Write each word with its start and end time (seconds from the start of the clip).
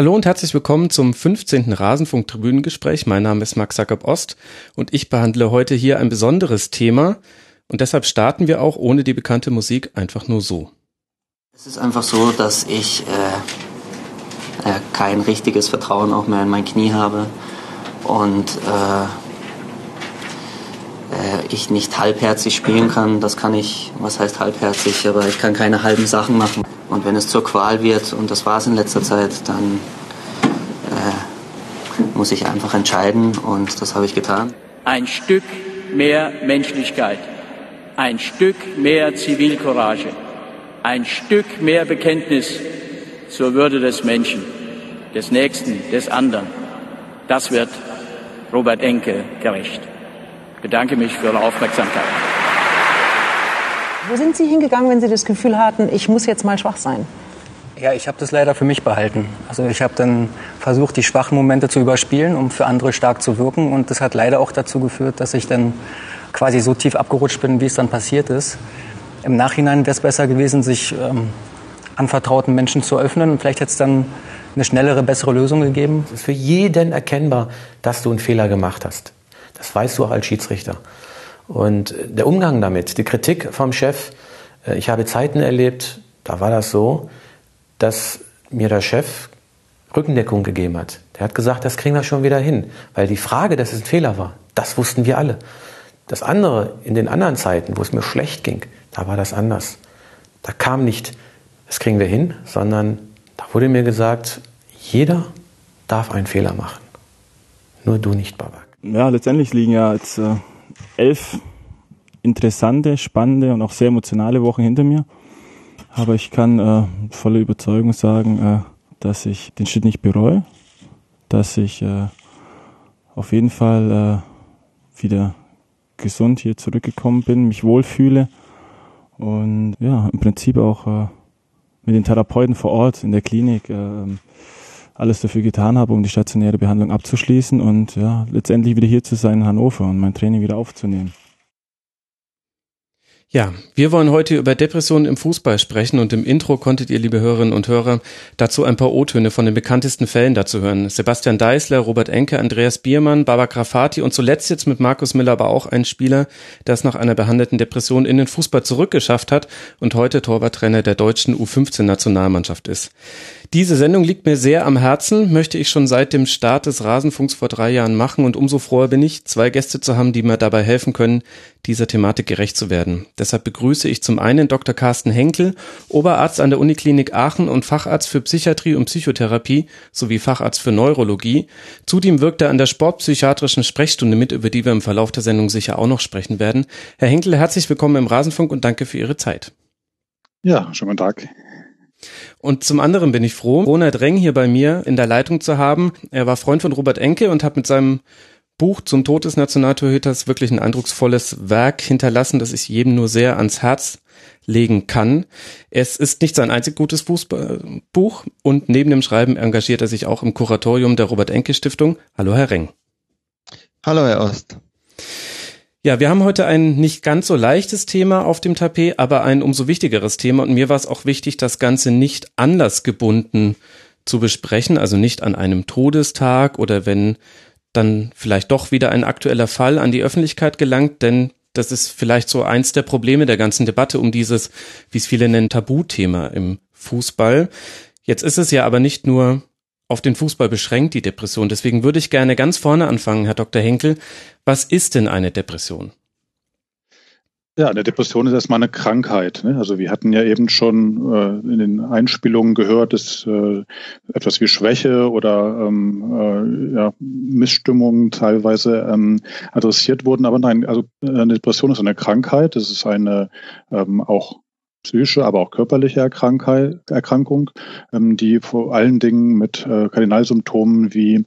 Hallo 0.00 0.14
und 0.14 0.24
herzlich 0.24 0.54
willkommen 0.54 0.88
zum 0.88 1.12
15. 1.12 1.74
Rasenfunk-Tribünengespräch. 1.74 3.06
Mein 3.06 3.22
Name 3.22 3.42
ist 3.42 3.56
Max 3.56 3.76
Jakob 3.76 4.04
Ost 4.04 4.38
und 4.74 4.94
ich 4.94 5.10
behandle 5.10 5.50
heute 5.50 5.74
hier 5.74 5.98
ein 5.98 6.08
besonderes 6.08 6.70
Thema 6.70 7.18
und 7.68 7.82
deshalb 7.82 8.06
starten 8.06 8.48
wir 8.48 8.62
auch 8.62 8.76
ohne 8.76 9.04
die 9.04 9.12
bekannte 9.12 9.50
Musik 9.50 9.90
einfach 9.92 10.26
nur 10.26 10.40
so. 10.40 10.70
Es 11.54 11.66
ist 11.66 11.76
einfach 11.76 12.02
so, 12.02 12.32
dass 12.32 12.64
ich 12.64 13.04
äh, 14.64 14.70
äh, 14.70 14.80
kein 14.94 15.20
richtiges 15.20 15.68
Vertrauen 15.68 16.14
auch 16.14 16.26
mehr 16.26 16.44
in 16.44 16.48
mein 16.48 16.64
Knie 16.64 16.94
habe 16.94 17.26
und 18.04 18.52
äh, 18.56 19.29
ich 21.50 21.70
nicht 21.70 21.98
halbherzig 21.98 22.54
spielen 22.54 22.88
kann. 22.90 23.20
Das 23.20 23.36
kann 23.36 23.54
ich, 23.54 23.92
was 23.98 24.20
heißt 24.20 24.40
halbherzig, 24.40 25.08
aber 25.08 25.26
ich 25.26 25.38
kann 25.38 25.52
keine 25.52 25.82
halben 25.82 26.06
Sachen 26.06 26.38
machen. 26.38 26.62
Und 26.88 27.04
wenn 27.04 27.16
es 27.16 27.28
zur 27.28 27.44
Qual 27.44 27.82
wird, 27.82 28.12
und 28.12 28.30
das 28.30 28.46
war 28.46 28.58
es 28.58 28.66
in 28.66 28.74
letzter 28.74 29.02
Zeit, 29.02 29.48
dann 29.48 29.80
äh, 30.90 32.08
muss 32.16 32.32
ich 32.32 32.46
einfach 32.46 32.74
entscheiden 32.74 33.36
und 33.38 33.80
das 33.80 33.94
habe 33.94 34.04
ich 34.04 34.14
getan. 34.14 34.52
Ein 34.84 35.06
Stück 35.06 35.44
mehr 35.94 36.32
Menschlichkeit, 36.44 37.18
ein 37.96 38.18
Stück 38.18 38.56
mehr 38.76 39.14
Zivilcourage, 39.14 40.08
ein 40.82 41.04
Stück 41.04 41.60
mehr 41.60 41.84
Bekenntnis 41.84 42.58
zur 43.28 43.54
Würde 43.54 43.80
des 43.80 44.04
Menschen, 44.04 44.44
des 45.14 45.30
Nächsten, 45.30 45.90
des 45.92 46.08
anderen. 46.08 46.46
Das 47.28 47.50
wird 47.50 47.68
Robert 48.52 48.82
Enke 48.82 49.24
gerecht. 49.42 49.80
Ich 50.60 50.62
bedanke 50.62 50.94
mich 50.94 51.14
für 51.14 51.28
Ihre 51.28 51.40
Aufmerksamkeit. 51.40 52.02
Wo 54.10 54.16
sind 54.16 54.36
Sie 54.36 54.44
hingegangen, 54.44 54.90
wenn 54.90 55.00
Sie 55.00 55.08
das 55.08 55.24
Gefühl 55.24 55.56
hatten, 55.56 55.88
ich 55.90 56.06
muss 56.10 56.26
jetzt 56.26 56.44
mal 56.44 56.58
schwach 56.58 56.76
sein? 56.76 57.06
Ja, 57.80 57.94
ich 57.94 58.06
habe 58.06 58.18
das 58.20 58.30
leider 58.30 58.54
für 58.54 58.66
mich 58.66 58.82
behalten. 58.82 59.26
Also 59.48 59.66
ich 59.66 59.80
habe 59.80 59.94
dann 59.96 60.28
versucht, 60.58 60.98
die 60.98 61.02
schwachen 61.02 61.34
Momente 61.34 61.70
zu 61.70 61.80
überspielen, 61.80 62.36
um 62.36 62.50
für 62.50 62.66
andere 62.66 62.92
stark 62.92 63.22
zu 63.22 63.38
wirken. 63.38 63.72
Und 63.72 63.90
das 63.90 64.02
hat 64.02 64.12
leider 64.12 64.38
auch 64.38 64.52
dazu 64.52 64.80
geführt, 64.80 65.18
dass 65.18 65.32
ich 65.32 65.46
dann 65.46 65.72
quasi 66.34 66.60
so 66.60 66.74
tief 66.74 66.94
abgerutscht 66.94 67.40
bin, 67.40 67.62
wie 67.62 67.64
es 67.64 67.74
dann 67.76 67.88
passiert 67.88 68.28
ist. 68.28 68.58
Im 69.22 69.36
Nachhinein 69.36 69.86
wäre 69.86 69.92
es 69.92 70.00
besser 70.00 70.26
gewesen, 70.26 70.62
sich 70.62 70.92
ähm, 70.92 71.30
anvertrauten 71.96 72.54
Menschen 72.54 72.82
zu 72.82 72.98
öffnen. 72.98 73.30
Und 73.30 73.40
vielleicht 73.40 73.60
hätte 73.60 73.70
es 73.70 73.78
dann 73.78 74.04
eine 74.54 74.64
schnellere, 74.64 75.02
bessere 75.02 75.32
Lösung 75.32 75.62
gegeben. 75.62 76.04
Es 76.08 76.20
ist 76.20 76.24
für 76.24 76.32
jeden 76.32 76.92
erkennbar, 76.92 77.48
dass 77.80 78.02
du 78.02 78.10
einen 78.10 78.18
Fehler 78.18 78.46
gemacht 78.48 78.84
hast. 78.84 79.14
Das 79.60 79.74
weißt 79.74 79.98
du 79.98 80.06
auch 80.06 80.10
als 80.10 80.24
Schiedsrichter. 80.24 80.78
Und 81.46 81.94
der 82.02 82.26
Umgang 82.26 82.62
damit, 82.62 82.96
die 82.96 83.04
Kritik 83.04 83.52
vom 83.52 83.74
Chef, 83.74 84.12
äh, 84.66 84.78
ich 84.78 84.88
habe 84.88 85.04
Zeiten 85.04 85.40
erlebt, 85.40 86.00
da 86.24 86.40
war 86.40 86.50
das 86.50 86.70
so, 86.70 87.10
dass 87.78 88.20
mir 88.48 88.70
der 88.70 88.80
Chef 88.80 89.28
Rückendeckung 89.94 90.44
gegeben 90.44 90.78
hat. 90.78 91.00
Der 91.18 91.24
hat 91.24 91.34
gesagt, 91.34 91.66
das 91.66 91.76
kriegen 91.76 91.94
wir 91.94 92.04
schon 92.04 92.22
wieder 92.22 92.38
hin, 92.38 92.70
weil 92.94 93.06
die 93.06 93.18
Frage, 93.18 93.56
dass 93.56 93.74
es 93.74 93.80
ein 93.80 93.84
Fehler 93.84 94.16
war, 94.16 94.34
das 94.54 94.78
wussten 94.78 95.04
wir 95.04 95.18
alle. 95.18 95.38
Das 96.06 96.22
andere, 96.22 96.78
in 96.84 96.94
den 96.94 97.06
anderen 97.06 97.36
Zeiten, 97.36 97.76
wo 97.76 97.82
es 97.82 97.92
mir 97.92 98.02
schlecht 98.02 98.42
ging, 98.42 98.62
da 98.92 99.06
war 99.06 99.18
das 99.18 99.34
anders. 99.34 99.76
Da 100.42 100.52
kam 100.52 100.86
nicht, 100.86 101.12
das 101.66 101.80
kriegen 101.80 101.98
wir 101.98 102.06
hin, 102.06 102.32
sondern 102.46 102.98
da 103.36 103.44
wurde 103.52 103.68
mir 103.68 103.82
gesagt, 103.82 104.40
jeder 104.80 105.26
darf 105.86 106.12
einen 106.12 106.26
Fehler 106.26 106.54
machen. 106.54 106.80
Nur 107.84 107.98
du 107.98 108.14
nicht, 108.14 108.38
Babak. 108.38 108.69
Ja, 108.82 109.10
letztendlich 109.10 109.52
liegen 109.52 109.72
ja 109.72 109.92
jetzt 109.92 110.16
äh, 110.16 110.36
elf 110.96 111.38
interessante, 112.22 112.96
spannende 112.96 113.52
und 113.52 113.60
auch 113.60 113.72
sehr 113.72 113.88
emotionale 113.88 114.42
Wochen 114.42 114.62
hinter 114.62 114.84
mir. 114.84 115.04
Aber 115.90 116.14
ich 116.14 116.30
kann 116.30 116.58
äh, 116.58 116.84
voller 117.10 117.40
Überzeugung 117.40 117.92
sagen, 117.92 118.38
äh, 118.38 118.58
dass 119.00 119.26
ich 119.26 119.52
den 119.54 119.66
Schritt 119.66 119.84
nicht 119.84 120.00
bereue, 120.00 120.44
dass 121.28 121.58
ich 121.58 121.82
äh, 121.82 122.06
auf 123.14 123.32
jeden 123.32 123.50
Fall 123.50 124.22
äh, 124.98 125.02
wieder 125.02 125.34
gesund 125.98 126.40
hier 126.40 126.56
zurückgekommen 126.56 127.22
bin, 127.22 127.48
mich 127.48 127.64
wohlfühle 127.64 128.28
und 129.18 129.74
ja, 129.78 130.08
im 130.10 130.20
Prinzip 130.20 130.56
auch 130.56 130.86
äh, 130.86 131.06
mit 131.84 131.94
den 131.94 132.04
Therapeuten 132.04 132.54
vor 132.54 132.70
Ort 132.70 133.04
in 133.04 133.12
der 133.12 133.20
Klinik 133.20 133.68
äh, 133.68 134.06
alles 135.00 135.20
dafür 135.20 135.42
getan 135.42 135.78
habe, 135.78 135.92
um 135.92 136.02
die 136.02 136.08
stationäre 136.08 136.58
Behandlung 136.58 136.92
abzuschließen 136.92 137.60
und 137.60 137.96
ja, 137.96 138.26
letztendlich 138.30 138.76
wieder 138.76 138.86
hier 138.86 139.02
zu 139.02 139.16
sein 139.16 139.40
in 139.40 139.46
Hannover 139.46 139.84
und 139.84 139.98
mein 139.98 140.14
Training 140.14 140.42
wieder 140.42 140.56
aufzunehmen. 140.56 141.12
Ja, 143.32 143.54
wir 143.76 143.92
wollen 143.92 144.10
heute 144.10 144.36
über 144.36 144.56
Depressionen 144.56 145.06
im 145.06 145.16
Fußball 145.16 145.60
sprechen 145.60 146.00
und 146.00 146.12
im 146.12 146.24
Intro 146.24 146.56
konntet 146.56 146.90
ihr, 146.90 146.98
liebe 146.98 147.20
Hörerinnen 147.20 147.54
und 147.54 147.68
Hörer, 147.68 148.00
dazu 148.36 148.64
ein 148.64 148.74
paar 148.74 148.90
O-Töne 148.90 149.30
von 149.30 149.44
den 149.44 149.54
bekanntesten 149.54 150.08
Fällen 150.08 150.34
dazu 150.34 150.60
hören. 150.62 150.88
Sebastian 150.88 151.38
Deißler, 151.38 151.78
Robert 151.78 152.08
Enke, 152.08 152.40
Andreas 152.40 152.78
Biermann, 152.78 153.24
Baba 153.24 153.46
Grafati 153.46 154.02
und 154.02 154.12
zuletzt 154.12 154.50
jetzt 154.50 154.66
mit 154.66 154.80
Markus 154.80 155.14
Miller 155.14 155.30
aber 155.30 155.46
auch 155.46 155.66
ein 155.66 155.84
Spieler, 155.84 156.26
der 156.66 156.74
es 156.74 156.82
nach 156.82 156.96
einer 156.96 157.14
behandelten 157.14 157.56
Depression 157.56 158.04
in 158.04 158.16
den 158.16 158.26
Fußball 158.26 158.64
zurückgeschafft 158.64 159.30
hat 159.30 159.46
und 159.78 159.94
heute 159.94 160.22
Torwarttrainer 160.22 160.82
der 160.82 160.96
deutschen 160.96 161.36
U15-Nationalmannschaft 161.36 162.66
ist. 162.66 162.90
Diese 163.52 163.74
Sendung 163.74 164.04
liegt 164.04 164.26
mir 164.26 164.36
sehr 164.36 164.64
am 164.64 164.76
Herzen, 164.76 165.32
möchte 165.32 165.58
ich 165.58 165.68
schon 165.68 165.88
seit 165.88 166.12
dem 166.12 166.26
Start 166.26 166.66
des 166.66 166.84
Rasenfunks 166.84 167.34
vor 167.34 167.48
drei 167.48 167.70
Jahren 167.70 167.96
machen 167.96 168.24
und 168.24 168.36
umso 168.36 168.60
froher 168.60 168.86
bin 168.86 169.02
ich, 169.02 169.24
zwei 169.24 169.50
Gäste 169.50 169.80
zu 169.80 169.96
haben, 169.96 170.12
die 170.12 170.22
mir 170.22 170.36
dabei 170.36 170.62
helfen 170.62 170.92
können, 170.92 171.24
dieser 171.66 171.88
Thematik 171.88 172.26
gerecht 172.26 172.56
zu 172.56 172.70
werden. 172.70 173.06
Deshalb 173.18 173.42
begrüße 173.42 173.88
ich 173.88 174.04
zum 174.04 174.20
einen 174.20 174.46
Dr. 174.46 174.72
Carsten 174.72 175.10
Henkel, 175.10 175.56
Oberarzt 175.88 176.38
an 176.38 176.50
der 176.50 176.60
Uniklinik 176.60 177.12
Aachen 177.12 177.48
und 177.48 177.64
Facharzt 177.64 178.08
für 178.08 178.20
Psychiatrie 178.20 178.76
und 178.76 178.84
Psychotherapie 178.84 179.66
sowie 179.90 180.20
Facharzt 180.20 180.60
für 180.60 180.70
Neurologie. 180.70 181.48
Zudem 181.86 182.20
wirkt 182.20 182.42
er 182.42 182.50
an 182.50 182.58
der 182.58 182.66
sportpsychiatrischen 182.66 183.64
Sprechstunde 183.64 184.16
mit, 184.16 184.30
über 184.30 184.50
die 184.50 184.64
wir 184.64 184.70
im 184.70 184.80
Verlauf 184.80 185.10
der 185.10 185.24
Sendung 185.24 185.50
sicher 185.50 185.76
auch 185.76 185.88
noch 185.88 185.98
sprechen 185.98 186.38
werden. 186.38 186.66
Herr 186.98 187.08
Henkel, 187.08 187.36
herzlich 187.36 187.68
willkommen 187.68 187.96
im 187.96 188.06
Rasenfunk 188.06 188.52
und 188.52 188.64
danke 188.64 188.86
für 188.86 188.98
Ihre 188.98 189.16
Zeit. 189.16 189.50
Ja, 190.44 190.72
schönen 190.72 190.96
Tag. 190.96 191.28
Und 192.38 192.64
zum 192.64 192.80
anderen 192.80 193.12
bin 193.12 193.24
ich 193.24 193.34
froh, 193.34 193.62
Ronald 193.62 194.00
Reng 194.00 194.16
hier 194.16 194.34
bei 194.34 194.48
mir 194.48 194.82
in 194.86 194.96
der 194.96 195.06
Leitung 195.06 195.40
zu 195.40 195.58
haben. 195.58 195.92
Er 196.10 196.26
war 196.26 196.36
Freund 196.36 196.62
von 196.62 196.72
Robert 196.72 196.98
Enke 196.98 197.30
und 197.30 197.44
hat 197.44 197.56
mit 197.56 197.66
seinem 197.66 198.00
Buch 198.58 198.82
zum 198.82 199.04
Tod 199.04 199.24
des 199.24 199.36
Nationaltorhüters 199.38 200.26
wirklich 200.26 200.50
ein 200.50 200.58
eindrucksvolles 200.58 201.48
Werk 201.48 201.80
hinterlassen, 201.80 202.38
das 202.38 202.52
ich 202.52 202.68
jedem 202.68 202.94
nur 202.94 203.08
sehr 203.08 203.38
ans 203.38 203.62
Herz 203.62 204.00
legen 204.44 204.86
kann. 204.86 205.24
Es 205.70 205.96
ist 205.96 206.20
nicht 206.20 206.36
sein 206.36 206.50
einzig 206.50 206.76
gutes 206.76 207.02
Buch 207.02 208.24
und 208.42 208.68
neben 208.68 208.90
dem 208.90 209.00
Schreiben 209.00 209.36
engagiert 209.36 209.80
er 209.80 209.88
sich 209.88 210.04
auch 210.04 210.22
im 210.22 210.34
Kuratorium 210.34 210.96
der 210.96 211.06
Robert 211.06 211.30
Enke 211.30 211.54
Stiftung. 211.54 211.96
Hallo, 212.18 212.34
Herr 212.34 212.50
Reng. 212.50 212.68
Hallo, 213.84 214.06
Herr 214.06 214.20
Ost. 214.20 214.56
Ja, 215.82 215.98
wir 215.98 216.10
haben 216.10 216.24
heute 216.24 216.44
ein 216.44 216.76
nicht 216.76 217.02
ganz 217.02 217.26
so 217.26 217.36
leichtes 217.36 217.86
Thema 217.86 218.26
auf 218.26 218.42
dem 218.42 218.54
Tapet, 218.54 218.98
aber 218.98 219.24
ein 219.24 219.42
umso 219.42 219.66
wichtigeres 219.66 220.18
Thema. 220.18 220.42
Und 220.42 220.52
mir 220.52 220.68
war 220.68 220.76
es 220.76 220.86
auch 220.86 221.06
wichtig, 221.06 221.38
das 221.38 221.58
Ganze 221.58 221.90
nicht 221.90 222.30
anlassgebunden 222.36 223.56
zu 224.04 224.20
besprechen, 224.20 224.76
also 224.76 224.98
nicht 224.98 225.22
an 225.22 225.34
einem 225.34 225.66
Todestag 225.66 226.58
oder 226.58 226.84
wenn 226.84 227.16
dann 227.72 228.10
vielleicht 228.14 228.50
doch 228.50 228.72
wieder 228.72 228.90
ein 228.90 229.04
aktueller 229.04 229.46
Fall 229.46 229.78
an 229.78 229.90
die 229.90 230.02
Öffentlichkeit 230.02 230.58
gelangt, 230.58 231.00
denn 231.00 231.32
das 231.54 231.72
ist 231.72 231.88
vielleicht 231.88 232.28
so 232.28 232.42
eins 232.42 232.72
der 232.72 232.82
Probleme 232.82 233.24
der 233.24 233.38
ganzen 233.38 233.64
Debatte 233.64 234.00
um 234.00 234.12
dieses, 234.12 234.50
wie 234.90 234.98
es 234.98 235.06
viele 235.06 235.30
nennen, 235.30 235.48
Tabuthema 235.48 236.26
im 236.26 236.58
Fußball. 236.72 237.48
Jetzt 238.02 238.22
ist 238.22 238.36
es 238.36 238.50
ja 238.50 238.66
aber 238.66 238.80
nicht 238.80 239.06
nur 239.06 239.44
auf 239.90 240.00
den 240.00 240.14
Fußball 240.14 240.48
beschränkt, 240.48 240.94
die 240.94 241.02
Depression. 241.02 241.48
Deswegen 241.48 241.82
würde 241.82 241.98
ich 241.98 242.10
gerne 242.10 242.36
ganz 242.36 242.56
vorne 242.58 242.86
anfangen, 242.86 243.24
Herr 243.24 243.34
Dr. 243.34 243.60
Henkel. 243.60 243.96
Was 244.44 244.64
ist 244.64 244.94
denn 244.94 245.08
eine 245.08 245.30
Depression? 245.30 245.92
Ja, 247.58 247.68
eine 247.68 247.82
Depression 247.82 248.28
ist 248.28 248.32
erstmal 248.32 248.58
eine 248.58 248.68
Krankheit. 248.68 249.42
Ne? 249.44 249.56
Also 249.58 249.78
wir 249.78 249.90
hatten 249.90 250.12
ja 250.12 250.22
eben 250.22 250.48
schon 250.48 251.12
äh, 251.12 251.52
in 251.52 251.58
den 251.58 251.80
Einspielungen 251.80 252.54
gehört, 252.54 252.92
dass 252.92 253.26
äh, 253.26 253.64
etwas 254.14 254.40
wie 254.40 254.46
Schwäche 254.46 255.10
oder 255.10 255.66
ähm, 255.66 256.72
äh, 256.72 256.76
ja, 256.76 256.92
Missstimmungen 257.00 258.12
teilweise 258.12 258.88
ähm, 258.90 259.20
adressiert 259.50 260.06
wurden. 260.06 260.24
Aber 260.24 260.38
nein, 260.38 260.64
also 260.64 260.84
eine 261.02 261.34
Depression 261.34 261.72
ist 261.72 261.80
eine 261.80 261.96
Krankheit. 261.96 262.54
Das 262.54 262.70
ist 262.70 262.86
eine 262.86 263.28
ähm, 263.72 264.00
auch 264.00 264.40
psychische, 264.82 265.24
aber 265.24 265.40
auch 265.40 265.50
körperliche 265.50 266.00
Erkrankung, 266.00 267.50
ähm, 267.92 268.16
die 268.16 268.40
vor 268.40 268.74
allen 268.74 268.98
Dingen 268.98 269.34
mit 269.34 269.66
äh, 269.66 269.88
Kardinalsymptomen 269.88 270.94
wie 270.94 271.24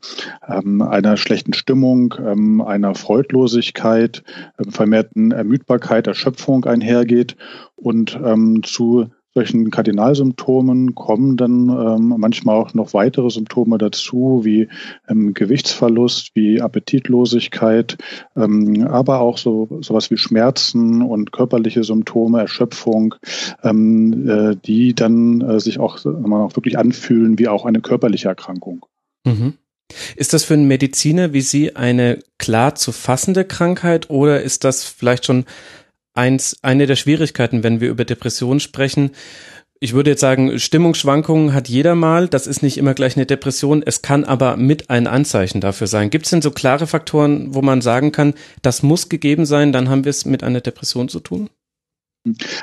ähm, 0.47 0.81
einer 0.81 1.17
schlechten 1.17 1.53
Stimmung, 1.53 2.15
ähm, 2.19 2.61
einer 2.61 2.95
Freudlosigkeit, 2.95 4.23
vermehrten 4.69 5.31
Ermüdbarkeit, 5.31 6.07
Erschöpfung 6.07 6.65
einhergeht 6.65 7.35
und 7.75 8.17
zu 8.63 9.09
solchen 9.35 9.71
Kardinalsymptomen 9.71 10.93
kommen 10.93 11.37
dann 11.37 11.69
ähm, 11.69 12.13
manchmal 12.17 12.55
auch 12.55 12.73
noch 12.73 12.93
weitere 12.93 13.29
Symptome 13.29 13.77
dazu, 13.77 14.41
wie 14.43 14.69
ähm, 15.07 15.33
Gewichtsverlust, 15.33 16.31
wie 16.35 16.61
Appetitlosigkeit, 16.61 17.97
ähm, 18.35 18.85
aber 18.87 19.21
auch 19.21 19.37
so 19.37 19.79
sowas 19.81 20.11
wie 20.11 20.17
Schmerzen 20.17 21.01
und 21.01 21.31
körperliche 21.31 21.83
Symptome, 21.83 22.41
Erschöpfung, 22.41 23.15
ähm, 23.63 24.29
äh, 24.29 24.55
die 24.55 24.93
dann 24.93 25.41
äh, 25.41 25.59
sich 25.59 25.79
auch, 25.79 26.05
auch 26.05 26.55
wirklich 26.55 26.77
anfühlen 26.77 27.39
wie 27.39 27.47
auch 27.47 27.65
eine 27.65 27.81
körperliche 27.81 28.27
Erkrankung. 28.27 28.85
Mhm. 29.25 29.53
Ist 30.15 30.33
das 30.33 30.43
für 30.43 30.53
einen 30.53 30.67
Mediziner 30.67 31.33
wie 31.33 31.41
Sie 31.41 31.75
eine 31.75 32.19
klar 32.37 32.75
zu 32.75 32.91
fassende 32.91 33.45
Krankheit 33.45 34.09
oder 34.09 34.41
ist 34.41 34.63
das 34.63 34.83
vielleicht 34.83 35.25
schon 35.25 35.45
eins, 36.13 36.57
eine 36.61 36.85
der 36.85 36.95
Schwierigkeiten, 36.95 37.63
wenn 37.63 37.81
wir 37.81 37.89
über 37.89 38.05
Depressionen 38.05 38.59
sprechen? 38.59 39.11
Ich 39.79 39.93
würde 39.93 40.11
jetzt 40.11 40.21
sagen, 40.21 40.59
Stimmungsschwankungen 40.59 41.53
hat 41.53 41.67
jeder 41.67 41.93
mal. 41.93 42.29
Das 42.29 42.47
ist 42.47 42.63
nicht 42.63 42.77
immer 42.77 42.93
gleich 42.93 43.17
eine 43.17 43.25
Depression. 43.25 43.83
Es 43.85 44.01
kann 44.01 44.23
aber 44.23 44.55
mit 44.55 44.89
ein 44.89 45.07
Anzeichen 45.07 45.59
dafür 45.59 45.87
sein. 45.87 46.09
Gibt 46.09 46.25
es 46.25 46.29
denn 46.29 46.41
so 46.41 46.51
klare 46.51 46.87
Faktoren, 46.87 47.53
wo 47.53 47.61
man 47.61 47.81
sagen 47.81 48.13
kann, 48.13 48.33
das 48.61 48.81
muss 48.81 49.09
gegeben 49.09 49.45
sein, 49.45 49.73
dann 49.73 49.89
haben 49.89 50.05
wir 50.05 50.09
es 50.09 50.25
mit 50.25 50.41
einer 50.41 50.61
Depression 50.61 51.09
zu 51.09 51.19
tun? 51.19 51.49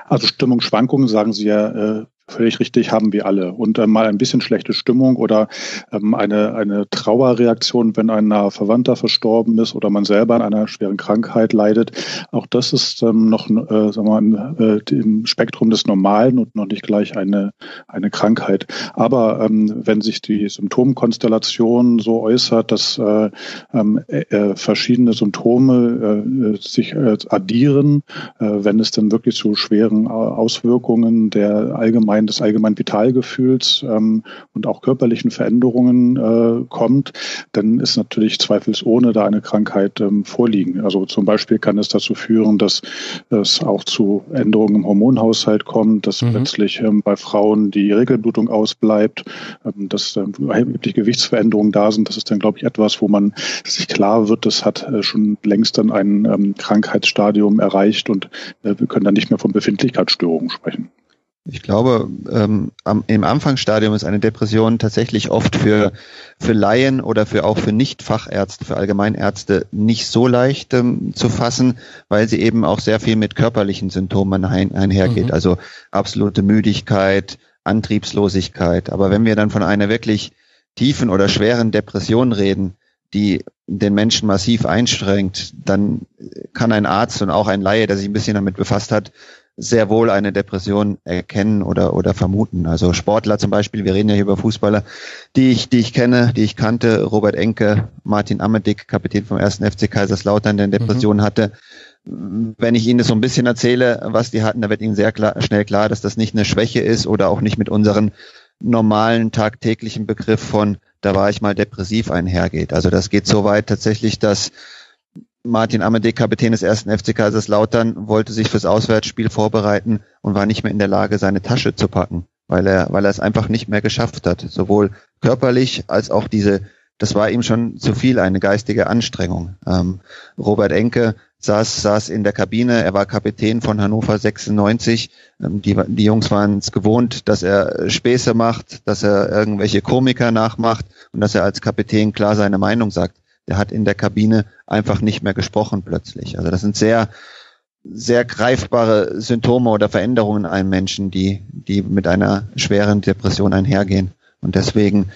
Also 0.07 0.27
Stimmungsschwankungen, 0.27 1.09
sagen 1.09 1.35
Sie 1.35 1.45
ja, 1.45 1.99
äh, 2.01 2.07
Völlig 2.31 2.61
richtig, 2.61 2.93
haben 2.93 3.13
wir 3.13 3.27
alle. 3.27 3.53
Und 3.53 3.79
äh, 3.79 3.87
mal 3.87 4.07
ein 4.07 4.17
bisschen 4.17 4.41
schlechte 4.41 4.73
Stimmung 4.73 5.17
oder 5.17 5.49
ähm, 5.91 6.15
eine, 6.15 6.55
eine 6.55 6.89
Trauerreaktion, 6.89 7.97
wenn 7.97 8.09
ein 8.09 8.29
naher 8.29 8.53
Verwandter 8.53 8.95
verstorben 8.95 9.59
ist 9.59 9.75
oder 9.75 9.91
man 9.91 10.05
selber 10.05 10.37
an 10.37 10.43
einer 10.43 10.69
schweren 10.69 10.97
Krankheit 10.97 11.53
leidet. 11.53 11.91
Auch 12.31 12.47
das 12.47 12.73
ist 12.73 13.03
ähm, 13.03 13.29
noch 13.29 13.51
äh, 13.51 13.93
sagen 13.93 14.07
wir 14.07 14.21
mal, 14.21 14.55
äh, 14.59 14.95
im 14.95 15.27
Spektrum 15.27 15.71
des 15.71 15.87
Normalen 15.87 16.39
und 16.39 16.55
noch 16.55 16.67
nicht 16.67 16.83
gleich 16.83 17.17
eine, 17.17 17.53
eine 17.89 18.11
Krankheit. 18.11 18.67
Aber 18.95 19.41
ähm, 19.41 19.73
wenn 19.85 20.01
sich 20.01 20.23
die 20.23 20.49
Symptomkonstellation 20.49 21.99
so 21.99 22.23
äußert, 22.23 22.71
dass 22.71 22.97
äh, 22.99 23.31
ähm, 23.73 24.01
äh, 24.07 24.55
verschiedene 24.55 25.15
Symptome 25.15 26.55
äh, 26.55 26.57
sich 26.61 26.93
äh, 26.93 27.17
addieren, 27.29 28.03
äh, 28.39 28.47
wenn 28.49 28.79
es 28.79 28.93
dann 28.93 29.11
wirklich 29.11 29.35
zu 29.35 29.57
schweren 29.57 30.07
Auswirkungen 30.07 31.31
der 31.31 31.75
allgemeinen 31.75 32.20
allgemein 32.21 32.27
des 32.27 32.43
allgemeinen 32.43 32.79
Vitalgefühls 32.79 33.85
ähm, 33.87 34.23
und 34.55 34.67
auch 34.67 34.83
körperlichen 34.83 35.31
Veränderungen 35.31 36.17
äh, 36.17 36.65
kommt, 36.69 37.13
dann 37.53 37.81
ist 37.81 37.97
natürlich 37.97 38.39
zweifelsohne 38.39 39.13
da 39.13 39.25
eine 39.25 39.41
Krankheit 39.41 40.01
ähm, 40.01 40.25
vorliegen. 40.25 40.81
Also 40.81 41.07
zum 41.07 41.25
Beispiel 41.25 41.59
kann 41.59 41.79
es 41.79 41.89
dazu 41.89 42.15
führen, 42.15 42.59
dass 42.59 42.83
es 43.31 43.63
auch 43.63 43.85
zu 43.85 44.25
Änderungen 44.33 44.77
im 44.77 44.87
Hormonhaushalt 44.87 45.65
kommt, 45.65 46.07
dass 46.07 46.23
mhm. 46.23 46.31
plötzlich 46.33 46.81
ähm, 46.81 47.03
bei 47.03 47.17
Frauen 47.17 47.71
die 47.71 47.93
Regelblutung 47.93 48.49
ausbleibt, 48.49 49.25
ähm, 49.65 49.89
dass 49.89 50.17
ähm, 50.17 50.33
erhebliche 50.49 50.95
Gewichtsveränderungen 50.95 51.73
da 51.73 51.91
sind. 51.91 52.09
Das 52.09 52.17
ist 52.17 52.31
dann, 52.31 52.39
glaube 52.39 52.59
ich, 52.59 52.65
etwas, 52.65 53.01
wo 53.01 53.09
man 53.09 53.35
sich 53.65 53.89
klar 53.89 54.29
wird, 54.29 54.45
das 54.47 54.65
hat 54.65 54.83
äh, 54.83 55.03
schon 55.03 55.39
längst 55.45 55.79
dann 55.79 55.91
ein 55.91 56.25
ähm, 56.27 56.55
Krankheitsstadium 56.57 57.61
erreicht 57.61 58.11
und 58.11 58.27
äh, 58.63 58.75
wir 58.77 58.87
können 58.87 59.05
dann 59.05 59.15
nicht 59.15 59.31
mehr 59.31 59.39
von 59.39 59.53
Befindlichkeitsstörungen 59.53 60.51
sprechen. 60.51 60.91
Ich 61.47 61.63
glaube, 61.63 62.09
ähm, 62.31 62.71
am, 62.85 63.03
im 63.07 63.25
Anfangsstadium 63.25 63.95
ist 63.95 64.05
eine 64.05 64.21
Depression 64.21 64.79
tatsächlich 64.79 65.31
oft 65.31 65.57
für, 65.57 65.93
für 66.39 66.53
Laien 66.53 67.01
oder 67.01 67.25
für 67.25 67.45
auch 67.45 67.59
für 67.59 67.73
Nicht-Fachärzte, 67.73 68.67
für 68.67 68.77
Allgemeinärzte 68.77 69.67
nicht 69.73 70.07
so 70.07 70.27
leicht 70.27 70.75
ähm, 70.75 71.15
zu 71.15 71.31
fassen, 71.31 71.79
weil 72.09 72.29
sie 72.29 72.41
eben 72.43 72.65
auch 72.65 72.79
sehr 72.79 73.01
viel 73.01 73.17
mit 73.17 73.37
körperlichen 73.37 73.89
Symptomen 73.89 74.45
ein, 74.45 74.75
einhergeht. 74.75 75.29
Mhm. 75.29 75.33
Also 75.33 75.57
absolute 75.91 76.43
Müdigkeit, 76.43 77.39
Antriebslosigkeit. 77.65 78.91
Aber 78.91 79.11
wenn 79.11 79.25
wir 79.25 79.35
dann 79.35 79.51
von 79.51 79.63
einer 79.63 79.89
wirklich 79.89 80.33
tiefen 80.77 81.09
oder 81.09 81.29
schweren 81.29 81.71
Depression 81.71 82.33
reden, 82.33 82.75
die 83.15 83.45
den 83.67 83.95
Menschen 83.95 84.27
massiv 84.27 84.67
einschränkt, 84.67 85.53
dann 85.65 86.03
kann 86.53 86.73
ein 86.73 86.87
Arzt 86.87 87.23
und 87.23 87.31
auch 87.31 87.49
ein 87.49 87.61
Laie, 87.61 87.87
der 87.87 87.97
sich 87.97 88.07
ein 88.07 88.13
bisschen 88.13 88.35
damit 88.35 88.57
befasst 88.57 88.93
hat, 88.93 89.11
sehr 89.61 89.91
wohl 89.91 90.09
eine 90.11 90.33
Depression 90.33 90.99
erkennen 91.05 91.63
oder, 91.63 91.93
oder 91.95 92.15
vermuten. 92.15 92.67
Also 92.67 92.95
Sportler 92.95 93.39
zum 93.39 93.51
Beispiel, 93.51 93.85
wir 93.85 93.95
reden 93.95 94.09
ja 94.09 94.15
hier 94.15 94.25
über 94.25 94.39
Fußballer, 94.39 94.85
die 95.37 95.51
ich, 95.51 95.69
die 95.69 95.81
ich 95.81 95.93
kenne, 95.93 96.33
die 96.35 96.45
ich 96.45 96.57
kannte, 96.57 97.05
Robert 97.05 97.35
Enke, 97.35 97.89
Martin 98.03 98.41
Amedick, 98.41 98.89
Kapitän 98.89 99.27
vom 99.27 99.37
ersten 99.37 99.71
FC 99.71 99.91
Kaiserslautern, 99.91 100.57
der 100.57 100.65
eine 100.65 100.79
Depression 100.79 101.19
mhm. 101.19 101.23
hatte. 101.23 101.53
Wenn 102.05 102.75
ich 102.75 102.87
Ihnen 102.87 102.99
das 102.99 103.09
so 103.09 103.15
ein 103.15 103.21
bisschen 103.21 103.47
erzähle, 103.47 104.01
was 104.05 104.31
die 104.31 104.43
hatten, 104.43 104.63
da 104.63 104.71
wird 104.71 104.81
Ihnen 104.81 104.95
sehr 104.95 105.13
klar, 105.13 105.41
schnell 105.43 105.67
klar, 105.67 105.91
dass 105.91 106.01
das 106.01 106.17
nicht 106.17 106.35
eine 106.35 106.47
Schwäche 106.47 106.81
ist 106.81 107.07
oder 107.07 107.29
auch 107.29 107.43
nicht 107.43 107.59
mit 107.59 107.69
unseren 107.69 108.13
normalen 108.61 109.31
tagtäglichen 109.31 110.07
Begriff 110.07 110.41
von 110.41 110.79
da 111.01 111.15
war 111.15 111.31
ich 111.31 111.41
mal 111.41 111.55
depressiv 111.55 112.11
einhergeht. 112.11 112.73
Also 112.73 112.91
das 112.91 113.11
geht 113.11 113.27
so 113.27 113.45
weit 113.45 113.67
tatsächlich, 113.67 114.19
dass 114.19 114.53
Martin 115.43 115.81
Amadee, 115.83 116.13
Kapitän 116.13 116.53
des 116.53 116.63
ersten 116.63 116.91
FC 116.97 117.15
Kaiserslautern, 117.15 118.09
wollte 118.09 118.33
sich 118.33 118.51
fürs 118.51 118.67
Auswärtsspiel 118.67 119.31
vorbereiten 119.31 120.01
und 120.21 120.35
war 120.35 120.45
nicht 120.45 120.63
mehr 120.63 120.73
in 120.73 120.79
der 120.79 120.89
Lage, 120.89 121.19
seine 121.19 121.41
Tasche 121.41 121.75
zu 121.75 121.89
packen, 121.89 122.27
weil 122.47 122.67
er, 122.67 122.89
weil 122.91 123.07
er 123.07 123.11
es 123.11 123.21
einfach 123.21 123.49
nicht 123.49 123.67
mehr 123.69 123.81
geschafft 123.81 124.27
hat. 124.27 124.43
Sowohl 124.43 124.91
körperlich 125.23 125.85
als 125.87 126.11
auch 126.11 126.29
diese, 126.29 126.63
das 126.99 127.15
war 127.15 127.31
ihm 127.31 127.43
schon 127.43 127.79
zu 127.79 127.95
viel, 127.95 128.19
eine 128.19 128.39
geistige 128.39 128.87
Anstrengung. 128.87 129.57
Ähm, 129.67 130.01
Robert 130.37 130.73
Enke 130.73 131.15
saß, 131.39 131.81
saß 131.81 132.11
in 132.11 132.23
der 132.23 132.35
Kabine, 132.35 132.85
er 132.85 132.93
war 132.93 133.07
Kapitän 133.07 133.63
von 133.63 133.81
Hannover 133.81 134.19
96. 134.19 135.11
Ähm, 135.43 135.63
die, 135.63 135.75
die 135.87 136.05
Jungs 136.05 136.31
waren 136.31 136.59
es 136.59 136.71
gewohnt, 136.71 137.31
dass 137.31 137.43
er 137.43 137.89
Späße 137.89 138.35
macht, 138.35 138.87
dass 138.87 139.03
er 139.03 139.31
irgendwelche 139.31 139.81
Komiker 139.81 140.33
nachmacht 140.33 140.85
und 141.13 141.23
dass 141.23 141.35
er 141.35 141.45
als 141.45 141.63
Kapitän 141.63 142.13
klar 142.13 142.37
seine 142.37 142.59
Meinung 142.59 142.91
sagt 142.91 143.17
der 143.49 143.59
hat 143.59 143.73
in 143.73 143.85
der 143.85 143.95
Kabine 143.95 144.45
einfach 144.67 145.01
nicht 145.01 145.23
mehr 145.23 145.35
gesprochen 145.35 145.83
plötzlich. 145.83 146.39
Also 146.39 146.51
das 146.51 146.61
sind 146.61 146.77
sehr, 146.77 147.09
sehr 147.85 148.25
greifbare 148.25 149.21
Symptome 149.21 149.71
oder 149.71 149.89
Veränderungen 149.89 150.45
in 150.45 150.51
einem 150.51 150.69
Menschen, 150.69 151.11
die, 151.11 151.43
die 151.51 151.83
mit 151.83 152.07
einer 152.07 152.49
schweren 152.57 153.01
Depression 153.01 153.53
einhergehen. 153.53 154.13
Und 154.41 154.55
deswegen 154.55 155.11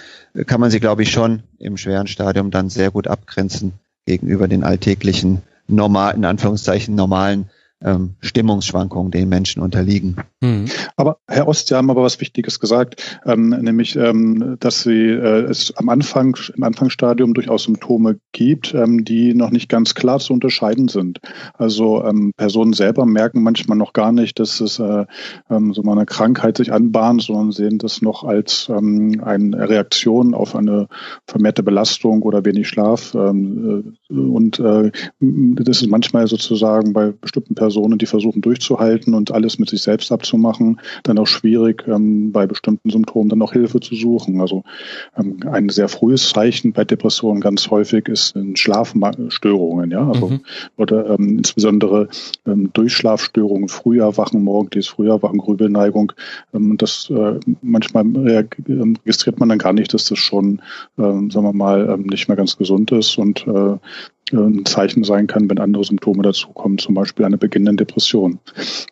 kann 0.46 0.60
man 0.60 0.70
sie, 0.70 0.80
glaube 0.80 1.02
ich, 1.02 1.10
schon 1.10 1.42
im 1.58 1.76
schweren 1.76 2.06
Stadium 2.06 2.50
dann 2.50 2.70
sehr 2.70 2.90
gut 2.90 3.06
abgrenzen 3.06 3.74
gegenüber 4.06 4.48
den 4.48 4.64
alltäglichen, 4.64 5.42
normal, 5.66 6.14
in 6.14 6.24
Anführungszeichen 6.24 6.94
normalen 6.94 7.50
ähm, 7.84 8.14
Stimmungsschwankungen 8.20 9.10
den 9.10 9.28
Menschen 9.28 9.62
unterliegen. 9.62 10.16
Mhm. 10.40 10.66
Aber 10.96 11.18
Herr 11.28 11.46
Ost, 11.46 11.68
Sie 11.68 11.74
haben 11.74 11.90
aber 11.90 12.02
was 12.02 12.20
Wichtiges 12.20 12.58
gesagt, 12.58 13.20
ähm, 13.26 13.50
nämlich, 13.50 13.96
ähm, 13.96 14.56
dass 14.58 14.82
Sie 14.82 15.08
äh, 15.08 15.42
es 15.42 15.76
am 15.76 15.88
Anfang, 15.88 16.36
im 16.56 16.62
Anfangsstadium 16.62 17.34
durchaus 17.34 17.64
Symptome 17.64 18.18
gibt, 18.32 18.74
ähm, 18.74 19.04
die 19.04 19.34
noch 19.34 19.50
nicht 19.50 19.68
ganz 19.68 19.94
klar 19.94 20.18
zu 20.18 20.32
unterscheiden 20.32 20.88
sind. 20.88 21.20
Also 21.54 22.04
ähm, 22.04 22.32
Personen 22.36 22.72
selber 22.72 23.04
merken 23.06 23.42
manchmal 23.42 23.76
noch 23.76 23.92
gar 23.92 24.12
nicht, 24.12 24.38
dass 24.40 24.60
es 24.60 24.78
äh, 24.78 25.04
ähm, 25.50 25.74
so 25.74 25.82
mal 25.82 25.92
eine 25.92 26.06
Krankheit 26.06 26.56
sich 26.56 26.72
anbahnt, 26.72 27.22
sondern 27.22 27.52
sehen 27.52 27.78
das 27.78 28.02
noch 28.02 28.24
als 28.24 28.68
ähm, 28.70 29.20
eine 29.22 29.68
Reaktion 29.68 30.34
auf 30.34 30.56
eine 30.56 30.88
vermehrte 31.26 31.62
Belastung 31.62 32.22
oder 32.22 32.44
wenig 32.44 32.68
Schlaf. 32.68 33.14
Ähm, 33.14 33.94
äh, 34.10 34.14
und 34.14 34.58
äh, 34.58 34.90
das 35.20 35.82
ist 35.82 35.88
manchmal 35.88 36.26
sozusagen 36.26 36.92
bei 36.92 37.12
bestimmten 37.12 37.54
Personen 37.54 37.73
Personen, 37.74 37.98
die 37.98 38.06
versuchen 38.06 38.40
durchzuhalten 38.40 39.14
und 39.14 39.32
alles 39.32 39.58
mit 39.58 39.68
sich 39.68 39.82
selbst 39.82 40.12
abzumachen, 40.12 40.80
dann 41.02 41.18
auch 41.18 41.26
schwierig, 41.26 41.84
ähm, 41.88 42.30
bei 42.30 42.46
bestimmten 42.46 42.88
Symptomen 42.88 43.28
dann 43.28 43.42
auch 43.42 43.52
Hilfe 43.52 43.80
zu 43.80 43.96
suchen. 43.96 44.40
Also 44.40 44.62
ähm, 45.18 45.38
ein 45.50 45.68
sehr 45.70 45.88
frühes 45.88 46.28
Zeichen 46.30 46.72
bei 46.72 46.84
Depressionen 46.84 47.40
ganz 47.40 47.68
häufig 47.70 48.06
ist 48.08 48.34
Schlafstörungen, 48.54 49.90
ja, 49.90 50.06
also 50.06 50.28
mhm. 50.28 50.40
oder 50.76 51.10
ähm, 51.10 51.38
insbesondere 51.38 52.08
ähm, 52.46 52.70
Durchschlafstörungen, 52.72 53.68
früher 53.68 54.16
wachen, 54.16 54.44
morgendliches 54.44 54.88
früher 54.88 55.20
wachen, 55.22 55.38
Grübelneigung. 55.38 56.12
Ähm, 56.52 56.76
das 56.78 57.10
äh, 57.10 57.40
manchmal 57.60 58.04
ähm, 58.04 58.96
registriert 59.04 59.40
man 59.40 59.48
dann 59.48 59.58
gar 59.58 59.72
nicht, 59.72 59.92
dass 59.94 60.08
das 60.08 60.18
schon, 60.18 60.62
ähm, 60.96 61.30
sagen 61.32 61.46
wir 61.46 61.52
mal, 61.52 61.88
ähm, 61.90 62.06
nicht 62.06 62.28
mehr 62.28 62.36
ganz 62.36 62.56
gesund 62.56 62.92
ist 62.92 63.18
und 63.18 63.46
äh, 63.48 63.76
ein 64.32 64.64
Zeichen 64.64 65.04
sein 65.04 65.26
kann, 65.26 65.50
wenn 65.50 65.58
andere 65.58 65.84
Symptome 65.84 66.22
dazukommen, 66.22 66.78
zum 66.78 66.94
Beispiel 66.94 67.24
eine 67.24 67.38
beginnende 67.38 67.84
Depression. 67.84 68.38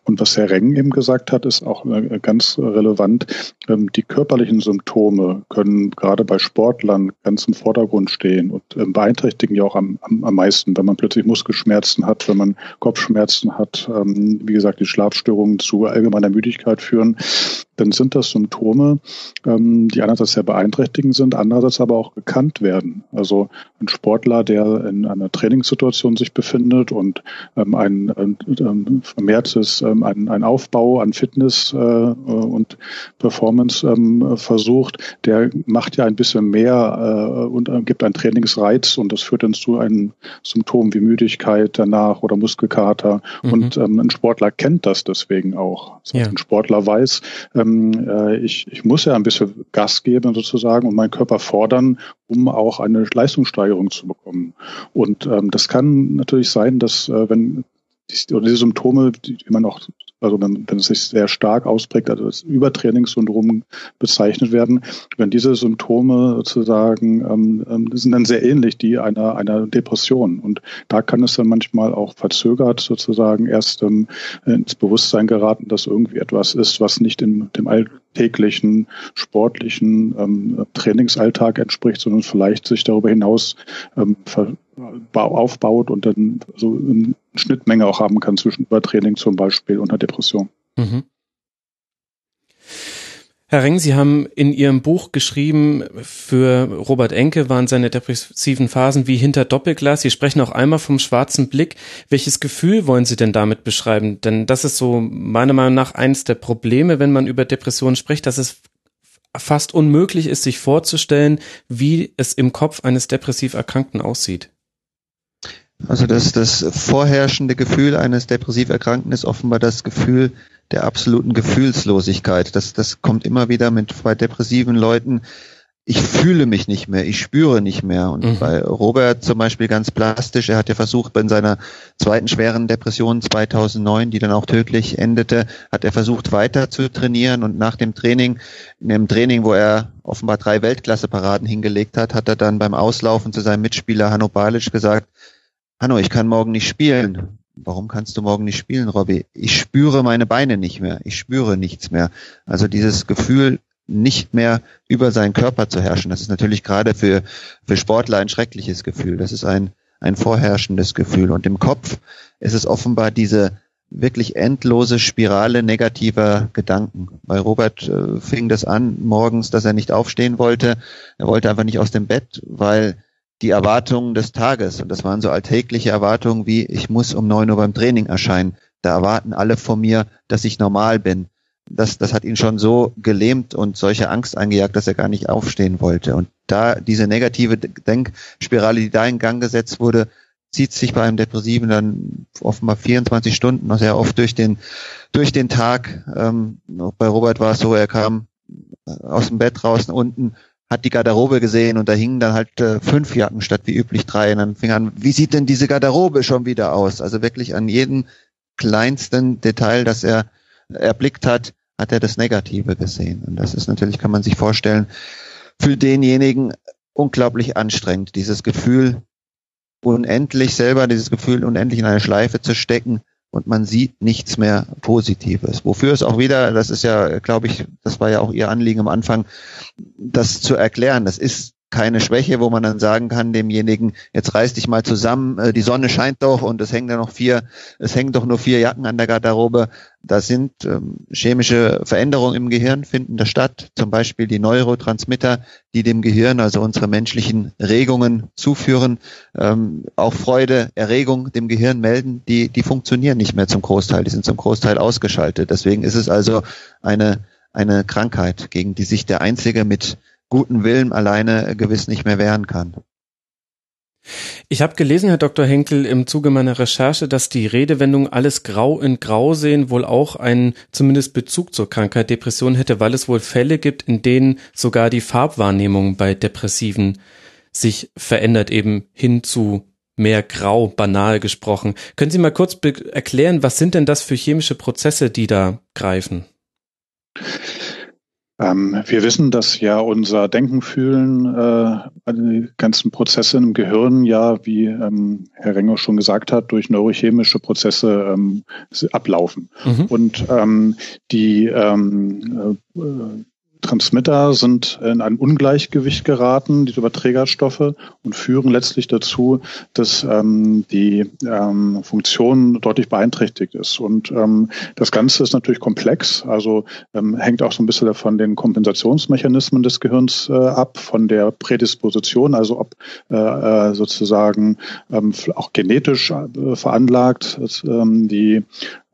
Und 0.05 0.21
was 0.21 0.37
Herr 0.37 0.51
Reng 0.51 0.77
eben 0.77 0.91
gesagt 0.91 1.33
hat, 1.33 1.47
ist 1.47 1.67
auch 1.67 1.87
äh, 1.87 2.19
ganz 2.21 2.59
relevant. 2.59 3.27
Ähm, 3.69 3.91
die 3.93 4.03
körperlichen 4.03 4.61
Symptome 4.61 5.43
können 5.49 5.91
gerade 5.91 6.25
bei 6.25 6.39
Sportlern 6.39 7.13
ganz 7.23 7.47
im 7.47 7.55
Vordergrund 7.55 8.11
stehen 8.11 8.51
und 8.51 8.63
ähm, 8.77 8.93
beeinträchtigen 8.93 9.57
ja 9.57 9.65
auch 9.65 9.77
am, 9.77 9.99
am, 10.03 10.25
am 10.25 10.35
meisten, 10.35 10.77
wenn 10.77 10.87
man 10.87 10.97
plötzlich 10.97 11.25
Muskelschmerzen 11.25 12.07
hat, 12.07 12.29
wenn 12.29 12.37
man 12.37 12.57
Kopfschmerzen 12.81 13.57
hat, 13.57 13.89
ähm, 13.95 14.41
wie 14.45 14.53
gesagt, 14.53 14.81
die 14.81 14.87
Schlafstörungen 14.87 15.59
zu 15.59 15.87
allgemeiner 15.87 16.29
Müdigkeit 16.29 16.83
führen. 16.83 17.17
Dann 17.77 17.93
sind 17.93 18.15
das 18.15 18.31
Symptome, 18.31 18.99
ähm, 19.47 19.89
die 19.89 20.03
einerseits 20.03 20.33
sehr 20.33 20.43
beeinträchtigend 20.43 21.15
sind, 21.15 21.35
andererseits 21.35 21.81
aber 21.81 21.97
auch 21.97 22.15
gekannt 22.15 22.61
werden. 22.61 23.05
Also 23.13 23.49
ein 23.81 23.89
Sportler, 23.89 24.45
der 24.45 24.85
in 24.85 25.07
einer 25.07 25.31
Trainingssituation 25.31 26.17
sich 26.17 26.33
befindet 26.33 26.93
und 26.93 27.23
ähm, 27.57 27.75
ein, 27.75 28.11
ein, 28.11 28.37
ein 28.47 29.01
vermehrtes, 29.03 29.83
ähm, 29.83 30.03
ein, 30.03 30.29
ein 30.29 30.45
Aufbau 30.45 31.01
an 31.01 31.13
Fitness 31.13 31.73
äh, 31.73 31.77
und 31.77 32.77
Performance 33.19 33.87
ähm, 33.87 34.37
versucht, 34.37 34.99
der 35.25 35.51
macht 35.67 35.97
ja 35.97 36.05
ein 36.05 36.17
bisschen 36.17 36.51
mehr 36.51 37.45
äh, 37.45 37.47
und 37.47 37.69
äh, 37.69 37.83
gibt 37.83 38.05
einen 38.05 38.15
Trainingsreiz 38.15 38.99
und 38.99 39.13
das 39.13 39.23
führt 39.23 39.43
dann 39.43 39.55
zu 39.55 39.79
einem 39.79 40.13
Symptom 40.43 40.93
wie 40.95 41.01
Müdigkeit 41.01 41.79
danach 41.79 42.23
oder 42.23 42.37
Muskelkater. 42.37 43.23
Mhm. 43.43 43.53
Und 43.53 43.77
ähm, 43.77 43.99
ein 43.99 44.11
Sportler 44.11 44.51
kennt 44.51 44.87
das 44.87 45.05
deswegen 45.05 45.57
auch. 45.57 46.01
Das 46.03 46.15
heißt, 46.15 46.27
ja. 46.27 46.31
Ein 46.31 46.39
Sportler 46.39 46.87
weiß, 46.87 47.23
ähm, 47.63 48.09
äh, 48.09 48.37
ich, 48.37 48.67
ich 48.71 48.85
muss 48.85 49.05
ja 49.05 49.15
ein 49.15 49.23
bisschen 49.23 49.65
Gas 49.73 50.03
geben 50.03 50.35
sozusagen 50.35 50.87
und 50.87 50.95
meinen 50.95 51.11
Körper 51.11 51.39
fordern, 51.39 51.99
um 52.27 52.49
auch 52.49 52.81
eine 52.81 53.07
Leistungssteigerung 53.13 53.91
zu 53.91 54.07
bekommen. 54.07 54.55
Und 54.93 55.27
ähm, 55.27 55.51
das 55.51 55.69
kann 55.69 56.15
natürlich 56.17 56.51
sein, 56.51 56.79
dass 56.79 57.09
äh, 57.09 57.29
wenn 57.31 57.65
die, 58.11 58.35
oder 58.35 58.45
diese 58.45 58.59
Symptome, 58.59 59.13
die, 59.13 59.39
man 59.49 59.65
auch 59.65 59.81
also 60.23 60.41
wenn, 60.41 60.65
wenn 60.67 60.79
es 60.79 60.87
sich 60.87 61.03
sehr 61.03 61.29
stark 61.29 61.67
ausprägt, 61.67 62.11
also 62.11 62.25
als 62.25 62.43
Übertrainingssyndrom 62.43 63.65
bezeichnet 63.99 64.53
werden, 64.53 64.83
wenn 65.17 65.31
diese 65.31 65.55
Symptome 65.55 66.35
sozusagen 66.37 67.21
ähm, 67.21 67.67
ähm, 67.69 67.91
sind 67.93 68.13
dann 68.13 68.25
sehr 68.25 68.43
ähnlich 68.43 68.79
die 68.79 68.99
einer, 68.99 69.37
einer 69.37 69.67
Depression. 69.67 70.39
Und 70.39 70.63
da 70.89 71.03
kann 71.03 71.23
es 71.23 71.37
dann 71.37 71.49
manchmal 71.49 71.95
auch 71.95 72.15
verzögert 72.15 72.81
sozusagen 72.81 73.47
erst 73.47 73.83
ähm, 73.83 74.07
ins 74.47 74.75
Bewusstsein 74.75 75.27
geraten, 75.27 75.69
dass 75.69 75.87
irgendwie 75.87 76.19
etwas 76.19 76.55
ist, 76.55 76.81
was 76.81 77.01
nicht 77.01 77.23
in 77.23 77.51
dem 77.57 77.69
alltäglichen 77.69 78.87
sportlichen 79.15 80.15
ähm, 80.19 80.67
Trainingsalltag 80.75 81.59
entspricht, 81.59 82.01
sondern 82.01 82.23
vielleicht 82.23 82.67
sich 82.67 82.85
darüber 82.85 83.11
hinaus 83.11 83.57
ähm, 83.97 84.17
aufbaut 85.13 85.91
und 85.91 86.07
dann 86.07 86.41
so 86.57 86.71
eine 86.77 87.15
Schnittmenge 87.35 87.87
auch 87.87 88.01
haben 88.01 88.21
kann 88.21 88.37
zwischen 88.37 88.65
Übertraining 88.65 89.17
zum 89.17 89.37
Beispiel 89.37 89.79
und 89.79 89.91
einer 89.91 89.99
Depression. 89.99 90.49
Mhm. 90.77 91.05
Herr 93.53 93.65
Reng, 93.65 93.79
Sie 93.79 93.93
haben 93.93 94.27
in 94.35 94.55
Ihrem 94.55 94.81
Buch 94.81 95.13
geschrieben, 95.13 95.85
für 96.01 96.73
Robert 96.73 97.13
Enke 97.13 97.51
waren 97.51 97.67
seine 97.67 97.91
depressiven 97.91 98.67
Phasen 98.67 99.07
wie 99.07 99.19
hinter 99.19 99.45
Doppelglas. 99.45 100.01
Sie 100.01 100.11
sprechen 100.11 100.41
auch 100.41 100.53
einmal 100.53 100.79
vom 100.79 100.99
schwarzen 100.99 101.51
Blick. 101.51 101.77
Welches 102.09 102.41
Gefühl 102.41 102.87
wollen 102.87 103.05
Sie 103.05 103.17
denn 103.17 103.35
damit 103.35 103.63
beschreiben? 103.63 104.23
Denn 104.23 104.47
das 104.47 104.65
ist 104.65 104.79
so 104.79 105.03
meiner 105.03 105.53
Meinung 105.53 105.75
nach 105.75 105.93
eines 105.95 106.25
der 106.25 106.37
Probleme, 106.37 106.99
wenn 106.99 107.13
man 107.13 107.27
über 107.27 107.45
Depressionen 107.45 107.95
spricht, 107.95 108.25
dass 108.25 108.39
es 108.39 108.63
fast 109.37 109.75
unmöglich 109.75 110.29
ist, 110.29 110.45
sich 110.45 110.59
vorzustellen, 110.59 111.39
wie 111.69 112.15
es 112.17 112.33
im 112.33 112.53
Kopf 112.55 112.85
eines 112.85 113.07
depressiv 113.07 113.53
Erkrankten 113.53 114.01
aussieht. 114.01 114.49
Also 115.89 116.07
das, 116.07 116.33
das 116.33 116.65
vorherrschende 116.71 117.57
Gefühl 117.57 117.97
eines 117.97 118.27
depressiv 118.27 118.69
Erkrankten 118.69 119.13
ist 119.13 119.25
offenbar 119.25 119.59
das 119.59 119.85
Gefühl 119.85 120.33
der 120.71 120.85
absoluten 120.85 121.35
Gefühlslosigkeit. 121.35 122.55
Das, 122.57 122.73
das 122.73 123.03
kommt 123.03 123.25
immer 123.25 123.49
wieder 123.49 123.71
mit 123.71 124.03
bei 124.03 124.15
depressiven 124.15 124.75
Leuten. 124.75 125.23
Ich 125.85 126.01
fühle 126.01 126.47
mich 126.47 126.69
nicht 126.69 126.87
mehr, 126.87 127.05
ich 127.05 127.19
spüre 127.19 127.61
nicht 127.61 127.83
mehr. 127.83 128.11
Und 128.11 128.25
mhm. 128.25 128.39
bei 128.39 128.63
Robert 128.63 129.25
zum 129.25 129.39
Beispiel 129.39 129.67
ganz 129.67 129.91
plastisch, 129.91 130.49
er 130.49 130.57
hat 130.57 130.69
ja 130.69 130.77
versucht, 130.77 131.13
bei 131.13 131.27
seiner 131.27 131.59
zweiten 131.99 132.29
schweren 132.29 132.69
Depression 132.69 133.21
2009, 133.21 134.11
die 134.11 134.21
dann 134.21 134.31
auch 134.31 134.47
tödlich 134.47 134.99
endete, 134.99 135.47
hat 135.73 135.85
er 135.85 135.91
versucht 135.91 136.31
weiter 136.31 136.71
zu 136.71 136.89
trainieren 136.89 137.43
und 137.43 137.59
nach 137.59 137.75
dem 137.75 137.95
Training, 137.95 138.39
in 138.81 138.93
einem 138.93 139.09
Training, 139.09 139.43
wo 139.43 139.55
er 139.55 139.91
offenbar 140.05 140.39
drei 140.39 140.63
Weltklasse-Paraden 140.63 141.49
hingelegt 141.49 141.97
hat, 141.97 142.15
hat 142.15 142.29
er 142.29 142.37
dann 142.37 142.61
beim 142.61 142.75
Auslaufen 142.75 143.33
zu 143.33 143.41
seinem 143.41 143.63
Mitspieler 143.63 144.13
Hanno 144.13 144.29
Balic 144.29 144.71
gesagt, 144.71 145.09
Hanno, 145.83 145.99
ich 145.99 146.11
kann 146.11 146.29
morgen 146.29 146.53
nicht 146.53 146.69
spielen. 146.69 147.39
Warum 147.57 147.89
kannst 147.89 148.17
du 148.17 148.23
morgen 148.23 148.45
nicht 148.45 148.57
spielen, 148.57 148.89
Robby? 148.89 149.27
Ich 149.35 149.59
spüre 149.59 150.05
meine 150.05 150.27
Beine 150.27 150.57
nicht 150.57 150.81
mehr. 150.81 151.01
Ich 151.03 151.19
spüre 151.19 151.57
nichts 151.57 151.91
mehr. 151.91 152.13
Also 152.47 152.69
dieses 152.69 153.09
Gefühl, 153.09 153.59
nicht 153.89 154.33
mehr 154.33 154.63
über 154.87 155.11
seinen 155.11 155.33
Körper 155.33 155.69
zu 155.69 155.81
herrschen, 155.81 156.09
das 156.11 156.21
ist 156.21 156.29
natürlich 156.29 156.63
gerade 156.63 156.95
für, 156.95 157.25
für 157.67 157.77
Sportler 157.77 158.19
ein 158.19 158.29
schreckliches 158.29 158.85
Gefühl. 158.85 159.17
Das 159.17 159.33
ist 159.33 159.45
ein, 159.45 159.73
ein 159.99 160.15
vorherrschendes 160.15 160.95
Gefühl. 160.95 161.33
Und 161.33 161.47
im 161.47 161.59
Kopf 161.59 161.99
ist 162.39 162.55
es 162.55 162.65
offenbar 162.65 163.11
diese 163.11 163.59
wirklich 163.91 164.37
endlose 164.37 165.01
Spirale 165.01 165.65
negativer 165.65 166.49
Gedanken. 166.53 167.09
Bei 167.25 167.41
Robert 167.41 167.89
äh, 167.89 168.21
fing 168.21 168.49
das 168.49 168.65
an 168.65 168.99
morgens, 169.01 169.51
dass 169.51 169.65
er 169.65 169.73
nicht 169.73 169.91
aufstehen 169.91 170.39
wollte. 170.39 170.77
Er 171.19 171.27
wollte 171.27 171.51
einfach 171.51 171.65
nicht 171.65 171.81
aus 171.81 171.91
dem 171.91 172.07
Bett, 172.07 172.41
weil 172.47 172.99
die 173.43 173.51
Erwartungen 173.51 174.15
des 174.15 174.33
Tages. 174.33 174.81
Und 174.81 174.89
das 174.89 175.05
waren 175.05 175.21
so 175.21 175.31
alltägliche 175.31 175.91
Erwartungen 175.91 176.47
wie, 176.47 176.65
ich 176.65 176.89
muss 176.89 177.13
um 177.13 177.27
neun 177.27 177.51
Uhr 177.51 177.57
beim 177.57 177.75
Training 177.75 178.07
erscheinen. 178.07 178.57
Da 178.83 178.91
erwarten 178.91 179.33
alle 179.33 179.57
von 179.57 179.81
mir, 179.81 180.07
dass 180.29 180.45
ich 180.45 180.59
normal 180.59 180.99
bin. 180.99 181.27
Das, 181.69 181.99
das 181.99 182.13
hat 182.13 182.25
ihn 182.25 182.37
schon 182.37 182.59
so 182.59 182.93
gelähmt 182.97 183.55
und 183.55 183.77
solche 183.77 184.09
Angst 184.11 184.37
eingejagt, 184.37 184.77
dass 184.77 184.89
er 184.89 184.95
gar 184.95 185.09
nicht 185.09 185.29
aufstehen 185.29 185.81
wollte. 185.81 186.17
Und 186.17 186.29
da 186.47 186.77
diese 186.77 187.07
negative 187.07 187.57
Denkspirale, 187.57 188.81
die 188.81 188.91
da 188.91 189.07
in 189.07 189.19
Gang 189.19 189.41
gesetzt 189.41 189.81
wurde, 189.81 190.09
zieht 190.51 190.73
sich 190.73 190.93
bei 190.93 191.03
einem 191.03 191.17
Depressiven 191.17 191.69
dann 191.69 192.27
offenbar 192.41 192.77
24 192.77 193.35
Stunden, 193.35 193.77
sehr 193.79 193.97
oft 193.97 194.19
durch 194.19 194.35
den, 194.35 194.59
durch 195.13 195.33
den 195.33 195.49
Tag. 195.49 196.05
Ähm, 196.15 196.61
bei 196.99 197.09
Robert 197.09 197.41
war 197.41 197.53
es 197.53 197.61
so, 197.61 197.75
er 197.75 197.87
kam 197.87 198.27
aus 198.85 199.29
dem 199.29 199.39
Bett 199.39 199.63
draußen 199.63 199.95
unten, 199.95 200.35
hat 200.73 200.85
die 200.85 200.91
Garderobe 200.91 201.41
gesehen 201.41 201.79
und 201.79 201.89
da 201.89 201.93
hingen 201.93 202.19
dann 202.19 202.33
halt 202.33 202.61
äh, 202.61 202.81
fünf 202.81 203.15
Jacken 203.15 203.41
statt 203.41 203.63
wie 203.67 203.77
üblich 203.77 204.07
drei. 204.07 204.33
Und 204.33 204.39
dann 204.39 204.57
fing 204.57 204.73
an, 204.73 204.93
wie 204.97 205.13
sieht 205.13 205.35
denn 205.35 205.47
diese 205.47 205.69
Garderobe 205.69 206.25
schon 206.25 206.47
wieder 206.47 206.75
aus? 206.75 207.01
Also 207.01 207.23
wirklich 207.23 207.55
an 207.55 207.69
jedem 207.69 208.07
kleinsten 208.57 209.41
Detail, 209.41 209.85
das 209.85 210.03
er 210.03 210.27
erblickt 210.73 211.27
hat, 211.27 211.55
hat 211.79 211.93
er 211.93 212.01
das 212.01 212.17
Negative 212.17 212.75
gesehen. 212.75 213.23
Und 213.27 213.37
das 213.37 213.55
ist 213.55 213.69
natürlich, 213.69 213.99
kann 213.99 214.11
man 214.11 214.23
sich 214.23 214.37
vorstellen, 214.37 214.87
für 215.61 215.77
denjenigen 215.77 216.55
unglaublich 216.93 217.57
anstrengend, 217.57 218.15
dieses 218.15 218.43
Gefühl 218.43 219.03
unendlich 219.85 220.55
selber, 220.55 220.87
dieses 220.87 221.11
Gefühl 221.11 221.45
unendlich 221.45 221.81
in 221.81 221.87
eine 221.87 222.01
Schleife 222.01 222.41
zu 222.41 222.55
stecken 222.55 223.03
und 223.33 223.47
man 223.47 223.65
sieht 223.65 224.01
nichts 224.03 224.37
mehr 224.37 224.67
Positives. 224.83 225.65
Wofür 225.65 225.93
es 225.93 226.03
auch 226.03 226.19
wieder, 226.19 226.53
das 226.53 226.69
ist 226.71 226.85
ja, 226.85 227.19
glaube 227.19 227.47
ich, 227.47 227.65
das 227.83 227.99
war 227.99 228.11
ja 228.11 228.21
auch 228.21 228.31
Ihr 228.31 228.51
Anliegen 228.51 228.81
am 228.81 228.89
Anfang, 228.89 229.25
das 229.97 230.43
zu 230.43 230.55
erklären. 230.55 231.07
Das 231.07 231.17
ist 231.17 231.55
keine 231.73 232.01
Schwäche, 232.01 232.39
wo 232.39 232.51
man 232.51 232.63
dann 232.63 232.79
sagen 232.79 233.09
kann 233.09 233.33
demjenigen, 233.33 233.95
jetzt 234.13 234.35
reiß 234.35 234.53
dich 234.53 234.69
mal 234.69 234.85
zusammen, 234.85 235.39
äh, 235.39 235.53
die 235.53 235.63
Sonne 235.63 235.89
scheint 235.89 236.23
doch 236.23 236.43
und 236.43 236.61
es 236.61 236.73
hängen 236.73 236.87
da 236.87 236.97
noch 236.97 237.11
vier, 237.11 237.43
es 237.81 237.97
hängen 237.97 238.13
doch 238.13 238.27
nur 238.27 238.39
vier 238.39 238.61
Jacken 238.61 238.87
an 238.87 238.99
der 238.99 239.09
Garderobe. 239.09 239.69
Da 240.05 240.21
sind 240.21 240.53
ähm, 240.65 240.99
chemische 241.11 241.81
Veränderungen 241.85 242.37
im 242.37 242.51
Gehirn 242.51 242.85
finden 242.85 243.17
da 243.17 243.25
statt, 243.25 243.71
zum 243.75 243.91
Beispiel 243.91 244.27
die 244.27 244.39
Neurotransmitter, 244.39 245.41
die 245.75 245.83
dem 245.83 246.03
Gehirn, 246.03 246.41
also 246.41 246.61
unsere 246.61 246.89
menschlichen 246.89 247.53
Regungen 247.59 248.29
zuführen, 248.37 248.99
ähm, 249.37 249.85
auch 249.97 250.13
Freude, 250.13 250.71
Erregung 250.75 251.33
dem 251.33 251.49
Gehirn 251.49 251.81
melden, 251.81 252.23
die, 252.29 252.49
die 252.49 252.63
funktionieren 252.63 253.17
nicht 253.17 253.35
mehr 253.35 253.49
zum 253.49 253.63
Großteil, 253.63 254.05
die 254.05 254.11
sind 254.11 254.25
zum 254.25 254.37
Großteil 254.37 254.77
ausgeschaltet. 254.77 255.51
Deswegen 255.51 255.85
ist 255.85 255.95
es 255.95 256.11
also 256.11 256.43
eine, 256.83 257.21
eine 257.55 257.83
Krankheit, 257.85 258.51
gegen 258.51 258.75
die 258.75 258.85
sich 258.85 259.07
der 259.07 259.23
Einzige 259.23 259.65
mit 259.65 259.97
guten 260.33 260.65
Willen 260.65 260.95
alleine 260.95 261.55
gewiss 261.57 261.89
nicht 261.89 262.07
mehr 262.07 262.17
wehren 262.17 262.47
kann. 262.47 262.75
Ich 264.49 264.63
habe 264.63 264.77
gelesen, 264.77 265.11
Herr 265.11 265.19
Dr. 265.19 265.45
Henkel, 265.45 265.85
im 265.85 266.07
Zuge 266.07 266.31
meiner 266.31 266.59
Recherche, 266.59 267.07
dass 267.07 267.29
die 267.29 267.47
Redewendung 267.47 268.09
alles 268.09 268.43
grau 268.43 268.81
in 268.81 268.99
grau 268.99 269.35
sehen 269.35 269.69
wohl 269.69 269.85
auch 269.85 270.17
einen 270.17 270.55
zumindest 270.73 271.13
Bezug 271.13 271.55
zur 271.55 271.69
Krankheit 271.69 272.09
Depression 272.09 272.55
hätte, 272.55 272.81
weil 272.81 272.95
es 272.95 273.09
wohl 273.09 273.21
Fälle 273.21 273.59
gibt, 273.59 273.83
in 273.83 274.01
denen 274.01 274.39
sogar 274.55 274.89
die 274.89 275.03
Farbwahrnehmung 275.03 275.97
bei 275.99 276.15
Depressiven 276.15 276.99
sich 277.53 277.91
verändert, 277.95 278.51
eben 278.51 278.89
hin 278.95 279.23
zu 279.23 279.69
mehr 279.97 280.23
grau, 280.23 280.67
banal 280.67 281.21
gesprochen. 281.21 281.75
Können 281.97 282.11
Sie 282.11 282.19
mal 282.19 282.33
kurz 282.33 282.57
erklären, 282.91 283.43
was 283.43 283.59
sind 283.59 283.75
denn 283.75 283.85
das 283.85 284.01
für 284.01 284.15
chemische 284.15 284.55
Prozesse, 284.55 285.11
die 285.11 285.27
da 285.27 285.61
greifen? 285.75 286.25
Ähm, 288.43 288.83
wir 288.87 289.03
wissen, 289.03 289.31
dass 289.31 289.61
ja 289.61 289.79
unser 289.79 290.29
Denken, 290.29 290.63
Fühlen, 290.63 291.27
äh, 291.27 292.13
die 292.13 292.49
ganzen 292.57 292.91
Prozesse 292.91 293.37
im 293.39 293.55
Gehirn 293.55 294.05
ja, 294.05 294.45
wie 294.45 294.67
ähm, 294.67 295.25
Herr 295.35 295.55
Renger 295.55 295.77
schon 295.77 295.97
gesagt 295.97 296.33
hat, 296.33 296.53
durch 296.53 296.71
neurochemische 296.71 297.39
Prozesse 297.39 298.15
ähm, 298.15 298.45
ablaufen. 298.93 299.51
Mhm. 299.65 299.87
Und 299.87 300.25
ähm, 300.29 300.77
die 301.11 301.47
ähm, 301.47 302.59
äh, 302.75 303.25
Transmitter 303.63 304.35
sind 304.35 304.79
in 304.83 305.01
ein 305.01 305.17
Ungleichgewicht 305.17 306.05
geraten, 306.05 306.67
diese 306.67 306.81
Überträgerstoffe, 306.81 307.75
und 308.03 308.15
führen 308.15 308.51
letztlich 308.51 308.89
dazu, 308.89 309.41
dass 309.73 310.05
ähm, 310.05 310.67
die 310.71 311.11
ähm, 311.25 311.83
Funktion 311.83 312.61
deutlich 312.61 312.89
beeinträchtigt 312.89 313.55
ist. 313.55 313.81
Und 313.81 314.11
ähm, 314.11 314.51
das 314.75 314.91
Ganze 314.91 315.23
ist 315.23 315.33
natürlich 315.33 315.61
komplex, 315.61 316.25
also 316.27 316.65
ähm, 316.93 317.17
hängt 317.17 317.43
auch 317.43 317.53
so 317.53 317.63
ein 317.63 317.67
bisschen 317.67 317.95
von 317.95 318.19
den 318.19 318.37
Kompensationsmechanismen 318.37 319.63
des 319.63 319.81
Gehirns 319.81 320.29
äh, 320.29 320.35
ab, 320.35 320.77
von 320.79 321.09
der 321.09 321.31
Prädisposition, 321.31 322.35
also 322.35 322.59
ob 322.61 322.75
äh, 323.11 323.17
äh 323.17 323.75
sozusagen 323.75 324.59
ähm, 324.91 325.13
auch 325.35 325.53
genetisch 325.53 326.11
äh, 326.11 326.57
veranlagt, 326.57 327.39
dass, 327.41 327.63
ähm, 327.65 328.09
die 328.09 328.43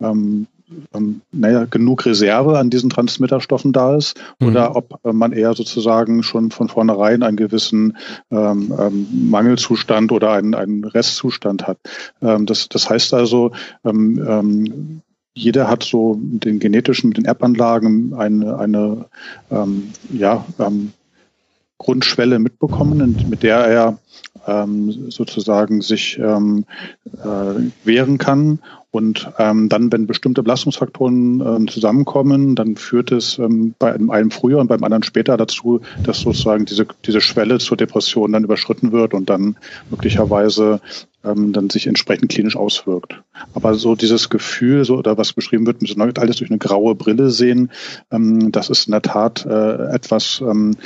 ähm, 0.00 0.46
ähm, 0.94 1.22
naja, 1.32 1.64
genug 1.64 2.06
Reserve 2.06 2.58
an 2.58 2.70
diesen 2.70 2.90
Transmitterstoffen 2.90 3.72
da 3.72 3.96
ist 3.96 4.20
mhm. 4.38 4.48
oder 4.48 4.76
ob 4.76 5.00
äh, 5.04 5.12
man 5.12 5.32
eher 5.32 5.54
sozusagen 5.54 6.22
schon 6.22 6.50
von 6.50 6.68
vornherein 6.68 7.22
einen 7.22 7.36
gewissen 7.36 7.96
ähm, 8.30 8.72
ähm, 8.78 9.06
Mangelzustand 9.30 10.12
oder 10.12 10.32
einen, 10.32 10.54
einen 10.54 10.84
Restzustand 10.84 11.66
hat. 11.66 11.78
Ähm, 12.22 12.46
das, 12.46 12.68
das 12.68 12.88
heißt 12.90 13.14
also, 13.14 13.52
ähm, 13.84 14.24
ähm, 14.26 15.00
jeder 15.34 15.68
hat 15.68 15.84
so 15.84 16.18
den 16.20 16.58
genetischen, 16.58 17.08
mit 17.08 17.18
den 17.18 17.24
Erbanlagen 17.24 18.12
eine, 18.14 18.58
eine 18.58 19.04
ja, 20.10 20.44
Grundschwelle 21.78 22.40
mitbekommen, 22.40 23.24
mit 23.30 23.44
der 23.44 23.58
er 23.58 23.98
sozusagen 25.10 25.80
sich 25.80 26.18
ähm, 26.18 26.64
äh, 27.22 27.70
wehren 27.84 28.18
kann 28.18 28.58
und 28.90 29.30
ähm, 29.38 29.68
dann, 29.68 29.92
wenn 29.92 30.06
bestimmte 30.06 30.42
Belastungsfaktoren 30.42 31.40
ähm, 31.40 31.68
zusammenkommen, 31.68 32.54
dann 32.54 32.76
führt 32.76 33.12
es 33.12 33.38
ähm, 33.38 33.74
bei 33.78 33.92
einem 33.92 34.30
früher 34.30 34.58
und 34.58 34.68
beim 34.68 34.82
anderen 34.82 35.02
später 35.02 35.36
dazu, 35.36 35.82
dass 36.02 36.20
sozusagen 36.20 36.64
diese, 36.64 36.86
diese 37.04 37.20
Schwelle 37.20 37.58
zur 37.58 37.76
Depression 37.76 38.32
dann 38.32 38.44
überschritten 38.44 38.90
wird 38.90 39.12
und 39.12 39.28
dann 39.28 39.56
möglicherweise 39.90 40.80
ähm, 41.22 41.52
dann 41.52 41.68
sich 41.68 41.86
entsprechend 41.86 42.30
klinisch 42.30 42.56
auswirkt. 42.56 43.22
Aber 43.52 43.74
so 43.74 43.94
dieses 43.94 44.30
Gefühl, 44.30 44.86
so 44.86 44.96
oder 44.96 45.18
was 45.18 45.34
beschrieben 45.34 45.66
wird, 45.66 45.82
mit 45.82 45.90
so 45.90 46.00
alles 46.00 46.36
durch 46.36 46.50
eine 46.50 46.58
graue 46.58 46.94
Brille 46.94 47.30
sehen, 47.30 47.70
ähm, 48.10 48.52
das 48.52 48.70
ist 48.70 48.86
in 48.86 48.92
der 48.92 49.02
Tat 49.02 49.44
äh, 49.44 49.92
etwas, 49.92 50.40
ähm, 50.40 50.76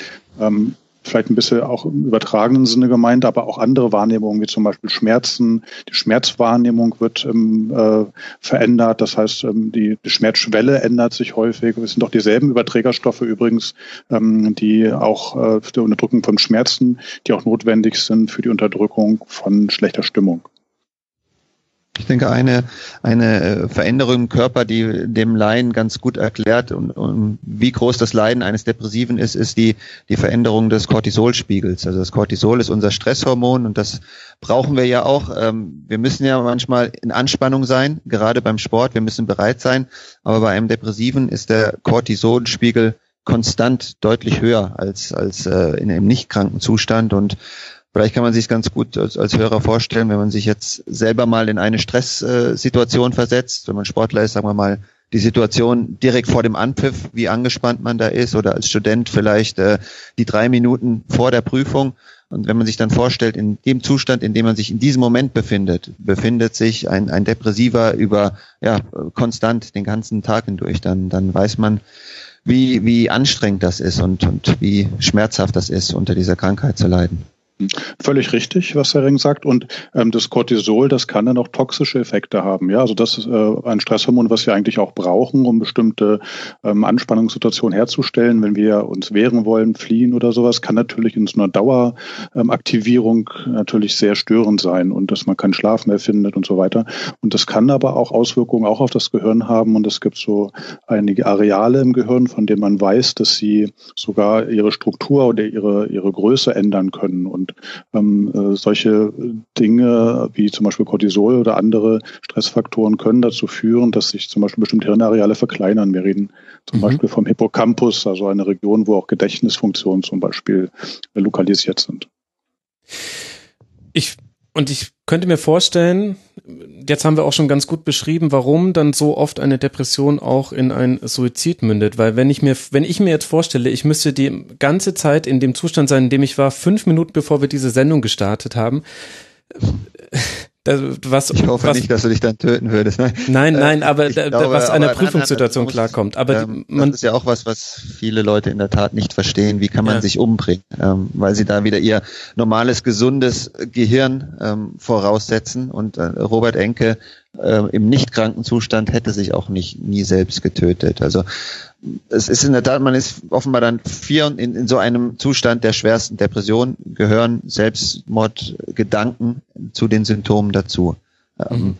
ähm, 0.41 0.75
vielleicht 1.03 1.31
ein 1.31 1.35
bisschen 1.35 1.61
auch 1.63 1.85
im 1.85 2.07
übertragenen 2.07 2.67
Sinne 2.67 2.89
gemeint, 2.89 3.25
aber 3.25 3.47
auch 3.47 3.59
andere 3.59 3.93
Wahrnehmungen, 3.93 4.41
wie 4.41 4.47
zum 4.47 4.65
Beispiel 4.65 4.91
Schmerzen. 4.91 5.65
Die 5.89 5.95
Schmerzwahrnehmung 5.95 6.97
wird 6.99 7.25
ähm, 7.25 7.73
äh, 7.75 8.05
verändert. 8.41 9.01
Das 9.01 9.17
heißt, 9.17 9.45
ähm, 9.45 9.73
die, 9.73 9.99
die, 10.05 10.11
Schmerzschwelle 10.11 10.81
ändert 10.81 11.15
sich 11.15 11.37
häufig. 11.37 11.77
Es 11.79 11.93
sind 11.93 12.05
auch 12.05 12.11
dieselben 12.11 12.51
Überträgerstoffe 12.51 13.23
übrigens, 13.23 13.75
ähm, 14.11 14.55
die 14.55 14.93
auch 14.93 15.37
äh, 15.37 15.61
für 15.61 15.73
die 15.73 15.81
Unterdrückung 15.81 16.23
von 16.23 16.39
Schmerzen, 16.39 17.01
die 17.27 17.33
auch 17.33 17.45
notwendig 17.45 17.97
sind 17.97 18.31
für 18.31 18.43
die 18.43 18.49
Unterdrückung 18.49 19.25
von 19.27 19.71
schlechter 19.71 20.03
Stimmung. 20.03 20.43
Ich 21.99 22.07
denke, 22.07 22.31
eine, 22.31 22.65
eine 23.03 23.41
äh, 23.43 23.69
Veränderung 23.69 24.15
im 24.15 24.29
Körper, 24.31 24.65
die 24.65 25.07
dem 25.07 25.37
Laien 25.37 25.75
ganz 25.75 26.01
gut 26.01 26.17
erklärt, 26.17 26.73
und, 26.73 26.91
und 26.91 27.39
wie 27.43 27.71
groß 27.71 27.99
das 27.99 28.15
Leiden 28.15 28.43
eines 28.43 28.65
Depressiven 28.65 29.19
ist, 29.19 29.35
ist 29.35 29.59
die, 29.59 29.77
die 30.09 30.17
Veränderung 30.17 30.71
des 30.71 30.89
Cortisolspiegels. 30.89 31.87
Also 31.87 31.99
das 31.99 32.11
Cortisol 32.11 32.63
ist 32.63 32.71
unser 32.71 32.91
Stresshormon 32.91 33.67
und 33.67 33.77
das 33.77 34.01
brauchen 34.41 34.75
wir 34.75 34.87
ja 34.87 35.05
auch. 35.05 35.37
Ähm, 35.39 35.85
wir 35.87 35.99
müssen 35.99 36.25
ja 36.25 36.41
manchmal 36.41 36.93
in 37.03 37.13
Anspannung 37.13 37.65
sein, 37.65 38.01
gerade 38.07 38.41
beim 38.41 38.57
Sport. 38.57 38.95
Wir 38.95 39.03
müssen 39.03 39.27
bereit 39.27 39.61
sein. 39.61 39.87
Aber 40.25 40.41
bei 40.41 40.51
einem 40.51 40.69
Depressiven 40.69 41.29
ist 41.29 41.51
der 41.51 41.77
Cortisolspiegel 41.83 42.95
konstant 43.25 44.03
deutlich 44.03 44.41
höher 44.41 44.75
als, 44.79 45.13
als 45.13 45.45
äh, 45.45 45.77
in 45.77 45.91
einem 45.91 46.07
nicht 46.07 46.31
kranken 46.31 46.61
Zustand 46.61 47.13
und 47.13 47.37
Vielleicht 47.93 48.15
kann 48.15 48.23
man 48.23 48.33
sich 48.33 48.49
ganz 48.49 48.71
gut 48.73 48.97
als, 48.97 49.19
als 49.19 49.37
Hörer 49.37 49.61
vorstellen, 49.61 50.09
wenn 50.09 50.17
man 50.17 50.31
sich 50.31 50.47
jetzt 50.47 50.83
selber 50.87 51.27
mal 51.27 51.49
in 51.49 51.59
eine 51.59 51.79
Stresssituation 51.79 53.13
versetzt, 53.13 53.69
wenn 53.69 53.77
man 53.77 53.85
Sportler 53.85 54.23
ist, 54.23 54.33
sagen 54.33 54.47
wir 54.47 54.55
mal, 54.55 54.79
die 55.13 55.19
Situation 55.19 55.99
direkt 56.03 56.29
vor 56.29 56.43
dem 56.43 56.57
Anpfiff, 56.57 57.11
wie 57.13 57.29
angespannt 57.29 57.83
man 57.83 57.99
da 57.99 58.09
ist, 58.09 58.35
oder 58.35 58.55
als 58.55 58.69
Student 58.69 59.11
vielleicht 59.11 59.59
äh, 59.59 59.79
die 60.19 60.25
drei 60.25 60.49
Minuten 60.49 61.05
vor 61.09 61.31
der 61.31 61.43
Prüfung. 61.43 61.93
Und 62.31 62.47
wenn 62.47 62.57
man 62.57 62.67
sich 62.67 62.79
dann 62.79 62.89
vorstellt, 62.89 63.37
in 63.37 63.59
dem 63.67 63.83
Zustand, 63.83 64.23
in 64.23 64.33
dem 64.33 64.47
man 64.47 64.57
sich 64.57 64.71
in 64.71 64.79
diesem 64.79 65.01
Moment 65.01 65.35
befindet, 65.35 65.91
befindet 65.99 66.55
sich 66.55 66.89
ein, 66.89 67.11
ein 67.11 67.27
Depressiver 67.27 67.93
über 67.93 68.39
ja 68.63 68.81
konstant 69.13 69.75
den 69.75 69.85
ganzen 69.85 70.23
Tag 70.23 70.47
hindurch, 70.47 70.81
dann, 70.81 71.11
dann 71.11 71.35
weiß 71.35 71.59
man, 71.59 71.83
wie, 72.43 72.87
wie 72.87 73.11
anstrengend 73.11 73.63
das 73.63 73.81
ist 73.81 74.01
und, 74.01 74.25
und 74.25 74.57
wie 74.61 74.89
schmerzhaft 74.99 75.55
das 75.57 75.69
ist, 75.69 75.93
unter 75.93 76.15
dieser 76.15 76.37
Krankheit 76.37 76.79
zu 76.79 76.87
leiden. 76.87 77.23
Völlig 78.03 78.33
richtig, 78.33 78.75
was 78.77 78.95
Herr 78.95 79.05
Ring 79.05 79.19
sagt. 79.19 79.47
Und 79.47 79.67
ähm, 79.95 80.11
das 80.11 80.31
Cortisol, 80.31 80.89
das 80.89 81.07
kann 81.07 81.27
dann 81.27 81.39
auch 81.39 81.49
toxische 81.49 81.99
Effekte 81.99 82.45
haben. 82.45 82.71
Ja, 82.71 82.81
also 82.81 82.95
das 82.95 83.19
ist 83.19 83.27
äh, 83.27 83.55
ein 83.65 83.81
Stresshormon, 83.81 84.31
was 84.31 84.47
wir 84.47 84.55
eigentlich 84.55 84.79
auch 84.79 84.93
brauchen, 84.93 85.47
um 85.47 85.59
bestimmte 85.59 86.21
ähm, 86.65 86.85
Anspannungssituationen 86.85 87.77
herzustellen. 87.77 88.43
Wenn 88.43 88.57
wir 88.57 88.89
uns 88.89 89.13
wehren 89.13 89.45
wollen, 89.45 89.75
fliehen 89.75 90.15
oder 90.15 90.33
sowas, 90.33 90.63
kann 90.63 90.75
natürlich 90.75 91.17
in 91.17 91.27
so 91.27 91.41
einer 91.41 91.49
Daueraktivierung 91.49 93.31
ähm, 93.47 93.53
natürlich 93.53 93.97
sehr 93.97 94.15
störend 94.15 94.61
sein 94.61 94.93
und 94.93 95.11
dass 95.11 95.27
man 95.27 95.37
keinen 95.37 95.55
Schlaf 95.55 95.87
mehr 95.87 95.99
findet 95.99 96.37
und 96.37 96.47
so 96.47 96.57
weiter. 96.57 96.87
Und 97.21 97.35
das 97.35 97.47
kann 97.47 97.71
aber 97.71 97.97
auch 97.97 98.11
Auswirkungen 98.11 98.67
auch 98.67 98.81
auf 98.81 98.91
das 98.91 99.11
Gehirn 99.11 99.49
haben. 99.49 99.77
Und 99.77 99.87
es 99.87 100.01
gibt 100.01 100.17
so 100.17 100.51
einige 100.87 101.27
Areale 101.27 101.81
im 101.81 101.93
Gehirn, 101.93 102.27
von 102.27 102.47
denen 102.47 102.61
man 102.61 102.81
weiß, 102.81 103.15
dass 103.15 103.37
sie 103.37 103.73
sogar 103.95 104.49
ihre 104.49 104.73
Struktur 104.73 105.27
oder 105.27 105.45
ihre, 105.45 105.87
ihre 105.87 106.11
Größe 106.11 106.55
ändern 106.55 106.91
können. 106.91 107.27
Und 107.27 107.52
ähm, 107.93 108.33
äh, 108.35 108.57
solche 108.57 109.13
Dinge 109.59 110.31
wie 110.35 110.51
zum 110.51 110.65
Beispiel 110.65 110.87
Cortisol 110.87 111.37
oder 111.37 111.57
andere 111.57 112.01
Stressfaktoren 112.23 112.97
können 112.97 113.23
dazu 113.23 113.47
führen, 113.47 113.93
dass 113.93 114.11
sich 114.11 114.29
zum 114.29 114.43
Beispiel 114.43 114.63
bestimmte 114.63 114.89
Hirnareale 114.89 115.35
verkleinern. 115.35 115.95
Wir 115.95 116.05
reden 116.05 116.31
zum 116.67 116.79
mhm. 116.79 116.83
Beispiel 116.83 117.09
vom 117.09 117.27
Hippocampus, 117.27 118.07
also 118.07 118.29
eine 118.29 118.47
Region, 118.47 118.87
wo 118.87 118.97
auch 118.97 119.07
Gedächtnisfunktionen 119.07 120.03
zum 120.03 120.21
Beispiel 120.21 120.71
lokalisiert 121.15 121.81
sind. 121.81 122.09
Ich 123.93 124.17
und 124.55 124.69
ich 124.69 124.93
könnte 125.07 125.27
mir 125.27 125.39
vorstellen, 125.39 126.17
jetzt 126.87 127.05
haben 127.05 127.17
wir 127.17 127.25
auch 127.25 127.33
schon 127.33 127.49
ganz 127.49 127.67
gut 127.67 127.85
beschrieben, 127.85 128.33
warum 128.33 128.75
dann 128.75 128.93
so 128.93 129.17
oft 129.17 129.41
eine 129.41 129.59
Depression 129.59 130.19
auch 130.19 130.53
in 130.53 130.71
ein 130.73 131.01
Suizid 131.03 131.63
mündet. 131.63 131.97
Weil 131.97 132.17
wenn 132.17 132.29
ich 132.29 132.43
mir, 132.43 132.57
wenn 132.71 132.85
ich 132.85 133.01
mir 133.01 133.11
jetzt 133.11 133.25
vorstelle, 133.25 133.71
ich 133.71 133.85
müsste 133.85 134.13
die 134.13 134.45
ganze 134.59 134.93
Zeit 134.93 135.27
in 135.27 135.41
dem 135.41 135.55
Zustand 135.55 135.89
sein, 135.89 136.05
in 136.05 136.11
dem 136.11 136.23
ich 136.23 136.37
war, 136.37 136.51
fünf 136.51 136.87
Minuten 136.87 137.13
bevor 137.13 137.41
wir 137.41 137.49
diese 137.49 137.71
Sendung 137.71 138.03
gestartet 138.03 138.55
haben, 138.55 138.83
was, 140.65 141.31
ich 141.31 141.47
hoffe 141.47 141.67
was, 141.67 141.77
nicht, 141.77 141.91
dass 141.91 142.03
du 142.03 142.09
dich 142.09 142.21
dann 142.21 142.39
töten 142.39 142.71
würdest. 142.71 143.01
Nein, 143.01 143.13
nein, 143.27 143.55
nein 143.55 143.83
aber 143.83 144.09
glaube, 144.11 144.51
was 144.51 144.71
einer 144.71 144.91
Prüfungssituation 144.91 145.65
muss, 145.65 145.73
klarkommt. 145.73 146.17
Aber 146.17 146.43
ähm, 146.43 146.65
man, 146.69 146.91
das 146.91 146.97
ist 146.99 147.03
ja 147.03 147.13
auch 147.13 147.27
was, 147.27 147.47
was 147.47 147.83
viele 147.99 148.23
Leute 148.23 148.51
in 148.51 148.59
der 148.59 148.71
Tat 148.71 148.95
nicht 148.95 149.13
verstehen. 149.13 149.59
Wie 149.59 149.69
kann 149.69 149.85
man 149.85 149.97
ja. 149.97 150.01
sich 150.03 150.21
umbringen? 150.21 150.63
Ähm, 150.81 151.11
weil 151.15 151.35
sie 151.35 151.45
da 151.45 151.65
wieder 151.65 151.79
ihr 151.79 152.03
normales, 152.37 152.85
gesundes 152.85 153.51
Gehirn 153.73 154.39
ähm, 154.41 154.75
voraussetzen. 154.79 155.71
Und 155.71 155.97
äh, 155.97 156.05
Robert 156.05 156.55
Enke 156.55 156.97
äh, 157.39 157.69
im 157.73 157.89
nicht 157.89 158.13
kranken 158.13 158.45
Zustand 158.45 158.93
hätte 158.93 159.13
sich 159.13 159.35
auch 159.35 159.49
nicht 159.49 159.83
nie 159.83 160.05
selbst 160.05 160.43
getötet. 160.43 161.03
Also 161.03 161.25
es 162.09 162.29
ist 162.29 162.45
in 162.45 162.53
der 162.53 162.63
Tat, 162.63 162.81
man 162.81 162.95
ist 162.95 163.23
offenbar 163.31 163.61
dann 163.61 163.81
vier 163.81 164.27
in, 164.27 164.55
in 164.55 164.69
so 164.69 164.79
einem 164.79 165.19
Zustand 165.19 165.65
der 165.65 165.73
schwersten 165.73 166.17
Depression 166.17 166.77
gehören 166.85 167.43
Selbstmordgedanken 167.45 169.43
zu 169.73 169.89
den 169.89 170.05
Symptomen 170.05 170.53
dazu. 170.53 170.97
Ähm, 171.39 171.61
mhm. 171.61 171.77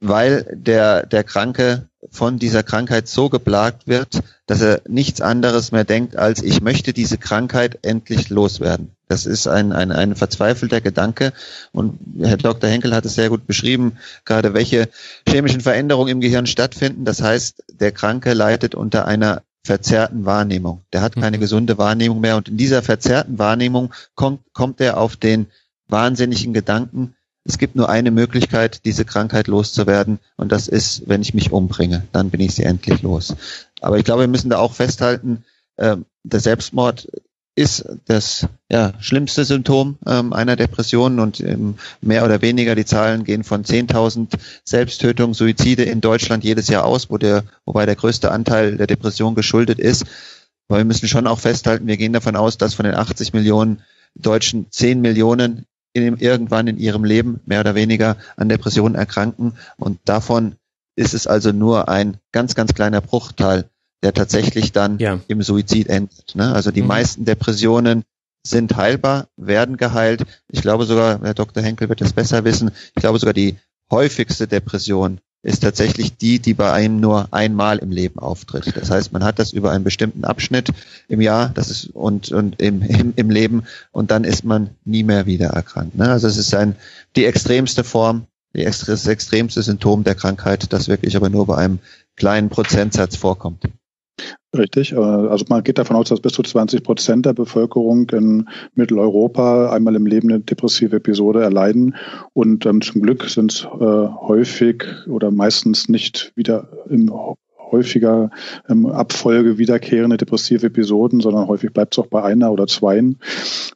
Weil 0.00 0.46
der, 0.54 1.06
der 1.06 1.24
Kranke 1.24 1.88
von 2.10 2.38
dieser 2.38 2.62
Krankheit 2.62 3.08
so 3.08 3.28
geplagt 3.28 3.88
wird, 3.88 4.20
dass 4.46 4.60
er 4.60 4.82
nichts 4.88 5.20
anderes 5.20 5.72
mehr 5.72 5.84
denkt, 5.84 6.16
als 6.16 6.42
ich 6.42 6.60
möchte 6.60 6.92
diese 6.92 7.18
Krankheit 7.18 7.80
endlich 7.82 8.30
loswerden. 8.30 8.92
Das 9.08 9.26
ist 9.26 9.46
ein, 9.48 9.72
ein, 9.72 9.90
ein 9.90 10.14
verzweifelter 10.14 10.80
Gedanke 10.80 11.32
und 11.72 11.98
Herr 12.20 12.36
Dr. 12.36 12.70
Henkel 12.70 12.94
hat 12.94 13.04
es 13.04 13.14
sehr 13.14 13.30
gut 13.30 13.46
beschrieben, 13.46 13.98
gerade 14.24 14.54
welche 14.54 14.88
chemischen 15.28 15.60
Veränderungen 15.60 16.12
im 16.12 16.20
Gehirn 16.20 16.46
stattfinden. 16.46 17.04
Das 17.04 17.22
heißt, 17.22 17.64
der 17.80 17.92
Kranke 17.92 18.32
leidet 18.34 18.74
unter 18.74 19.06
einer 19.06 19.42
verzerrten 19.64 20.24
Wahrnehmung. 20.24 20.82
Der 20.92 21.02
hat 21.02 21.16
keine 21.16 21.36
mhm. 21.36 21.42
gesunde 21.42 21.78
Wahrnehmung 21.78 22.20
mehr 22.20 22.36
und 22.36 22.48
in 22.48 22.56
dieser 22.56 22.82
verzerrten 22.82 23.38
Wahrnehmung 23.38 23.92
kommt, 24.14 24.40
kommt 24.52 24.80
er 24.80 24.98
auf 24.98 25.16
den 25.16 25.46
wahnsinnigen 25.88 26.52
Gedanken, 26.52 27.14
es 27.48 27.56
gibt 27.56 27.76
nur 27.76 27.88
eine 27.88 28.10
Möglichkeit, 28.10 28.84
diese 28.84 29.06
Krankheit 29.06 29.48
loszuwerden 29.48 30.18
und 30.36 30.52
das 30.52 30.68
ist, 30.68 31.08
wenn 31.08 31.22
ich 31.22 31.32
mich 31.32 31.50
umbringe. 31.50 32.06
Dann 32.12 32.28
bin 32.28 32.40
ich 32.40 32.54
sie 32.54 32.64
endlich 32.64 33.00
los. 33.00 33.34
Aber 33.80 33.96
ich 33.98 34.04
glaube, 34.04 34.20
wir 34.20 34.28
müssen 34.28 34.50
da 34.50 34.58
auch 34.58 34.74
festhalten, 34.74 35.44
äh, 35.76 35.96
der 36.24 36.40
Selbstmord 36.40 37.08
ist 37.54 37.86
das 38.04 38.46
ja, 38.70 38.92
schlimmste 39.00 39.46
Symptom 39.46 39.96
ähm, 40.06 40.34
einer 40.34 40.56
Depression 40.56 41.18
und 41.18 41.40
ähm, 41.40 41.76
mehr 42.02 42.24
oder 42.24 42.42
weniger 42.42 42.74
die 42.74 42.84
Zahlen 42.84 43.24
gehen 43.24 43.44
von 43.44 43.64
10.000 43.64 44.34
Selbsttötungen, 44.62 45.34
Suizide 45.34 45.84
in 45.84 46.02
Deutschland 46.02 46.44
jedes 46.44 46.68
Jahr 46.68 46.84
aus, 46.84 47.10
wo 47.10 47.16
der, 47.16 47.44
wobei 47.64 47.86
der 47.86 47.96
größte 47.96 48.30
Anteil 48.30 48.76
der 48.76 48.86
Depression 48.86 49.34
geschuldet 49.34 49.78
ist. 49.78 50.04
weil 50.68 50.80
wir 50.80 50.84
müssen 50.84 51.08
schon 51.08 51.26
auch 51.26 51.40
festhalten, 51.40 51.86
wir 51.86 51.96
gehen 51.96 52.12
davon 52.12 52.36
aus, 52.36 52.58
dass 52.58 52.74
von 52.74 52.84
den 52.84 52.94
80 52.94 53.32
Millionen 53.32 53.82
Deutschen 54.14 54.70
10 54.70 55.00
Millionen 55.00 55.64
irgendwann 55.94 56.66
in 56.66 56.78
ihrem 56.78 57.04
Leben 57.04 57.40
mehr 57.46 57.60
oder 57.60 57.74
weniger 57.74 58.16
an 58.36 58.48
Depressionen 58.48 58.94
erkranken 58.94 59.54
und 59.76 59.98
davon 60.04 60.56
ist 60.96 61.14
es 61.14 61.26
also 61.26 61.52
nur 61.52 61.88
ein 61.88 62.16
ganz, 62.32 62.54
ganz 62.54 62.74
kleiner 62.74 63.00
Bruchteil, 63.00 63.68
der 64.02 64.12
tatsächlich 64.12 64.72
dann 64.72 64.98
ja. 64.98 65.20
im 65.28 65.42
Suizid 65.42 65.88
endet. 65.88 66.34
Ne? 66.34 66.52
Also 66.52 66.70
die 66.70 66.82
mhm. 66.82 66.88
meisten 66.88 67.24
Depressionen 67.24 68.04
sind 68.44 68.76
heilbar, 68.76 69.28
werden 69.36 69.76
geheilt. 69.76 70.24
Ich 70.48 70.62
glaube 70.62 70.86
sogar, 70.86 71.20
Herr 71.20 71.34
Dr. 71.34 71.62
Henkel 71.62 71.88
wird 71.88 72.00
es 72.00 72.12
besser 72.12 72.44
wissen, 72.44 72.70
ich 72.94 73.00
glaube 73.00 73.18
sogar 73.18 73.34
die 73.34 73.56
häufigste 73.90 74.46
Depression 74.46 75.20
ist 75.42 75.60
tatsächlich 75.60 76.16
die, 76.16 76.40
die 76.40 76.54
bei 76.54 76.72
einem 76.72 77.00
nur 77.00 77.28
einmal 77.32 77.78
im 77.78 77.90
Leben 77.90 78.18
auftritt. 78.18 78.76
Das 78.76 78.90
heißt, 78.90 79.12
man 79.12 79.22
hat 79.22 79.38
das 79.38 79.52
über 79.52 79.70
einen 79.70 79.84
bestimmten 79.84 80.24
Abschnitt 80.24 80.70
im 81.06 81.20
Jahr, 81.20 81.50
das 81.50 81.70
ist 81.70 81.90
und 81.94 82.32
und 82.32 82.60
im, 82.60 82.82
im, 82.82 83.12
im 83.14 83.30
Leben 83.30 83.64
und 83.92 84.10
dann 84.10 84.24
ist 84.24 84.44
man 84.44 84.70
nie 84.84 85.04
mehr 85.04 85.26
wieder 85.26 85.48
erkrankt. 85.48 85.96
Ne? 85.96 86.10
Also 86.10 86.26
es 86.26 86.36
ist 86.36 86.54
ein 86.54 86.74
die 87.14 87.24
extremste 87.24 87.84
Form, 87.84 88.26
die 88.54 88.64
das 88.64 89.06
extremste 89.06 89.62
Symptom 89.62 90.02
der 90.02 90.16
Krankheit, 90.16 90.72
das 90.72 90.88
wirklich 90.88 91.16
aber 91.16 91.28
nur 91.28 91.46
bei 91.46 91.56
einem 91.56 91.78
kleinen 92.16 92.48
Prozentsatz 92.48 93.16
vorkommt. 93.16 93.62
Richtig. 94.56 94.92
Äh, 94.92 94.96
also 94.96 95.44
man 95.48 95.62
geht 95.62 95.78
davon 95.78 95.96
aus, 95.96 96.08
dass 96.08 96.20
bis 96.20 96.32
zu 96.32 96.42
20 96.42 96.82
Prozent 96.82 97.26
der 97.26 97.34
Bevölkerung 97.34 98.08
in 98.10 98.48
Mitteleuropa 98.74 99.70
einmal 99.70 99.94
im 99.94 100.06
Leben 100.06 100.30
eine 100.30 100.40
depressive 100.40 100.96
Episode 100.96 101.42
erleiden. 101.42 101.96
Und 102.32 102.64
ähm, 102.64 102.80
zum 102.80 103.02
Glück 103.02 103.24
sind 103.24 103.52
es 103.52 103.64
äh, 103.64 103.68
häufig 103.68 104.84
oder 105.06 105.30
meistens 105.30 105.88
nicht 105.88 106.32
wieder 106.34 106.68
im 106.88 107.12
häufiger 107.70 108.30
ähm, 108.68 108.86
Abfolge 108.86 109.58
wiederkehrende 109.58 110.16
depressive 110.16 110.66
Episoden, 110.66 111.20
sondern 111.20 111.48
häufig 111.48 111.72
bleibt 111.72 111.94
es 111.94 111.98
auch 111.98 112.06
bei 112.06 112.22
einer 112.22 112.50
oder 112.50 112.66
zweien. 112.66 113.18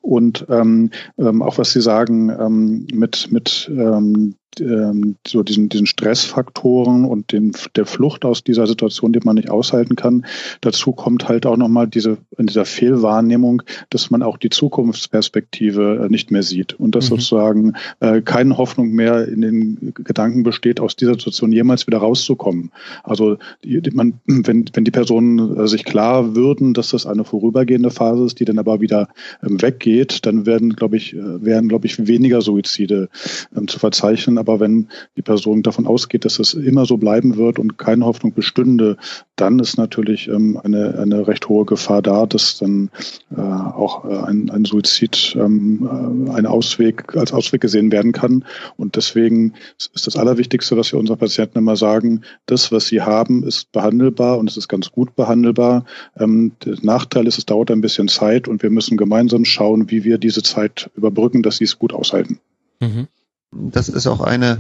Und 0.01 0.47
ähm, 0.49 0.91
ähm, 1.19 1.43
auch 1.43 1.59
was 1.59 1.73
Sie 1.73 1.83
sagen 1.83 2.31
ähm, 2.31 2.87
mit, 2.93 3.31
mit 3.31 3.71
ähm, 3.71 4.37
ähm, 4.61 5.17
so 5.27 5.43
diesen, 5.43 5.69
diesen 5.69 5.87
Stressfaktoren 5.87 7.05
und 7.05 7.33
den, 7.33 7.53
der 7.77 7.87
Flucht 7.87 8.25
aus 8.25 8.45
dieser 8.45 8.67
Situation, 8.67 9.13
die 9.13 9.21
man 9.25 9.37
nicht 9.37 9.51
aushalten 9.51 9.97
kann. 9.97 10.27
Dazu 10.61 10.93
kommt 10.93 11.29
halt 11.29 11.47
auch 11.47 11.57
nochmal 11.57 11.87
diese, 11.87 12.19
in 12.37 12.47
dieser 12.47 12.65
Fehlwahrnehmung, 12.65 13.63
dass 13.91 14.11
man 14.11 14.23
auch 14.23 14.37
die 14.37 14.51
Zukunftsperspektive 14.51 16.05
äh, 16.05 16.09
nicht 16.09 16.31
mehr 16.31 16.43
sieht 16.43 16.75
und 16.75 16.95
dass 16.95 17.07
mhm. 17.07 17.17
sozusagen 17.17 17.73
äh, 18.01 18.21
keine 18.21 18.59
Hoffnung 18.59 18.91
mehr 18.91 19.27
in 19.29 19.41
den 19.41 19.93
Gedanken 19.95 20.43
besteht, 20.43 20.81
aus 20.81 20.97
dieser 20.97 21.15
Situation 21.15 21.53
jemals 21.53 21.87
wieder 21.87 21.99
rauszukommen. 21.99 22.71
Also 23.03 23.39
die, 23.65 23.81
man, 23.93 24.15
wenn, 24.27 24.65
wenn 24.73 24.85
die 24.85 24.91
Personen 24.91 25.59
äh, 25.59 25.69
sich 25.69 25.85
klar 25.85 26.35
würden, 26.35 26.75
dass 26.75 26.91
das 26.91 27.07
eine 27.07 27.25
vorübergehende 27.25 27.91
Phase 27.91 28.25
ist, 28.25 28.41
die 28.41 28.45
dann 28.45 28.59
aber 28.59 28.81
wieder 28.81 29.09
ähm, 29.43 29.61
weggeht, 29.61 30.27
dann 30.27 30.47
werden, 30.47 30.77
glaube 30.77 30.97
ich, 30.97 31.15
äh, 31.15 31.45
werden, 31.45 31.69
glaube 31.69 31.87
ich, 31.87 32.07
weniger 32.07 32.41
Suizide 32.41 33.09
ähm, 33.57 33.69
zu 33.69 33.79
verzeichnen 33.79 34.39
aber 34.43 34.59
wenn 34.59 34.89
die 35.17 35.23
Person 35.23 35.63
davon 35.63 35.87
ausgeht, 35.87 36.25
dass 36.25 36.41
es 36.41 36.55
immer 36.55 36.85
so 36.85 36.97
bleiben 36.97 37.37
wird 37.37 37.61
und 37.61 37.79
keine 37.79 38.05
Hoffnung 38.05 38.35
bestünde, 38.35 38.97
dann 39.37 39.61
ist 39.61 39.79
natürlich 39.79 40.27
ähm, 40.27 40.59
eine, 40.63 40.99
eine 40.99 41.29
recht 41.29 41.49
hohe 41.49 41.65
Gefahr 41.65 42.03
da, 42.03 42.27
dass 42.27 42.59
dann 42.59 42.91
äh, 43.31 43.41
auch 43.41 44.05
äh, 44.05 44.17
ein, 44.17 44.51
ein 44.51 44.65
Suizid 44.65 45.37
ähm, 45.39 46.29
äh, 46.29 46.33
ein 46.33 46.47
Ausweg, 46.47 47.17
als 47.17 47.33
Ausweg 47.33 47.61
gesehen 47.61 47.93
werden 47.93 48.11
kann. 48.11 48.45
Und 48.77 48.97
deswegen 48.97 49.55
ist 49.79 50.07
das 50.07 50.17
Allerwichtigste, 50.17 50.77
was 50.77 50.93
wir 50.93 50.99
unseren 50.99 51.19
Patienten 51.19 51.59
immer 51.59 51.77
sagen, 51.77 52.23
das, 52.47 52.73
was 52.73 52.87
sie 52.87 53.03
haben, 53.03 53.45
ist 53.45 53.71
behandelbar 53.71 54.39
und 54.39 54.51
es 54.51 54.57
ist 54.57 54.69
ganz 54.69 54.91
gut 54.91 55.15
behandelbar. 55.15 55.85
Ähm, 56.19 56.53
der 56.65 56.77
Nachteil 56.83 57.29
ist, 57.29 57.39
es 57.39 57.47
dauert 57.47 57.71
ein 57.71 57.81
bisschen 57.81 58.09
Zeit 58.09 58.49
und 58.49 58.65
wir 58.65 58.71
müssen 58.71 58.97
gemeinsam 58.97 59.45
schauen, 59.45 59.89
wie 59.91 60.03
wir 60.03 60.19
diese 60.19 60.43
Zeit 60.43 60.91
überbrücken, 60.97 61.43
dass 61.43 61.59
sie 61.59 61.65
es 61.65 61.79
gut 61.79 61.93
aushalten. 61.93 62.41
Mhm. 62.81 63.07
Das 63.53 63.89
ist 63.89 64.07
auch 64.07 64.21
eine, 64.21 64.59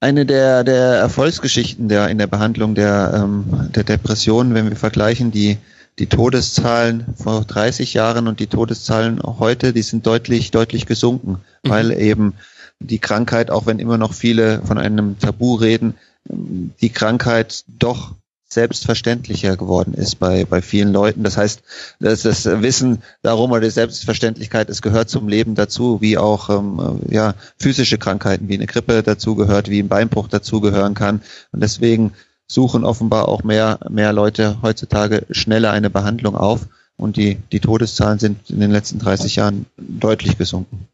eine 0.00 0.26
der, 0.26 0.64
der 0.64 0.96
Erfolgsgeschichten 0.96 1.88
der, 1.88 2.08
in 2.08 2.18
der 2.18 2.26
Behandlung 2.26 2.74
der, 2.74 3.12
ähm, 3.14 3.70
der 3.74 3.84
Depression, 3.84 4.54
wenn 4.54 4.68
wir 4.68 4.76
vergleichen 4.76 5.30
die, 5.30 5.58
die 5.98 6.06
Todeszahlen 6.06 7.06
vor 7.16 7.44
30 7.44 7.94
Jahren 7.94 8.28
und 8.28 8.38
die 8.40 8.46
Todeszahlen 8.46 9.20
heute, 9.22 9.72
die 9.72 9.82
sind 9.82 10.06
deutlich, 10.06 10.50
deutlich 10.50 10.86
gesunken, 10.86 11.38
mhm. 11.62 11.70
weil 11.70 11.92
eben 11.92 12.34
die 12.78 12.98
Krankheit, 12.98 13.50
auch 13.50 13.66
wenn 13.66 13.78
immer 13.78 13.96
noch 13.96 14.12
viele 14.12 14.60
von 14.62 14.78
einem 14.78 15.18
Tabu 15.18 15.54
reden, 15.54 15.94
die 16.28 16.90
Krankheit 16.90 17.64
doch 17.66 18.14
selbstverständlicher 18.48 19.56
geworden 19.56 19.94
ist 19.94 20.18
bei, 20.18 20.44
bei 20.44 20.62
vielen 20.62 20.92
Leuten. 20.92 21.24
Das 21.24 21.36
heißt, 21.36 21.62
dass 22.00 22.22
das 22.22 22.46
Wissen 22.46 23.02
darum 23.22 23.50
oder 23.50 23.62
die 23.62 23.70
Selbstverständlichkeit, 23.70 24.70
es 24.70 24.82
gehört 24.82 25.10
zum 25.10 25.28
Leben 25.28 25.54
dazu, 25.54 26.00
wie 26.00 26.16
auch 26.16 26.48
ähm, 26.48 27.00
ja, 27.10 27.34
physische 27.58 27.98
Krankheiten 27.98 28.48
wie 28.48 28.54
eine 28.54 28.66
Grippe 28.66 29.02
dazugehört, 29.02 29.68
wie 29.68 29.80
ein 29.80 29.88
Beinbruch 29.88 30.28
dazugehören 30.28 30.94
kann. 30.94 31.22
Und 31.52 31.62
deswegen 31.62 32.12
suchen 32.46 32.84
offenbar 32.84 33.28
auch 33.28 33.42
mehr, 33.42 33.80
mehr 33.90 34.12
Leute 34.12 34.58
heutzutage 34.62 35.26
schneller 35.30 35.72
eine 35.72 35.90
Behandlung 35.90 36.36
auf. 36.36 36.68
Und 36.96 37.16
die, 37.16 37.38
die 37.52 37.60
Todeszahlen 37.60 38.18
sind 38.18 38.48
in 38.48 38.60
den 38.60 38.70
letzten 38.70 38.98
30 38.98 39.36
Jahren 39.36 39.66
deutlich 39.76 40.38
gesunken. 40.38 40.88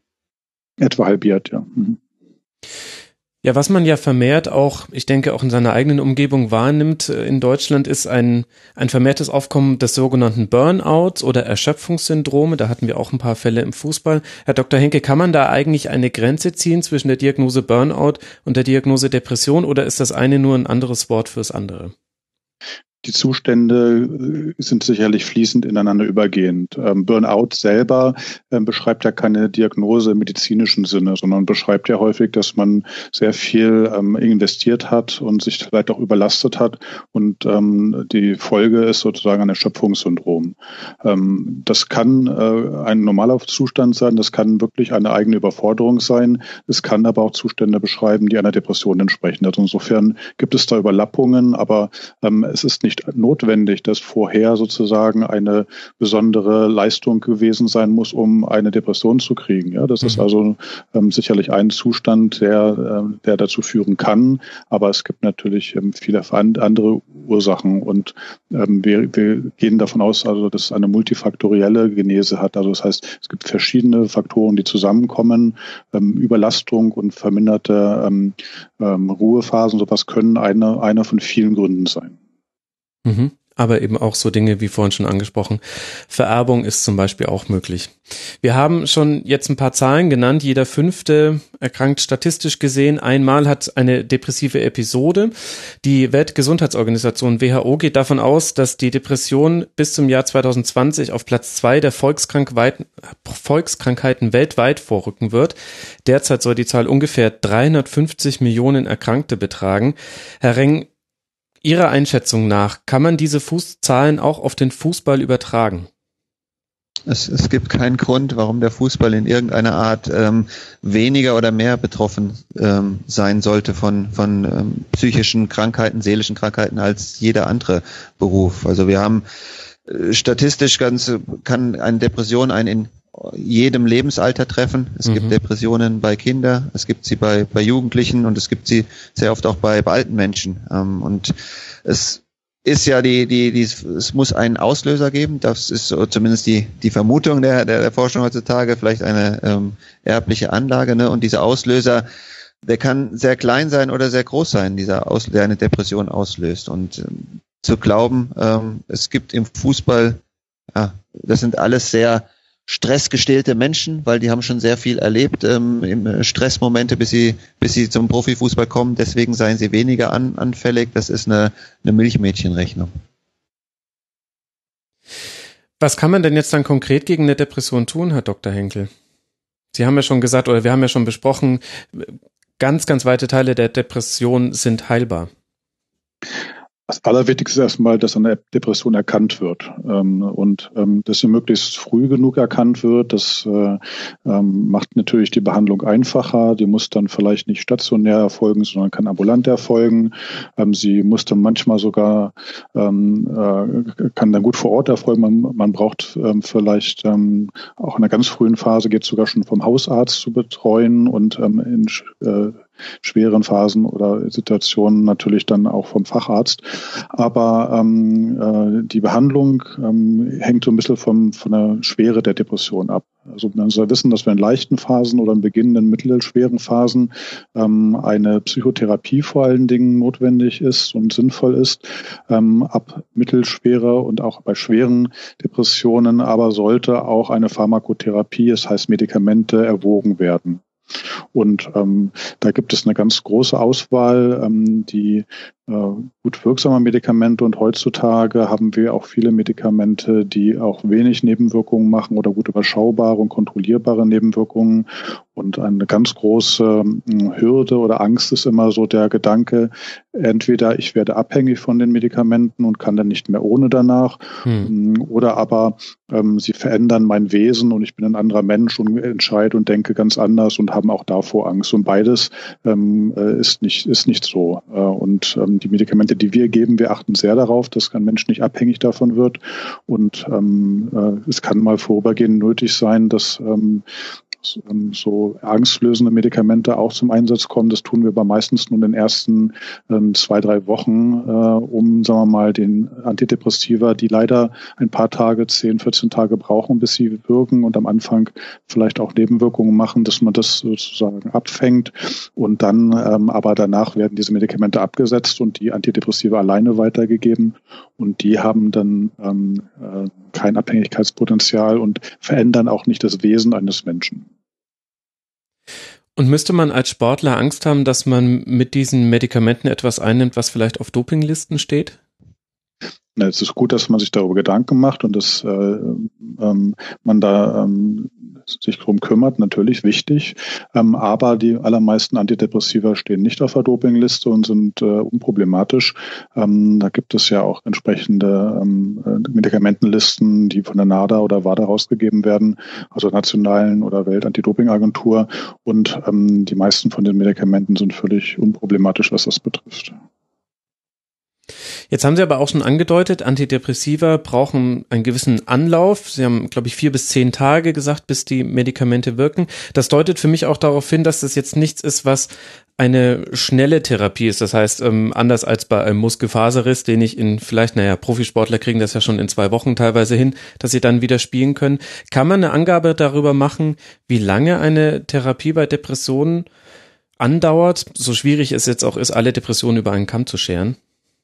Etwa 0.77 1.05
halbiert, 1.05 1.49
ja. 1.51 1.65
Mhm. 1.75 1.99
Ja, 3.45 3.55
was 3.55 3.67
man 3.67 3.83
ja 3.83 3.97
vermehrt 3.97 4.47
auch, 4.47 4.87
ich 4.93 5.05
denke 5.05 5.33
auch 5.33 5.43
in 5.43 5.49
seiner 5.49 5.73
eigenen 5.73 5.99
Umgebung 5.99 6.49
wahrnimmt 6.49 7.09
äh, 7.09 7.25
in 7.25 7.41
Deutschland, 7.41 7.89
ist 7.89 8.07
ein, 8.07 8.45
ein 8.73 8.87
vermehrtes 8.87 9.27
Aufkommen 9.27 9.79
des 9.79 9.95
sogenannten 9.95 10.47
Burnouts 10.47 11.25
oder 11.25 11.45
Erschöpfungssyndrome. 11.45 12.55
Da 12.55 12.69
hatten 12.69 12.87
wir 12.87 12.97
auch 12.97 13.11
ein 13.11 13.17
paar 13.17 13.35
Fälle 13.35 13.59
im 13.59 13.73
Fußball. 13.73 14.21
Herr 14.45 14.53
Dr. 14.53 14.79
Henke, 14.79 15.01
kann 15.01 15.17
man 15.17 15.33
da 15.33 15.49
eigentlich 15.49 15.89
eine 15.89 16.09
Grenze 16.09 16.53
ziehen 16.53 16.81
zwischen 16.83 17.09
der 17.09 17.17
Diagnose 17.17 17.63
Burnout 17.63 18.13
und 18.45 18.55
der 18.55 18.63
Diagnose 18.63 19.09
Depression 19.09 19.65
oder 19.65 19.83
ist 19.85 19.99
das 19.99 20.13
eine 20.13 20.39
nur 20.39 20.55
ein 20.55 20.65
anderes 20.65 21.09
Wort 21.09 21.27
fürs 21.27 21.51
andere? 21.51 21.91
Die 23.05 23.11
Zustände 23.11 24.53
äh, 24.57 24.61
sind 24.61 24.83
sicherlich 24.83 25.25
fließend 25.25 25.65
ineinander 25.65 26.05
übergehend. 26.05 26.77
Ähm, 26.77 27.05
Burnout 27.05 27.49
selber 27.53 28.15
ähm, 28.51 28.65
beschreibt 28.65 29.03
ja 29.03 29.11
keine 29.11 29.49
Diagnose 29.49 30.11
im 30.11 30.19
medizinischen 30.19 30.85
Sinne, 30.85 31.15
sondern 31.17 31.45
beschreibt 31.45 31.89
ja 31.89 31.99
häufig, 31.99 32.31
dass 32.31 32.55
man 32.55 32.85
sehr 33.11 33.33
viel 33.33 33.91
ähm, 33.93 34.15
investiert 34.15 34.91
hat 34.91 35.21
und 35.21 35.43
sich 35.43 35.57
vielleicht 35.57 35.91
auch 35.91 35.99
überlastet 35.99 36.59
hat 36.59 36.79
und 37.11 37.43
die 37.43 38.35
Folge 38.35 38.83
ist 38.83 39.01
sozusagen 39.01 39.41
ein 39.41 39.49
Erschöpfungssyndrom. 39.49 40.55
das 41.03 41.89
kann 41.89 42.27
äh, 42.27 42.77
ein 42.85 43.03
normaler 43.03 43.37
Zustand 43.39 43.95
sein, 43.95 44.15
das 44.15 44.31
kann 44.31 44.61
wirklich 44.61 44.93
eine 44.93 45.11
eigene 45.11 45.35
Überforderung 45.35 45.99
sein, 45.99 46.41
es 46.67 46.81
kann 46.81 47.05
aber 47.05 47.23
auch 47.23 47.31
Zustände 47.31 47.79
beschreiben, 47.79 48.29
die 48.29 48.37
einer 48.37 48.51
Depression 48.51 48.99
entsprechen. 48.99 49.45
Also 49.45 49.61
insofern 49.61 50.17
gibt 50.37 50.55
es 50.55 50.65
da 50.65 50.77
Überlappungen, 50.77 51.55
aber 51.55 51.89
es 52.21 52.63
ist 52.63 52.83
nicht 52.83 52.92
nicht 52.93 53.17
notwendig, 53.17 53.83
dass 53.83 53.99
vorher 53.99 54.55
sozusagen 54.55 55.23
eine 55.23 55.65
besondere 55.99 56.67
Leistung 56.67 57.19
gewesen 57.19 57.67
sein 57.67 57.91
muss, 57.91 58.13
um 58.13 58.45
eine 58.45 58.71
Depression 58.71 59.19
zu 59.19 59.35
kriegen. 59.35 59.71
Ja, 59.71 59.87
das 59.87 60.01
mhm. 60.01 60.07
ist 60.07 60.19
also 60.19 60.55
ähm, 60.93 61.11
sicherlich 61.11 61.51
ein 61.51 61.69
Zustand, 61.69 62.41
der, 62.41 63.03
äh, 63.11 63.17
der 63.25 63.37
dazu 63.37 63.61
führen 63.61 63.97
kann. 63.97 64.41
Aber 64.69 64.89
es 64.89 65.03
gibt 65.03 65.23
natürlich 65.23 65.75
ähm, 65.75 65.93
viele 65.93 66.23
andere 66.31 67.01
Ursachen 67.27 67.81
und 67.81 68.13
ähm, 68.51 68.83
wir, 68.83 69.15
wir 69.15 69.51
gehen 69.57 69.77
davon 69.77 70.01
aus, 70.01 70.25
also, 70.25 70.49
dass 70.49 70.65
es 70.65 70.71
eine 70.71 70.87
multifaktorielle 70.87 71.89
Genese 71.89 72.41
hat. 72.41 72.57
Also 72.57 72.69
das 72.69 72.83
heißt, 72.83 73.19
es 73.21 73.29
gibt 73.29 73.47
verschiedene 73.47 74.07
Faktoren, 74.07 74.55
die 74.55 74.63
zusammenkommen. 74.63 75.55
Ähm, 75.93 76.13
Überlastung 76.13 76.91
und 76.91 77.13
verminderte 77.13 78.03
ähm, 78.05 78.33
ähm, 78.79 79.09
Ruhephasen, 79.09 79.79
sowas 79.79 80.05
können 80.05 80.37
eine, 80.37 80.81
einer 80.81 81.03
von 81.03 81.19
vielen 81.19 81.55
Gründen 81.55 81.85
sein. 81.85 82.17
Mhm. 83.03 83.31
Aber 83.55 83.83
eben 83.83 83.97
auch 83.97 84.15
so 84.15 84.31
Dinge 84.31 84.61
wie 84.61 84.67
vorhin 84.67 84.91
schon 84.91 85.05
angesprochen. 85.05 85.59
Vererbung 86.07 86.65
ist 86.65 86.83
zum 86.83 86.95
Beispiel 86.95 87.27
auch 87.27 87.49
möglich. 87.49 87.91
Wir 88.41 88.55
haben 88.55 88.87
schon 88.87 89.21
jetzt 89.25 89.47
ein 89.47 89.57
paar 89.57 89.73
Zahlen 89.73 90.09
genannt. 90.09 90.41
Jeder 90.41 90.65
fünfte 90.65 91.39
erkrankt 91.59 92.01
statistisch 92.01 92.57
gesehen 92.57 92.97
einmal 92.99 93.47
hat 93.47 93.77
eine 93.77 94.03
depressive 94.03 94.59
Episode. 94.59 95.29
Die 95.85 96.11
Weltgesundheitsorganisation 96.11 97.41
WHO 97.41 97.77
geht 97.77 97.95
davon 97.95 98.19
aus, 98.19 98.55
dass 98.55 98.77
die 98.77 98.89
Depression 98.89 99.67
bis 99.75 99.93
zum 99.93 100.09
Jahr 100.09 100.25
2020 100.25 101.11
auf 101.11 101.27
Platz 101.27 101.53
zwei 101.53 101.79
der 101.79 101.91
Volkskrankheiten 101.91 104.33
weltweit 104.33 104.79
vorrücken 104.79 105.31
wird. 105.31 105.53
Derzeit 106.07 106.41
soll 106.41 106.55
die 106.55 106.65
Zahl 106.65 106.87
ungefähr 106.87 107.29
350 107.29 108.41
Millionen 108.41 108.87
Erkrankte 108.87 109.37
betragen. 109.37 109.93
Herr 110.39 110.57
Reng, 110.57 110.87
Ihrer 111.63 111.89
Einschätzung 111.89 112.49
nach, 112.49 112.79
kann 112.85 113.01
man 113.01 113.15
diese 113.15 113.39
Fußzahlen 113.39 114.19
auch 114.19 114.39
auf 114.39 114.53
den 114.53 114.69
Fußball 114.69 115.21
übertragen? 115.21 115.87
Es, 117.05 117.27
es 117.27 117.49
gibt 117.49 117.69
keinen 117.69 117.97
Grund, 117.97 118.35
warum 118.35 118.59
der 118.59 118.71
Fußball 118.71 119.13
in 119.13 119.25
irgendeiner 119.25 119.73
Art 119.73 120.09
ähm, 120.13 120.47
weniger 120.81 121.35
oder 121.37 121.51
mehr 121.51 121.77
betroffen 121.77 122.37
ähm, 122.57 122.99
sein 123.07 123.41
sollte 123.41 123.73
von, 123.73 124.11
von 124.11 124.45
ähm, 124.45 124.85
psychischen 124.91 125.49
Krankheiten, 125.49 126.01
seelischen 126.01 126.35
Krankheiten 126.35 126.79
als 126.79 127.19
jeder 127.19 127.47
andere 127.47 127.81
Beruf. 128.19 128.65
Also 128.65 128.87
wir 128.87 128.99
haben 128.99 129.23
äh, 129.85 130.13
statistisch 130.13 130.77
ganz, 130.77 131.11
kann 131.43 131.79
eine 131.79 131.97
Depression 131.97 132.51
einen 132.51 132.67
in 132.67 132.89
jedem 133.35 133.85
Lebensalter 133.85 134.47
treffen. 134.47 134.87
Es 134.97 135.07
mhm. 135.07 135.13
gibt 135.13 135.31
Depressionen 135.31 136.01
bei 136.01 136.15
Kindern, 136.15 136.71
es 136.73 136.87
gibt 136.87 137.05
sie 137.05 137.15
bei, 137.15 137.45
bei 137.45 137.61
Jugendlichen 137.61 138.25
und 138.25 138.37
es 138.37 138.49
gibt 138.49 138.67
sie 138.67 138.85
sehr 139.13 139.31
oft 139.31 139.45
auch 139.45 139.55
bei, 139.55 139.81
bei 139.81 139.91
alten 139.93 140.15
Menschen. 140.15 140.61
Ähm, 140.71 141.01
und 141.01 141.33
es 141.83 142.23
ist 142.63 142.85
ja 142.85 143.01
die, 143.01 143.27
die, 143.27 143.51
die, 143.51 143.61
es 143.61 144.13
muss 144.13 144.33
einen 144.33 144.57
Auslöser 144.57 145.11
geben. 145.11 145.39
Das 145.39 145.69
ist 145.69 145.89
so 145.89 146.05
zumindest 146.05 146.47
die, 146.47 146.67
die 146.81 146.89
Vermutung 146.89 147.41
der, 147.41 147.65
der, 147.65 147.81
der 147.81 147.91
Forschung 147.91 148.23
heutzutage, 148.23 148.77
vielleicht 148.77 149.03
eine 149.03 149.43
ähm, 149.43 149.73
erbliche 150.03 150.53
Anlage. 150.53 150.95
Ne? 150.95 151.09
Und 151.09 151.23
dieser 151.23 151.43
Auslöser, 151.43 152.07
der 152.61 152.77
kann 152.77 153.17
sehr 153.17 153.35
klein 153.35 153.69
sein 153.69 153.91
oder 153.91 154.09
sehr 154.09 154.23
groß 154.23 154.49
sein, 154.49 154.77
dieser 154.77 155.11
Aus, 155.11 155.25
der 155.25 155.43
eine 155.43 155.57
Depression 155.57 156.07
auslöst. 156.09 156.69
Und 156.69 156.99
ähm, 156.99 157.41
zu 157.61 157.77
glauben, 157.77 158.31
ähm, 158.37 158.79
es 158.87 159.09
gibt 159.09 159.33
im 159.33 159.45
Fußball, 159.45 160.15
ja, 160.73 160.93
das 161.13 161.41
sind 161.41 161.59
alles 161.59 161.91
sehr 161.91 162.27
stressgestillte 162.65 163.55
Menschen, 163.55 164.05
weil 164.05 164.19
die 164.19 164.31
haben 164.31 164.41
schon 164.41 164.59
sehr 164.59 164.77
viel 164.77 164.99
erlebt 164.99 165.43
ähm, 165.43 165.83
im 165.83 166.05
äh, 166.07 166.23
Stressmomente, 166.23 166.95
bis 166.95 167.09
sie, 167.09 167.35
bis 167.59 167.73
sie 167.73 167.89
zum 167.89 168.07
Profifußball 168.07 168.67
kommen. 168.67 168.95
Deswegen 168.95 169.33
seien 169.33 169.57
sie 169.57 169.71
weniger 169.71 170.13
an, 170.13 170.37
anfällig. 170.37 170.89
Das 170.93 171.09
ist 171.09 171.27
eine, 171.27 171.51
eine 171.83 171.91
Milchmädchenrechnung. 171.91 172.91
Was 175.79 175.97
kann 175.97 176.11
man 176.11 176.23
denn 176.23 176.35
jetzt 176.35 176.53
dann 176.53 176.63
konkret 176.63 177.05
gegen 177.05 177.23
eine 177.23 177.35
Depression 177.35 177.85
tun, 177.85 178.11
Herr 178.11 178.21
Dr. 178.21 178.53
Henkel? 178.53 178.87
Sie 179.75 179.85
haben 179.85 179.95
ja 179.95 180.01
schon 180.01 180.21
gesagt, 180.21 180.47
oder 180.47 180.63
wir 180.63 180.71
haben 180.71 180.81
ja 180.81 180.87
schon 180.87 181.03
besprochen, 181.03 181.59
ganz, 182.59 182.85
ganz 182.85 183.03
weite 183.03 183.27
Teile 183.27 183.55
der 183.55 183.67
Depression 183.69 184.53
sind 184.53 184.87
heilbar. 184.87 185.29
Das 186.87 187.01
Allerwichtigste 187.05 187.61
ist 187.61 187.63
erstmal, 187.63 187.97
dass 187.97 188.17
eine 188.17 188.37
Depression 188.53 188.93
erkannt 188.93 189.39
wird 189.39 189.71
ähm, 189.87 190.21
und 190.21 190.69
ähm, 190.75 191.01
dass 191.05 191.19
sie 191.19 191.27
möglichst 191.27 191.77
früh 191.77 192.09
genug 192.09 192.35
erkannt 192.35 192.83
wird. 192.83 193.13
Das 193.13 193.45
äh, 193.45 193.77
ähm, 194.25 194.67
macht 194.69 194.97
natürlich 194.97 195.31
die 195.31 195.39
Behandlung 195.39 195.81
einfacher. 195.83 196.55
Die 196.55 196.65
muss 196.65 196.89
dann 196.89 197.07
vielleicht 197.07 197.47
nicht 197.47 197.61
stationär 197.61 198.17
erfolgen, 198.17 198.65
sondern 198.65 198.91
kann 198.91 199.07
ambulant 199.07 199.47
erfolgen. 199.47 200.13
Ähm, 200.57 200.73
sie 200.73 201.03
muss 201.03 201.23
dann 201.23 201.39
manchmal 201.39 201.79
sogar 201.79 202.33
ähm, 202.75 203.29
äh, 203.29 204.09
kann 204.13 204.33
dann 204.33 204.43
gut 204.43 204.57
vor 204.57 204.71
Ort 204.71 204.89
erfolgen. 204.89 205.21
Man, 205.21 205.55
man 205.55 205.71
braucht 205.71 206.19
ähm, 206.21 206.41
vielleicht 206.41 207.05
auch 207.05 207.09
in 207.09 208.03
einer 208.03 208.09
ganz 208.09 208.27
frühen 208.27 208.57
Phase 208.57 208.89
geht 208.89 209.05
sogar 209.05 209.27
schon 209.27 209.43
vom 209.43 209.63
Hausarzt 209.63 210.19
zu 210.19 210.33
betreuen 210.33 211.07
und 211.07 211.39
in 211.39 211.85
äh, 212.21 212.51
schweren 213.01 213.43
Phasen 213.43 213.85
oder 213.85 214.29
Situationen 214.29 215.03
natürlich 215.03 215.45
dann 215.45 215.67
auch 215.67 215.87
vom 215.87 216.05
Facharzt. 216.05 216.61
Aber 217.09 217.71
ähm, 217.79 218.39
äh, 218.39 218.87
die 218.87 219.01
Behandlung 219.01 219.63
ähm, 219.77 220.37
hängt 220.39 220.65
so 220.65 220.71
ein 220.71 220.75
bisschen 220.75 220.97
vom, 220.97 221.33
von 221.33 221.51
der 221.51 221.77
Schwere 221.81 222.21
der 222.21 222.33
Depression 222.33 222.89
ab. 222.89 223.05
Also 223.31 223.49
man 223.53 223.69
soll 223.69 223.89
wissen, 223.89 224.11
dass 224.11 224.25
wir 224.25 224.33
in 224.33 224.39
leichten 224.39 224.77
Phasen 224.77 225.19
oder 225.19 225.31
in 225.31 225.41
beginnenden 225.41 225.89
mittelschweren 225.89 226.59
Phasen 226.59 227.13
ähm, 227.55 227.95
eine 227.95 228.41
Psychotherapie 228.41 229.21
vor 229.21 229.45
allen 229.45 229.67
Dingen 229.67 229.99
notwendig 229.99 230.61
ist 230.61 230.93
und 230.93 231.13
sinnvoll 231.13 231.55
ist. 231.55 231.87
Ähm, 232.29 232.63
ab 232.63 233.03
mittelschwere 233.13 233.99
und 233.99 234.21
auch 234.21 234.41
bei 234.41 234.55
schweren 234.55 235.13
Depressionen 235.41 236.19
aber 236.19 236.51
sollte 236.51 237.05
auch 237.05 237.29
eine 237.29 237.49
Pharmakotherapie, 237.49 238.49
das 238.49 238.69
heißt 238.69 238.89
Medikamente, 238.89 239.65
erwogen 239.65 240.19
werden. 240.19 240.61
Und 241.31 241.69
ähm, 241.75 242.11
da 242.39 242.51
gibt 242.51 242.73
es 242.73 242.85
eine 242.85 242.93
ganz 242.93 243.23
große 243.23 243.59
Auswahl, 243.59 244.41
ähm, 244.43 244.85
die 244.85 245.25
gut 245.65 246.43
wirksame 246.43 246.81
Medikamente 246.81 247.45
und 247.45 247.57
heutzutage 247.57 248.49
haben 248.49 248.75
wir 248.75 248.93
auch 248.93 249.05
viele 249.05 249.31
Medikamente, 249.31 250.25
die 250.25 250.57
auch 250.57 250.81
wenig 250.83 251.23
Nebenwirkungen 251.23 251.89
machen 251.89 252.17
oder 252.17 252.31
gut 252.31 252.49
überschaubare 252.49 253.15
und 253.15 253.29
kontrollierbare 253.29 254.05
Nebenwirkungen. 254.05 254.87
Und 255.35 255.57
eine 255.57 255.87
ganz 255.87 256.13
große 256.13 256.83
hm, 256.83 257.33
Hürde 257.37 257.79
oder 257.79 258.01
Angst 258.01 258.31
ist 258.31 258.45
immer 258.45 258.71
so 258.71 258.85
der 258.85 259.09
Gedanke, 259.09 259.71
entweder 260.11 260.77
ich 260.77 260.93
werde 260.93 261.15
abhängig 261.15 261.59
von 261.59 261.79
den 261.79 261.91
Medikamenten 261.91 262.65
und 262.65 262.77
kann 262.77 262.95
dann 262.95 263.07
nicht 263.07 263.29
mehr 263.29 263.43
ohne 263.43 263.69
danach, 263.69 264.19
hm. 264.43 264.67
Hm, 264.67 265.01
oder 265.09 265.37
aber 265.37 265.77
ähm, 266.11 266.39
sie 266.39 266.53
verändern 266.53 267.03
mein 267.03 267.31
Wesen 267.31 267.71
und 267.71 267.81
ich 267.81 267.95
bin 267.95 268.05
ein 268.05 268.15
anderer 268.15 268.43
Mensch 268.43 268.79
und 268.79 268.95
entscheide 268.97 269.57
und 269.57 269.69
denke 269.69 269.95
ganz 269.95 270.19
anders 270.19 270.59
und 270.59 270.71
haben 270.71 270.91
auch 270.91 271.03
davor 271.03 271.47
Angst. 271.47 271.73
Und 271.73 271.83
beides 271.83 272.29
ähm, 272.63 273.13
äh, 273.17 273.39
ist 273.39 273.63
nicht 273.63 273.87
ist 273.87 274.07
nicht 274.07 274.25
so. 274.25 274.61
Äh, 274.71 274.79
und 274.79 275.35
ähm, 275.41 275.52
die 275.59 275.69
Medikamente, 275.69 276.15
die 276.15 276.33
wir 276.33 276.47
geben, 276.49 276.79
wir 276.79 276.91
achten 276.91 277.15
sehr 277.15 277.35
darauf, 277.35 277.69
dass 277.69 277.93
ein 277.93 278.03
Mensch 278.03 278.27
nicht 278.27 278.41
abhängig 278.41 278.79
davon 278.79 279.15
wird. 279.15 279.39
Und 279.85 280.25
ähm, 280.29 280.89
äh, 280.93 281.29
es 281.29 281.41
kann 281.41 281.59
mal 281.59 281.77
vorübergehend 281.77 282.39
nötig 282.39 282.75
sein, 282.75 283.09
dass 283.09 283.39
ähm, 283.39 283.83
ähm, 284.69 284.93
so 284.93 285.37
angstlösende 285.41 286.11
Medikamente 286.11 286.77
auch 286.77 286.93
zum 286.93 287.11
Einsatz 287.11 287.47
kommen. 287.47 287.69
Das 287.69 287.83
tun 287.83 288.03
wir 288.03 288.09
aber 288.09 288.23
meistens 288.23 288.69
nur 288.69 288.77
in 288.77 288.81
den 288.81 288.93
ersten 288.93 289.53
ähm, 289.89 290.13
zwei, 290.13 290.41
drei 290.41 290.65
Wochen, 290.67 291.23
äh, 291.27 291.31
um, 291.31 292.03
sagen 292.03 292.21
wir 292.21 292.25
mal, 292.25 292.53
den 292.53 292.89
Antidepressiva, 293.03 293.93
die 293.93 294.07
leider 294.07 294.51
ein 294.77 294.89
paar 294.89 295.09
Tage, 295.09 295.47
zehn, 295.47 295.79
14 295.79 296.09
Tage 296.09 296.37
brauchen, 296.37 296.79
bis 296.79 296.93
sie 296.95 297.19
wirken 297.27 297.63
und 297.63 297.77
am 297.77 297.85
Anfang 297.85 298.29
vielleicht 298.67 298.99
auch 298.99 299.13
Nebenwirkungen 299.13 299.75
machen, 299.75 300.03
dass 300.03 300.21
man 300.21 300.33
das 300.33 300.59
sozusagen 300.59 301.31
abfängt 301.31 301.91
und 302.35 302.61
dann, 302.61 302.91
ähm, 302.93 303.29
aber 303.29 303.55
danach 303.55 303.95
werden 303.95 304.15
diese 304.15 304.33
Medikamente 304.33 304.81
abgesetzt 304.81 305.41
und 305.41 305.59
die 305.59 305.71
Antidepressiva 305.71 306.39
alleine 306.39 306.77
weitergegeben 306.77 307.55
und 307.97 308.23
die 308.23 308.39
haben 308.39 308.71
dann 308.71 309.11
ähm, 309.19 309.61
äh, 309.81 310.09
kein 310.33 310.57
Abhängigkeitspotenzial 310.57 311.77
und 311.77 311.99
verändern 312.19 312.67
auch 312.67 312.85
nicht 312.85 313.03
das 313.03 313.23
Wesen 313.23 313.53
eines 313.53 313.85
Menschen. 313.85 314.25
Und 316.15 316.29
müsste 316.29 316.53
man 316.53 316.71
als 316.71 316.89
Sportler 316.89 317.37
Angst 317.37 317.65
haben, 317.65 317.85
dass 317.85 318.05
man 318.05 318.43
mit 318.45 318.75
diesen 318.75 319.09
Medikamenten 319.09 319.67
etwas 319.67 319.99
einnimmt, 319.99 320.35
was 320.35 320.49
vielleicht 320.49 320.79
auf 320.79 320.91
Dopinglisten 320.91 321.57
steht? 321.57 321.99
Es 323.15 323.41
ist 323.41 323.55
gut, 323.55 323.71
dass 323.71 323.89
man 323.89 323.99
sich 323.99 324.11
darüber 324.11 324.35
Gedanken 324.35 324.79
macht 324.79 325.03
und 325.03 325.15
dass 325.15 325.43
äh, 325.43 325.47
ähm, 325.47 326.75
man 327.03 327.21
da 327.21 327.63
ähm, 327.63 328.09
sich 328.45 328.79
drum 328.79 328.99
kümmert, 328.99 329.39
natürlich 329.39 329.83
wichtig. 329.83 330.35
Ähm, 330.73 330.95
aber 330.95 331.37
die 331.37 331.55
allermeisten 331.55 332.17
Antidepressiva 332.17 332.95
stehen 332.95 333.21
nicht 333.21 333.41
auf 333.41 333.53
der 333.53 333.63
Dopingliste 333.63 334.29
und 334.29 334.45
sind 334.45 334.81
äh, 334.81 334.85
unproblematisch. 334.85 335.93
Ähm, 336.35 336.79
da 336.79 336.89
gibt 336.89 337.13
es 337.13 337.29
ja 337.29 337.41
auch 337.41 337.61
entsprechende 337.65 338.59
ähm, 338.61 339.03
äh, 339.05 339.29
Medikamentenlisten, 339.31 340.49
die 340.49 340.63
von 340.63 340.77
der 340.77 340.85
NADA 340.85 341.19
oder 341.19 341.43
WADA 341.43 341.65
rausgegeben 341.65 342.25
werden, 342.25 342.57
also 342.89 343.09
nationalen 343.09 343.83
oder 343.83 344.05
Weltantidopingagentur. 344.05 345.27
Und 345.63 345.99
ähm, 346.07 346.45
die 346.45 346.55
meisten 346.55 346.91
von 346.91 347.03
den 347.03 347.17
Medikamenten 347.17 347.75
sind 347.75 347.93
völlig 347.93 348.37
unproblematisch, 348.39 349.11
was 349.11 349.25
das 349.25 349.39
betrifft. 349.39 349.93
Jetzt 351.89 352.03
haben 352.03 352.15
Sie 352.15 352.21
aber 352.21 352.39
auch 352.39 352.47
schon 352.47 352.61
angedeutet, 352.61 353.21
Antidepressiva 353.21 354.17
brauchen 354.17 354.85
einen 354.89 355.03
gewissen 355.03 355.47
Anlauf. 355.47 356.09
Sie 356.09 356.23
haben, 356.23 356.49
glaube 356.49 356.67
ich, 356.67 356.75
vier 356.75 356.91
bis 356.91 357.07
zehn 357.07 357.31
Tage 357.31 357.73
gesagt, 357.73 358.07
bis 358.07 358.25
die 358.25 358.43
Medikamente 358.43 359.17
wirken. 359.17 359.47
Das 359.73 359.87
deutet 359.87 360.19
für 360.19 360.27
mich 360.27 360.45
auch 360.45 360.57
darauf 360.57 360.89
hin, 360.89 361.03
dass 361.03 361.21
das 361.21 361.35
jetzt 361.35 361.55
nichts 361.55 361.81
ist, 361.81 362.05
was 362.05 362.29
eine 362.77 363.25
schnelle 363.33 363.83
Therapie 363.83 364.27
ist. 364.27 364.41
Das 364.41 364.53
heißt, 364.53 364.81
ähm, 364.81 365.13
anders 365.13 365.43
als 365.43 365.65
bei 365.65 365.83
einem 365.83 365.97
Muskelfaserriss, 365.99 366.83
den 366.83 367.01
ich 367.01 367.17
in 367.17 367.39
vielleicht, 367.39 367.75
naja, 367.75 367.95
Profisportler 367.95 368.57
kriegen 368.57 368.79
das 368.79 368.93
ja 368.93 369.01
schon 369.01 369.19
in 369.19 369.27
zwei 369.27 369.51
Wochen 369.51 369.75
teilweise 369.75 370.15
hin, 370.15 370.35
dass 370.59 370.71
sie 370.71 370.81
dann 370.81 371.01
wieder 371.01 371.19
spielen 371.19 371.53
können. 371.53 371.79
Kann 372.09 372.27
man 372.27 372.43
eine 372.43 372.51
Angabe 372.51 372.95
darüber 372.95 373.33
machen, 373.33 373.77
wie 374.07 374.17
lange 374.17 374.59
eine 374.59 375.05
Therapie 375.05 375.53
bei 375.53 375.67
Depressionen 375.67 376.45
andauert? 377.19 377.85
So 377.93 378.13
schwierig 378.13 378.51
es 378.51 378.65
jetzt 378.65 378.83
auch 378.83 378.97
ist, 378.97 379.11
alle 379.11 379.33
Depressionen 379.33 379.77
über 379.77 379.91
einen 379.91 380.07
Kamm 380.07 380.25
zu 380.25 380.37
scheren. 380.37 380.77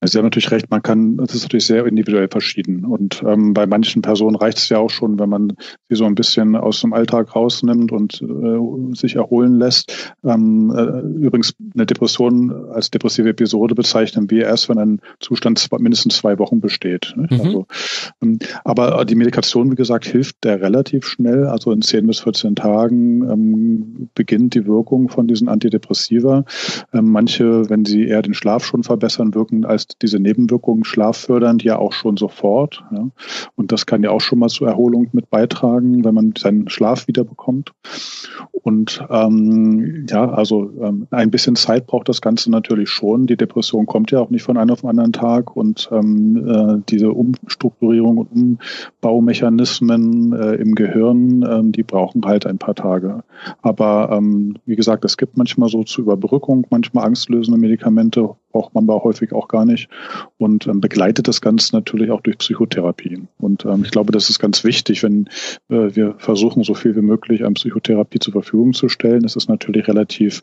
Sie 0.00 0.16
haben 0.16 0.26
natürlich 0.26 0.52
recht, 0.52 0.70
man 0.70 0.82
kann, 0.82 1.16
das 1.16 1.34
ist 1.34 1.42
natürlich 1.42 1.66
sehr 1.66 1.84
individuell 1.84 2.28
verschieden. 2.28 2.84
Und 2.84 3.20
ähm, 3.26 3.52
bei 3.52 3.66
manchen 3.66 4.00
Personen 4.00 4.36
reicht 4.36 4.58
es 4.58 4.68
ja 4.68 4.78
auch 4.78 4.90
schon, 4.90 5.18
wenn 5.18 5.28
man 5.28 5.54
sie 5.88 5.96
so 5.96 6.04
ein 6.04 6.14
bisschen 6.14 6.54
aus 6.54 6.80
dem 6.80 6.92
Alltag 6.92 7.34
rausnimmt 7.34 7.90
und 7.90 8.22
äh, 8.22 8.94
sich 8.94 9.16
erholen 9.16 9.58
lässt. 9.58 10.14
Ähm, 10.24 10.72
äh, 10.74 11.24
übrigens, 11.24 11.54
eine 11.74 11.84
Depression 11.84 12.70
als 12.70 12.92
depressive 12.92 13.28
Episode 13.28 13.74
bezeichnen 13.74 14.30
wir 14.30 14.44
erst, 14.44 14.68
wenn 14.68 14.78
ein 14.78 15.00
Zustand 15.18 15.58
zwei, 15.58 15.78
mindestens 15.78 16.18
zwei 16.18 16.38
Wochen 16.38 16.60
besteht. 16.60 17.14
Ne? 17.16 17.26
Mhm. 17.28 17.40
Also, 17.40 17.66
ähm, 18.22 18.38
aber 18.62 19.04
die 19.04 19.16
Medikation, 19.16 19.72
wie 19.72 19.76
gesagt, 19.76 20.06
hilft 20.06 20.44
der 20.44 20.60
relativ 20.60 21.06
schnell. 21.06 21.46
Also 21.46 21.72
in 21.72 21.82
10 21.82 22.06
bis 22.06 22.20
14 22.20 22.54
Tagen 22.54 23.28
ähm, 23.28 24.10
beginnt 24.14 24.54
die 24.54 24.66
Wirkung 24.66 25.08
von 25.08 25.26
diesen 25.26 25.48
Antidepressiva. 25.48 26.44
Ähm, 26.92 27.10
manche, 27.10 27.68
wenn 27.68 27.84
sie 27.84 28.06
eher 28.06 28.22
den 28.22 28.34
Schlaf 28.34 28.64
schon 28.64 28.84
verbessern, 28.84 29.34
wirken 29.34 29.64
als 29.64 29.87
wirkt 29.88 30.02
diese 30.02 30.18
Nebenwirkungen 30.18 30.84
schlaffördernd 30.84 31.62
ja 31.64 31.78
auch 31.78 31.92
schon 31.92 32.16
sofort. 32.16 32.84
Ja. 32.92 33.08
Und 33.56 33.72
das 33.72 33.86
kann 33.86 34.02
ja 34.02 34.10
auch 34.10 34.20
schon 34.20 34.38
mal 34.38 34.48
zur 34.48 34.68
Erholung 34.68 35.08
mit 35.12 35.30
beitragen, 35.30 36.04
wenn 36.04 36.14
man 36.14 36.34
seinen 36.36 36.68
Schlaf 36.68 37.08
wiederbekommt. 37.08 37.72
Und 38.52 39.04
ähm, 39.08 40.06
ja, 40.08 40.28
also 40.30 40.70
ähm, 40.82 41.06
ein 41.10 41.30
bisschen 41.30 41.56
Zeit 41.56 41.86
braucht 41.86 42.08
das 42.08 42.20
Ganze 42.20 42.50
natürlich 42.50 42.90
schon. 42.90 43.26
Die 43.26 43.36
Depression 43.36 43.86
kommt 43.86 44.10
ja 44.10 44.20
auch 44.20 44.30
nicht 44.30 44.42
von 44.42 44.56
einem 44.56 44.70
auf 44.70 44.80
den 44.82 44.90
anderen 44.90 45.12
Tag 45.12 45.56
und 45.56 45.88
ähm, 45.92 46.46
äh, 46.46 46.82
diese 46.88 47.12
Umstrukturierung 47.12 48.18
und 48.18 48.58
Umbaumechanismen 49.00 50.32
äh, 50.32 50.54
im 50.56 50.74
Gehirn, 50.74 51.44
ähm, 51.48 51.72
die 51.72 51.82
brauchen 51.82 52.24
halt 52.24 52.46
ein 52.46 52.58
paar 52.58 52.74
Tage. 52.74 53.22
Aber 53.62 54.10
ähm, 54.12 54.56
wie 54.66 54.76
gesagt, 54.76 55.04
es 55.04 55.16
gibt 55.16 55.36
manchmal 55.36 55.68
so 55.68 55.84
zur 55.84 56.04
Überbrückung, 56.04 56.66
manchmal 56.70 57.06
angstlösende 57.06 57.58
Medikamente, 57.58 58.30
braucht 58.58 58.74
man 58.74 58.90
aber 58.90 59.04
häufig 59.04 59.32
auch 59.32 59.46
gar 59.46 59.64
nicht 59.64 59.88
und 60.36 60.66
ähm, 60.66 60.80
begleitet 60.80 61.28
das 61.28 61.40
Ganze 61.40 61.76
natürlich 61.76 62.10
auch 62.10 62.20
durch 62.22 62.38
Psychotherapien. 62.38 63.28
Und 63.38 63.64
ähm, 63.64 63.82
ich 63.84 63.92
glaube, 63.92 64.10
das 64.10 64.30
ist 64.30 64.40
ganz 64.40 64.64
wichtig, 64.64 65.04
wenn 65.04 65.28
äh, 65.68 65.94
wir 65.94 66.16
versuchen, 66.18 66.64
so 66.64 66.74
viel 66.74 66.96
wie 66.96 67.02
möglich 67.02 67.44
an 67.44 67.54
Psychotherapie 67.54 68.18
zur 68.18 68.32
Verfügung 68.32 68.72
zu 68.72 68.88
stellen. 68.88 69.24
Es 69.24 69.36
ist 69.36 69.48
natürlich 69.48 69.86
relativ 69.86 70.42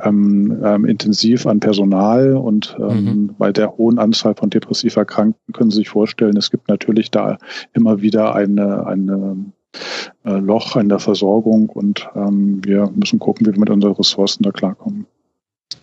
ähm, 0.00 0.62
ähm, 0.64 0.84
intensiv 0.84 1.44
an 1.48 1.58
Personal 1.58 2.36
und 2.36 2.76
ähm, 2.78 3.04
mhm. 3.04 3.34
bei 3.36 3.50
der 3.50 3.76
hohen 3.76 3.98
Anzahl 3.98 4.36
von 4.36 4.48
depressiv 4.48 4.94
Erkrankten 4.94 5.52
können 5.52 5.72
Sie 5.72 5.78
sich 5.78 5.88
vorstellen, 5.88 6.36
es 6.36 6.52
gibt 6.52 6.68
natürlich 6.68 7.10
da 7.10 7.36
immer 7.72 8.00
wieder 8.00 8.36
eine, 8.36 8.86
eine 8.86 9.44
äh, 10.24 10.38
Loch 10.38 10.76
in 10.76 10.88
der 10.88 11.00
Versorgung 11.00 11.68
und 11.68 12.08
ähm, 12.14 12.60
wir 12.64 12.92
müssen 12.94 13.18
gucken, 13.18 13.44
wie 13.44 13.52
wir 13.52 13.58
mit 13.58 13.70
unseren 13.70 13.94
Ressourcen 13.94 14.44
da 14.44 14.52
klarkommen. 14.52 15.06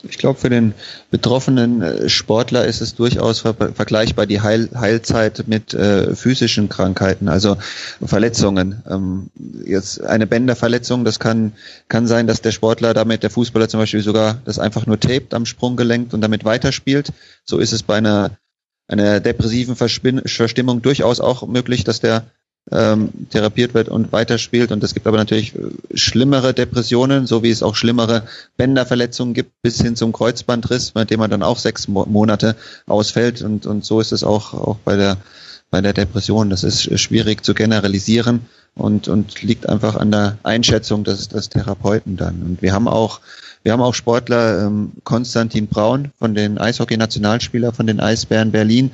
Ich 0.05 0.17
glaube, 0.17 0.37
für 0.37 0.49
den 0.49 0.73
betroffenen 1.11 1.81
äh, 1.81 2.09
Sportler 2.09 2.65
ist 2.65 2.81
es 2.81 2.93
durchaus 2.95 3.39
ver 3.39 3.53
vergleichbar 3.53 4.25
die 4.25 4.41
Heil 4.41 4.69
Heilzeit 4.75 5.47
mit 5.47 5.73
äh, 5.73 6.13
physischen 6.13 6.67
Krankheiten, 6.67 7.29
also 7.29 7.57
Verletzungen. 8.03 8.83
Ähm, 8.89 9.29
jetzt 9.65 10.03
eine 10.03 10.27
Bänderverletzung, 10.27 11.05
das 11.05 11.19
kann, 11.19 11.53
kann 11.87 12.05
sein, 12.05 12.27
dass 12.27 12.41
der 12.41 12.51
Sportler 12.51 12.93
damit, 12.93 13.23
der 13.23 13.29
Fußballer 13.29 13.69
zum 13.69 13.79
Beispiel 13.79 14.01
sogar 14.01 14.41
das 14.43 14.59
einfach 14.59 14.85
nur 14.85 14.99
taped 14.99 15.33
am 15.33 15.45
Sprunggelenk 15.45 16.11
und 16.11 16.19
damit 16.19 16.43
weiterspielt. 16.43 17.13
So 17.45 17.59
ist 17.59 17.71
es 17.71 17.81
bei 17.81 17.95
einer, 17.95 18.31
einer 18.87 19.21
depressiven 19.21 19.77
Verspin 19.77 20.21
Verstimmung 20.25 20.81
durchaus 20.81 21.21
auch 21.21 21.47
möglich, 21.47 21.85
dass 21.85 22.01
der 22.01 22.25
ähm, 22.71 23.09
therapiert 23.29 23.73
wird 23.73 23.89
und 23.89 24.11
weiterspielt. 24.11 24.71
Und 24.71 24.83
es 24.83 24.93
gibt 24.93 25.07
aber 25.07 25.17
natürlich 25.17 25.55
äh, 25.55 25.59
schlimmere 25.95 26.53
Depressionen, 26.53 27.27
so 27.27 27.43
wie 27.43 27.51
es 27.51 27.63
auch 27.63 27.75
schlimmere 27.75 28.23
Bänderverletzungen 28.57 29.33
gibt, 29.33 29.61
bis 29.61 29.81
hin 29.81 29.95
zum 29.95 30.13
Kreuzbandriss, 30.13 30.91
bei 30.91 31.05
dem 31.05 31.19
man 31.19 31.29
dann 31.29 31.43
auch 31.43 31.59
sechs 31.59 31.87
Monate 31.87 32.55
ausfällt. 32.87 33.41
Und, 33.41 33.65
und 33.65 33.85
so 33.85 33.99
ist 33.99 34.11
es 34.11 34.23
auch, 34.23 34.53
auch 34.53 34.77
bei 34.83 34.95
der 34.95 35.17
bei 35.73 35.81
der 35.81 35.93
Depression. 35.93 36.51
Das 36.51 36.63
ist 36.63 36.99
schwierig 36.99 37.43
zu 37.43 37.55
generalisieren 37.55 38.41
und, 38.75 39.07
und 39.07 39.41
liegt 39.41 39.67
einfach 39.67 39.95
an 39.95 40.11
der 40.11 40.37
Einschätzung 40.43 41.03
des, 41.03 41.29
des 41.29 41.49
Therapeuten 41.49 42.15
dann. 42.15 42.43
Und 42.43 42.61
wir 42.61 42.73
haben 42.73 42.87
auch 42.87 43.21
wir 43.63 43.71
haben 43.71 43.81
auch 43.81 43.95
Sportler, 43.95 44.67
ähm, 44.67 44.91
Konstantin 45.05 45.67
Braun 45.67 46.11
von 46.19 46.35
den 46.35 46.57
Eishockey-Nationalspieler 46.57 47.71
von 47.71 47.87
den 47.87 48.01
Eisbären 48.01 48.51
Berlin, 48.51 48.91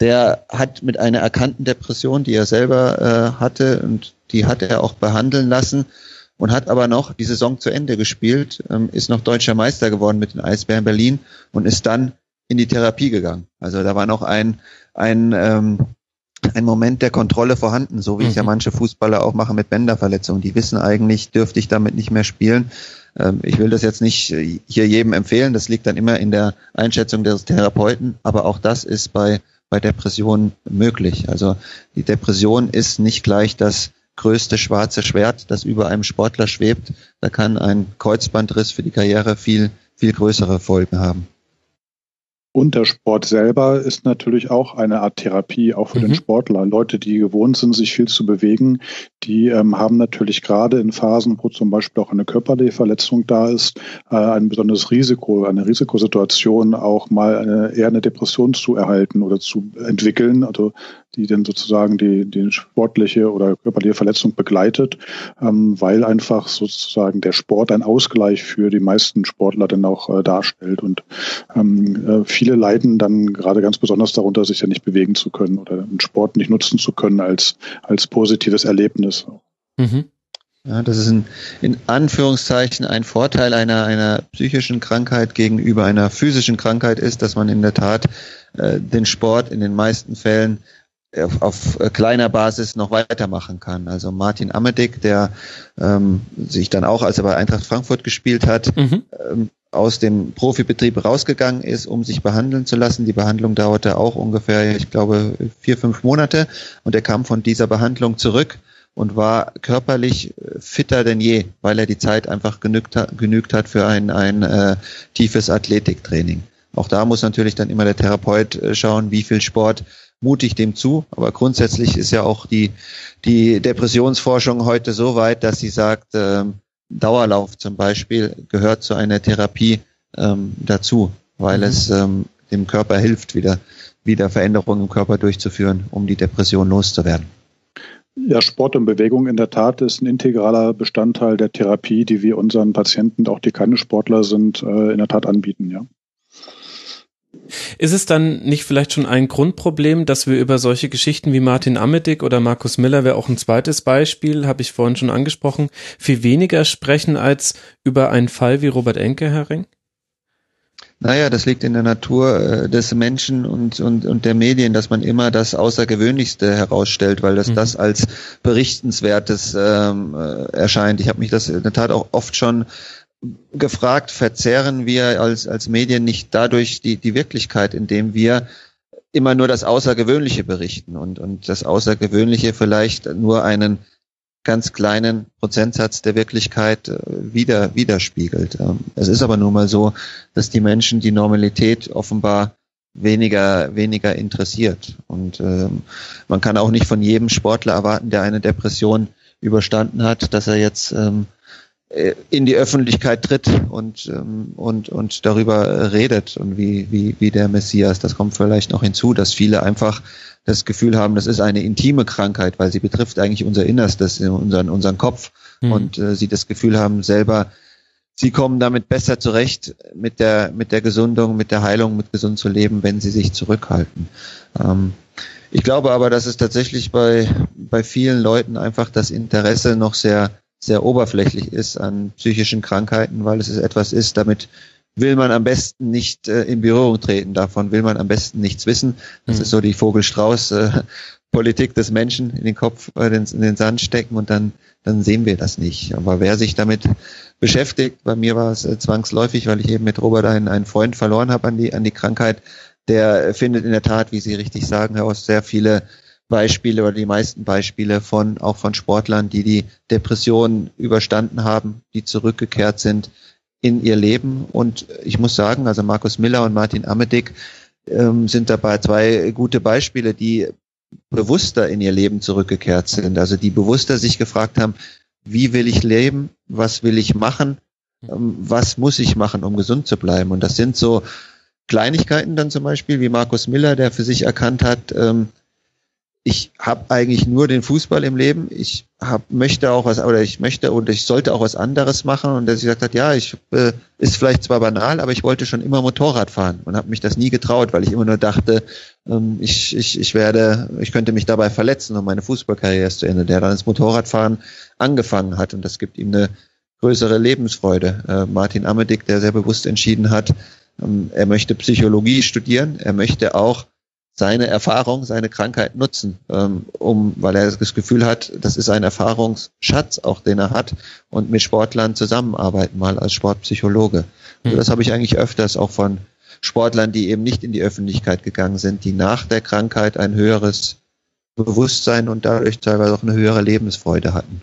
der 0.00 0.44
hat 0.48 0.82
mit 0.82 0.98
einer 0.98 1.20
erkannten 1.20 1.64
Depression, 1.64 2.24
die 2.24 2.34
er 2.34 2.46
selber 2.46 2.98
äh, 3.36 3.40
hatte 3.40 3.80
und 3.80 4.14
die 4.32 4.46
hat 4.46 4.62
er 4.62 4.82
auch 4.82 4.94
behandeln 4.94 5.48
lassen 5.48 5.86
und 6.36 6.50
hat 6.50 6.68
aber 6.68 6.88
noch 6.88 7.12
die 7.12 7.24
Saison 7.24 7.60
zu 7.60 7.70
Ende 7.70 7.96
gespielt, 7.96 8.62
ähm, 8.70 8.88
ist 8.92 9.08
noch 9.08 9.20
deutscher 9.20 9.54
Meister 9.54 9.90
geworden 9.90 10.18
mit 10.18 10.34
den 10.34 10.40
Eisbären 10.40 10.84
Berlin 10.84 11.20
und 11.52 11.66
ist 11.66 11.86
dann 11.86 12.12
in 12.48 12.58
die 12.58 12.66
Therapie 12.66 13.10
gegangen. 13.10 13.46
Also 13.60 13.82
da 13.82 13.94
war 13.94 14.06
noch 14.06 14.22
ein, 14.22 14.60
ein, 14.92 15.32
ähm, 15.32 15.78
ein 16.54 16.64
Moment 16.64 17.00
der 17.00 17.10
Kontrolle 17.10 17.56
vorhanden, 17.56 18.02
so 18.02 18.18
wie 18.18 18.24
mhm. 18.24 18.30
es 18.30 18.34
ja 18.34 18.42
mhm. 18.42 18.46
manche 18.46 18.72
Fußballer 18.72 19.24
auch 19.24 19.32
machen 19.32 19.56
mit 19.56 19.70
Bänderverletzungen. 19.70 20.42
Die 20.42 20.54
wissen 20.54 20.76
eigentlich, 20.76 21.30
dürfte 21.30 21.58
ich 21.60 21.68
damit 21.68 21.94
nicht 21.94 22.10
mehr 22.10 22.24
spielen. 22.24 22.70
Ähm, 23.16 23.40
ich 23.44 23.58
will 23.58 23.70
das 23.70 23.82
jetzt 23.82 24.02
nicht 24.02 24.34
hier 24.66 24.88
jedem 24.88 25.12
empfehlen, 25.12 25.52
das 25.52 25.68
liegt 25.68 25.86
dann 25.86 25.96
immer 25.96 26.18
in 26.18 26.32
der 26.32 26.54
Einschätzung 26.74 27.22
des 27.22 27.44
Therapeuten, 27.44 28.16
aber 28.24 28.44
auch 28.44 28.58
das 28.58 28.82
ist 28.82 29.12
bei 29.12 29.40
bei 29.70 29.80
Depressionen 29.80 30.52
möglich. 30.64 31.28
Also 31.28 31.56
die 31.94 32.02
Depression 32.02 32.70
ist 32.70 32.98
nicht 32.98 33.24
gleich 33.24 33.56
das 33.56 33.90
größte 34.16 34.58
schwarze 34.58 35.02
Schwert, 35.02 35.50
das 35.50 35.64
über 35.64 35.88
einem 35.88 36.04
Sportler 36.04 36.46
schwebt. 36.46 36.92
Da 37.20 37.30
kann 37.30 37.58
ein 37.58 37.86
Kreuzbandriss 37.98 38.70
für 38.70 38.82
die 38.82 38.90
Karriere 38.90 39.36
viel, 39.36 39.70
viel 39.96 40.12
größere 40.12 40.60
Folgen 40.60 40.98
haben. 40.98 41.26
Und 42.56 42.76
der 42.76 42.84
Sport 42.84 43.24
selber 43.24 43.80
ist 43.80 44.04
natürlich 44.04 44.48
auch 44.48 44.76
eine 44.76 45.00
Art 45.00 45.16
Therapie, 45.16 45.74
auch 45.74 45.88
für 45.88 45.98
mhm. 45.98 46.02
den 46.02 46.14
Sportler. 46.14 46.64
Leute, 46.64 47.00
die 47.00 47.18
gewohnt 47.18 47.56
sind, 47.56 47.74
sich 47.74 47.92
viel 47.92 48.06
zu 48.06 48.24
bewegen, 48.24 48.78
die 49.24 49.48
ähm, 49.48 49.76
haben 49.76 49.96
natürlich 49.96 50.40
gerade 50.40 50.78
in 50.78 50.92
Phasen, 50.92 51.36
wo 51.42 51.48
zum 51.48 51.70
Beispiel 51.70 52.00
auch 52.00 52.12
eine 52.12 52.24
körperliche 52.24 52.70
Verletzung 52.70 53.26
da 53.26 53.48
ist, 53.48 53.80
äh, 54.08 54.14
ein 54.14 54.50
besonderes 54.50 54.92
Risiko, 54.92 55.44
eine 55.44 55.66
Risikosituation, 55.66 56.74
auch 56.74 57.10
mal 57.10 57.38
eine, 57.38 57.72
eher 57.74 57.88
eine 57.88 58.00
Depression 58.00 58.54
zu 58.54 58.76
erhalten 58.76 59.22
oder 59.22 59.40
zu 59.40 59.72
entwickeln. 59.84 60.44
Also 60.44 60.72
die 61.16 61.26
dann 61.26 61.44
sozusagen 61.44 61.98
die, 61.98 62.24
die 62.24 62.50
sportliche 62.50 63.32
oder 63.32 63.56
körperliche 63.56 63.94
Verletzung 63.94 64.34
begleitet, 64.34 64.98
ähm, 65.40 65.80
weil 65.80 66.04
einfach 66.04 66.48
sozusagen 66.48 67.20
der 67.20 67.32
Sport 67.32 67.72
ein 67.72 67.82
Ausgleich 67.82 68.42
für 68.42 68.70
die 68.70 68.80
meisten 68.80 69.24
Sportler 69.24 69.68
dann 69.68 69.84
auch 69.84 70.10
äh, 70.10 70.22
darstellt. 70.22 70.82
Und 70.82 71.02
ähm, 71.54 72.22
äh, 72.22 72.24
viele 72.24 72.54
leiden 72.54 72.98
dann 72.98 73.32
gerade 73.32 73.62
ganz 73.62 73.78
besonders 73.78 74.12
darunter, 74.12 74.44
sich 74.44 74.60
ja 74.60 74.66
nicht 74.66 74.84
bewegen 74.84 75.14
zu 75.14 75.30
können 75.30 75.58
oder 75.58 75.78
den 75.78 76.00
Sport 76.00 76.36
nicht 76.36 76.50
nutzen 76.50 76.78
zu 76.78 76.92
können 76.92 77.20
als, 77.20 77.56
als 77.82 78.06
positives 78.06 78.64
Erlebnis. 78.64 79.26
Mhm. 79.76 80.04
Ja, 80.66 80.82
das 80.82 80.96
ist 80.96 81.08
ein, 81.08 81.26
in 81.60 81.76
Anführungszeichen 81.86 82.86
ein 82.86 83.04
Vorteil 83.04 83.52
einer, 83.52 83.84
einer 83.84 84.22
psychischen 84.32 84.80
Krankheit 84.80 85.34
gegenüber 85.34 85.84
einer 85.84 86.08
physischen 86.08 86.56
Krankheit 86.56 86.98
ist, 86.98 87.20
dass 87.20 87.36
man 87.36 87.50
in 87.50 87.60
der 87.60 87.74
Tat 87.74 88.06
äh, 88.54 88.80
den 88.80 89.04
Sport 89.04 89.52
in 89.52 89.60
den 89.60 89.74
meisten 89.74 90.16
Fällen 90.16 90.62
auf, 91.16 91.42
auf 91.42 91.80
äh, 91.80 91.90
kleiner 91.90 92.28
Basis 92.28 92.76
noch 92.76 92.90
weitermachen 92.90 93.60
kann. 93.60 93.88
Also 93.88 94.12
Martin 94.12 94.52
Amedick, 94.52 95.00
der 95.00 95.30
ähm, 95.80 96.22
sich 96.36 96.70
dann 96.70 96.84
auch, 96.84 97.02
als 97.02 97.18
er 97.18 97.24
bei 97.24 97.36
Eintracht 97.36 97.64
Frankfurt 97.64 98.04
gespielt 98.04 98.46
hat, 98.46 98.76
mhm. 98.76 99.02
ähm, 99.30 99.50
aus 99.70 99.98
dem 99.98 100.32
Profibetrieb 100.32 101.04
rausgegangen 101.04 101.62
ist, 101.62 101.86
um 101.86 102.04
sich 102.04 102.22
behandeln 102.22 102.64
zu 102.64 102.76
lassen. 102.76 103.06
Die 103.06 103.12
Behandlung 103.12 103.54
dauerte 103.54 103.96
auch 103.96 104.14
ungefähr, 104.14 104.76
ich 104.76 104.90
glaube, 104.90 105.34
vier, 105.60 105.76
fünf 105.76 106.04
Monate 106.04 106.46
und 106.84 106.94
er 106.94 107.02
kam 107.02 107.24
von 107.24 107.42
dieser 107.42 107.66
Behandlung 107.66 108.16
zurück 108.16 108.58
und 108.94 109.16
war 109.16 109.52
körperlich 109.60 110.34
äh, 110.38 110.60
fitter 110.60 111.04
denn 111.04 111.20
je, 111.20 111.46
weil 111.60 111.78
er 111.78 111.86
die 111.86 111.98
Zeit 111.98 112.28
einfach 112.28 112.60
genügt 112.60 112.96
hat, 112.96 113.18
genügt 113.18 113.52
hat 113.52 113.68
für 113.68 113.86
ein, 113.86 114.10
ein 114.10 114.42
äh, 114.42 114.76
tiefes 115.14 115.50
Athletiktraining. 115.50 116.42
Auch 116.76 116.88
da 116.88 117.04
muss 117.04 117.22
natürlich 117.22 117.54
dann 117.54 117.70
immer 117.70 117.84
der 117.84 117.96
Therapeut 117.96 118.56
äh, 118.56 118.74
schauen, 118.74 119.10
wie 119.10 119.22
viel 119.22 119.40
Sport 119.40 119.84
mutig 120.20 120.54
dem 120.54 120.74
zu. 120.74 121.04
Aber 121.10 121.32
grundsätzlich 121.32 121.96
ist 121.96 122.10
ja 122.10 122.22
auch 122.22 122.46
die, 122.46 122.70
die 123.24 123.60
Depressionsforschung 123.60 124.64
heute 124.64 124.92
so 124.92 125.14
weit, 125.14 125.44
dass 125.44 125.58
sie 125.58 125.68
sagt, 125.68 126.14
äh, 126.14 126.44
Dauerlauf 126.90 127.56
zum 127.58 127.76
Beispiel 127.76 128.34
gehört 128.48 128.82
zu 128.82 128.94
einer 128.94 129.20
Therapie 129.20 129.80
ähm, 130.16 130.52
dazu, 130.56 131.10
weil 131.38 131.58
mhm. 131.58 131.64
es 131.64 131.90
ähm, 131.90 132.24
dem 132.50 132.66
Körper 132.66 132.98
hilft, 132.98 133.34
wieder, 133.34 133.58
wieder 134.04 134.30
Veränderungen 134.30 134.82
im 134.82 134.88
Körper 134.88 135.18
durchzuführen, 135.18 135.84
um 135.90 136.06
die 136.06 136.16
Depression 136.16 136.68
loszuwerden. 136.68 137.26
Ja, 138.16 138.40
Sport 138.40 138.76
und 138.76 138.84
Bewegung 138.84 139.26
in 139.26 139.36
der 139.36 139.50
Tat 139.50 139.80
ist 139.80 140.00
ein 140.00 140.06
integraler 140.06 140.72
Bestandteil 140.72 141.36
der 141.36 141.50
Therapie, 141.50 142.04
die 142.04 142.22
wir 142.22 142.38
unseren 142.38 142.72
Patienten, 142.72 143.26
auch 143.26 143.40
die 143.40 143.50
keine 143.50 143.76
Sportler 143.76 144.22
sind, 144.22 144.62
äh, 144.62 144.92
in 144.92 144.98
der 144.98 145.08
Tat 145.08 145.26
anbieten, 145.26 145.70
ja. 145.70 145.84
Ist 147.78 147.92
es 147.92 148.06
dann 148.06 148.40
nicht 148.40 148.64
vielleicht 148.64 148.92
schon 148.92 149.06
ein 149.06 149.28
Grundproblem, 149.28 150.06
dass 150.06 150.26
wir 150.26 150.38
über 150.38 150.58
solche 150.58 150.88
Geschichten 150.88 151.32
wie 151.32 151.40
Martin 151.40 151.76
Amedick 151.76 152.22
oder 152.22 152.40
Markus 152.40 152.78
Miller 152.78 153.04
wäre 153.04 153.16
auch 153.16 153.28
ein 153.28 153.36
zweites 153.36 153.82
Beispiel, 153.82 154.46
habe 154.46 154.62
ich 154.62 154.72
vorhin 154.72 154.96
schon 154.96 155.10
angesprochen, 155.10 155.68
viel 155.98 156.22
weniger 156.22 156.64
sprechen 156.64 157.16
als 157.16 157.54
über 157.84 158.10
einen 158.10 158.28
Fall 158.28 158.62
wie 158.62 158.68
Robert 158.68 158.96
Enke, 158.96 159.30
Herr 159.30 159.50
Ring? 159.50 159.66
Naja, 161.00 161.28
das 161.28 161.44
liegt 161.44 161.64
in 161.64 161.74
der 161.74 161.82
Natur 161.82 162.40
äh, 162.40 162.68
des 162.68 162.94
Menschen 162.94 163.44
und, 163.44 163.78
und, 163.78 164.06
und 164.06 164.24
der 164.24 164.34
Medien, 164.34 164.72
dass 164.72 164.88
man 164.88 165.02
immer 165.02 165.30
das 165.30 165.54
Außergewöhnlichste 165.54 166.54
herausstellt, 166.54 167.22
weil 167.22 167.34
das 167.34 167.48
mhm. 167.48 167.56
das 167.56 167.76
als 167.76 168.06
berichtenswertes 168.42 169.54
ähm, 169.58 170.14
äh, 170.14 170.44
erscheint. 170.56 171.00
Ich 171.00 171.08
habe 171.08 171.18
mich 171.18 171.30
das 171.30 171.50
in 171.50 171.62
der 171.62 171.72
Tat 171.72 171.90
auch 171.90 172.08
oft 172.12 172.36
schon 172.36 172.64
gefragt, 173.52 174.10
verzerren 174.10 174.86
wir 174.86 175.20
als, 175.20 175.46
als 175.46 175.68
Medien 175.68 176.04
nicht 176.04 176.34
dadurch 176.34 176.80
die, 176.80 176.96
die 176.96 177.14
Wirklichkeit, 177.14 177.74
indem 177.74 178.14
wir 178.14 178.48
immer 179.12 179.34
nur 179.34 179.48
das 179.48 179.64
Außergewöhnliche 179.64 180.44
berichten 180.44 180.96
und, 180.96 181.18
und 181.18 181.48
das 181.48 181.64
Außergewöhnliche 181.64 182.52
vielleicht 182.52 183.06
nur 183.06 183.44
einen 183.44 183.78
ganz 184.42 184.72
kleinen 184.72 185.26
Prozentsatz 185.40 186.02
der 186.02 186.14
Wirklichkeit 186.14 186.88
äh, 186.88 186.98
wieder, 187.06 187.74
widerspiegelt. 187.74 188.58
Ähm, 188.60 188.80
es 188.94 189.08
ist 189.08 189.22
aber 189.22 189.36
nun 189.36 189.54
mal 189.54 189.68
so, 189.68 189.94
dass 190.34 190.50
die 190.50 190.60
Menschen 190.60 191.00
die 191.00 191.12
Normalität 191.12 191.90
offenbar 191.90 192.56
weniger, 192.92 193.74
weniger 193.74 194.14
interessiert. 194.14 194.94
Und 195.06 195.40
ähm, 195.40 195.82
man 196.28 196.40
kann 196.40 196.56
auch 196.56 196.70
nicht 196.70 196.86
von 196.86 197.02
jedem 197.02 197.28
Sportler 197.28 197.72
erwarten, 197.72 198.10
der 198.10 198.22
eine 198.22 198.40
Depression 198.40 199.08
überstanden 199.40 200.02
hat, 200.02 200.32
dass 200.32 200.46
er 200.46 200.56
jetzt 200.56 200.92
ähm, 200.92 201.26
äh, 201.26 201.43
in 202.30 202.44
die 202.44 202.56
Öffentlichkeit 202.56 203.22
tritt 203.22 203.48
und, 203.68 204.06
ähm, 204.06 204.52
und, 204.56 204.88
und 204.88 205.24
darüber 205.24 205.92
redet 205.92 206.36
und 206.36 206.56
wie, 206.56 206.88
wie, 206.90 207.14
wie 207.20 207.30
der 207.30 207.48
Messias. 207.48 208.00
Das 208.00 208.16
kommt 208.16 208.34
vielleicht 208.34 208.70
noch 208.72 208.82
hinzu, 208.82 209.14
dass 209.14 209.32
viele 209.32 209.62
einfach 209.62 210.02
das 210.44 210.64
Gefühl 210.64 210.96
haben, 210.96 211.14
das 211.14 211.26
ist 211.26 211.40
eine 211.40 211.62
intime 211.62 212.04
Krankheit, 212.04 212.58
weil 212.58 212.72
sie 212.72 212.80
betrifft 212.80 213.18
eigentlich 213.18 213.44
unser 213.44 213.64
Innerstes, 213.64 214.20
unseren, 214.20 214.68
unseren 214.68 214.98
Kopf 214.98 215.30
mhm. 215.60 215.72
und 215.72 215.98
äh, 215.98 216.16
sie 216.16 216.28
das 216.28 216.46
Gefühl 216.46 216.78
haben, 216.78 217.02
selber 217.02 217.52
sie 218.16 218.30
kommen 218.30 218.60
damit 218.60 218.88
besser 218.88 219.18
zurecht 219.18 219.74
mit 219.94 220.20
der, 220.20 220.52
mit 220.52 220.72
der 220.72 220.80
Gesundung, 220.80 221.36
mit 221.36 221.50
der 221.50 221.62
Heilung, 221.62 221.96
mit 221.96 222.12
gesund 222.12 222.38
zu 222.38 222.48
leben, 222.48 222.82
wenn 222.82 223.00
sie 223.00 223.10
sich 223.10 223.32
zurückhalten. 223.32 224.08
Ähm, 224.58 224.94
ich 225.50 225.62
glaube 225.62 225.92
aber, 225.92 226.10
dass 226.10 226.26
es 226.26 226.36
tatsächlich 226.36 226.90
bei, 226.90 227.28
bei 227.54 227.84
vielen 227.84 228.20
Leuten 228.20 228.56
einfach 228.56 228.90
das 228.90 229.10
Interesse 229.10 229.76
noch 229.76 229.94
sehr, 229.94 230.30
sehr 230.66 230.82
oberflächlich 230.82 231.52
ist 231.52 231.76
an 231.76 232.12
psychischen 232.16 232.62
Krankheiten, 232.62 233.24
weil 233.24 233.40
es 233.40 233.48
etwas 233.56 233.92
ist, 233.92 234.16
damit 234.16 234.48
will 234.96 235.16
man 235.16 235.32
am 235.32 235.44
besten 235.44 235.90
nicht 235.90 236.28
äh, 236.28 236.42
in 236.42 236.60
Berührung 236.60 237.00
treten. 237.00 237.34
Davon 237.34 237.72
will 237.72 237.82
man 237.82 237.96
am 237.96 238.08
besten 238.08 238.40
nichts 238.40 238.66
wissen. 238.66 238.96
Das 239.26 239.36
mhm. 239.36 239.42
ist 239.42 239.50
so 239.50 239.60
die 239.60 239.74
Vogelstrauß 239.74 240.52
äh, 240.52 240.82
des 241.76 241.90
Menschen 241.90 242.30
in 242.30 242.44
den 242.44 242.54
Kopf, 242.54 242.92
äh, 242.96 243.06
in 243.06 243.40
den 243.40 243.56
Sand 243.56 243.80
stecken 243.80 244.16
und 244.16 244.30
dann, 244.30 244.52
dann 244.84 245.02
sehen 245.02 245.26
wir 245.26 245.36
das 245.36 245.58
nicht. 245.58 245.94
Aber 245.96 246.20
wer 246.20 246.36
sich 246.36 246.54
damit 246.54 246.88
beschäftigt. 247.44 248.02
Bei 248.04 248.16
mir 248.16 248.36
war 248.36 248.52
es 248.52 248.64
äh, 248.64 248.78
zwangsläufig, 248.78 249.46
weil 249.46 249.60
ich 249.60 249.68
eben 249.68 249.84
mit 249.84 250.00
Robert 250.00 250.24
einen, 250.24 250.48
einen 250.48 250.64
Freund 250.64 250.96
verloren 250.96 251.30
habe 251.30 251.48
an 251.48 251.58
die, 251.58 251.74
an 251.74 251.84
die 251.84 251.90
Krankheit. 251.90 252.40
Der 252.88 253.34
findet 253.34 253.66
in 253.66 253.70
der 253.70 253.82
Tat, 253.82 254.12
wie 254.12 254.20
Sie 254.20 254.34
richtig 254.34 254.66
sagen, 254.66 254.94
heraus 254.96 255.26
sehr 255.26 255.42
viele 255.42 255.82
Beispiele 256.28 256.82
oder 256.82 256.92
die 256.92 257.06
meisten 257.06 257.44
Beispiele 257.44 258.00
von, 258.00 258.38
auch 258.38 258.56
von 258.56 258.74
Sportlern, 258.74 259.28
die 259.28 259.42
die 259.42 259.64
Depression 259.90 260.70
überstanden 260.78 261.44
haben, 261.44 261.82
die 261.92 262.04
zurückgekehrt 262.04 262.80
sind 262.80 263.10
in 263.60 263.82
ihr 263.82 263.96
Leben. 263.96 264.46
Und 264.50 264.86
ich 265.04 265.18
muss 265.18 265.34
sagen, 265.34 265.66
also 265.66 265.82
Markus 265.82 266.18
Miller 266.18 266.44
und 266.44 266.54
Martin 266.54 266.86
Amedick 266.86 267.34
ähm, 267.88 268.28
sind 268.28 268.50
dabei 268.50 268.78
zwei 268.78 269.30
gute 269.32 269.60
Beispiele, 269.60 270.14
die 270.14 270.48
bewusster 271.10 271.68
in 271.68 271.80
ihr 271.80 271.92
Leben 271.92 272.20
zurückgekehrt 272.20 272.88
sind. 272.88 273.18
Also 273.18 273.36
die 273.36 273.50
bewusster 273.50 273.98
sich 273.98 274.18
gefragt 274.18 274.58
haben, 274.58 274.74
wie 275.24 275.52
will 275.52 275.68
ich 275.68 275.82
leben, 275.82 276.30
was 276.46 276.82
will 276.82 276.98
ich 276.98 277.14
machen, 277.14 277.58
ähm, 278.08 278.36
was 278.38 278.78
muss 278.78 278.98
ich 278.98 279.16
machen, 279.16 279.44
um 279.44 279.56
gesund 279.56 279.86
zu 279.86 279.96
bleiben. 279.96 280.30
Und 280.30 280.40
das 280.40 280.56
sind 280.56 280.76
so 280.76 281.02
Kleinigkeiten 281.66 282.36
dann 282.36 282.50
zum 282.50 282.64
Beispiel, 282.64 283.00
wie 283.00 283.08
Markus 283.08 283.48
Miller, 283.48 283.76
der 283.76 283.90
für 283.90 284.04
sich 284.04 284.22
erkannt 284.22 284.62
hat, 284.62 284.92
ähm, 284.92 285.28
ich 286.26 286.52
habe 286.58 286.86
eigentlich 286.88 287.26
nur 287.26 287.48
den 287.48 287.62
Fußball 287.62 288.02
im 288.02 288.16
Leben. 288.16 288.48
Ich 288.48 288.86
hab, 288.98 289.30
möchte 289.30 289.70
auch 289.70 289.84
was, 289.84 289.98
oder 289.98 290.22
ich 290.22 290.40
möchte 290.40 290.72
und 290.72 290.88
ich 290.88 291.04
sollte 291.04 291.34
auch 291.34 291.42
was 291.42 291.54
anderes 291.54 292.04
machen. 292.04 292.30
Und 292.30 292.46
der 292.46 292.56
sich 292.56 292.64
gesagt 292.64 292.80
hat, 292.80 292.94
ja, 292.94 293.12
ich 293.12 293.36
äh, 293.50 293.72
ist 293.98 294.16
vielleicht 294.16 294.42
zwar 294.42 294.58
banal, 294.58 295.00
aber 295.00 295.12
ich 295.12 295.22
wollte 295.22 295.44
schon 295.44 295.60
immer 295.60 295.82
Motorrad 295.82 296.30
fahren 296.30 296.60
und 296.64 296.76
habe 296.76 296.88
mich 296.88 297.00
das 297.00 297.18
nie 297.18 297.28
getraut, 297.28 297.74
weil 297.74 297.82
ich 297.82 297.92
immer 297.92 298.06
nur 298.06 298.16
dachte, 298.16 298.62
ähm, 299.06 299.36
ich, 299.40 299.76
ich, 299.76 300.00
ich 300.00 300.14
werde, 300.14 300.70
ich 300.80 300.92
könnte 300.92 301.12
mich 301.12 301.26
dabei 301.26 301.50
verletzen 301.50 301.94
und 301.94 302.06
meine 302.06 302.22
Fußballkarriere 302.22 302.86
ist 302.86 303.00
zu 303.00 303.06
Ende. 303.06 303.26
Der 303.26 303.42
dann 303.42 303.50
das 303.50 303.66
Motorradfahren 303.66 304.38
angefangen 304.78 305.36
hat 305.36 305.52
und 305.52 305.62
das 305.62 305.78
gibt 305.78 305.98
ihm 305.98 306.08
eine 306.08 306.30
größere 306.80 307.18
Lebensfreude. 307.18 308.02
Äh, 308.08 308.32
Martin 308.32 308.64
Amedick, 308.64 309.04
der 309.04 309.20
sehr 309.20 309.32
bewusst 309.32 309.66
entschieden 309.66 310.08
hat, 310.08 310.30
ähm, 310.82 311.10
er 311.12 311.26
möchte 311.26 311.54
Psychologie 311.54 312.22
studieren, 312.22 312.78
er 312.78 312.94
möchte 312.94 313.34
auch 313.34 313.66
seine 314.14 314.46
Erfahrung, 314.46 315.04
seine 315.04 315.28
Krankheit 315.28 315.74
nutzen, 315.74 316.18
ähm, 316.30 316.66
um, 316.78 317.14
weil 317.16 317.34
er 317.34 317.50
das 317.50 317.74
Gefühl 317.74 318.06
hat, 318.06 318.32
das 318.40 318.56
ist 318.56 318.68
ein 318.68 318.84
Erfahrungsschatz, 318.84 319.98
auch 319.98 320.20
den 320.20 320.38
er 320.38 320.50
hat, 320.50 320.74
und 321.10 321.30
mit 321.30 321.42
Sportlern 321.42 321.96
zusammenarbeiten, 321.96 322.78
mal 322.78 322.98
als 322.98 323.12
Sportpsychologe. 323.12 324.04
Also 324.44 324.56
das 324.56 324.70
habe 324.70 324.82
ich 324.82 324.92
eigentlich 324.92 325.16
öfters 325.16 325.56
auch 325.56 325.70
von 325.70 325.98
Sportlern, 326.40 326.92
die 326.92 327.10
eben 327.10 327.22
nicht 327.22 327.42
in 327.42 327.52
die 327.52 327.62
Öffentlichkeit 327.62 328.22
gegangen 328.22 328.58
sind, 328.58 328.84
die 328.84 328.92
nach 328.92 329.26
der 329.26 329.40
Krankheit 329.40 329.96
ein 329.96 330.14
höheres 330.14 330.76
Bewusstsein 331.34 332.08
und 332.08 332.24
dadurch 332.24 332.60
teilweise 332.60 332.94
auch 332.94 333.02
eine 333.02 333.14
höhere 333.14 333.40
Lebensfreude 333.40 334.14
hatten. 334.14 334.42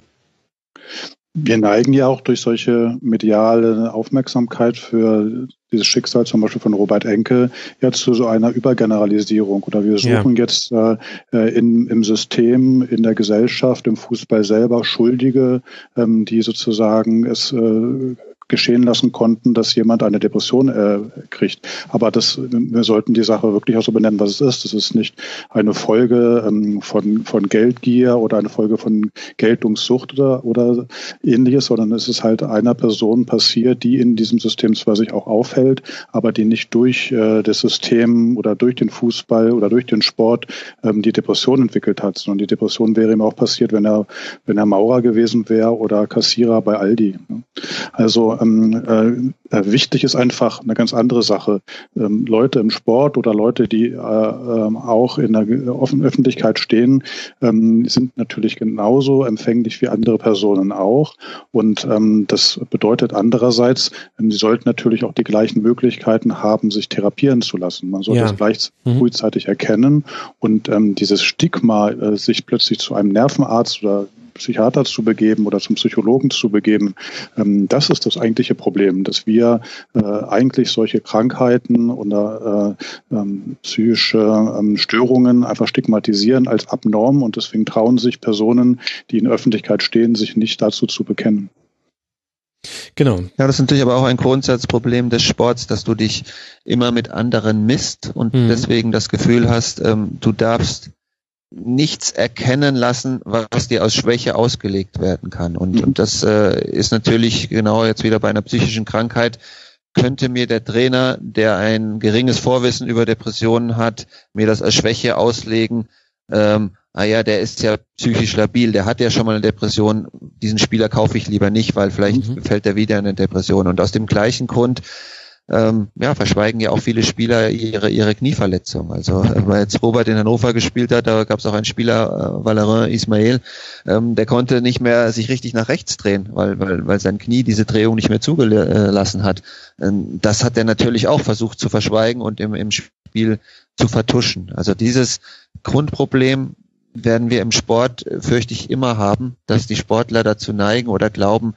Wir 1.33 1.57
neigen 1.57 1.93
ja 1.93 2.07
auch 2.07 2.19
durch 2.19 2.41
solche 2.41 2.97
mediale 3.01 3.93
Aufmerksamkeit 3.93 4.75
für 4.75 5.47
dieses 5.71 5.87
Schicksal 5.87 6.25
zum 6.25 6.41
Beispiel 6.41 6.61
von 6.61 6.73
Robert 6.73 7.05
Enke 7.05 7.49
ja 7.79 7.91
zu 7.93 8.13
so 8.13 8.27
einer 8.27 8.49
Übergeneralisierung 8.49 9.63
oder 9.63 9.85
wir 9.85 9.97
suchen 9.97 10.35
ja. 10.35 10.43
jetzt 10.43 10.73
äh, 10.73 10.97
äh, 11.31 11.55
in, 11.55 11.87
im 11.87 12.03
System, 12.03 12.81
in 12.81 13.03
der 13.03 13.15
Gesellschaft, 13.15 13.87
im 13.87 13.95
Fußball 13.95 14.43
selber 14.43 14.83
Schuldige, 14.83 15.61
ähm, 15.95 16.25
die 16.25 16.41
sozusagen 16.41 17.25
es 17.25 17.53
äh, 17.53 18.15
geschehen 18.51 18.83
lassen 18.83 19.11
konnten, 19.11 19.55
dass 19.55 19.73
jemand 19.73 20.03
eine 20.03 20.19
Depression 20.19 20.69
äh, 20.69 20.99
kriegt. 21.31 21.67
Aber 21.89 22.11
das, 22.11 22.39
wir 22.39 22.83
sollten 22.83 23.15
die 23.15 23.23
Sache 23.23 23.51
wirklich 23.53 23.77
auch 23.77 23.81
so 23.81 23.91
benennen, 23.91 24.19
was 24.19 24.29
es 24.29 24.41
ist. 24.41 24.65
Das 24.65 24.73
ist 24.73 24.93
nicht 24.93 25.15
eine 25.49 25.73
Folge 25.73 26.43
ähm, 26.45 26.81
von, 26.81 27.23
von 27.23 27.49
Geldgier 27.49 28.17
oder 28.17 28.37
eine 28.37 28.49
Folge 28.49 28.77
von 28.77 29.11
Geltungssucht 29.37 30.13
oder, 30.13 30.45
oder 30.45 30.85
ähnliches, 31.23 31.65
sondern 31.65 31.91
es 31.93 32.07
ist 32.07 32.23
halt 32.23 32.43
einer 32.43 32.75
Person 32.75 33.25
passiert, 33.25 33.83
die 33.83 33.97
in 33.97 34.15
diesem 34.15 34.37
System 34.37 34.75
zwar 34.75 34.95
sich 34.95 35.13
auch 35.13 35.27
aufhält, 35.27 35.81
aber 36.11 36.31
die 36.31 36.45
nicht 36.45 36.75
durch 36.75 37.11
äh, 37.11 37.41
das 37.41 37.61
System 37.61 38.37
oder 38.37 38.55
durch 38.55 38.75
den 38.75 38.89
Fußball 38.89 39.51
oder 39.51 39.69
durch 39.69 39.85
den 39.85 40.01
Sport 40.01 40.47
ähm, 40.83 41.01
die 41.01 41.13
Depression 41.13 41.61
entwickelt 41.61 42.03
hat, 42.03 42.17
sondern 42.17 42.39
die 42.39 42.47
Depression 42.47 42.95
wäre 42.97 43.13
ihm 43.13 43.21
auch 43.21 43.35
passiert, 43.35 43.71
wenn 43.71 43.85
er, 43.85 44.07
wenn 44.45 44.57
er 44.57 44.65
Maurer 44.65 45.01
gewesen 45.01 45.47
wäre 45.47 45.77
oder 45.77 46.05
Kassierer 46.05 46.61
bei 46.61 46.75
Aldi. 46.75 47.15
Also 47.93 48.37
ähm, 48.41 49.33
äh, 49.51 49.65
wichtig 49.65 50.03
ist 50.03 50.15
einfach 50.15 50.61
eine 50.61 50.73
ganz 50.73 50.93
andere 50.93 51.23
Sache. 51.23 51.61
Ähm, 51.95 52.25
Leute 52.25 52.59
im 52.59 52.69
Sport 52.69 53.17
oder 53.17 53.33
Leute, 53.33 53.67
die 53.67 53.87
äh, 53.87 53.95
äh, 53.95 53.97
auch 53.97 55.17
in 55.17 55.33
der 55.33 55.75
offenen 55.75 56.05
Öffentlichkeit 56.05 56.59
stehen, 56.59 57.03
ähm, 57.41 57.85
sind 57.87 58.17
natürlich 58.17 58.55
genauso 58.55 59.23
empfänglich 59.23 59.81
wie 59.81 59.89
andere 59.89 60.17
Personen 60.17 60.71
auch. 60.71 61.15
Und 61.51 61.85
ähm, 61.85 62.25
das 62.27 62.59
bedeutet 62.69 63.13
andererseits, 63.13 63.91
ähm, 64.19 64.31
sie 64.31 64.37
sollten 64.37 64.63
natürlich 64.67 65.03
auch 65.03 65.13
die 65.13 65.23
gleichen 65.23 65.61
Möglichkeiten 65.61 66.41
haben, 66.41 66.71
sich 66.71 66.89
therapieren 66.89 67.41
zu 67.41 67.57
lassen. 67.57 67.89
Man 67.89 68.01
sollte 68.01 68.21
ja. 68.21 68.27
das 68.27 68.37
gleich 68.37 68.69
mhm. 68.85 68.97
frühzeitig 68.97 69.47
erkennen 69.47 70.03
und 70.39 70.69
ähm, 70.69 70.95
dieses 70.95 71.21
Stigma, 71.21 71.89
äh, 71.89 72.17
sich 72.17 72.45
plötzlich 72.45 72.79
zu 72.79 72.95
einem 72.95 73.09
Nervenarzt 73.09 73.83
oder 73.83 74.07
Psychiater 74.41 74.83
zu 74.85 75.03
begeben 75.03 75.45
oder 75.45 75.59
zum 75.59 75.75
Psychologen 75.75 76.31
zu 76.31 76.49
begeben. 76.49 76.95
Ähm, 77.37 77.67
das 77.67 77.89
ist 77.89 78.05
das 78.05 78.17
eigentliche 78.17 78.55
Problem, 78.55 79.03
dass 79.03 79.27
wir 79.27 79.61
äh, 79.93 80.01
eigentlich 80.01 80.71
solche 80.71 80.99
Krankheiten 80.99 81.89
oder 81.89 82.75
äh, 83.11 83.15
ähm, 83.15 83.57
psychische 83.61 84.55
ähm, 84.57 84.77
Störungen 84.77 85.43
einfach 85.43 85.67
stigmatisieren 85.67 86.47
als 86.47 86.67
abnorm 86.67 87.23
und 87.23 87.35
deswegen 87.35 87.65
trauen 87.65 87.97
sich 87.97 88.19
Personen, 88.19 88.79
die 89.11 89.19
in 89.19 89.25
der 89.25 89.33
Öffentlichkeit 89.33 89.83
stehen, 89.83 90.15
sich 90.15 90.35
nicht 90.35 90.61
dazu 90.61 90.87
zu 90.87 91.03
bekennen. 91.03 91.49
Genau. 92.95 93.19
Ja, 93.37 93.47
das 93.47 93.55
ist 93.55 93.61
natürlich 93.61 93.81
aber 93.81 93.95
auch 93.95 94.03
ein 94.03 94.17
Grundsatzproblem 94.17 95.09
des 95.09 95.23
Sports, 95.23 95.65
dass 95.67 95.83
du 95.83 95.95
dich 95.95 96.23
immer 96.63 96.91
mit 96.91 97.09
anderen 97.09 97.65
misst 97.65 98.11
und 98.13 98.33
mhm. 98.33 98.47
deswegen 98.47 98.91
das 98.91 99.09
Gefühl 99.09 99.49
hast, 99.49 99.81
ähm, 99.81 100.17
du 100.19 100.31
darfst 100.31 100.91
nichts 101.51 102.11
erkennen 102.11 102.75
lassen, 102.75 103.19
was 103.25 103.67
dir 103.67 103.83
aus 103.83 103.93
Schwäche 103.93 104.35
ausgelegt 104.35 104.99
werden 104.99 105.29
kann. 105.29 105.57
Und, 105.57 105.75
mhm. 105.75 105.83
und 105.83 105.99
das 105.99 106.23
äh, 106.23 106.65
ist 106.65 106.91
natürlich 106.91 107.49
genau 107.49 107.85
jetzt 107.85 108.03
wieder 108.03 108.19
bei 108.19 108.29
einer 108.29 108.41
psychischen 108.41 108.85
Krankheit, 108.85 109.37
könnte 109.93 110.29
mir 110.29 110.47
der 110.47 110.63
Trainer, 110.63 111.17
der 111.19 111.57
ein 111.57 111.99
geringes 111.99 112.39
Vorwissen 112.39 112.87
über 112.87 113.05
Depressionen 113.05 113.75
hat, 113.75 114.07
mir 114.33 114.47
das 114.47 114.61
als 114.61 114.75
Schwäche 114.75 115.17
auslegen. 115.17 115.89
Ähm, 116.31 116.71
ah 116.93 117.03
ja, 117.03 117.23
der 117.23 117.41
ist 117.41 117.61
ja 117.61 117.77
psychisch 117.97 118.37
labil, 118.37 118.71
der 118.71 118.85
hat 118.85 119.01
ja 119.01 119.09
schon 119.09 119.25
mal 119.25 119.33
eine 119.33 119.41
Depression, 119.41 120.07
diesen 120.13 120.59
Spieler 120.59 120.87
kaufe 120.87 121.17
ich 121.17 121.27
lieber 121.27 121.49
nicht, 121.49 121.75
weil 121.75 121.91
vielleicht 121.91 122.29
mhm. 122.29 122.41
fällt 122.41 122.65
er 122.65 122.77
wieder 122.77 122.97
in 122.97 123.05
eine 123.05 123.13
Depression. 123.13 123.67
Und 123.67 123.81
aus 123.81 123.91
dem 123.91 124.05
gleichen 124.05 124.47
Grund 124.47 124.81
ähm, 125.51 125.89
ja, 125.95 126.15
verschweigen 126.15 126.61
ja 126.61 126.69
auch 126.69 126.79
viele 126.79 127.03
Spieler 127.03 127.49
ihre, 127.49 127.89
ihre 127.89 128.15
Knieverletzung. 128.15 128.91
Also 128.91 129.21
äh, 129.23 129.45
weil 129.45 129.61
jetzt 129.61 129.81
Robert 129.83 130.07
in 130.07 130.17
Hannover 130.17 130.53
gespielt 130.53 130.91
hat, 130.91 131.07
da 131.07 131.25
gab 131.25 131.39
es 131.39 131.45
auch 131.45 131.53
einen 131.53 131.65
Spieler, 131.65 132.39
äh, 132.39 132.45
Valerin 132.45 132.91
Ismail, 132.91 133.41
ähm, 133.85 134.15
der 134.15 134.25
konnte 134.25 134.61
nicht 134.61 134.79
mehr 134.79 135.11
sich 135.11 135.29
richtig 135.29 135.53
nach 135.53 135.67
rechts 135.67 135.97
drehen, 135.97 136.29
weil, 136.31 136.57
weil, 136.59 136.87
weil 136.87 136.99
sein 136.99 137.17
Knie 137.17 137.43
diese 137.43 137.65
Drehung 137.65 137.95
nicht 137.95 138.09
mehr 138.09 138.21
zugelassen 138.21 139.23
hat. 139.23 139.43
Ähm, 139.81 140.19
das 140.21 140.43
hat 140.43 140.57
er 140.57 140.63
natürlich 140.63 141.07
auch 141.07 141.21
versucht 141.21 141.59
zu 141.59 141.67
verschweigen 141.67 142.21
und 142.21 142.39
im, 142.39 142.55
im 142.55 142.71
Spiel 142.71 143.39
zu 143.75 143.89
vertuschen. 143.89 144.53
Also 144.55 144.73
dieses 144.73 145.19
Grundproblem 145.63 146.55
werden 146.93 147.29
wir 147.29 147.41
im 147.41 147.51
Sport, 147.51 148.05
äh, 148.07 148.21
fürchte 148.21 148.53
ich, 148.53 148.69
immer 148.69 148.97
haben, 148.97 149.35
dass 149.47 149.67
die 149.67 149.75
Sportler 149.75 150.23
dazu 150.23 150.53
neigen 150.53 150.87
oder 150.87 151.09
glauben, 151.09 151.55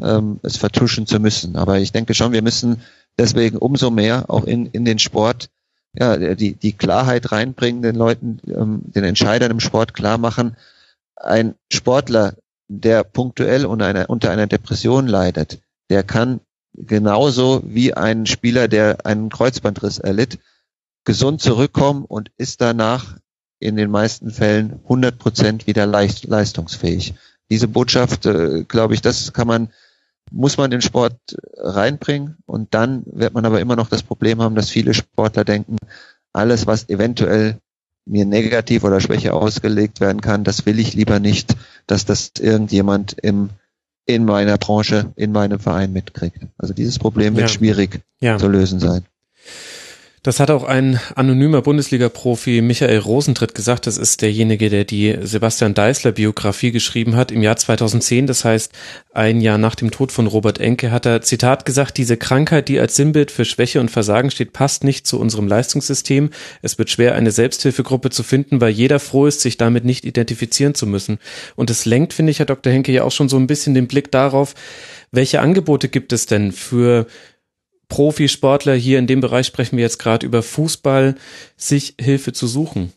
ähm, 0.00 0.40
es 0.42 0.56
vertuschen 0.56 1.06
zu 1.06 1.20
müssen. 1.20 1.56
Aber 1.56 1.78
ich 1.78 1.92
denke 1.92 2.14
schon, 2.14 2.32
wir 2.32 2.42
müssen 2.42 2.82
deswegen 3.18 3.58
umso 3.58 3.90
mehr 3.90 4.28
auch 4.28 4.44
in, 4.44 4.66
in 4.66 4.84
den 4.84 4.98
Sport 4.98 5.50
ja, 5.96 6.34
die, 6.34 6.54
die 6.54 6.72
Klarheit 6.72 7.30
reinbringen, 7.30 7.82
den 7.82 7.94
Leuten, 7.94 8.40
ähm, 8.46 8.82
den 8.84 9.04
Entscheidern 9.04 9.50
im 9.50 9.60
Sport 9.60 9.94
klar 9.94 10.18
machen, 10.18 10.56
ein 11.16 11.54
Sportler, 11.72 12.34
der 12.68 13.04
punktuell 13.04 13.66
unter 13.66 13.86
einer, 13.86 14.10
unter 14.10 14.30
einer 14.30 14.46
Depression 14.46 15.06
leidet, 15.06 15.60
der 15.90 16.02
kann 16.02 16.40
genauso 16.74 17.62
wie 17.64 17.94
ein 17.94 18.26
Spieler, 18.26 18.68
der 18.68 19.06
einen 19.06 19.28
Kreuzbandriss 19.28 19.98
erlitt, 19.98 20.38
gesund 21.04 21.40
zurückkommen 21.40 22.04
und 22.04 22.30
ist 22.36 22.60
danach 22.60 23.18
in 23.60 23.76
den 23.76 23.90
meisten 23.90 24.30
Fällen 24.30 24.80
100 24.84 25.18
Prozent 25.18 25.66
wieder 25.66 25.86
leicht, 25.86 26.24
leistungsfähig. 26.24 27.14
Diese 27.50 27.68
Botschaft, 27.68 28.26
äh, 28.26 28.64
glaube 28.64 28.94
ich, 28.94 29.02
das 29.02 29.32
kann 29.32 29.46
man, 29.46 29.70
muss 30.34 30.56
man 30.56 30.70
den 30.70 30.82
Sport 30.82 31.16
reinbringen 31.56 32.36
und 32.46 32.74
dann 32.74 33.02
wird 33.06 33.34
man 33.34 33.44
aber 33.44 33.60
immer 33.60 33.76
noch 33.76 33.88
das 33.88 34.02
Problem 34.02 34.42
haben, 34.42 34.54
dass 34.54 34.70
viele 34.70 34.92
Sportler 34.94 35.44
denken, 35.44 35.76
alles, 36.32 36.66
was 36.66 36.88
eventuell 36.88 37.58
mir 38.04 38.26
negativ 38.26 38.84
oder 38.84 39.00
schwäche 39.00 39.32
ausgelegt 39.32 40.00
werden 40.00 40.20
kann, 40.20 40.44
das 40.44 40.66
will 40.66 40.78
ich 40.78 40.94
lieber 40.94 41.20
nicht, 41.20 41.56
dass 41.86 42.04
das 42.04 42.32
irgendjemand 42.38 43.16
im 43.22 43.50
in 44.06 44.24
meiner 44.24 44.58
Branche, 44.58 45.12
in 45.16 45.32
meinem 45.32 45.58
Verein 45.58 45.92
mitkriegt. 45.92 46.46
Also 46.58 46.74
dieses 46.74 46.98
Problem 46.98 47.36
wird 47.36 47.48
ja. 47.48 47.54
schwierig 47.54 48.02
ja. 48.20 48.36
zu 48.36 48.48
lösen 48.48 48.78
sein. 48.78 49.06
Das 50.24 50.40
hat 50.40 50.50
auch 50.50 50.64
ein 50.64 50.98
anonymer 51.16 51.60
Bundesliga-Profi 51.60 52.62
Michael 52.62 52.96
Rosentritt 52.96 53.54
gesagt. 53.54 53.86
Das 53.86 53.98
ist 53.98 54.22
derjenige, 54.22 54.70
der 54.70 54.84
die 54.84 55.14
Sebastian 55.20 55.74
Deißler 55.74 56.12
Biografie 56.12 56.72
geschrieben 56.72 57.14
hat 57.14 57.30
im 57.30 57.42
Jahr 57.42 57.56
2010. 57.56 58.26
Das 58.26 58.42
heißt, 58.42 58.72
ein 59.12 59.42
Jahr 59.42 59.58
nach 59.58 59.74
dem 59.74 59.90
Tod 59.90 60.12
von 60.12 60.26
Robert 60.26 60.60
Enke 60.60 60.90
hat 60.90 61.04
er, 61.04 61.20
Zitat 61.20 61.66
gesagt, 61.66 61.98
diese 61.98 62.16
Krankheit, 62.16 62.68
die 62.68 62.80
als 62.80 62.96
Sinnbild 62.96 63.30
für 63.30 63.44
Schwäche 63.44 63.80
und 63.80 63.90
Versagen 63.90 64.30
steht, 64.30 64.54
passt 64.54 64.82
nicht 64.82 65.06
zu 65.06 65.20
unserem 65.20 65.46
Leistungssystem. 65.46 66.30
Es 66.62 66.78
wird 66.78 66.88
schwer, 66.88 67.14
eine 67.16 67.30
Selbsthilfegruppe 67.30 68.08
zu 68.08 68.22
finden, 68.22 68.62
weil 68.62 68.70
jeder 68.70 69.00
froh 69.00 69.26
ist, 69.26 69.42
sich 69.42 69.58
damit 69.58 69.84
nicht 69.84 70.06
identifizieren 70.06 70.74
zu 70.74 70.86
müssen. 70.86 71.18
Und 71.54 71.68
es 71.68 71.84
lenkt, 71.84 72.14
finde 72.14 72.30
ich, 72.32 72.38
Herr 72.38 72.46
Dr. 72.46 72.72
Henke, 72.72 72.92
ja 72.92 73.04
auch 73.04 73.12
schon 73.12 73.28
so 73.28 73.36
ein 73.36 73.46
bisschen 73.46 73.74
den 73.74 73.88
Blick 73.88 74.10
darauf, 74.10 74.54
welche 75.12 75.42
Angebote 75.42 75.90
gibt 75.90 76.14
es 76.14 76.24
denn 76.24 76.50
für 76.50 77.06
Profisportler, 77.88 78.74
hier 78.74 78.98
in 78.98 79.06
dem 79.06 79.20
Bereich 79.20 79.46
sprechen 79.46 79.76
wir 79.76 79.84
jetzt 79.84 79.98
gerade 79.98 80.26
über 80.26 80.42
Fußball, 80.42 81.14
sich 81.56 81.94
Hilfe 82.00 82.32
zu 82.32 82.46
suchen? 82.46 82.92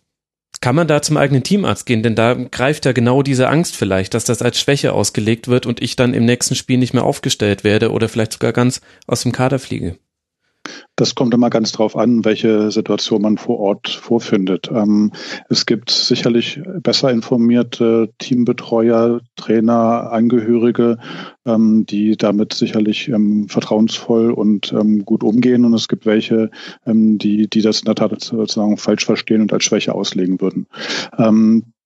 Kann 0.60 0.76
man 0.76 0.88
da 0.88 1.02
zum 1.02 1.18
eigenen 1.18 1.44
Teamarzt 1.44 1.86
gehen? 1.86 2.02
Denn 2.02 2.16
da 2.16 2.34
greift 2.34 2.86
ja 2.86 2.92
genau 2.92 3.22
diese 3.22 3.48
Angst 3.48 3.76
vielleicht, 3.76 4.14
dass 4.14 4.26
das 4.26 4.42
als 4.42 4.60
Schwäche 4.60 4.94
ausgelegt 4.94 5.48
wird 5.48 5.66
und 5.66 5.82
ich 5.82 5.96
dann 5.96 6.14
im 6.14 6.26
nächsten 6.26 6.56
Spiel 6.56 6.78
nicht 6.78 6.94
mehr 6.94 7.04
aufgestellt 7.04 7.64
werde 7.64 7.92
oder 7.92 8.10
vielleicht 8.10 8.34
sogar 8.34 8.54
ganz 8.54 8.82
aus 9.06 9.22
dem 9.22 9.32
Kader 9.32 9.60
fliege. 9.60 9.98
Das 10.96 11.16
kommt 11.16 11.34
immer 11.34 11.50
ganz 11.50 11.72
drauf 11.72 11.96
an, 11.96 12.26
welche 12.26 12.72
Situation 12.72 13.22
man 13.22 13.38
vor 13.38 13.60
Ort 13.60 13.90
vorfindet. 13.90 14.70
Ähm, 14.72 15.12
es 15.50 15.66
gibt 15.66 15.92
sicherlich 15.92 16.60
besser 16.82 17.12
informierte 17.12 18.10
Teambetreuer, 18.18 19.22
Trainer, 19.36 20.12
Angehörige, 20.12 20.98
ähm, 21.46 21.86
die 21.86 22.18
damit 22.18 22.54
sicherlich 22.54 23.10
ähm, 23.10 23.48
vertrauensvoll 23.48 24.32
und 24.32 24.74
ähm, 24.74 25.06
gut 25.06 25.24
umgehen. 25.24 25.66
Und 25.66 25.74
es 25.74 25.88
gibt 25.88 26.06
welche, 26.06 26.50
ähm, 26.86 27.18
die, 27.18 27.48
die 27.48 27.62
das 27.62 27.80
in 27.80 27.86
der 27.86 27.96
Tat 27.96 28.20
sozusagen 28.22 28.78
falsch 28.78 29.06
verstehen 29.06 29.42
und 29.42 29.54
als 29.54 29.64
Schwäche 29.64 29.94
auslegen 29.94 30.42
würden. 30.42 30.68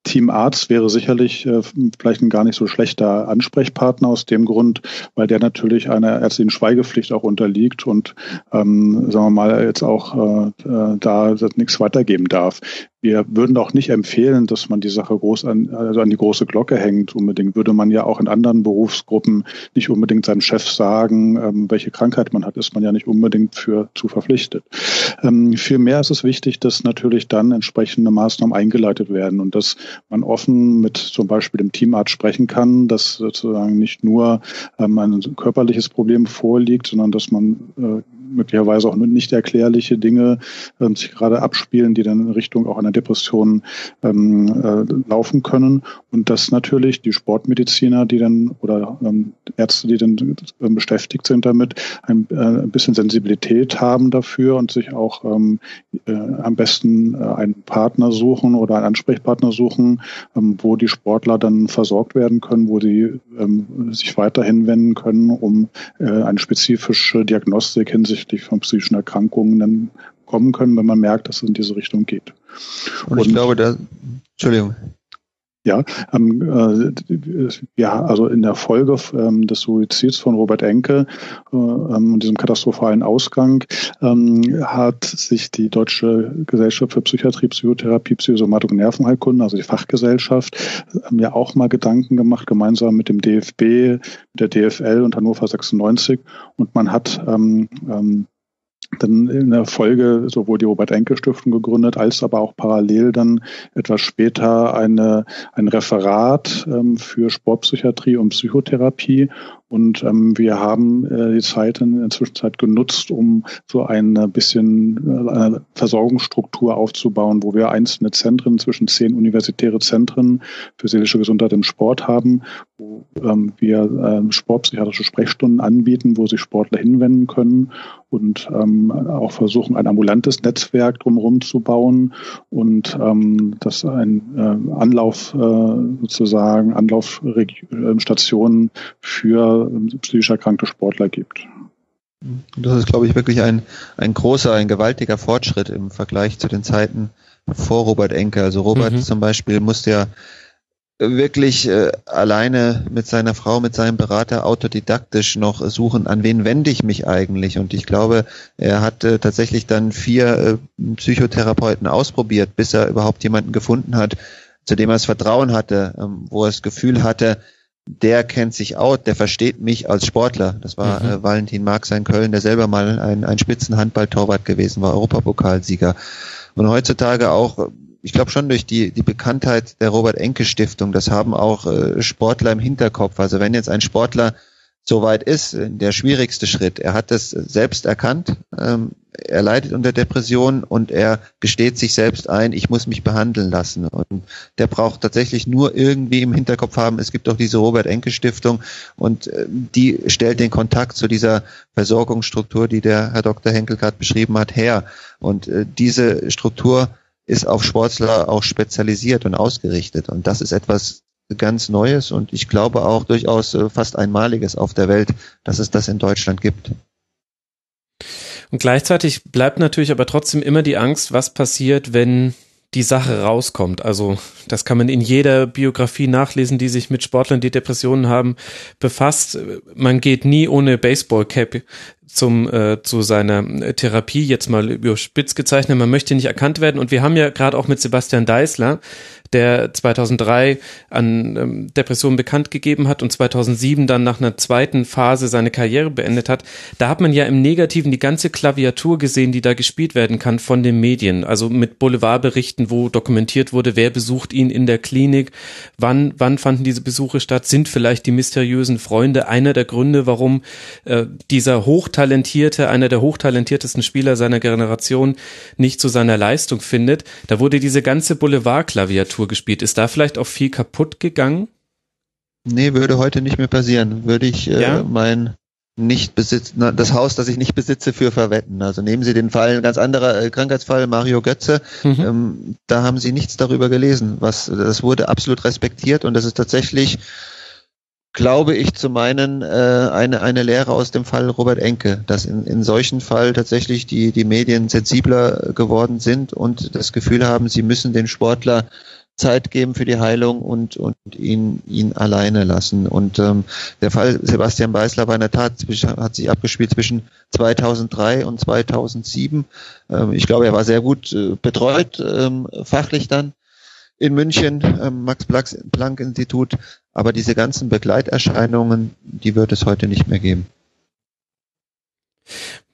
Team 0.04 0.30
Arzt 0.30 0.70
wäre 0.70 0.89
sicherlich 0.89 1.45
äh, 1.45 1.62
vielleicht 1.99 2.22
ein 2.22 2.30
gar 2.30 2.43
nicht 2.43 2.56
so 2.56 2.68
schlechter 2.68 3.28
Ansprechpartner 3.28 4.08
aus 4.08 4.26
dem 4.26 4.45
Grund, 4.45 4.82
weil 5.16 5.28
der 5.28 5.39
natürlich 5.39 5.89
einer 5.89 6.22
ärztlichen 6.22 6.49
Schweigepflicht 6.49 7.12
auch 7.14 7.24
unterliegt 7.24 7.86
und 7.86 8.16
ähm, 8.52 9.12
sagen 9.12 9.26
wir 9.26 9.30
mal 9.30 9.64
jetzt 9.64 9.84
auch 9.84 10.52
äh, 10.66 10.68
äh 10.68 10.97
da 10.99 11.36
nichts 11.56 11.80
weitergeben 11.80 12.26
darf. 12.26 12.62
Wir 13.04 13.26
würden 13.28 13.58
auch 13.58 13.74
nicht 13.74 13.89
empfehlen, 13.89 14.45
dass 14.45 14.70
man 14.70 14.80
die 14.80 14.89
Sache 14.89 15.18
groß 15.18 15.45
an, 15.45 15.74
also 15.74 16.02
an 16.02 16.12
die 16.12 16.18
große 16.18 16.45
Glocke 16.45 16.78
hängt. 16.78 17.16
Unbedingt 17.16 17.56
würde 17.56 17.74
man 17.74 17.89
ja 17.89 18.04
auch 18.04 18.20
in 18.20 18.28
anderen 18.28 18.62
Berufsgruppen 18.62 19.45
nicht 19.74 19.89
unbedingt 19.89 20.28
seinem 20.28 20.41
Chef 20.41 20.70
sagen, 20.70 21.36
ähm, 21.38 21.72
welche 21.72 21.89
Krankheit 21.89 22.32
man 22.32 22.45
hat, 22.45 22.58
ist 22.58 22.76
man 22.76 22.84
ja 22.84 22.91
nicht 22.91 23.08
unbedingt 23.08 23.56
für 23.56 23.89
zu 23.95 24.08
verpflichtet. 24.08 24.64
Ähm, 25.24 25.54
vielmehr 25.54 25.99
ist 25.99 26.12
es 26.12 26.24
wichtig, 26.24 26.60
dass 26.60 26.84
natürlich 26.84 27.28
dann 27.28 27.52
entsprechende 27.52 28.12
Maßnahmen 28.12 28.56
eingeleitet 28.56 29.10
werden 29.10 29.39
und 29.39 29.56
dass 29.56 29.78
man 30.10 30.24
offen 30.24 30.80
mit 30.80 30.97
zum 30.97 31.26
Beispiel 31.26 31.58
dem 31.58 31.72
Teamarzt 31.72 32.12
sprechen 32.12 32.45
kann, 32.45 32.88
dass 32.88 33.16
sozusagen 33.16 33.80
nicht 33.80 34.04
nur 34.04 34.41
ähm, 34.78 34.99
ein 34.99 35.36
körperliches 35.36 35.89
Problem 35.89 36.28
vorliegt, 36.28 36.86
sondern 36.86 37.12
dass 37.12 37.32
man 37.32 37.58
äh, 37.78 38.20
möglicherweise 38.32 38.89
auch 38.89 38.95
nicht 38.95 39.32
erklärliche 39.34 39.97
Dinge 39.97 40.39
ähm, 40.79 40.95
sich 40.95 41.11
gerade 41.11 41.41
abspielen, 41.41 41.93
die 41.93 42.03
dann 42.03 42.21
in 42.21 42.32
Richtung 42.32 42.67
auch 42.67 42.77
einer 42.77 42.91
Depression 42.91 43.63
ähm, 44.03 44.47
äh, 44.47 45.09
laufen 45.09 45.43
können. 45.43 45.84
Und 46.11 46.29
dass 46.29 46.51
natürlich 46.51 47.01
die 47.01 47.13
Sportmediziner, 47.13 48.05
die 48.05 48.17
dann 48.17 48.55
oder 48.61 48.97
ähm, 49.03 49.34
Ärzte, 49.57 49.88
die 49.88 49.97
dann 49.97 50.17
äh, 50.59 50.69
beschäftigt 50.69 51.27
sind 51.27 51.45
damit, 51.45 51.75
ein, 52.03 52.27
äh, 52.32 52.36
ein 52.36 52.71
bisschen 52.71 52.93
Sensibilität 52.93 53.79
haben 53.82 54.11
dafür 54.11 54.55
und 54.55 54.71
sich 54.71 54.93
auch 54.93 55.23
ähm, 55.25 55.59
äh, 56.05 56.13
am 56.13 56.55
besten 56.55 57.15
äh, 57.15 57.17
einen 57.17 57.61
Partner 57.63 58.11
suchen 58.11 58.55
oder 58.55 58.75
einen 58.75 58.86
Ansprechpartner 58.86 59.51
suchen, 59.51 60.01
ähm, 60.36 60.57
wo 60.61 60.75
die 60.75 60.88
Sportler 60.88 61.38
dann 61.38 61.67
versorgt 61.67 62.15
werden 62.15 62.41
können, 62.41 62.67
wo 62.67 62.79
sie 62.79 63.19
ähm, 63.38 63.93
sich 63.93 64.17
weiterhin 64.17 64.67
wenden 64.67 64.95
können, 64.95 65.29
um 65.29 65.69
äh, 65.99 66.05
eine 66.05 66.39
spezifische 66.39 67.25
Diagnostik 67.25 67.91
hinsichtlich 67.91 68.20
hinsichtlich 68.22 68.43
von 68.43 68.59
psychischen 68.59 68.95
Erkrankungen 68.95 69.59
dann 69.59 69.91
kommen 70.26 70.51
können, 70.51 70.78
wenn 70.78 70.86
man 70.86 70.99
merkt, 70.99 71.28
dass 71.28 71.38
es 71.38 71.43
in 71.43 71.53
diese 71.53 71.76
Richtung 71.76 72.05
geht. 72.05 72.34
Und, 73.07 73.19
und 73.19 73.28
ich 73.28 73.34
glaube, 73.34 73.55
da, 73.55 73.76
Entschuldigung. 74.34 74.76
Ja, 75.64 75.84
ähm, 76.12 76.41
äh, 76.41 77.49
ja, 77.78 78.03
also 78.03 78.26
in 78.28 78.41
der 78.41 78.55
Folge 78.55 78.95
ähm, 79.14 79.45
des 79.45 79.59
Suizids 79.59 80.18
von 80.18 80.34
Robert 80.34 80.64
Enke 80.64 81.05
äh, 81.53 81.55
ähm, 81.55 82.20
diesem 82.20 82.36
katastrophalen 82.36 83.03
Ausgang 83.03 83.64
ähm, 84.01 84.41
hat 84.66 85.03
sich 85.03 85.51
die 85.51 85.70
Deutsche 85.70 86.34
Gesellschaft 86.47 86.93
für 86.93 87.01
Psychiatrie, 87.01 87.47
Psychotherapie, 87.47 88.16
Psychosomatik 88.16 88.72
und 88.72 88.78
Nervenheilkunde, 88.78 89.43
also 89.43 89.55
die 89.55 89.62
Fachgesellschaft, 89.64 90.86
ähm, 91.12 91.20
ja 91.20 91.34
auch 91.34 91.53
mal 91.53 91.70
Gedanken 91.70 92.18
gemacht, 92.18 92.47
gemeinsam 92.47 92.95
mit 92.95 93.07
dem 93.07 93.22
DFB, 93.22 94.03
der 94.34 94.47
DFL 94.47 95.01
und 95.03 95.16
Hannover 95.16 95.47
96. 95.47 96.20
Und 96.55 96.74
man 96.74 96.91
hat 96.91 97.24
ähm, 97.28 97.70
dann 99.00 99.28
in 99.30 99.52
der 99.52 99.66
Folge 99.66 100.26
sowohl 100.28 100.58
die 100.58 100.66
Robert 100.66 100.92
Enke 100.92 101.18
Stiftung 101.18 101.52
gegründet, 101.52 101.98
als 101.98 102.24
aber 102.24 102.39
auch 102.39 102.56
parallel 102.56 103.12
dann 103.12 103.42
etwas 103.74 104.02
später 104.02 104.76
eine, 104.76 105.26
ein 105.54 105.68
Referat 105.68 106.68
ähm, 106.68 106.98
für 106.98 107.30
Sportpsychiatrie 107.30 108.18
und 108.18 108.30
Psychotherapie. 108.30 109.30
Und 109.70 110.04
ähm, 110.04 110.38
wir 110.38 110.60
haben 110.60 111.06
äh, 111.06 111.34
die 111.36 111.42
Zeit 111.42 111.80
in 111.80 112.00
der 112.00 112.10
Zwischenzeit 112.10 112.58
genutzt, 112.58 113.10
um 113.10 113.46
so 113.66 113.86
ein 113.86 114.14
bisschen 114.34 115.30
äh, 115.30 115.60
Versorgungsstruktur 115.76 116.76
aufzubauen, 116.76 117.42
wo 117.42 117.54
wir 117.54 117.70
einzelne 117.70 118.12
Zentren 118.12 118.60
zwischen 118.60 118.89
zehn 118.89 119.14
universitäre 119.14 119.80
Zentren 119.80 120.42
für 120.76 120.89
seelische 120.89 121.20
Gesundheit 121.20 121.54
im 121.54 121.64
Sport 121.64 122.06
haben, 122.06 122.42
wo 122.78 123.06
ähm, 123.24 123.54
wir 123.60 123.84
äh, 123.84 124.32
sportpsychiatrische 124.34 125.06
Sprechstunden 125.06 125.62
anbieten, 125.62 126.18
wo 126.18 126.28
sich 126.28 126.42
Sportler 126.42 126.80
hinwenden 126.80 127.28
können 127.28 127.72
und 128.12 128.47
ähm, 128.53 128.91
auch 128.91 129.32
versuchen, 129.32 129.78
ein 129.78 129.88
ambulantes 129.88 130.43
Netzwerk 130.43 130.99
drumherum 130.99 131.39
zu 131.41 131.62
bauen 131.62 132.14
und 132.49 132.97
ähm, 133.01 133.55
das 133.62 133.86
ein 133.86 134.22
äh, 134.36 134.74
Anlauf 134.74 135.34
äh, 135.34 135.38
sozusagen, 135.38 136.74
Anlaufstationen 136.74 138.70
für 138.99 139.72
äh, 139.72 139.97
psychisch 139.97 140.30
erkrankte 140.30 140.66
Sportler 140.66 141.07
gibt. 141.07 141.47
Das 142.57 142.78
ist, 142.78 142.86
glaube 142.86 143.07
ich, 143.07 143.16
wirklich 143.16 143.41
ein, 143.41 143.64
ein 143.97 144.14
großer, 144.14 144.53
ein 144.53 144.68
gewaltiger 144.68 145.18
Fortschritt 145.18 145.70
im 145.70 145.89
Vergleich 145.89 146.38
zu 146.38 146.47
den 146.47 146.64
Zeiten 146.64 147.09
vor 147.51 147.86
Robert 147.86 148.12
Enke. 148.12 148.43
Also 148.43 148.62
Robert 148.62 148.93
mhm. 148.93 149.01
zum 149.01 149.20
Beispiel 149.20 149.59
musste 149.59 149.89
ja 149.89 150.07
wirklich 151.02 151.68
äh, 151.68 151.91
alleine 152.06 152.86
mit 152.91 153.08
seiner 153.08 153.34
Frau, 153.34 153.60
mit 153.60 153.74
seinem 153.74 153.97
Berater 153.97 154.45
autodidaktisch 154.45 155.36
noch 155.36 155.68
suchen, 155.68 156.06
an 156.06 156.22
wen 156.22 156.45
wende 156.45 156.70
ich 156.70 156.84
mich 156.84 157.08
eigentlich. 157.08 157.58
Und 157.58 157.74
ich 157.74 157.86
glaube, 157.86 158.26
er 158.58 158.82
hat 158.82 159.04
äh, 159.04 159.18
tatsächlich 159.18 159.66
dann 159.66 159.91
vier 159.91 160.60
äh, 160.78 160.93
Psychotherapeuten 160.95 161.88
ausprobiert, 161.88 162.56
bis 162.56 162.74
er 162.74 162.88
überhaupt 162.88 163.24
jemanden 163.24 163.52
gefunden 163.52 163.95
hat, 163.95 164.16
zu 164.64 164.76
dem 164.76 164.89
er 164.89 164.95
das 164.95 165.06
Vertrauen 165.06 165.54
hatte, 165.54 165.95
ähm, 165.97 166.26
wo 166.30 166.43
er 166.43 166.49
das 166.49 166.62
Gefühl 166.62 167.02
hatte, 167.02 167.39
der 167.88 168.24
kennt 168.24 168.54
sich 168.54 168.78
out, 168.78 169.08
der 169.08 169.16
versteht 169.16 169.60
mich 169.60 169.89
als 169.89 170.06
Sportler. 170.06 170.54
Das 170.62 170.78
war 170.78 171.02
mhm. 171.02 171.10
äh, 171.10 171.24
Valentin 171.24 171.64
Marx 171.64 171.89
in 171.89 172.04
Köln, 172.04 172.32
der 172.32 172.41
selber 172.41 172.68
mal 172.68 172.99
ein, 172.99 173.26
ein 173.26 173.39
Spitzenhandballtorwart 173.39 174.45
gewesen 174.45 174.84
war, 174.84 174.93
Europapokalsieger. 174.93 175.95
Und 176.54 176.70
heutzutage 176.70 177.32
auch 177.32 177.70
ich 178.02 178.14
glaube 178.14 178.32
schon 178.32 178.49
durch 178.49 178.66
die, 178.66 178.91
die 178.91 179.04
Bekanntheit 179.04 179.80
der 179.82 179.89
Robert-Enke-Stiftung, 179.89 180.91
das 180.91 181.10
haben 181.10 181.34
auch 181.34 181.66
äh, 181.66 182.02
Sportler 182.02 182.52
im 182.52 182.60
Hinterkopf. 182.60 183.20
Also 183.20 183.39
wenn 183.39 183.54
jetzt 183.54 183.70
ein 183.70 183.82
Sportler 183.82 184.34
so 184.84 185.02
weit 185.04 185.24
ist, 185.24 185.56
der 185.56 185.91
schwierigste 185.91 186.47
Schritt, 186.47 186.80
er 186.80 186.93
hat 186.93 187.12
es 187.12 187.30
selbst 187.30 187.86
erkannt, 187.86 188.36
ähm, 188.58 188.91
er 189.14 189.43
leidet 189.43 189.74
unter 189.74 189.91
Depressionen 189.91 190.64
und 190.64 190.89
er 190.89 191.20
gesteht 191.39 191.78
sich 191.78 191.93
selbst 191.93 192.30
ein, 192.30 192.54
ich 192.54 192.70
muss 192.70 192.88
mich 192.88 193.04
behandeln 193.04 193.52
lassen. 193.52 193.88
Und 193.88 194.24
der 194.58 194.68
braucht 194.68 195.02
tatsächlich 195.02 195.45
nur 195.45 195.76
irgendwie 195.76 196.22
im 196.22 196.34
Hinterkopf 196.34 196.78
haben, 196.78 196.97
es 196.97 197.12
gibt 197.12 197.30
auch 197.30 197.38
diese 197.38 197.58
Robert-Enke-Stiftung 197.58 198.64
und 198.95 199.28
äh, 199.28 199.45
die 199.47 199.99
stellt 200.08 200.39
den 200.39 200.49
Kontakt 200.49 200.97
zu 200.97 201.08
dieser 201.08 201.43
Versorgungsstruktur, 201.76 202.68
die 202.68 202.82
der 202.82 203.14
Herr 203.14 203.22
Dr. 203.22 203.52
Henkel 203.52 203.78
gerade 203.78 203.97
beschrieben 203.97 204.38
hat, 204.38 204.56
her. 204.56 204.86
Und 205.20 205.47
äh, 205.47 205.66
diese 205.68 206.32
Struktur 206.32 206.89
ist 207.32 207.47
auf 207.47 207.63
Sportler 207.63 208.27
auch 208.27 208.43
spezialisiert 208.43 209.25
und 209.25 209.36
ausgerichtet. 209.36 210.09
Und 210.09 210.27
das 210.27 210.41
ist 210.41 210.51
etwas 210.51 211.03
ganz 211.38 211.69
Neues 211.69 212.11
und 212.11 212.34
ich 212.34 212.49
glaube 212.49 212.82
auch 212.82 213.05
durchaus 213.05 213.53
äh, 213.53 213.69
fast 213.69 213.97
einmaliges 213.97 214.57
auf 214.57 214.73
der 214.73 214.89
Welt, 214.89 215.09
dass 215.45 215.59
es 215.59 215.71
das 215.71 215.88
in 215.88 215.97
Deutschland 215.97 216.41
gibt. 216.41 216.71
Und 218.51 218.59
gleichzeitig 218.59 219.23
bleibt 219.23 219.59
natürlich 219.59 219.91
aber 219.91 220.05
trotzdem 220.05 220.41
immer 220.41 220.61
die 220.61 220.75
Angst, 220.75 221.13
was 221.13 221.34
passiert, 221.34 221.93
wenn 221.93 222.34
die 222.73 222.84
Sache 222.84 223.21
rauskommt. 223.21 223.84
Also 223.84 224.17
das 224.49 224.65
kann 224.65 224.77
man 224.77 224.89
in 224.89 224.99
jeder 224.99 225.47
Biografie 225.47 226.07
nachlesen, 226.07 226.57
die 226.57 226.67
sich 226.67 226.89
mit 226.89 227.01
Sportlern, 227.01 227.39
die 227.39 227.51
Depressionen 227.51 228.07
haben, 228.07 228.36
befasst. 228.79 229.38
Man 229.73 230.01
geht 230.01 230.25
nie 230.25 230.49
ohne 230.49 230.77
Baseball-Cap 230.77 231.61
zum 232.14 232.51
äh, 232.51 232.82
zu 232.84 233.01
seiner 233.01 233.76
Therapie 233.76 234.26
jetzt 234.26 234.49
mal 234.49 234.70
überspitzt 234.70 235.36
gezeichnet. 235.36 235.78
Man 235.78 235.89
möchte 235.89 236.16
nicht 236.16 236.26
erkannt 236.26 236.62
werden 236.62 236.80
und 236.80 236.91
wir 236.91 237.01
haben 237.01 237.16
ja 237.16 237.30
gerade 237.30 237.57
auch 237.57 237.68
mit 237.68 237.80
Sebastian 237.80 238.26
Deißler 238.26 238.80
der 239.34 239.74
2003 239.74 240.57
an 240.89 241.38
ähm, 241.38 241.74
Depressionen 241.74 242.18
bekannt 242.18 242.51
gegeben 242.51 242.88
hat 242.88 243.01
und 243.01 243.12
2007 243.12 243.88
dann 243.88 244.03
nach 244.03 244.20
einer 244.20 244.38
zweiten 244.38 244.84
Phase 244.84 245.28
seine 245.28 245.51
Karriere 245.51 245.89
beendet 245.89 246.28
hat, 246.28 246.43
da 246.78 246.89
hat 246.89 246.99
man 246.99 247.14
ja 247.14 247.26
im 247.26 247.41
Negativen 247.41 247.91
die 247.91 247.99
ganze 247.99 248.30
Klaviatur 248.30 248.97
gesehen, 248.97 249.32
die 249.32 249.41
da 249.41 249.53
gespielt 249.53 249.95
werden 249.95 250.20
kann 250.20 250.39
von 250.39 250.64
den 250.64 250.80
Medien. 250.80 251.24
Also 251.24 251.49
mit 251.49 251.80
Boulevardberichten, 251.80 252.70
wo 252.70 252.89
dokumentiert 252.89 253.53
wurde, 253.53 253.76
wer 253.76 253.89
besucht 253.89 254.34
ihn 254.34 254.49
in 254.49 254.66
der 254.66 254.80
Klinik, 254.80 255.32
wann, 255.78 256.14
wann 256.18 256.38
fanden 256.38 256.64
diese 256.64 256.82
Besuche 256.82 257.20
statt, 257.20 257.45
sind 257.45 257.70
vielleicht 257.70 258.05
die 258.05 258.12
mysteriösen 258.12 258.80
Freunde 258.80 259.28
einer 259.28 259.53
der 259.53 259.66
Gründe, 259.66 260.07
warum 260.07 260.41
äh, 260.84 261.05
dieser 261.30 261.66
hochtalentierte, 262.02 262.68
einer 262.68 262.89
der 262.89 263.02
hochtalentiertesten 263.02 263.84
Spieler 263.84 264.16
seiner 264.16 264.39
Generation 264.39 265.16
nicht 265.58 265.80
zu 265.80 265.88
seiner 265.88 266.18
Leistung 266.18 266.60
findet. 266.60 267.04
Da 267.28 267.39
wurde 267.39 267.60
diese 267.60 267.84
ganze 267.84 268.16
Boulevardklaviatur 268.16 269.28
gespielt. 269.28 269.62
Ist 269.62 269.78
da 269.78 269.88
vielleicht 269.88 270.18
auch 270.18 270.26
viel 270.26 270.49
kaputt 270.49 270.99
gegangen? 270.99 271.47
Nee, 272.43 272.74
würde 272.74 272.97
heute 272.97 273.22
nicht 273.22 273.38
mehr 273.38 273.47
passieren. 273.47 274.06
Würde 274.06 274.26
ich 274.26 274.49
äh, 274.49 274.62
ja? 274.62 274.84
mein 274.84 275.36
nicht 275.78 276.16
besitzen, 276.16 276.76
das 276.76 276.93
Haus, 276.93 277.16
das 277.16 277.28
ich 277.28 277.38
nicht 277.38 277.56
besitze, 277.56 277.93
für 277.93 278.12
verwetten. 278.12 278.62
Also 278.62 278.82
nehmen 278.82 279.04
Sie 279.04 279.14
den 279.14 279.30
Fall, 279.30 279.58
ein 279.58 279.64
ganz 279.64 279.78
anderer 279.78 280.22
äh, 280.22 280.30
Krankheitsfall, 280.30 280.86
Mario 280.88 281.22
Götze, 281.22 281.62
mhm. 281.84 281.95
ähm, 281.99 282.56
da 282.68 282.84
haben 282.84 282.97
Sie 282.97 283.12
nichts 283.14 283.38
darüber 283.38 283.70
gelesen. 283.70 284.18
Was, 284.20 284.47
das 284.47 284.84
wurde 284.84 285.08
absolut 285.08 285.45
respektiert 285.45 286.04
und 286.04 286.14
das 286.14 286.26
ist 286.26 286.36
tatsächlich, 286.36 286.99
glaube 288.14 288.55
ich, 288.55 288.74
zu 288.74 288.89
meinen, 288.89 289.41
äh, 289.41 289.45
eine, 289.45 290.22
eine 290.22 290.43
Lehre 290.43 290.72
aus 290.72 290.91
dem 290.91 291.05
Fall 291.05 291.30
Robert 291.30 291.59
Enke, 291.59 292.03
dass 292.07 292.26
in, 292.26 292.45
in 292.45 292.64
solchen 292.64 292.99
Fall 292.99 293.34
tatsächlich 293.34 293.86
die, 293.86 294.12
die 294.12 294.26
Medien 294.26 294.68
sensibler 294.68 295.53
geworden 295.53 295.99
sind 295.99 296.34
und 296.34 296.76
das 296.76 296.91
Gefühl 296.91 297.26
haben, 297.26 297.47
sie 297.47 297.62
müssen 297.62 297.93
den 297.93 298.07
Sportler 298.07 298.66
Zeit 299.16 299.51
geben 299.51 299.76
für 299.76 299.86
die 299.86 299.99
Heilung 299.99 300.41
und, 300.41 300.78
und 300.78 300.95
ihn, 301.16 301.62
ihn 301.68 301.93
alleine 301.93 302.43
lassen. 302.43 302.88
Und 302.88 303.20
ähm, 303.20 303.43
der 303.80 303.91
Fall 303.91 304.20
Sebastian 304.22 304.72
Beißler 304.72 305.07
war 305.07 305.16
in 305.16 305.22
der 305.22 305.32
Tat, 305.32 305.53
hat 305.97 306.16
sich 306.16 306.30
abgespielt 306.32 306.72
zwischen 306.72 307.03
2003 307.32 308.26
und 308.26 308.39
2007. 308.39 309.45
Ähm, 309.89 310.14
ich 310.14 310.26
glaube, 310.26 310.47
er 310.47 310.53
war 310.53 310.64
sehr 310.64 310.82
gut 310.82 311.14
äh, 311.14 311.36
betreut, 311.39 311.99
ähm, 311.99 312.47
fachlich 312.64 313.07
dann 313.07 313.34
in 314.02 314.16
München, 314.16 314.62
ähm, 314.82 315.04
Max-Planck-Institut. 315.04 316.58
Aber 316.91 317.14
diese 317.14 317.36
ganzen 317.36 317.70
Begleiterscheinungen, 317.70 318.95
die 319.04 319.36
wird 319.36 319.52
es 319.52 319.66
heute 319.66 319.88
nicht 319.88 320.08
mehr 320.08 320.20
geben. 320.20 320.47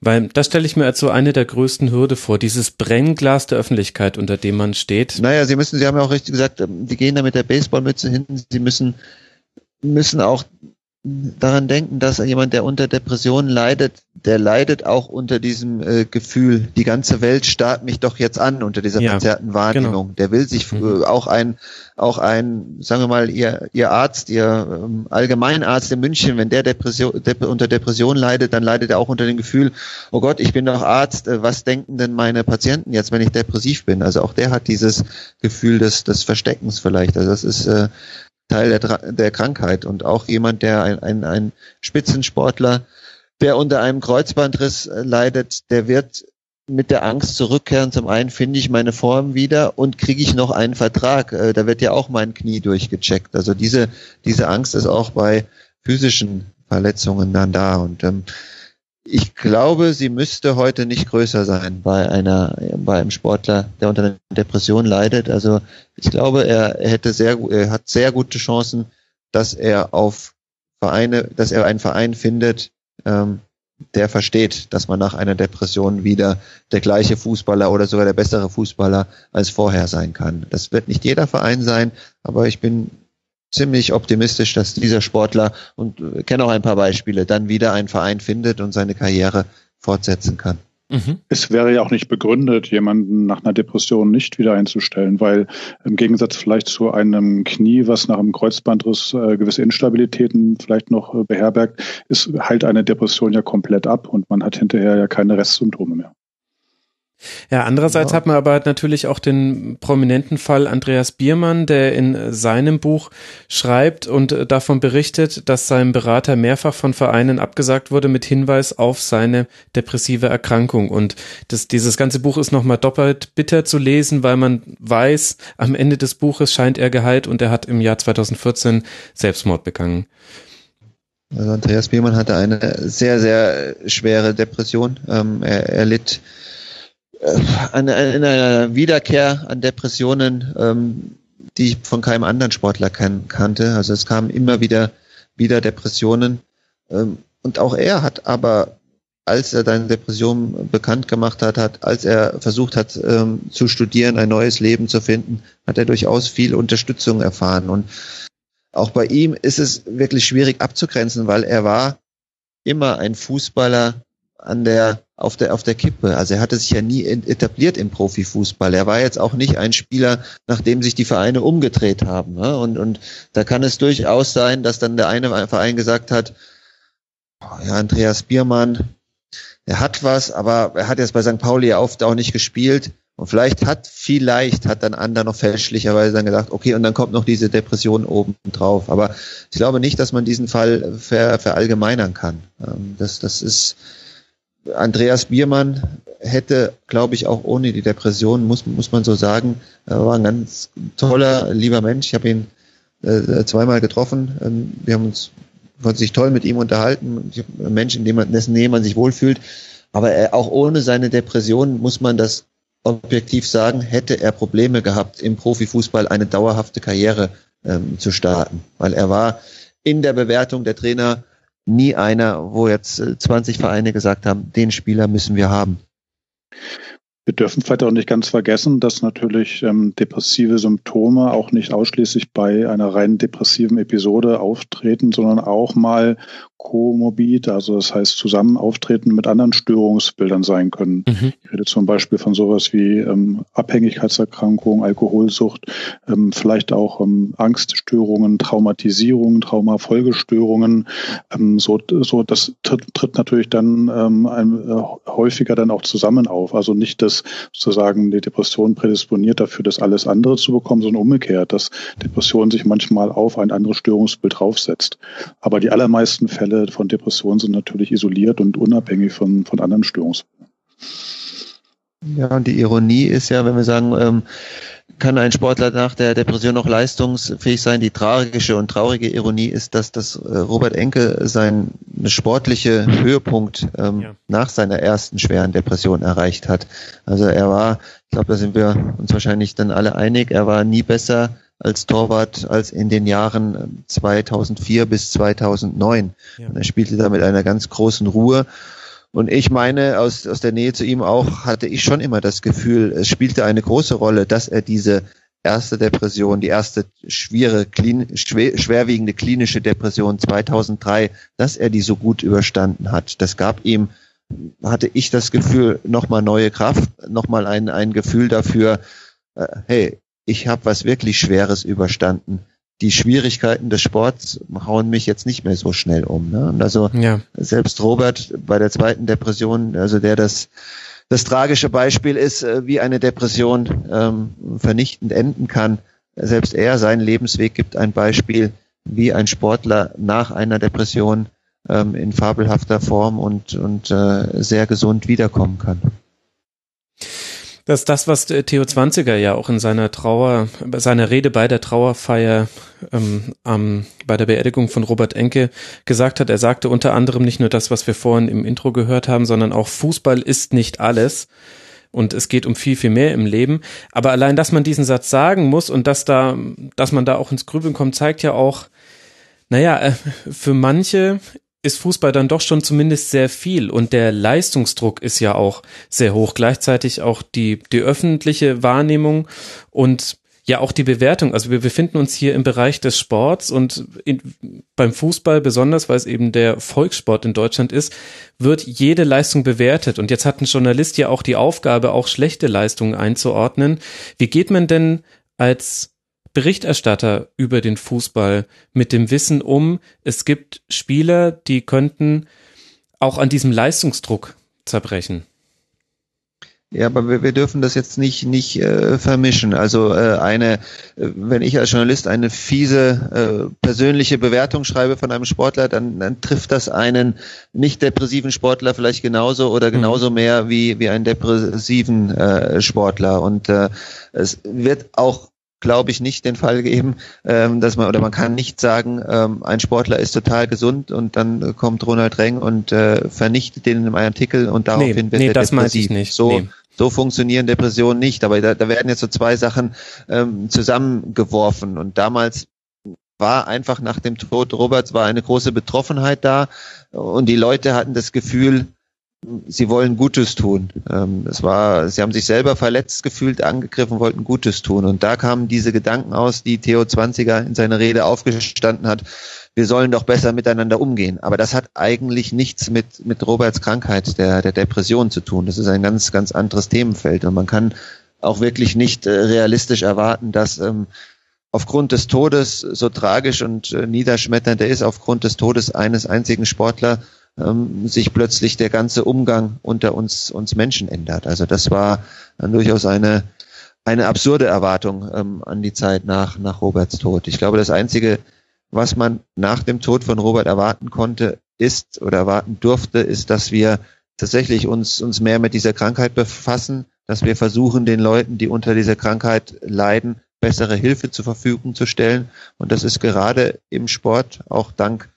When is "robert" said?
280.38-280.74, 327.82-328.32, 354.84-355.12, 490.18-490.46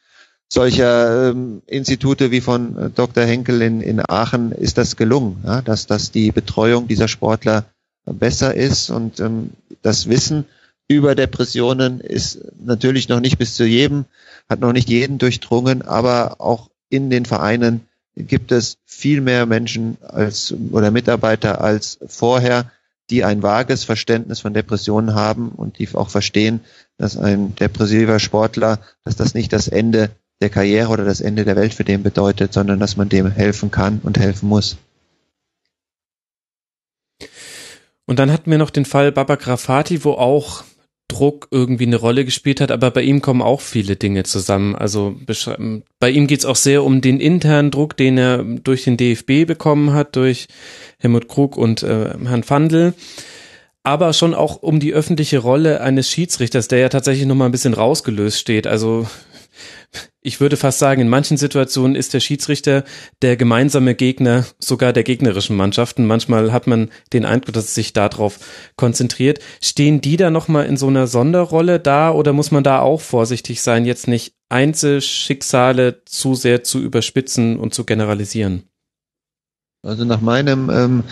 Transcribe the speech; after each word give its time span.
solcher 0.52 1.30
ähm, 1.30 1.62
Institute 1.66 2.30
wie 2.32 2.42
von 2.42 2.78
äh, 2.78 2.90
Dr. 2.90 3.24
Henkel 3.24 3.62
in, 3.62 3.82
in 3.82 4.02
Aachen 4.06 4.52
ist 4.52 4.78
das 4.78 4.98
gelungen, 4.98 5.42
ja, 5.46 5.62
dass, 5.62 5.88
dass 5.88 6.12
die 6.12 6.32
Betreuung 6.32 6.88
dieser 6.88 7.08
Sportler 7.08 7.66
besser 8.06 8.54
ist 8.54 8.90
und 8.90 9.20
ähm, 9.22 9.52
das 9.82 10.10
Wissen 10.10 10.46
über 10.90 11.16
Depressionen 11.16 12.02
ist 12.02 12.40
natürlich 12.64 13.08
noch 13.08 13.22
nicht 13.22 13.38
bis 13.38 13.56
zu 13.56 13.64
jedem, 13.64 14.06
hat 14.50 14.60
noch 14.60 14.74
nicht 14.74 14.90
jeden 14.90 15.20
durchdrungen, 15.20 15.84
aber 15.84 16.42
auch 16.42 16.70
in 16.90 17.10
den 17.10 17.26
Vereinen 17.26 17.88
gibt 18.18 18.52
es 18.52 18.78
viel 18.86 19.22
mehr 19.22 19.46
Menschen 19.46 19.98
als 20.02 20.54
oder 20.72 20.92
Mitarbeiter 20.92 21.62
als 21.62 21.98
vorher, 22.08 22.70
die 23.10 23.24
ein 23.24 23.42
vages 23.42 23.86
Verständnis 23.86 24.42
von 24.42 24.54
Depressionen 24.54 25.16
haben 25.16 25.50
und 25.50 25.80
die 25.80 25.88
auch 25.94 26.10
verstehen, 26.10 26.60
dass 26.98 27.16
ein 27.16 27.56
depressiver 27.56 28.20
Sportler, 28.20 28.80
dass 29.06 29.16
das 29.16 29.34
nicht 29.34 29.54
das 29.54 29.70
Ende 29.70 30.12
der 30.42 30.50
Karriere 30.50 30.90
oder 30.90 31.06
das 31.06 31.22
Ende 31.22 31.46
der 31.46 31.56
Welt 31.56 31.74
für 31.74 31.84
den 31.84 32.04
bedeutet, 32.04 32.54
sondern 32.54 32.80
dass 32.80 32.98
man 32.98 33.10
dem 33.10 33.32
helfen 33.32 33.72
kann 33.72 34.02
und 34.04 34.20
helfen 34.20 34.50
muss. 34.50 34.78
Und 38.06 38.20
dann 38.20 38.32
hatten 38.32 38.52
wir 38.52 38.58
noch 38.58 38.72
den 38.72 38.86
Fall 38.86 39.12
Baba 39.12 39.36
Grafati, 39.36 40.04
wo 40.04 40.14
auch 40.14 40.64
Druck 41.08 41.48
irgendwie 41.52 41.86
eine 41.86 41.98
Rolle 41.98 42.26
gespielt 42.26 42.62
hat, 42.62 42.72
aber 42.72 42.90
bei 42.90 43.02
ihm 43.02 43.22
kommen 43.22 43.42
auch 43.42 43.62
viele 43.62 43.96
Dinge 43.96 44.24
zusammen. 44.24 44.76
Also 44.76 45.16
bei 46.00 46.10
ihm 46.10 46.28
geht 46.28 46.40
es 46.40 46.46
auch 46.46 46.56
sehr 46.56 46.84
um 46.84 47.02
den 47.02 47.20
internen 47.20 47.70
Druck, 47.70 47.98
den 47.98 48.18
er 48.18 48.44
durch 48.44 48.86
den 48.86 48.98
DFB 48.98 49.46
bekommen 49.46 49.94
hat, 49.94 50.16
durch 50.16 50.48
Helmut 51.00 51.28
Krug 51.28 51.58
und 51.58 51.84
äh, 51.84 52.14
Herrn 52.26 52.44
Fandl 52.44 52.94
aber 53.84 54.14
schon 54.14 54.34
auch 54.34 54.62
um 54.62 54.80
die 54.80 54.94
öffentliche 54.94 55.40
Rolle 55.40 55.82
eines 55.82 56.10
Schiedsrichters, 56.10 56.68
der 56.68 56.80
ja 56.80 56.90
tatsächlich 56.90 57.26
noch 57.26 57.36
mal 57.36 57.46
ein 57.46 57.52
bisschen 57.52 57.74
rausgelöst 57.74 58.40
steht. 58.40 58.68
Also 58.68 59.08
ich 60.22 60.40
würde 60.40 60.56
fast 60.56 60.78
sagen, 60.78 61.02
in 61.02 61.10
manchen 61.10 61.38
Situationen 61.38 61.96
ist 61.96 62.14
der 62.14 62.20
Schiedsrichter 62.20 62.84
der 63.24 63.38
gemeinsame 63.38 63.96
Gegner 63.96 64.46
sogar 64.60 64.94
der 64.94 65.04
gegnerischen 65.04 65.56
Mannschaften. 65.56 66.06
Manchmal 66.06 66.52
hat 66.52 66.68
man 66.68 66.92
den 67.12 67.26
Eindruck, 67.26 67.54
dass 67.54 67.66
es 67.66 67.76
sich 67.76 67.94
darauf 67.94 68.40
konzentriert. 68.76 69.40
Stehen 69.62 70.00
die 70.00 70.18
da 70.18 70.30
nochmal 70.30 70.68
in 70.68 70.78
so 70.78 70.88
einer 70.88 71.08
Sonderrolle 71.08 71.80
da 71.80 72.12
oder 72.12 72.34
muss 72.34 72.52
man 72.52 72.64
da 72.64 72.82
auch 72.82 73.02
vorsichtig 73.02 73.62
sein, 73.62 73.86
jetzt 73.86 74.08
nicht 74.08 74.36
Einzelschicksale 74.50 76.04
zu 76.06 76.36
sehr 76.36 76.64
zu 76.64 76.80
überspitzen 76.80 77.58
und 77.58 77.74
zu 77.74 77.84
generalisieren? 77.84 78.64
Also 79.84 80.06
nach 80.06 80.22
meinem 80.22 80.70
ähm, 80.70 81.04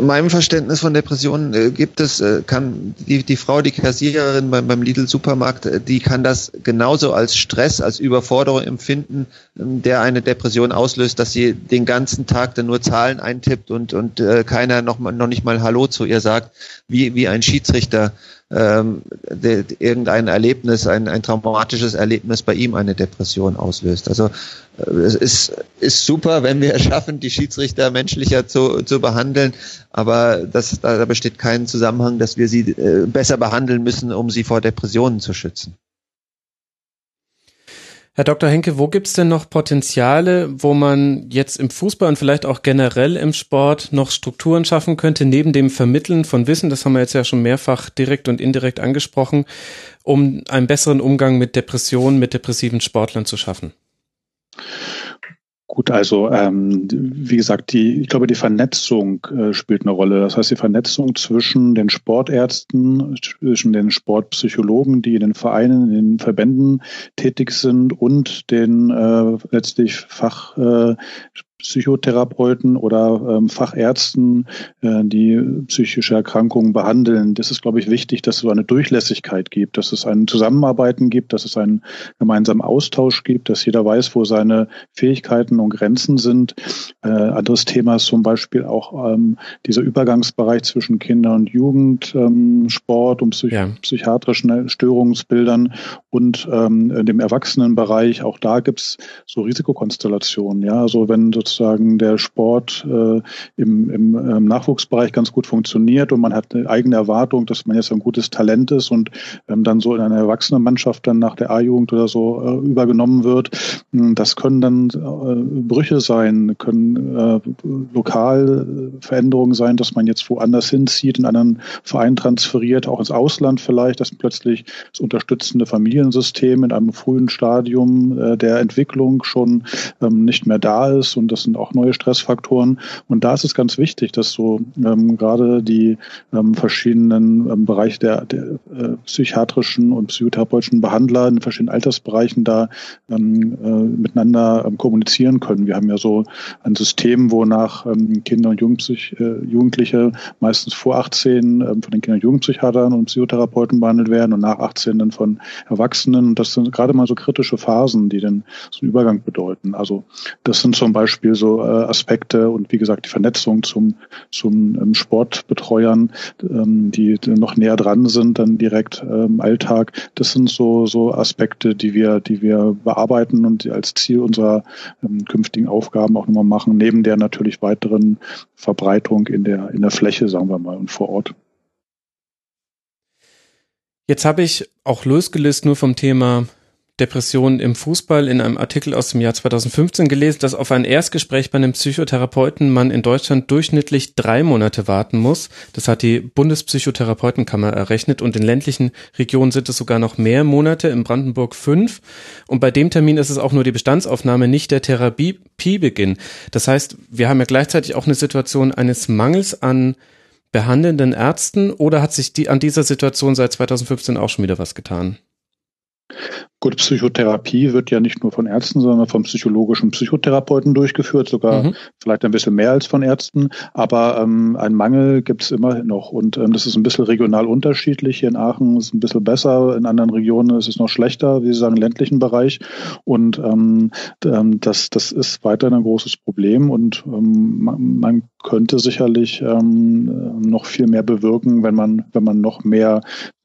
meinem 0.00 0.28
Verständnis 0.28 0.80
von 0.80 0.92
Depressionen 0.92 1.54
äh, 1.54 1.70
gibt 1.70 2.00
es, 2.00 2.20
äh, 2.20 2.42
kann 2.44 2.96
die, 2.98 3.22
die 3.22 3.36
Frau, 3.36 3.62
die 3.62 3.70
Kassiererin 3.70 4.50
beim, 4.50 4.66
beim 4.66 4.82
Lidl 4.82 5.06
Supermarkt, 5.06 5.66
äh, 5.66 5.80
die 5.80 6.00
kann 6.00 6.24
das 6.24 6.50
genauso 6.64 7.12
als 7.12 7.36
Stress, 7.36 7.80
als 7.80 8.00
Überforderung 8.00 8.62
empfinden, 8.62 9.26
ähm, 9.58 9.82
der 9.82 10.00
eine 10.00 10.20
Depression 10.20 10.72
auslöst, 10.72 11.20
dass 11.20 11.32
sie 11.32 11.52
den 11.54 11.84
ganzen 11.84 12.26
Tag 12.26 12.56
dann 12.56 12.66
nur 12.66 12.80
Zahlen 12.80 13.20
eintippt 13.20 13.70
und, 13.70 13.92
und 13.92 14.18
äh, 14.18 14.42
keiner 14.44 14.82
noch, 14.82 14.98
noch 14.98 15.28
nicht 15.28 15.44
mal 15.44 15.62
Hallo 15.62 15.86
zu 15.86 16.04
ihr 16.04 16.20
sagt, 16.20 16.50
wie, 16.88 17.14
wie 17.14 17.28
ein 17.28 17.42
Schiedsrichter 17.42 18.12
ähm, 18.52 19.02
de, 19.30 19.62
de, 19.62 19.76
irgendein 19.80 20.28
Erlebnis, 20.28 20.86
ein, 20.86 21.08
ein 21.08 21.22
traumatisches 21.22 21.94
Erlebnis 21.94 22.42
bei 22.42 22.54
ihm 22.54 22.74
eine 22.74 22.94
Depression 22.94 23.56
auslöst. 23.56 24.08
Also 24.08 24.30
äh, 24.78 24.90
es 24.90 25.14
ist, 25.14 25.52
ist 25.80 26.04
super, 26.04 26.42
wenn 26.42 26.60
wir 26.60 26.74
es 26.74 26.82
schaffen, 26.82 27.20
die 27.20 27.30
Schiedsrichter 27.30 27.90
menschlicher 27.90 28.46
zu, 28.46 28.82
zu 28.82 29.00
behandeln, 29.00 29.54
aber 29.90 30.46
das, 30.46 30.80
da, 30.80 30.98
da 30.98 31.04
besteht 31.06 31.38
kein 31.38 31.66
Zusammenhang, 31.66 32.18
dass 32.18 32.36
wir 32.36 32.48
sie 32.48 32.70
äh, 32.72 33.06
besser 33.06 33.38
behandeln 33.38 33.82
müssen, 33.82 34.12
um 34.12 34.30
sie 34.30 34.44
vor 34.44 34.60
Depressionen 34.60 35.20
zu 35.20 35.32
schützen. 35.32 35.76
Herr 38.14 38.24
Dr. 38.24 38.50
Henke, 38.50 38.76
wo 38.76 38.88
gibt's 38.88 39.14
denn 39.14 39.28
noch 39.28 39.48
Potenziale, 39.48 40.50
wo 40.62 40.74
man 40.74 41.30
jetzt 41.30 41.56
im 41.56 41.70
Fußball 41.70 42.10
und 42.10 42.18
vielleicht 42.18 42.44
auch 42.44 42.60
generell 42.60 43.16
im 43.16 43.32
Sport 43.32 43.88
noch 43.92 44.10
Strukturen 44.10 44.66
schaffen 44.66 44.98
könnte, 44.98 45.24
neben 45.24 45.54
dem 45.54 45.70
Vermitteln 45.70 46.26
von 46.26 46.46
Wissen, 46.46 46.68
das 46.68 46.84
haben 46.84 46.92
wir 46.92 47.00
jetzt 47.00 47.14
ja 47.14 47.24
schon 47.24 47.40
mehrfach 47.40 47.88
direkt 47.88 48.28
und 48.28 48.38
indirekt 48.38 48.80
angesprochen, 48.80 49.46
um 50.02 50.42
einen 50.50 50.66
besseren 50.66 51.00
Umgang 51.00 51.38
mit 51.38 51.56
Depressionen, 51.56 52.18
mit 52.18 52.34
depressiven 52.34 52.82
Sportlern 52.82 53.24
zu 53.24 53.38
schaffen? 53.38 53.72
Gut, 55.74 55.90
also 55.90 56.30
ähm, 56.30 56.86
wie 56.90 57.38
gesagt, 57.38 57.72
die, 57.72 58.02
ich 58.02 58.08
glaube, 58.08 58.26
die 58.26 58.34
Vernetzung 58.34 59.26
äh, 59.34 59.54
spielt 59.54 59.80
eine 59.80 59.92
Rolle. 59.92 60.20
Das 60.20 60.36
heißt, 60.36 60.50
die 60.50 60.56
Vernetzung 60.56 61.14
zwischen 61.14 61.74
den 61.74 61.88
Sportärzten, 61.88 63.16
zwischen 63.22 63.72
den 63.72 63.90
Sportpsychologen, 63.90 65.00
die 65.00 65.14
in 65.14 65.20
den 65.20 65.32
Vereinen, 65.32 65.88
in 65.88 66.10
den 66.10 66.18
Verbänden 66.18 66.82
tätig 67.16 67.52
sind 67.52 67.98
und 67.98 68.50
den 68.50 68.90
äh, 68.90 69.38
letztlich 69.50 69.96
Fach 69.96 70.58
äh, 70.58 70.94
Psychotherapeuten 71.62 72.76
oder 72.76 73.36
ähm, 73.36 73.48
Fachärzten, 73.48 74.46
äh, 74.80 75.02
die 75.04 75.40
psychische 75.66 76.14
Erkrankungen 76.14 76.72
behandeln. 76.72 77.34
Das 77.34 77.50
ist, 77.50 77.62
glaube 77.62 77.78
ich, 77.78 77.88
wichtig, 77.88 78.22
dass 78.22 78.36
es 78.36 78.42
so 78.42 78.50
eine 78.50 78.64
Durchlässigkeit 78.64 79.50
gibt, 79.50 79.78
dass 79.78 79.92
es 79.92 80.04
ein 80.04 80.26
Zusammenarbeiten 80.26 81.08
gibt, 81.08 81.32
dass 81.32 81.44
es 81.44 81.56
einen 81.56 81.82
gemeinsamen 82.18 82.60
Austausch 82.60 83.22
gibt, 83.22 83.48
dass 83.48 83.64
jeder 83.64 83.84
weiß, 83.84 84.14
wo 84.14 84.24
seine 84.24 84.68
Fähigkeiten 84.92 85.60
und 85.60 85.70
Grenzen 85.70 86.18
sind. 86.18 86.54
Äh, 87.02 87.08
anderes 87.08 87.64
Thema 87.64 87.96
ist 87.96 88.06
zum 88.06 88.22
Beispiel 88.22 88.64
auch 88.64 89.12
ähm, 89.12 89.38
dieser 89.66 89.82
Übergangsbereich 89.82 90.64
zwischen 90.64 90.98
Kinder- 90.98 91.34
und 91.34 91.50
Jugendsport 91.50 93.22
ähm, 93.22 93.24
und 93.24 93.30
psych 93.30 93.52
ja. 93.52 93.68
psychiatrischen 93.80 94.68
Störungsbildern 94.68 95.74
und 96.10 96.48
ähm, 96.50 97.04
dem 97.06 97.20
Erwachsenenbereich. 97.20 98.22
Auch 98.22 98.38
da 98.38 98.60
gibt's 98.60 98.98
so 99.26 99.42
Risikokonstellationen. 99.42 100.62
Ja, 100.62 100.80
also 100.80 101.08
wenn 101.08 101.32
sozusagen 101.32 101.51
sozusagen 101.56 101.98
der 101.98 102.18
Sport 102.18 102.84
äh, 102.88 103.20
im, 103.56 103.90
im 103.90 104.14
ähm, 104.14 104.44
Nachwuchsbereich 104.44 105.12
ganz 105.12 105.32
gut 105.32 105.46
funktioniert 105.46 106.12
und 106.12 106.20
man 106.20 106.34
hat 106.34 106.54
eine 106.54 106.68
eigene 106.68 106.96
Erwartung, 106.96 107.46
dass 107.46 107.66
man 107.66 107.76
jetzt 107.76 107.92
ein 107.92 107.98
gutes 107.98 108.30
Talent 108.30 108.70
ist 108.70 108.90
und 108.90 109.10
ähm, 109.48 109.64
dann 109.64 109.80
so 109.80 109.94
in 109.94 110.00
eine 110.00 110.16
Erwachsenenmannschaft 110.16 111.06
dann 111.06 111.18
nach 111.18 111.36
der 111.36 111.50
A-Jugend 111.50 111.92
oder 111.92 112.08
so 112.08 112.42
äh, 112.42 112.66
übergenommen 112.66 113.24
wird. 113.24 113.50
Hm, 113.92 114.14
das 114.14 114.36
können 114.36 114.60
dann 114.60 114.88
äh, 114.90 115.62
Brüche 115.62 116.00
sein, 116.00 116.56
können 116.58 117.16
äh, 117.16 117.40
lokal 117.94 118.92
Veränderungen 119.00 119.54
sein, 119.54 119.76
dass 119.76 119.94
man 119.94 120.06
jetzt 120.06 120.28
woanders 120.30 120.70
hinzieht, 120.70 121.18
in 121.18 121.26
einen 121.26 121.60
Verein 121.82 122.16
transferiert, 122.16 122.88
auch 122.88 122.98
ins 122.98 123.10
Ausland 123.10 123.60
vielleicht, 123.60 124.00
dass 124.00 124.14
plötzlich 124.14 124.64
das 124.92 125.00
unterstützende 125.00 125.66
Familiensystem 125.66 126.64
in 126.64 126.72
einem 126.72 126.92
frühen 126.92 127.28
Stadium 127.28 128.18
äh, 128.18 128.36
der 128.36 128.60
Entwicklung 128.60 129.22
schon 129.24 129.64
ähm, 130.00 130.24
nicht 130.24 130.46
mehr 130.46 130.58
da 130.58 130.90
ist 130.90 131.16
und 131.16 131.28
das 131.32 131.41
sind 131.42 131.56
auch 131.56 131.74
neue 131.74 131.92
Stressfaktoren. 131.92 132.80
Und 133.08 133.24
da 133.24 133.34
ist 133.34 133.44
es 133.44 133.54
ganz 133.54 133.78
wichtig, 133.78 134.12
dass 134.12 134.32
so 134.32 134.60
ähm, 134.76 135.16
gerade 135.16 135.62
die 135.62 135.98
ähm, 136.32 136.54
verschiedenen 136.54 137.50
ähm, 137.50 137.64
Bereiche 137.64 137.98
der, 137.98 138.24
der 138.24 138.42
äh, 138.42 138.96
psychiatrischen 139.04 139.92
und 139.92 140.08
psychotherapeutischen 140.08 140.80
Behandler 140.80 141.28
in 141.28 141.40
verschiedenen 141.40 141.74
Altersbereichen 141.74 142.44
da 142.44 142.68
ähm, 143.10 143.58
äh, 143.62 143.68
miteinander 143.68 144.64
ähm, 144.66 144.78
kommunizieren 144.78 145.40
können. 145.40 145.66
Wir 145.66 145.76
haben 145.76 145.88
ja 145.88 145.98
so 145.98 146.24
ein 146.62 146.74
System, 146.74 147.30
wonach 147.30 147.86
ähm, 147.86 148.24
Kinder 148.24 148.50
und 148.50 148.60
Jugendpsych 148.60 149.16
äh, 149.18 149.44
Jugendliche 149.44 150.12
meistens 150.40 150.74
vor 150.74 150.96
18 150.96 151.60
ähm, 151.60 151.82
von 151.82 151.90
den 151.90 152.00
Kinder- 152.00 152.14
und 152.14 152.22
Jugendpsychiatern 152.22 152.92
und 152.92 153.06
Psychotherapeuten 153.06 153.80
behandelt 153.80 154.08
werden 154.10 154.32
und 154.32 154.40
nach 154.40 154.58
18 154.58 154.98
dann 154.98 155.10
von 155.10 155.40
Erwachsenen. 155.68 156.28
Und 156.28 156.38
das 156.38 156.54
sind 156.54 156.72
gerade 156.72 156.92
mal 156.92 157.06
so 157.06 157.14
kritische 157.14 157.58
Phasen, 157.58 158.08
die 158.08 158.20
dann 158.20 158.44
so 158.70 158.80
einen 158.82 158.90
Übergang 158.90 159.22
bedeuten. 159.22 159.74
Also 159.74 160.04
das 160.44 160.60
sind 160.60 160.76
zum 160.76 160.92
Beispiel 160.92 161.31
Beispiel 161.32 161.34
so 161.34 161.62
äh, 161.62 161.84
Aspekte 161.84 162.50
und 162.50 162.72
wie 162.72 162.78
gesagt 162.78 163.06
die 163.06 163.10
Vernetzung 163.10 163.62
zum, 163.62 163.94
zum 164.30 164.78
ähm, 164.80 164.94
Sportbetreuern, 164.94 166.12
ähm, 166.42 166.90
die 166.90 167.18
noch 167.26 167.56
näher 167.56 167.76
dran 167.76 168.06
sind, 168.06 168.38
dann 168.38 168.58
direkt 168.58 169.02
ähm, 169.02 169.40
Alltag. 169.40 169.92
Das 170.14 170.32
sind 170.32 170.48
so, 170.48 170.86
so 170.86 171.12
Aspekte, 171.14 171.74
die 171.74 171.94
wir, 171.94 172.20
die 172.20 172.42
wir 172.42 172.76
bearbeiten 172.84 173.44
und 173.44 173.66
als 173.66 173.94
Ziel 173.94 174.20
unserer 174.20 174.64
ähm, 175.02 175.24
künftigen 175.24 175.68
Aufgaben 175.68 176.16
auch 176.16 176.26
nochmal 176.26 176.44
machen, 176.44 176.76
neben 176.76 177.02
der 177.02 177.16
natürlich 177.16 177.62
weiteren 177.62 178.18
Verbreitung 178.54 179.26
in 179.26 179.44
der, 179.44 179.70
in 179.70 179.82
der 179.82 179.90
Fläche, 179.90 180.28
sagen 180.28 180.48
wir 180.48 180.58
mal, 180.58 180.76
und 180.76 180.90
vor 180.90 181.08
Ort. 181.08 181.34
Jetzt 184.08 184.24
habe 184.24 184.42
ich 184.42 184.68
auch 184.84 185.04
losgelöst 185.04 185.64
nur 185.64 185.76
vom 185.76 185.96
Thema 185.96 186.46
Depressionen 187.00 187.58
im 187.58 187.74
Fußball 187.74 188.28
in 188.28 188.42
einem 188.42 188.58
Artikel 188.58 188.92
aus 188.92 189.08
dem 189.08 189.22
Jahr 189.22 189.32
2015 189.32 190.08
gelesen, 190.08 190.40
dass 190.40 190.54
auf 190.54 190.70
ein 190.70 190.84
Erstgespräch 190.84 191.50
bei 191.50 191.56
einem 191.56 191.72
Psychotherapeuten 191.72 192.70
man 192.70 192.90
in 192.90 193.00
Deutschland 193.00 193.50
durchschnittlich 193.50 194.14
drei 194.14 194.42
Monate 194.42 194.88
warten 194.88 195.18
muss. 195.18 195.48
Das 195.72 195.88
hat 195.88 196.02
die 196.02 196.20
Bundespsychotherapeutenkammer 196.20 197.70
errechnet 197.70 198.20
und 198.20 198.36
in 198.36 198.42
ländlichen 198.42 198.90
Regionen 199.18 199.52
sind 199.52 199.70
es 199.70 199.78
sogar 199.78 199.98
noch 199.98 200.18
mehr 200.18 200.44
Monate, 200.44 200.88
in 200.88 201.02
Brandenburg 201.02 201.54
fünf. 201.54 202.02
Und 202.46 202.60
bei 202.60 202.70
dem 202.70 202.90
Termin 202.90 203.16
ist 203.16 203.30
es 203.30 203.38
auch 203.38 203.52
nur 203.52 203.64
die 203.64 203.72
Bestandsaufnahme, 203.72 204.46
nicht 204.46 204.70
der 204.70 204.82
Therapiebeginn. 204.82 206.18
Das 206.50 206.68
heißt, 206.68 206.96
wir 207.10 207.30
haben 207.30 207.40
ja 207.40 207.46
gleichzeitig 207.46 207.94
auch 207.94 208.04
eine 208.04 208.14
Situation 208.14 208.70
eines 208.70 209.08
Mangels 209.08 209.62
an 209.62 209.96
behandelnden 210.52 211.14
Ärzten 211.14 211.70
oder 211.70 212.02
hat 212.02 212.12
sich 212.12 212.34
die, 212.34 212.50
an 212.50 212.60
dieser 212.60 212.82
Situation 212.82 213.34
seit 213.34 213.52
2015 213.54 214.18
auch 214.18 214.28
schon 214.28 214.42
wieder 214.42 214.58
was 214.58 214.74
getan? 214.74 215.16
Gut, 216.62 216.76
Psychotherapie 216.76 217.72
wird 217.72 217.90
ja 217.90 217.98
nicht 217.98 218.22
nur 218.22 218.30
von 218.30 218.46
Ärzten, 218.46 218.80
sondern 218.80 219.08
vom 219.08 219.24
psychologischen 219.24 219.90
Psychotherapeuten 219.90 220.74
durchgeführt, 220.74 221.28
sogar 221.28 221.64
mhm. 221.64 221.74
vielleicht 222.00 222.24
ein 222.24 222.30
bisschen 222.30 222.54
mehr 222.54 222.70
als 222.70 222.86
von 222.86 223.02
Ärzten. 223.02 223.48
Aber 223.74 224.20
ähm, 224.22 224.56
ein 224.56 224.72
Mangel 224.72 225.22
gibt 225.22 225.42
es 225.42 225.50
immer 225.50 225.82
noch. 225.82 226.12
Und 226.12 226.36
ähm, 226.36 226.52
das 226.52 226.66
ist 226.66 226.76
ein 226.76 226.84
bisschen 226.84 227.04
regional 227.04 227.46
unterschiedlich. 227.46 228.20
Hier 228.20 228.28
in 228.28 228.36
Aachen 228.36 228.76
ist 228.76 228.86
es 228.86 228.94
ein 228.94 229.00
bisschen 229.00 229.24
besser, 229.24 229.76
in 229.76 229.86
anderen 229.86 230.10
Regionen 230.10 230.56
ist 230.56 230.68
es 230.68 230.78
noch 230.78 230.88
schlechter, 230.88 231.42
wie 231.42 231.52
Sie 231.52 231.58
sagen, 231.58 231.74
im 231.74 231.82
ländlichen 231.82 232.20
Bereich. 232.20 232.60
Und 233.02 233.38
ähm, 233.38 233.90
ähm 234.24 234.60
das, 234.60 234.88
das 234.88 235.10
ist 235.10 235.42
weiterhin 235.44 235.74
ein 235.74 235.82
großes 235.82 236.16
Problem. 236.16 236.70
Und 236.70 237.02
ähm, 237.06 237.58
man, 237.64 237.96
man 237.98 238.22
könnte 238.42 238.78
sicherlich 238.78 239.42
ähm, 239.42 240.40
noch 240.40 240.66
viel 240.66 240.86
mehr 240.86 241.02
bewirken, 241.02 241.62
wenn 241.62 241.74
man, 241.74 242.04
wenn 242.12 242.24
man 242.24 242.40
noch 242.40 242.64
mehr 242.64 243.00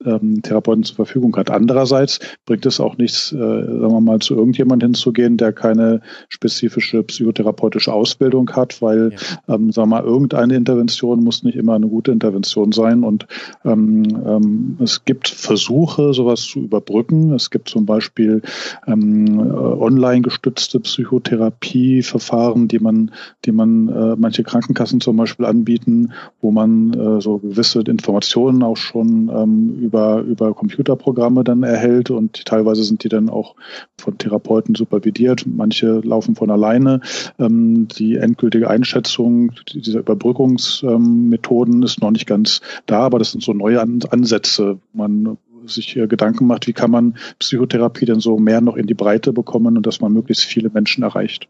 ähm, 0.05 0.41
Therapeuten 0.41 0.83
zur 0.83 0.95
Verfügung 0.95 1.35
hat. 1.37 1.49
Andererseits 1.49 2.19
bringt 2.45 2.65
es 2.65 2.79
auch 2.79 2.97
nichts, 2.97 3.31
äh, 3.31 3.37
sagen 3.37 3.91
wir 3.91 4.01
mal, 4.01 4.19
zu 4.19 4.35
irgendjemand 4.35 4.83
hinzugehen, 4.83 5.37
der 5.37 5.53
keine 5.53 6.01
spezifische 6.29 7.03
psychotherapeutische 7.03 7.91
Ausbildung 7.91 8.49
hat, 8.51 8.81
weil, 8.81 9.13
ja. 9.13 9.55
ähm, 9.55 9.71
sagen 9.71 9.89
wir 9.89 9.97
mal, 9.97 10.03
irgendeine 10.03 10.55
Intervention 10.55 11.23
muss 11.23 11.43
nicht 11.43 11.57
immer 11.57 11.75
eine 11.75 11.87
gute 11.87 12.11
Intervention 12.11 12.71
sein. 12.71 13.03
Und 13.03 13.27
ähm, 13.65 14.03
ähm, 14.25 14.77
es 14.81 15.03
gibt 15.05 15.27
Versuche, 15.27 16.13
sowas 16.13 16.41
zu 16.41 16.59
überbrücken. 16.59 17.33
Es 17.33 17.49
gibt 17.49 17.69
zum 17.69 17.85
Beispiel 17.85 18.41
ähm, 18.85 19.39
äh, 19.39 19.51
online 19.51 20.21
gestützte 20.21 20.79
Psychotherapieverfahren, 20.79 22.67
die 22.67 22.79
man, 22.79 23.11
die 23.45 23.51
man 23.51 23.89
äh, 23.89 24.15
manche 24.15 24.43
Krankenkassen 24.43 24.86
zum 24.87 25.17
Beispiel 25.17 25.45
anbieten, 25.45 26.13
wo 26.41 26.51
man 26.51 26.93
äh, 26.93 27.21
so 27.21 27.37
gewisse 27.37 27.81
Informationen 27.81 28.63
auch 28.63 28.77
schon 28.77 29.29
ähm, 29.33 29.77
über, 29.81 30.21
über 30.21 30.53
Computerprogramme 30.53 31.43
dann 31.43 31.63
erhält 31.63 32.09
und 32.09 32.45
teilweise 32.45 32.83
sind 32.83 33.03
die 33.03 33.09
dann 33.09 33.29
auch 33.29 33.55
von 33.97 34.17
Therapeuten 34.17 34.75
supervidiert. 34.75 35.45
Manche 35.45 35.99
laufen 36.03 36.35
von 36.35 36.49
alleine. 36.49 37.01
Ähm, 37.39 37.87
die 37.87 38.15
endgültige 38.15 38.69
Einschätzung 38.69 39.51
dieser 39.73 39.99
Überbrückungsmethoden 39.99 41.83
ist 41.83 42.01
noch 42.01 42.11
nicht 42.11 42.27
ganz 42.27 42.61
da, 42.85 42.99
aber 43.01 43.19
das 43.19 43.31
sind 43.31 43.43
so 43.43 43.53
neue 43.53 43.81
Ansätze. 43.81 44.79
Man 44.93 45.37
sich 45.65 45.93
Gedanken 45.93 46.47
macht, 46.47 46.67
wie 46.67 46.73
kann 46.73 46.91
man 46.91 47.17
Psychotherapie 47.39 48.05
denn 48.05 48.19
so 48.19 48.37
mehr 48.37 48.61
noch 48.61 48.77
in 48.77 48.87
die 48.87 48.93
Breite 48.93 49.33
bekommen 49.33 49.77
und 49.77 49.85
dass 49.85 50.01
man 50.01 50.13
möglichst 50.13 50.45
viele 50.45 50.69
Menschen 50.69 51.03
erreicht. 51.03 51.47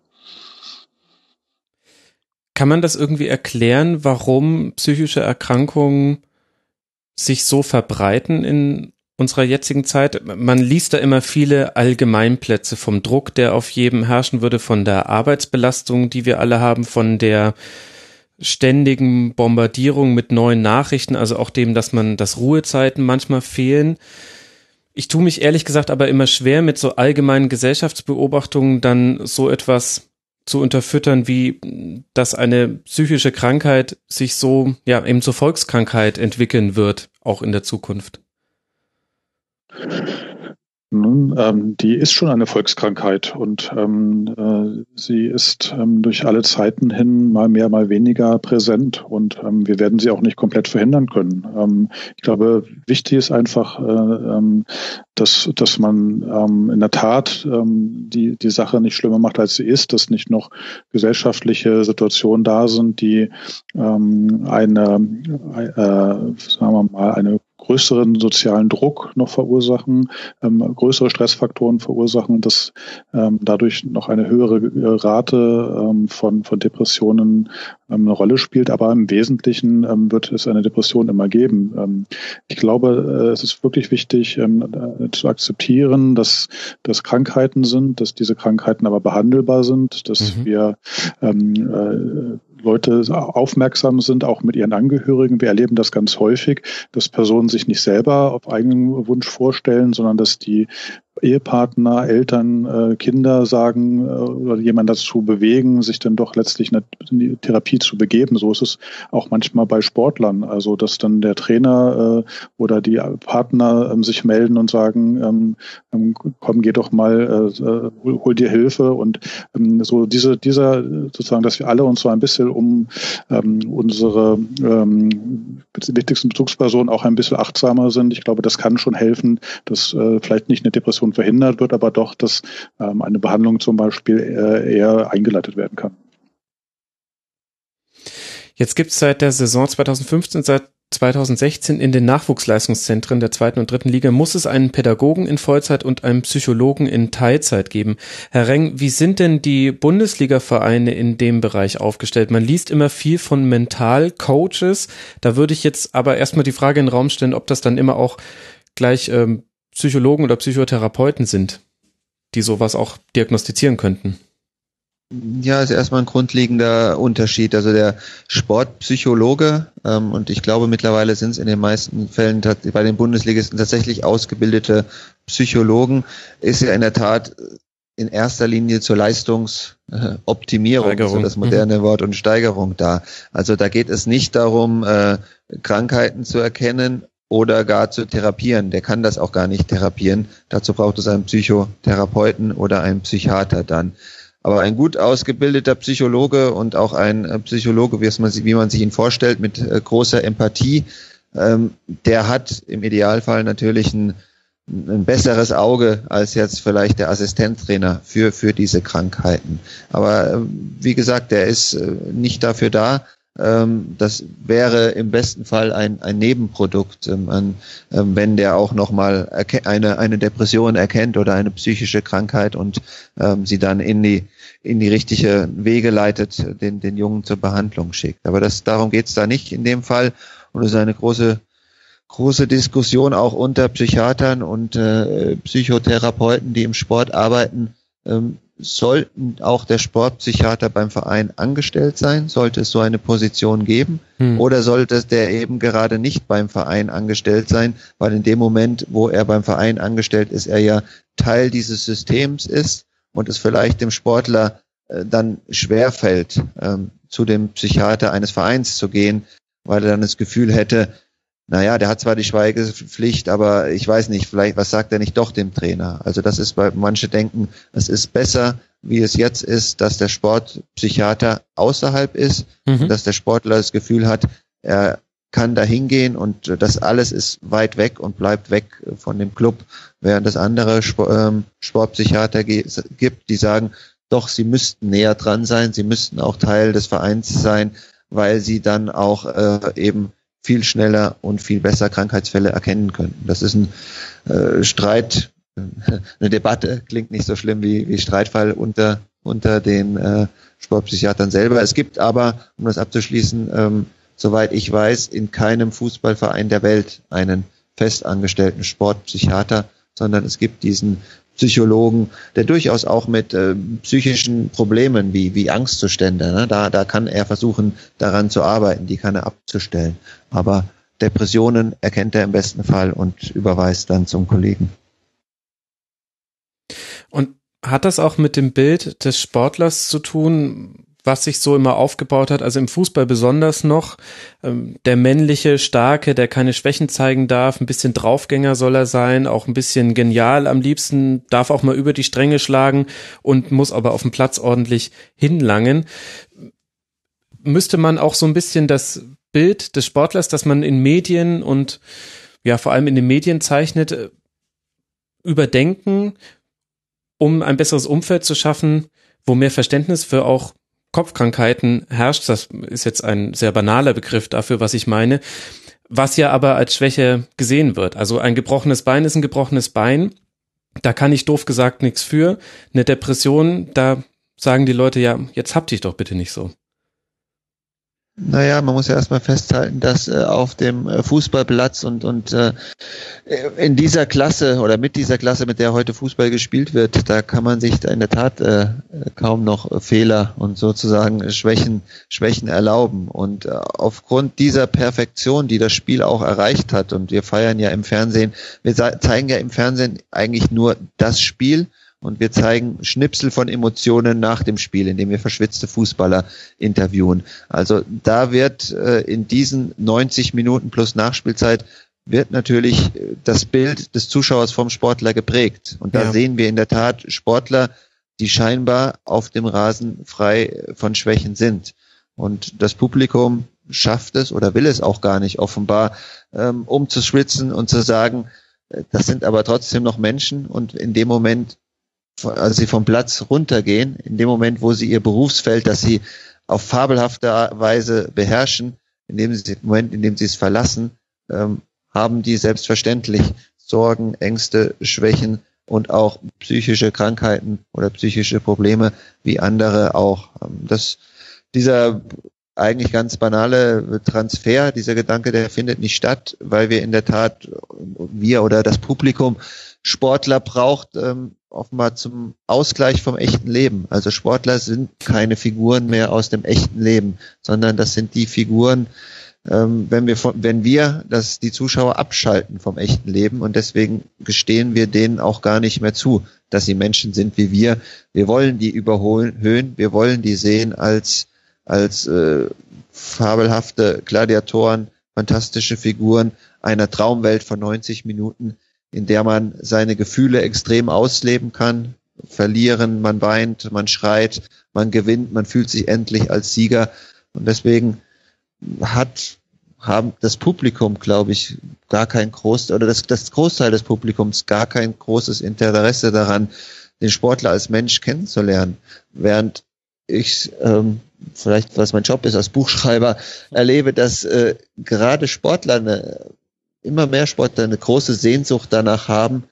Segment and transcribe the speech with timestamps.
[2.57, 6.23] Kann man das irgendwie erklären, warum psychische Erkrankungen
[7.15, 10.23] sich so verbreiten in unserer jetzigen Zeit.
[10.25, 15.07] Man liest da immer viele Allgemeinplätze vom Druck, der auf jedem herrschen würde, von der
[15.07, 17.53] Arbeitsbelastung, die wir alle haben, von der
[18.39, 23.97] ständigen Bombardierung mit neuen Nachrichten, also auch dem, dass man, dass Ruhezeiten manchmal fehlen.
[24.95, 30.06] Ich tue mich ehrlich gesagt aber immer schwer mit so allgemeinen Gesellschaftsbeobachtungen dann so etwas
[30.47, 31.59] zu unterfüttern, wie
[32.13, 37.63] dass eine psychische Krankheit sich so, ja, eben zur Volkskrankheit entwickeln wird, auch in der
[37.63, 38.21] Zukunft.
[40.89, 46.91] Ähm, die ist schon eine Volkskrankheit und ähm, äh, sie ist ähm, durch alle Zeiten
[46.91, 51.07] hin mal mehr, mal weniger präsent und ähm, wir werden sie auch nicht komplett verhindern
[51.07, 51.45] können.
[51.57, 54.63] Ähm, ich glaube, wichtig ist einfach, äh, ähm,
[55.15, 56.21] dass, dass man
[56.71, 60.51] in der Tat die, die Sache nicht schlimmer macht, als sie ist, dass nicht noch
[60.91, 63.31] gesellschaftliche Situationen da sind, die
[63.73, 64.99] eine,
[65.55, 70.09] äh, sagen wir mal, eine größeren sozialen Druck noch verursachen,
[70.41, 72.71] ähm, größere Stressfaktoren verursachen, dass
[73.13, 77.49] ähm, dadurch noch eine höhere äh, Rate ähm, von, von Depressionen
[77.89, 78.69] ähm, eine Rolle spielt.
[78.69, 81.73] Aber im Wesentlichen ähm, wird es eine Depression immer geben.
[81.77, 82.05] Ähm,
[82.47, 84.47] ich glaube, äh, es ist wirklich wichtig äh,
[85.11, 86.47] zu akzeptieren, dass
[86.83, 90.45] das Krankheiten sind, dass diese Krankheiten aber behandelbar sind, dass mhm.
[90.45, 90.77] wir
[91.19, 91.33] äh,
[92.61, 95.41] Leute aufmerksam sind, auch mit ihren Angehörigen.
[95.41, 100.17] Wir erleben das ganz häufig, dass Personen sich nicht selber auf eigenen Wunsch vorstellen, sondern
[100.17, 100.67] dass die
[101.21, 107.19] Ehepartner, Eltern, äh, Kinder sagen äh, oder jemand dazu bewegen, sich dann doch letztlich in
[107.19, 108.37] die Therapie zu begeben.
[108.37, 108.79] So ist es
[109.11, 110.43] auch manchmal bei Sportlern.
[110.43, 115.55] Also dass dann der Trainer äh, oder die Partner ähm, sich melden und sagen, ähm,
[115.93, 119.19] ähm komm, geh doch mal, äh, äh hol, hol dir Hilfe und
[119.55, 122.87] ähm, so diese, dieser sozusagen, dass wir alle uns so ein bisschen um
[123.29, 128.13] ähm, unsere ähm, wichtigsten Bezugspersonen auch ein bisschen achtsamer sind.
[128.13, 131.73] Ich glaube, das kann schon helfen, dass äh, vielleicht nicht eine Depression Depression verhindert wird,
[131.73, 132.41] aber doch, dass
[132.79, 135.95] ähm, eine Behandlung zum Beispiel äh, eher eingeleitet werden kann.
[138.55, 143.69] Jetzt gibt es seit der Saison 2015, seit 2016 in den Nachwuchsleistungszentren der zweiten und
[143.69, 147.97] dritten Liga muss es einen Pädagogen in Vollzeit und einen Psychologen in Teilzeit geben.
[148.31, 152.31] Herr Reng, wie sind denn die Bundesliga-Vereine in dem Bereich aufgestellt?
[152.31, 154.87] Man liest immer viel von Mentalcoaches.
[155.19, 157.77] Da würde ich jetzt aber erstmal die Frage in den Raum stellen, ob das dann
[157.77, 158.17] immer auch
[158.75, 159.43] gleich ähm,
[159.77, 161.59] Psychologen oder Psychotherapeuten sind,
[162.33, 164.17] die sowas auch diagnostizieren könnten.
[165.41, 167.53] Ja, ist erstmal ein grundlegender Unterschied.
[167.53, 167.95] Also der
[168.27, 173.59] Sportpsychologe, ähm, und ich glaube mittlerweile sind es in den meisten Fällen bei den Bundesligisten
[173.59, 174.85] tatsächlich ausgebildete
[175.27, 176.03] Psychologen,
[176.41, 177.35] ist ja in der Tat
[177.95, 181.83] in erster Linie zur Leistungsoptimierung, so das moderne mhm.
[181.83, 183.03] Wort, und Steigerung da.
[183.31, 185.19] Also da geht es nicht darum, äh,
[185.61, 188.71] Krankheiten zu erkennen oder gar zu therapieren.
[188.71, 190.27] Der kann das auch gar nicht therapieren.
[190.49, 193.93] Dazu braucht es einen Psychotherapeuten oder einen Psychiater dann.
[194.43, 199.41] Aber ein gut ausgebildeter Psychologe und auch ein äh, Psychologe, wie man, sich ihn vorstellt,
[199.41, 200.85] mit äh, großer Empathie,
[201.35, 201.73] ähm,
[202.05, 204.13] der hat im Idealfall natürlich ein,
[204.69, 209.59] ein besseres Auge als jetzt vielleicht der Assistenztrainer für, für diese Krankheiten.
[209.91, 210.37] Aber äh,
[210.79, 211.77] wie gesagt, der ist
[212.13, 213.05] nicht dafür da,
[213.37, 217.55] das wäre im besten Fall ein, ein Nebenprodukt, ähm, an,
[217.91, 219.29] ähm, wenn der auch nochmal
[219.65, 222.81] eine, eine Depression erkennt oder eine psychische Krankheit und
[223.19, 224.25] ähm, sie dann in die,
[224.63, 228.25] in die richtige Wege leitet, den, den Jungen zur Behandlung schickt.
[228.25, 230.13] Aber das, darum geht's da nicht in dem Fall.
[230.51, 231.39] Und es ist eine große
[232.07, 237.75] große Diskussion auch unter Psychiatern und äh, Psychotherapeuten, die im Sport arbeiten,
[238.05, 242.29] ähm, sollten auch der Sportpsychiater beim Verein angestellt sein?
[242.29, 243.99] Sollte es so eine Position geben?
[244.17, 244.39] Hm.
[244.39, 247.75] Oder sollte der eben gerade nicht beim Verein angestellt sein?
[247.99, 250.83] Weil in dem Moment, wo er beim Verein angestellt ist, er ja
[251.15, 257.49] Teil dieses Systems ist und es vielleicht dem Sportler äh, dann schwerfällt, ähm, zu dem
[257.49, 259.25] Psychiater eines Vereins zu gehen,
[259.63, 260.93] weil er dann das Gefühl hätte,
[261.47, 265.17] naja, der hat zwar die Schweigepflicht, aber ich weiß nicht, vielleicht, was sagt er nicht
[265.17, 266.01] doch dem Trainer?
[266.03, 270.09] Also das ist bei manche denken, es ist besser, wie es jetzt ist, dass der
[270.09, 272.89] Sportpsychiater außerhalb ist, mhm.
[272.89, 274.23] dass der Sportler das Gefühl hat,
[274.61, 274.99] er
[275.31, 278.65] kann da hingehen und das alles ist weit weg und bleibt weg
[278.97, 279.63] von dem Club,
[280.01, 280.79] während es andere
[281.09, 283.71] ähm, Sportpsychiater gibt, die sagen,
[284.09, 287.75] doch, sie müssten näher dran sein, sie müssten auch Teil des Vereins sein,
[288.09, 290.13] weil sie dann auch äh, eben
[290.47, 293.21] viel schneller und viel besser Krankheitsfälle erkennen können.
[293.27, 293.67] Das ist ein
[294.29, 300.27] äh, Streit, eine Debatte, klingt nicht so schlimm wie, wie Streitfall unter, unter den äh,
[300.57, 301.61] Sportpsychiatern selber.
[301.61, 303.85] Es gibt aber, um das abzuschließen, ähm,
[304.15, 307.43] soweit ich weiß, in keinem Fußballverein der Welt einen
[307.75, 311.01] festangestellten Sportpsychiater, sondern es gibt diesen
[311.37, 317.07] Psychologen, der durchaus auch mit äh, psychischen Problemen wie, wie Angstzustände, ne, da, da kann
[317.07, 319.97] er versuchen, daran zu arbeiten, die kann er abzustellen.
[320.31, 320.65] Aber
[320.99, 324.71] Depressionen erkennt er im besten Fall und überweist dann zum Kollegen.
[327.09, 331.77] Und hat das auch mit dem Bild des Sportlers zu tun, was sich so immer
[331.77, 333.97] aufgebaut hat, also im Fußball besonders noch,
[334.43, 339.25] ähm, der männliche, starke, der keine Schwächen zeigen darf, ein bisschen Draufgänger soll er sein,
[339.25, 342.85] auch ein bisschen genial am liebsten, darf auch mal über die Stränge schlagen
[343.23, 345.85] und muss aber auf dem Platz ordentlich hinlangen.
[347.41, 351.79] Müsste man auch so ein bisschen das Bild des Sportlers, das man in Medien und
[352.43, 354.09] ja vor allem in den Medien zeichnet, äh,
[355.23, 356.13] überdenken,
[357.17, 358.87] um ein besseres Umfeld zu schaffen,
[359.25, 360.53] wo mehr Verständnis für auch
[360.91, 365.19] Kopfkrankheiten herrscht, das ist jetzt ein sehr banaler Begriff dafür, was ich meine,
[365.89, 367.95] was ja aber als Schwäche gesehen wird.
[367.95, 370.15] Also ein gebrochenes Bein ist ein gebrochenes Bein,
[370.81, 372.37] da kann ich doof gesagt nichts für.
[372.73, 374.03] Eine Depression, da
[374.35, 376.51] sagen die Leute ja, jetzt habt dich doch bitte nicht so.
[378.19, 382.51] Naja, man muss ja erstmal festhalten, dass äh, auf dem äh, Fußballplatz und, und äh,
[383.57, 387.43] in dieser Klasse oder mit dieser Klasse, mit der heute Fußball gespielt wird, da kann
[387.43, 388.69] man sich in der Tat äh,
[389.13, 393.07] kaum noch Fehler und sozusagen Schwächen, Schwächen erlauben.
[393.07, 397.69] Und äh, aufgrund dieser Perfektion, die das Spiel auch erreicht hat, und wir feiern ja
[397.69, 401.67] im Fernsehen, wir zeigen ja im Fernsehen eigentlich nur das Spiel,
[402.07, 406.23] und wir zeigen Schnipsel von Emotionen nach dem Spiel, indem wir verschwitzte Fußballer
[406.57, 407.23] interviewen.
[407.49, 411.65] Also da wird äh, in diesen 90 Minuten plus Nachspielzeit
[412.05, 415.75] wird natürlich äh, das Bild des Zuschauers vom Sportler geprägt.
[415.79, 416.11] Und da ja.
[416.11, 417.69] sehen wir in der Tat Sportler,
[418.19, 421.75] die scheinbar auf dem Rasen frei von Schwächen sind.
[422.15, 425.91] Und das Publikum schafft es oder will es auch gar nicht offenbar,
[426.33, 428.29] ähm, um zu schwitzen und zu sagen,
[428.69, 431.57] äh, das sind aber trotzdem noch Menschen und in dem Moment
[432.23, 436.01] als sie vom Platz runtergehen, in dem Moment, wo sie ihr Berufsfeld, das sie
[436.47, 440.91] auf fabelhafte Weise beherrschen, in dem sie, im Moment, in dem sie es verlassen,
[441.29, 441.61] ähm,
[441.93, 443.21] haben die selbstverständlich
[443.57, 448.93] Sorgen, Ängste, Schwächen und auch psychische Krankheiten oder psychische Probleme
[449.23, 450.29] wie andere auch.
[450.41, 450.97] Ähm, das,
[451.53, 452.01] dieser
[452.55, 457.47] eigentlich ganz banale Transfer, dieser Gedanke, der findet nicht statt, weil wir in der Tat,
[457.79, 459.37] wir oder das Publikum
[459.83, 463.85] Sportler braucht, ähm, offenbar zum Ausgleich vom echten Leben.
[463.89, 468.87] Also Sportler sind keine Figuren mehr aus dem echten Leben, sondern das sind die Figuren,
[469.49, 474.75] ähm, wenn wir, wenn wir, dass die Zuschauer abschalten vom echten Leben und deswegen gestehen
[474.75, 477.77] wir denen auch gar nicht mehr zu, dass sie Menschen sind wie wir.
[478.13, 481.27] Wir wollen die überhöhen, wir wollen die sehen als
[481.63, 482.47] als äh,
[482.91, 488.57] fabelhafte Gladiatoren, fantastische Figuren einer Traumwelt von 90 Minuten,
[488.91, 491.95] in der man seine Gefühle extrem ausleben kann,
[492.27, 494.41] verlieren, man weint, man schreit,
[494.73, 496.91] man gewinnt, man fühlt sich endlich als Sieger.
[497.33, 498.01] Und deswegen
[498.81, 499.37] hat
[499.79, 501.57] haben das Publikum, glaube ich,
[501.89, 506.49] gar kein groß oder das, das Großteil des Publikums gar kein großes Interesse daran,
[507.01, 508.77] den Sportler als Mensch kennenzulernen,
[509.13, 509.63] während
[510.07, 511.01] ich ähm,
[511.33, 513.17] vielleicht, was mein Job ist als Buchschreiber,
[513.51, 516.25] erlebe, dass äh, gerade Sportler eine,
[516.87, 519.43] immer mehr Sportler eine große Sehnsucht danach haben,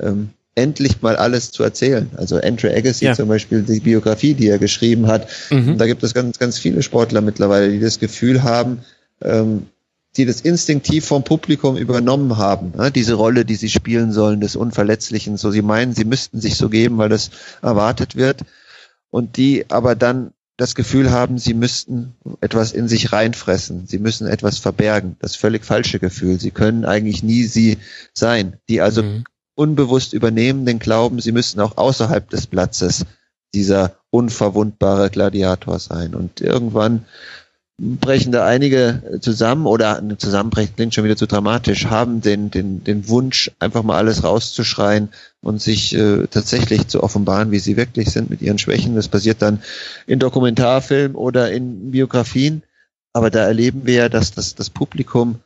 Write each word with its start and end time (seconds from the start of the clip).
ähm, 0.00 0.30
endlich 0.54 1.02
mal 1.02 1.16
alles 1.16 1.50
zu 1.50 1.62
erzählen. 1.62 2.08
Also 2.16 2.40
Andrew 2.40 2.68
Agassi 2.68 3.06
ja. 3.06 3.14
zum 3.14 3.28
Beispiel, 3.28 3.62
die 3.62 3.80
Biografie, 3.80 4.34
die 4.34 4.48
er 4.48 4.58
geschrieben 4.58 5.06
hat. 5.08 5.28
Mhm. 5.50 5.78
Da 5.78 5.86
gibt 5.86 6.02
es 6.02 6.14
ganz, 6.14 6.38
ganz 6.38 6.58
viele 6.58 6.82
Sportler 6.82 7.20
mittlerweile, 7.20 7.70
die 7.70 7.80
das 7.80 7.98
Gefühl 7.98 8.42
haben, 8.42 8.80
ähm, 9.20 9.66
die 10.16 10.26
das 10.26 10.40
instinktiv 10.40 11.04
vom 11.04 11.24
Publikum 11.24 11.76
übernommen 11.76 12.36
haben, 12.36 12.72
ne? 12.76 12.92
diese 12.92 13.14
Rolle, 13.14 13.44
die 13.44 13.56
sie 13.56 13.68
spielen 13.68 14.12
sollen, 14.12 14.40
des 14.40 14.54
Unverletzlichen. 14.54 15.36
So, 15.36 15.50
sie 15.50 15.62
meinen, 15.62 15.92
sie 15.92 16.04
müssten 16.04 16.40
sich 16.40 16.54
so 16.54 16.68
geben, 16.68 16.98
weil 16.98 17.08
das 17.08 17.30
erwartet 17.62 18.14
wird. 18.14 18.42
Und 19.10 19.36
die 19.36 19.66
aber 19.70 19.96
dann 19.96 20.32
das 20.56 20.74
Gefühl 20.74 21.10
haben, 21.10 21.38
sie 21.38 21.54
müssten 21.54 22.14
etwas 22.40 22.72
in 22.72 22.86
sich 22.86 23.12
reinfressen, 23.12 23.86
sie 23.86 23.98
müssen 23.98 24.26
etwas 24.26 24.58
verbergen. 24.58 25.16
Das 25.18 25.34
völlig 25.36 25.64
falsche 25.64 25.98
Gefühl. 25.98 26.38
Sie 26.38 26.52
können 26.52 26.84
eigentlich 26.84 27.22
nie 27.22 27.44
sie 27.44 27.78
sein. 28.12 28.58
Die 28.68 28.80
also 28.80 29.02
mhm. 29.02 29.24
unbewusst 29.56 30.12
übernehmen 30.12 30.64
den 30.64 30.78
Glauben, 30.78 31.20
sie 31.20 31.32
müssen 31.32 31.60
auch 31.60 31.76
außerhalb 31.76 32.28
des 32.30 32.46
Platzes 32.46 33.04
dieser 33.52 33.96
unverwundbare 34.10 35.10
Gladiator 35.10 35.78
sein. 35.78 36.14
Und 36.14 36.40
irgendwann 36.40 37.04
brechen 37.78 38.30
da 38.30 38.46
einige 38.46 39.18
zusammen 39.20 39.66
oder 39.66 40.00
zusammenbrechen 40.18 40.76
klingt 40.76 40.94
schon 40.94 41.04
wieder 41.04 41.16
zu 41.16 41.26
dramatisch, 41.26 41.86
haben 41.86 42.20
den, 42.20 42.50
den, 42.50 42.84
den 42.84 43.08
Wunsch, 43.08 43.50
einfach 43.58 43.82
mal 43.82 43.96
alles 43.96 44.22
rauszuschreien 44.22 45.08
und 45.40 45.60
sich 45.60 45.94
äh, 45.94 46.26
tatsächlich 46.28 46.86
zu 46.86 47.02
offenbaren, 47.02 47.50
wie 47.50 47.58
sie 47.58 47.76
wirklich 47.76 48.10
sind 48.10 48.30
mit 48.30 48.42
ihren 48.42 48.58
Schwächen. 48.58 48.94
Das 48.94 49.08
passiert 49.08 49.42
dann 49.42 49.62
in 50.06 50.20
Dokumentarfilmen 50.20 51.16
oder 51.16 51.50
in 51.50 51.90
Biografien. 51.90 52.62
Aber 53.12 53.30
da 53.30 53.44
erleben 53.44 53.82
wir 53.84 53.94
ja, 53.94 54.08
dass 54.08 54.32
das, 54.32 54.54
das 54.54 54.70
Publikum 54.70 55.40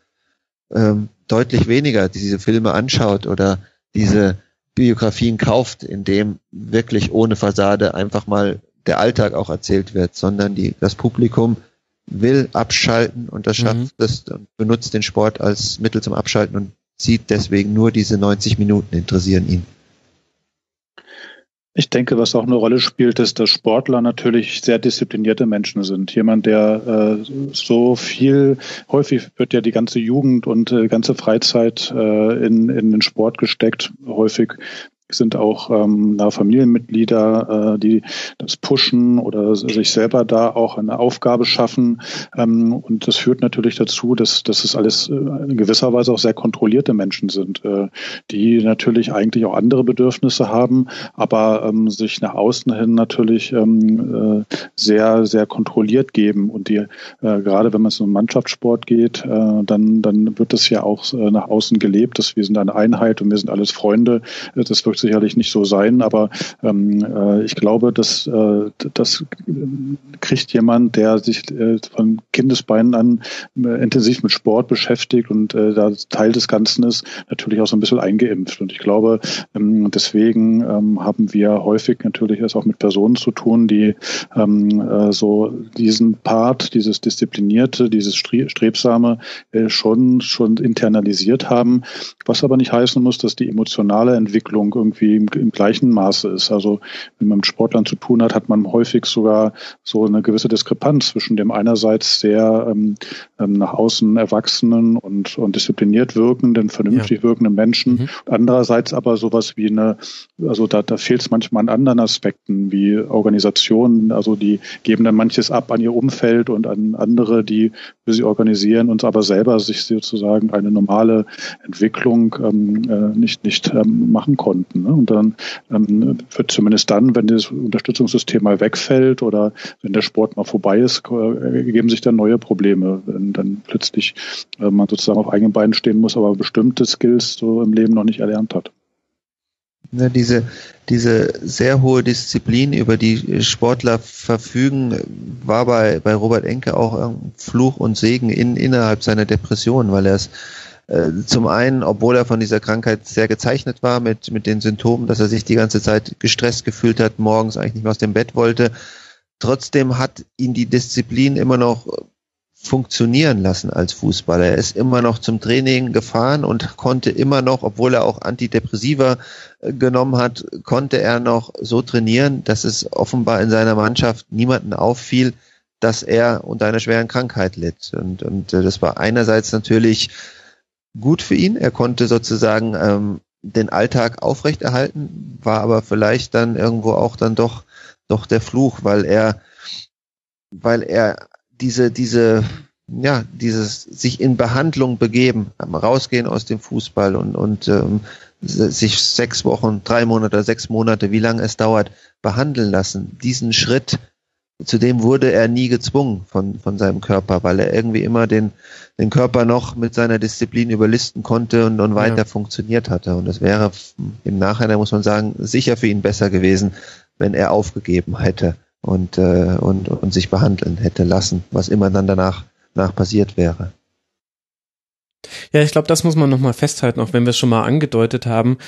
ähm, 0.74 1.08
deutlich 1.28 1.66
weniger 1.66 2.08
diese 2.08 2.38
Filme 2.38 2.72
anschaut 2.72 3.26
oder 3.26 3.58
diese 3.94 4.36
Biografien 4.74 5.38
kauft, 5.38 5.82
in 5.82 6.04
dem 6.04 6.38
wirklich 6.50 7.10
ohne 7.10 7.36
Fassade 7.36 7.94
einfach 7.94 8.26
mal 8.26 8.60
der 8.86 9.00
Alltag 9.00 9.34
auch 9.34 9.50
erzählt 9.50 9.94
wird, 9.94 10.14
sondern 10.14 10.54
die, 10.54 10.74
das 10.80 10.94
Publikum 10.94 11.56
will 12.10 12.48
abschalten 12.52 13.28
und 13.28 13.46
das 13.46 13.56
schafft 13.56 13.76
mhm. 13.76 13.90
das 13.96 14.24
benutzt 14.56 14.94
den 14.94 15.02
Sport 15.02 15.40
als 15.40 15.78
Mittel 15.80 16.02
zum 16.02 16.14
Abschalten 16.14 16.56
und 16.56 16.72
sieht 16.96 17.30
deswegen 17.30 17.72
nur 17.72 17.92
diese 17.92 18.18
90 18.18 18.58
Minuten 18.58 18.96
interessieren 18.96 19.48
ihn. 19.48 19.66
Ich 21.78 21.90
denke, 21.90 22.18
was 22.18 22.34
auch 22.34 22.42
eine 22.42 22.56
Rolle 22.56 22.80
spielt, 22.80 23.20
ist, 23.20 23.38
dass 23.38 23.50
Sportler 23.50 24.00
natürlich 24.00 24.62
sehr 24.62 24.80
disziplinierte 24.80 25.46
Menschen 25.46 25.84
sind. 25.84 26.12
Jemand, 26.12 26.44
der 26.44 27.18
äh, 27.22 27.52
so 27.52 27.94
viel, 27.94 28.58
häufig 28.90 29.28
wird 29.36 29.52
ja 29.52 29.60
die 29.60 29.70
ganze 29.70 30.00
Jugend 30.00 30.48
und 30.48 30.72
äh, 30.72 30.88
ganze 30.88 31.14
Freizeit 31.14 31.92
äh, 31.94 32.44
in, 32.44 32.68
in 32.68 32.90
den 32.90 33.00
Sport 33.00 33.38
gesteckt. 33.38 33.92
Häufig 34.04 34.54
sind 35.10 35.36
auch 35.36 35.70
ähm, 35.70 36.16
na, 36.16 36.30
Familienmitglieder, 36.30 37.74
äh, 37.74 37.78
die 37.78 38.02
das 38.38 38.56
pushen 38.56 39.18
oder 39.18 39.56
sich 39.56 39.90
selber 39.90 40.24
da 40.24 40.48
auch 40.50 40.78
eine 40.78 40.98
Aufgabe 40.98 41.44
schaffen. 41.44 42.02
Ähm, 42.36 42.72
und 42.72 43.06
das 43.06 43.16
führt 43.16 43.40
natürlich 43.40 43.76
dazu, 43.76 44.14
dass, 44.14 44.42
dass 44.42 44.64
es 44.64 44.76
alles 44.76 45.08
äh, 45.08 45.14
in 45.14 45.56
gewisser 45.56 45.92
Weise 45.92 46.12
auch 46.12 46.18
sehr 46.18 46.34
kontrollierte 46.34 46.94
Menschen 46.94 47.28
sind, 47.28 47.64
äh, 47.64 47.88
die 48.30 48.62
natürlich 48.62 49.12
eigentlich 49.12 49.44
auch 49.46 49.54
andere 49.54 49.84
Bedürfnisse 49.84 50.48
haben, 50.50 50.88
aber 51.14 51.64
ähm, 51.66 51.88
sich 51.88 52.20
nach 52.20 52.34
außen 52.34 52.72
hin 52.74 52.94
natürlich 52.94 53.52
ähm, 53.52 54.44
äh, 54.48 54.54
sehr, 54.76 55.26
sehr 55.26 55.46
kontrolliert 55.46 56.12
geben. 56.12 56.50
Und 56.50 56.68
die, 56.68 56.76
äh, 56.76 56.86
gerade 57.20 57.72
wenn 57.72 57.82
man 57.82 57.90
so 57.90 58.04
um 58.04 58.12
Mannschaftssport 58.12 58.86
geht, 58.86 59.24
äh, 59.24 59.62
dann, 59.64 60.02
dann 60.02 60.38
wird 60.38 60.52
das 60.52 60.68
ja 60.68 60.82
auch 60.82 61.12
äh, 61.12 61.30
nach 61.30 61.48
außen 61.48 61.78
gelebt, 61.78 62.18
dass 62.18 62.36
wir 62.36 62.44
sind 62.44 62.58
eine 62.58 62.74
Einheit 62.74 63.22
und 63.22 63.30
wir 63.30 63.38
sind 63.38 63.50
alles 63.50 63.70
Freunde. 63.70 64.22
Äh, 64.54 64.64
das 64.64 64.84
wird 64.84 64.97
sicherlich 64.98 65.36
nicht 65.36 65.50
so 65.50 65.64
sein, 65.64 66.02
aber 66.02 66.30
ähm, 66.62 67.04
äh, 67.04 67.44
ich 67.44 67.54
glaube, 67.54 67.92
dass 67.92 68.26
äh, 68.26 68.70
das 68.94 69.24
kriegt 70.20 70.52
jemand, 70.52 70.96
der 70.96 71.18
sich 71.18 71.50
äh, 71.50 71.78
von 71.94 72.20
Kindesbeinen 72.32 72.94
an 72.94 73.22
äh, 73.56 73.82
intensiv 73.82 74.22
mit 74.22 74.32
Sport 74.32 74.68
beschäftigt 74.68 75.30
und 75.30 75.54
äh, 75.54 75.72
da 75.74 75.90
Teil 76.08 76.32
des 76.32 76.48
Ganzen 76.48 76.84
ist, 76.84 77.04
natürlich 77.28 77.60
auch 77.60 77.66
so 77.66 77.76
ein 77.76 77.80
bisschen 77.80 78.00
eingeimpft. 78.00 78.60
Und 78.60 78.72
ich 78.72 78.78
glaube, 78.78 79.20
ähm, 79.54 79.90
deswegen 79.90 80.60
ähm, 80.62 81.04
haben 81.04 81.32
wir 81.32 81.64
häufig 81.64 81.98
natürlich 82.04 82.40
es 82.40 82.56
auch 82.56 82.64
mit 82.64 82.78
Personen 82.78 83.16
zu 83.16 83.30
tun, 83.30 83.68
die 83.68 83.94
ähm, 84.34 84.80
äh, 84.80 85.12
so 85.12 85.52
diesen 85.76 86.14
Part, 86.14 86.74
dieses 86.74 87.00
Disziplinierte, 87.00 87.90
dieses 87.90 88.16
Strebsame 88.16 89.18
schon, 89.68 90.20
schon 90.20 90.56
internalisiert 90.56 91.50
haben, 91.50 91.82
was 92.26 92.44
aber 92.44 92.56
nicht 92.56 92.72
heißen 92.72 93.02
muss, 93.02 93.18
dass 93.18 93.36
die 93.36 93.48
emotionale 93.48 94.16
Entwicklung 94.16 94.87
irgendwie 94.88 95.16
im, 95.16 95.26
im 95.34 95.50
gleichen 95.50 95.90
Maße 95.90 96.28
ist. 96.28 96.50
Also 96.50 96.80
wenn 97.18 97.28
man 97.28 97.38
mit 97.38 97.46
Sportlern 97.46 97.84
zu 97.84 97.96
tun 97.96 98.22
hat, 98.22 98.34
hat 98.34 98.48
man 98.48 98.70
häufig 98.70 99.06
sogar 99.06 99.52
so 99.82 100.06
eine 100.06 100.22
gewisse 100.22 100.48
Diskrepanz 100.48 101.08
zwischen 101.08 101.36
dem 101.36 101.50
einerseits 101.50 102.20
sehr 102.20 102.66
ähm, 102.70 102.94
ähm, 103.38 103.52
nach 103.52 103.74
außen 103.74 104.16
erwachsenen 104.16 104.96
und, 104.96 105.38
und 105.38 105.56
diszipliniert 105.56 106.16
wirkenden, 106.16 106.70
vernünftig 106.70 107.18
ja. 107.18 107.22
wirkenden 107.22 107.54
Menschen, 107.54 107.92
mhm. 107.94 108.08
andererseits 108.26 108.92
aber 108.92 109.16
sowas 109.16 109.56
wie 109.56 109.68
eine, 109.68 109.98
also 110.40 110.66
da, 110.66 110.82
da 110.82 110.96
fehlt 110.96 111.20
es 111.20 111.30
manchmal 111.30 111.62
an 111.62 111.68
anderen 111.68 112.00
Aspekten 112.00 112.72
wie 112.72 112.98
Organisationen, 112.98 114.12
also 114.12 114.36
die 114.36 114.60
geben 114.82 115.04
dann 115.04 115.14
manches 115.14 115.50
ab 115.50 115.70
an 115.70 115.80
ihr 115.80 115.94
Umfeld 115.94 116.50
und 116.50 116.66
an 116.66 116.94
andere, 116.94 117.44
die 117.44 117.72
für 118.04 118.12
sie 118.12 118.22
organisieren 118.22 118.90
und 118.90 119.04
aber 119.04 119.22
selber 119.22 119.60
sich 119.60 119.84
sozusagen 119.84 120.50
eine 120.50 120.70
normale 120.70 121.26
Entwicklung 121.64 122.34
ähm, 122.42 122.82
äh, 122.88 123.18
nicht, 123.18 123.44
nicht 123.44 123.72
ähm, 123.74 124.12
machen 124.12 124.36
konnten. 124.36 124.77
Ne? 124.82 124.92
Und 124.92 125.10
dann 125.10 125.36
ähm, 125.70 126.18
wird 126.34 126.50
zumindest 126.50 126.90
dann, 126.90 127.14
wenn 127.14 127.26
das 127.26 127.46
Unterstützungssystem 127.50 128.42
mal 128.42 128.60
wegfällt 128.60 129.22
oder 129.22 129.52
wenn 129.82 129.92
der 129.92 130.02
Sport 130.02 130.36
mal 130.36 130.44
vorbei 130.44 130.78
ist, 130.78 131.02
ergeben 131.08 131.88
sich 131.88 132.00
dann 132.00 132.16
neue 132.16 132.38
Probleme, 132.38 133.02
wenn 133.06 133.32
dann 133.32 133.62
plötzlich 133.66 134.14
äh, 134.58 134.70
man 134.70 134.88
sozusagen 134.88 135.18
auf 135.18 135.32
eigenen 135.32 135.52
Beinen 135.52 135.74
stehen 135.74 136.00
muss, 136.00 136.16
aber 136.16 136.34
bestimmte 136.34 136.84
Skills 136.86 137.34
so 137.34 137.62
im 137.62 137.72
Leben 137.72 137.94
noch 137.94 138.04
nicht 138.04 138.20
erlernt 138.20 138.54
hat. 138.54 138.70
Ja, 139.90 140.10
diese, 140.10 140.42
diese 140.90 141.32
sehr 141.40 141.80
hohe 141.80 142.02
Disziplin, 142.02 142.74
über 142.74 142.98
die 142.98 143.42
Sportler 143.42 143.98
verfügen, 143.98 145.00
war 145.42 145.64
bei, 145.64 145.98
bei 146.00 146.14
Robert 146.14 146.44
Enke 146.44 146.76
auch 146.76 147.14
Fluch 147.38 147.78
und 147.78 147.96
Segen 147.96 148.28
in, 148.28 148.56
innerhalb 148.56 149.02
seiner 149.02 149.24
Depression, 149.24 149.90
weil 149.90 150.04
er 150.04 150.16
es 150.16 150.26
äh, 150.26 150.30
zum 151.26 151.46
einen, 151.46 151.82
obwohl 151.82 152.16
er 152.16 152.24
von 152.24 152.40
dieser 152.40 152.60
Krankheit 152.60 153.06
sehr 153.06 153.28
gezeichnet 153.28 153.82
war 153.82 154.00
mit, 154.00 154.30
mit 154.30 154.46
den 154.46 154.62
Symptomen, 154.62 155.06
dass 155.06 155.20
er 155.20 155.28
sich 155.28 155.44
die 155.44 155.54
ganze 155.54 155.82
Zeit 155.82 156.16
gestresst 156.18 156.64
gefühlt 156.64 156.98
hat, 156.98 157.18
morgens 157.18 157.58
eigentlich 157.58 157.74
nicht 157.74 157.82
mehr 157.84 157.90
aus 157.90 157.98
dem 157.98 158.14
Bett 158.14 158.34
wollte. 158.34 158.70
Trotzdem 159.38 159.98
hat 159.98 160.24
ihn 160.38 160.54
die 160.54 160.64
Disziplin 160.66 161.36
immer 161.36 161.58
noch 161.58 161.86
funktionieren 162.60 163.40
lassen 163.40 163.70
als 163.70 163.92
Fußballer. 163.92 164.46
Er 164.46 164.56
ist 164.56 164.76
immer 164.76 165.00
noch 165.00 165.18
zum 165.18 165.40
Training 165.40 165.92
gefahren 165.92 166.44
und 166.44 166.76
konnte 166.76 167.10
immer 167.10 167.40
noch, 167.40 167.62
obwohl 167.62 167.94
er 167.94 168.04
auch 168.04 168.22
Antidepressiva 168.22 169.18
äh, 169.60 169.72
genommen 169.72 170.16
hat, 170.16 170.44
konnte 170.64 171.00
er 171.00 171.20
noch 171.20 171.52
so 171.60 171.82
trainieren, 171.82 172.42
dass 172.44 172.64
es 172.64 172.90
offenbar 172.92 173.40
in 173.42 173.50
seiner 173.50 173.76
Mannschaft 173.76 174.32
niemanden 174.32 174.72
auffiel, 174.72 175.34
dass 175.78 176.02
er 176.02 176.44
unter 176.44 176.66
einer 176.66 176.80
schweren 176.80 177.06
Krankheit 177.06 177.54
litt. 177.56 177.92
Und, 177.94 178.24
und 178.24 178.52
äh, 178.52 178.62
das 178.62 178.82
war 178.82 178.98
einerseits 178.98 179.52
natürlich 179.52 180.10
gut 181.00 181.22
für 181.22 181.34
ihn. 181.34 181.56
Er 181.56 181.70
konnte 181.70 182.06
sozusagen 182.06 182.74
ähm, 182.74 183.20
den 183.42 183.68
Alltag 183.68 184.22
aufrechterhalten, 184.22 185.38
war 185.42 185.60
aber 185.60 185.82
vielleicht 185.82 186.34
dann 186.34 186.56
irgendwo 186.56 186.92
auch 186.92 187.16
dann 187.16 187.34
doch, 187.34 187.64
doch 188.08 188.26
der 188.26 188.40
Fluch, 188.40 188.80
weil 188.82 189.04
er, 189.04 189.40
weil 190.50 190.82
er 190.82 191.28
diese, 191.50 191.90
diese, 191.90 192.44
ja, 192.88 193.24
dieses 193.32 193.82
sich 193.82 194.20
in 194.20 194.36
Behandlung 194.36 194.98
begeben, 194.98 195.52
rausgehen 195.60 196.26
aus 196.26 196.46
dem 196.46 196.58
Fußball 196.58 197.16
und, 197.16 197.36
und 197.36 197.68
ähm, 197.68 198.00
sich 198.40 199.00
sechs 199.00 199.44
Wochen, 199.44 199.82
drei 199.84 200.04
Monate, 200.04 200.42
sechs 200.42 200.68
Monate, 200.68 201.10
wie 201.10 201.18
lange 201.18 201.42
es 201.42 201.56
dauert, 201.56 201.90
behandeln 202.22 202.70
lassen. 202.70 203.18
Diesen 203.22 203.52
Schritt, 203.52 203.98
zudem 204.64 205.02
wurde 205.02 205.32
er 205.32 205.48
nie 205.48 205.68
gezwungen 205.68 206.24
von, 206.26 206.58
von 206.58 206.78
seinem 206.78 207.00
Körper, 207.00 207.42
weil 207.42 207.60
er 207.60 207.72
irgendwie 207.72 208.02
immer 208.02 208.26
den, 208.26 208.52
den 208.98 209.10
Körper 209.10 209.44
noch 209.44 209.76
mit 209.76 209.94
seiner 209.94 210.18
Disziplin 210.18 210.70
überlisten 210.70 211.22
konnte 211.22 211.66
und, 211.66 211.80
und 211.80 211.94
weiter 211.94 212.18
ja. 212.18 212.24
funktioniert 212.24 212.90
hatte. 212.90 213.16
Und 213.16 213.28
es 213.28 213.40
wäre 213.40 213.70
im 214.24 214.38
Nachhinein, 214.38 214.78
muss 214.78 214.92
man 214.92 215.02
sagen, 215.02 215.34
sicher 215.38 215.76
für 215.76 215.86
ihn 215.86 216.02
besser 216.02 216.30
gewesen, 216.30 216.72
wenn 217.18 217.34
er 217.34 217.52
aufgegeben 217.52 218.18
hätte 218.18 218.56
und, 218.80 219.18
äh, 219.18 219.56
und, 219.60 219.88
und 219.88 220.12
sich 220.12 220.28
behandeln 220.28 220.76
hätte 220.76 221.04
lassen, 221.04 221.44
was 221.50 221.68
immer 221.68 221.90
dann 221.90 222.06
danach 222.06 222.44
nach 222.74 222.94
passiert 222.94 223.36
wäre. 223.36 223.72
Ja, 225.52 225.62
ich 225.62 225.72
glaube, 225.72 225.88
das 225.88 226.04
muss 226.04 226.14
man 226.14 226.30
nochmal 226.30 226.52
festhalten, 226.52 227.00
auch 227.00 227.12
wenn 227.12 227.24
wir 227.24 227.30
es 227.30 227.38
schon 227.38 227.48
mal 227.48 227.64
angedeutet 227.64 228.26
haben. 228.26 228.58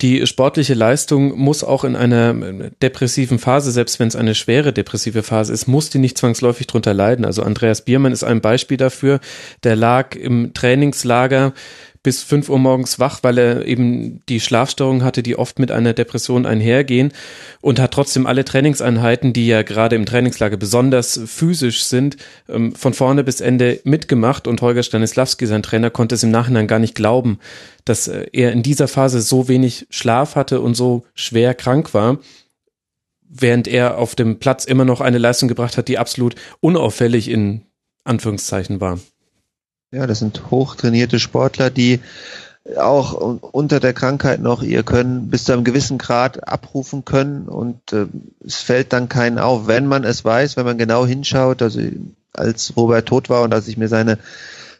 Die 0.00 0.26
sportliche 0.26 0.74
Leistung 0.74 1.36
muss 1.36 1.64
auch 1.64 1.82
in 1.82 1.96
einer 1.96 2.32
depressiven 2.82 3.38
Phase, 3.38 3.72
selbst 3.72 3.98
wenn 3.98 4.08
es 4.08 4.16
eine 4.16 4.34
schwere 4.34 4.72
depressive 4.72 5.22
Phase 5.22 5.52
ist, 5.52 5.66
muss 5.66 5.90
die 5.90 5.98
nicht 5.98 6.16
zwangsläufig 6.16 6.68
drunter 6.68 6.94
leiden. 6.94 7.24
Also 7.24 7.42
Andreas 7.42 7.82
Biermann 7.82 8.12
ist 8.12 8.22
ein 8.22 8.40
Beispiel 8.40 8.76
dafür. 8.76 9.20
Der 9.64 9.74
lag 9.74 10.14
im 10.14 10.54
Trainingslager 10.54 11.52
bis 12.06 12.22
fünf 12.22 12.48
Uhr 12.48 12.60
morgens 12.60 13.00
wach, 13.00 13.18
weil 13.22 13.36
er 13.36 13.66
eben 13.66 14.22
die 14.28 14.38
Schlafstörungen 14.38 15.02
hatte, 15.02 15.24
die 15.24 15.36
oft 15.36 15.58
mit 15.58 15.72
einer 15.72 15.92
Depression 15.92 16.46
einhergehen 16.46 17.12
und 17.60 17.80
hat 17.80 17.90
trotzdem 17.90 18.28
alle 18.28 18.44
Trainingseinheiten, 18.44 19.32
die 19.32 19.48
ja 19.48 19.62
gerade 19.62 19.96
im 19.96 20.06
Trainingslager 20.06 20.56
besonders 20.56 21.20
physisch 21.26 21.82
sind, 21.82 22.16
ähm, 22.48 22.76
von 22.76 22.94
vorne 22.94 23.24
bis 23.24 23.40
Ende 23.40 23.80
mitgemacht 23.82 24.46
und 24.46 24.62
Holger 24.62 24.84
Stanislawski, 24.84 25.46
sein 25.46 25.64
Trainer, 25.64 25.90
konnte 25.90 26.14
es 26.14 26.22
im 26.22 26.30
Nachhinein 26.30 26.68
gar 26.68 26.78
nicht 26.78 26.94
glauben, 26.94 27.40
dass 27.84 28.06
äh, 28.06 28.26
er 28.32 28.52
in 28.52 28.62
dieser 28.62 28.86
Phase 28.86 29.20
so 29.20 29.48
wenig 29.48 29.88
Schlaf 29.90 30.36
hatte 30.36 30.60
und 30.60 30.76
so 30.76 31.02
schwer 31.12 31.54
krank 31.54 31.92
war 31.92 32.20
während 33.28 33.66
er 33.66 33.98
auf 33.98 34.14
dem 34.14 34.38
Platz 34.38 34.64
immer 34.64 34.84
noch 34.84 35.00
eine 35.00 35.18
Leistung 35.18 35.48
gebracht 35.48 35.76
hat, 35.76 35.88
die 35.88 35.98
absolut 35.98 36.36
unauffällig 36.60 37.28
in 37.28 37.62
Anführungszeichen 38.04 38.80
war. 38.80 39.00
Ja, 39.96 40.06
das 40.06 40.18
sind 40.18 40.50
hochtrainierte 40.50 41.18
Sportler, 41.18 41.70
die 41.70 42.00
auch 42.76 43.14
unter 43.14 43.80
der 43.80 43.94
Krankheit 43.94 44.42
noch 44.42 44.62
ihr 44.62 44.82
Können 44.82 45.30
bis 45.30 45.44
zu 45.44 45.54
einem 45.54 45.64
gewissen 45.64 45.96
Grad 45.96 46.46
abrufen 46.46 47.06
können 47.06 47.48
und 47.48 47.94
äh, 47.94 48.04
es 48.44 48.56
fällt 48.56 48.92
dann 48.92 49.08
keinen 49.08 49.38
auf, 49.38 49.68
wenn 49.68 49.86
man 49.86 50.04
es 50.04 50.22
weiß, 50.22 50.58
wenn 50.58 50.66
man 50.66 50.76
genau 50.76 51.06
hinschaut. 51.06 51.62
Also 51.62 51.80
als 52.34 52.76
Robert 52.76 53.06
tot 53.06 53.30
war 53.30 53.40
und 53.40 53.54
als 53.54 53.68
ich 53.68 53.78
mir 53.78 53.88
seine 53.88 54.18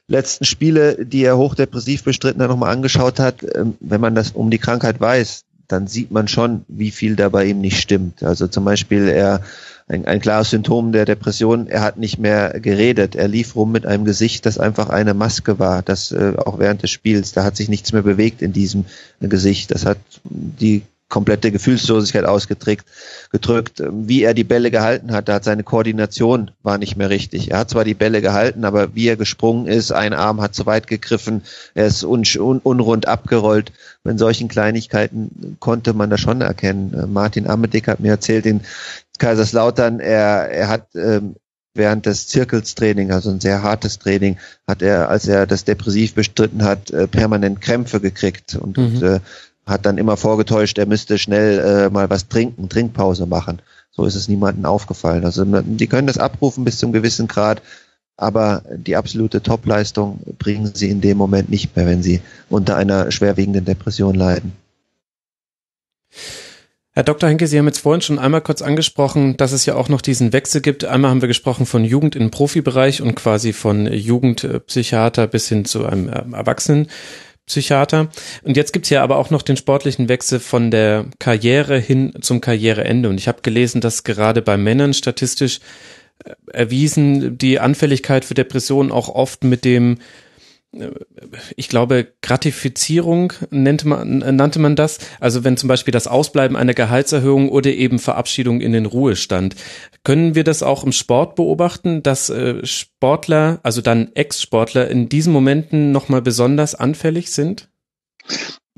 letzten 0.06 0.44
Spiele, 0.44 1.06
die 1.06 1.24
er 1.24 1.38
hochdepressiv 1.38 2.04
bestritten 2.04 2.42
hat, 2.42 2.50
nochmal 2.50 2.74
angeschaut 2.74 3.18
hat, 3.18 3.42
äh, 3.42 3.64
wenn 3.80 4.00
man 4.02 4.14
das 4.14 4.32
um 4.32 4.50
die 4.50 4.58
Krankheit 4.58 5.00
weiß, 5.00 5.45
dann 5.68 5.86
sieht 5.86 6.10
man 6.10 6.28
schon, 6.28 6.64
wie 6.68 6.90
viel 6.90 7.16
da 7.16 7.28
bei 7.28 7.46
ihm 7.46 7.60
nicht 7.60 7.80
stimmt. 7.80 8.22
Also 8.22 8.46
zum 8.46 8.64
Beispiel 8.64 9.08
er 9.08 9.42
ein, 9.88 10.04
ein 10.04 10.20
klares 10.20 10.50
Symptom 10.50 10.92
der 10.92 11.04
Depression. 11.04 11.68
Er 11.68 11.82
hat 11.82 11.96
nicht 11.96 12.18
mehr 12.18 12.58
geredet. 12.60 13.14
Er 13.14 13.28
lief 13.28 13.54
rum 13.54 13.72
mit 13.72 13.86
einem 13.86 14.04
Gesicht, 14.04 14.46
das 14.46 14.58
einfach 14.58 14.88
eine 14.88 15.14
Maske 15.14 15.58
war. 15.58 15.82
Das 15.82 16.12
äh, 16.12 16.34
auch 16.36 16.58
während 16.58 16.82
des 16.82 16.90
Spiels. 16.90 17.32
Da 17.32 17.44
hat 17.44 17.56
sich 17.56 17.68
nichts 17.68 17.92
mehr 17.92 18.02
bewegt 18.02 18.42
in 18.42 18.52
diesem 18.52 18.84
Gesicht. 19.20 19.70
Das 19.70 19.86
hat 19.86 19.98
die 20.24 20.82
komplette 21.08 21.52
Gefühlslosigkeit 21.52 22.24
ausgedrückt, 22.24 22.86
gedrückt. 23.30 23.82
Wie 23.90 24.22
er 24.22 24.34
die 24.34 24.44
Bälle 24.44 24.70
gehalten 24.70 25.12
hat, 25.12 25.28
da 25.28 25.34
hat 25.34 25.44
seine 25.44 25.62
Koordination 25.62 26.50
war 26.62 26.78
nicht 26.78 26.96
mehr 26.96 27.10
richtig. 27.10 27.52
Er 27.52 27.58
hat 27.58 27.70
zwar 27.70 27.84
die 27.84 27.94
Bälle 27.94 28.20
gehalten, 28.20 28.64
aber 28.64 28.94
wie 28.94 29.08
er 29.08 29.16
gesprungen 29.16 29.66
ist, 29.66 29.92
ein 29.92 30.12
Arm 30.12 30.40
hat 30.40 30.54
zu 30.54 30.66
weit 30.66 30.86
gegriffen, 30.88 31.42
er 31.74 31.86
ist 31.86 32.04
un 32.04 32.24
un 32.38 32.58
unrund 32.58 33.06
abgerollt. 33.06 33.72
In 34.04 34.18
solchen 34.18 34.48
Kleinigkeiten 34.48 35.56
konnte 35.60 35.92
man 35.94 36.10
das 36.10 36.20
schon 36.20 36.40
erkennen. 36.40 37.12
Martin 37.12 37.48
Amedick 37.48 37.88
hat 37.88 38.00
mir 38.00 38.10
erzählt, 38.10 38.46
in 38.46 38.62
Kaiserslautern, 39.18 40.00
er, 40.00 40.50
er 40.50 40.68
hat 40.68 40.88
ähm, 40.94 41.36
während 41.76 42.06
des 42.06 42.28
Zirkelstraining, 42.28 43.12
also 43.12 43.30
ein 43.30 43.40
sehr 43.40 43.62
hartes 43.62 43.98
Training, 43.98 44.38
hat 44.66 44.82
er, 44.82 45.08
als 45.08 45.28
er 45.28 45.46
das 45.46 45.64
depressiv 45.64 46.14
bestritten 46.14 46.64
hat, 46.64 46.90
äh, 46.90 47.06
permanent 47.06 47.60
Krämpfe 47.60 48.00
gekriegt 48.00 48.56
und, 48.56 48.76
mhm. 48.76 48.84
und 48.84 49.02
äh, 49.02 49.20
hat 49.66 49.84
dann 49.84 49.98
immer 49.98 50.16
vorgetäuscht, 50.16 50.78
er 50.78 50.86
müsste 50.86 51.18
schnell 51.18 51.58
äh, 51.58 51.90
mal 51.90 52.08
was 52.08 52.28
trinken, 52.28 52.68
Trinkpause 52.68 53.26
machen. 53.26 53.60
So 53.90 54.04
ist 54.04 54.14
es 54.14 54.28
niemandem 54.28 54.64
aufgefallen. 54.64 55.24
Also 55.24 55.44
die 55.44 55.86
können 55.86 56.06
das 56.06 56.18
abrufen 56.18 56.64
bis 56.64 56.78
zum 56.78 56.92
gewissen 56.92 57.28
Grad, 57.28 57.62
aber 58.16 58.62
die 58.70 58.96
absolute 58.96 59.42
Topleistung 59.42 60.20
bringen 60.38 60.70
sie 60.74 60.90
in 60.90 61.00
dem 61.00 61.18
Moment 61.18 61.50
nicht 61.50 61.74
mehr, 61.76 61.86
wenn 61.86 62.02
sie 62.02 62.20
unter 62.48 62.76
einer 62.76 63.10
schwerwiegenden 63.10 63.64
Depression 63.64 64.14
leiden. 64.14 64.52
Herr 66.92 67.02
Dr. 67.04 67.28
Henke, 67.28 67.46
Sie 67.46 67.58
haben 67.58 67.66
jetzt 67.66 67.80
vorhin 67.80 68.00
schon 68.00 68.18
einmal 68.18 68.40
kurz 68.40 68.62
angesprochen, 68.62 69.36
dass 69.36 69.52
es 69.52 69.66
ja 69.66 69.74
auch 69.74 69.90
noch 69.90 70.00
diesen 70.00 70.32
Wechsel 70.32 70.62
gibt. 70.62 70.86
Einmal 70.86 71.10
haben 71.10 71.20
wir 71.20 71.28
gesprochen 71.28 71.66
von 71.66 71.84
Jugend 71.84 72.16
in 72.16 72.22
den 72.22 72.30
Profibereich 72.30 73.02
und 73.02 73.14
quasi 73.14 73.52
von 73.52 73.86
Jugendpsychiater 73.86 75.26
bis 75.26 75.46
hin 75.46 75.66
zu 75.66 75.84
einem 75.84 76.32
Erwachsenen. 76.32 76.88
Psychiater. 77.46 78.08
Und 78.42 78.56
jetzt 78.56 78.72
gibt's 78.72 78.90
ja 78.90 79.02
aber 79.02 79.16
auch 79.16 79.30
noch 79.30 79.42
den 79.42 79.56
sportlichen 79.56 80.08
Wechsel 80.08 80.40
von 80.40 80.70
der 80.70 81.06
Karriere 81.20 81.78
hin 81.78 82.12
zum 82.20 82.40
Karriereende. 82.40 83.08
Und 83.08 83.18
ich 83.18 83.28
habe 83.28 83.42
gelesen, 83.42 83.80
dass 83.80 84.02
gerade 84.02 84.42
bei 84.42 84.56
Männern 84.56 84.94
statistisch 84.94 85.60
äh, 86.24 86.32
erwiesen 86.52 87.38
die 87.38 87.60
Anfälligkeit 87.60 88.24
für 88.24 88.34
Depressionen 88.34 88.90
auch 88.90 89.08
oft 89.08 89.44
mit 89.44 89.64
dem 89.64 89.98
ich 91.56 91.68
glaube, 91.68 92.08
Gratifizierung 92.22 93.32
nannte 93.50 93.88
man, 93.88 94.18
nannte 94.18 94.58
man 94.58 94.76
das. 94.76 94.98
Also 95.20 95.44
wenn 95.44 95.56
zum 95.56 95.68
Beispiel 95.68 95.92
das 95.92 96.06
Ausbleiben 96.06 96.56
einer 96.56 96.74
Gehaltserhöhung 96.74 97.48
oder 97.48 97.70
eben 97.70 97.98
Verabschiedung 97.98 98.60
in 98.60 98.72
den 98.72 98.86
Ruhestand. 98.86 99.56
Können 100.04 100.34
wir 100.34 100.44
das 100.44 100.62
auch 100.62 100.84
im 100.84 100.92
Sport 100.92 101.34
beobachten, 101.36 102.02
dass 102.02 102.30
äh, 102.30 102.64
Sportler, 102.64 103.60
also 103.62 103.80
dann 103.80 104.12
Ex-Sportler 104.14 104.88
in 104.88 105.08
diesen 105.08 105.32
Momenten 105.32 105.92
nochmal 105.92 106.22
besonders 106.22 106.74
anfällig 106.74 107.30
sind? 107.30 107.68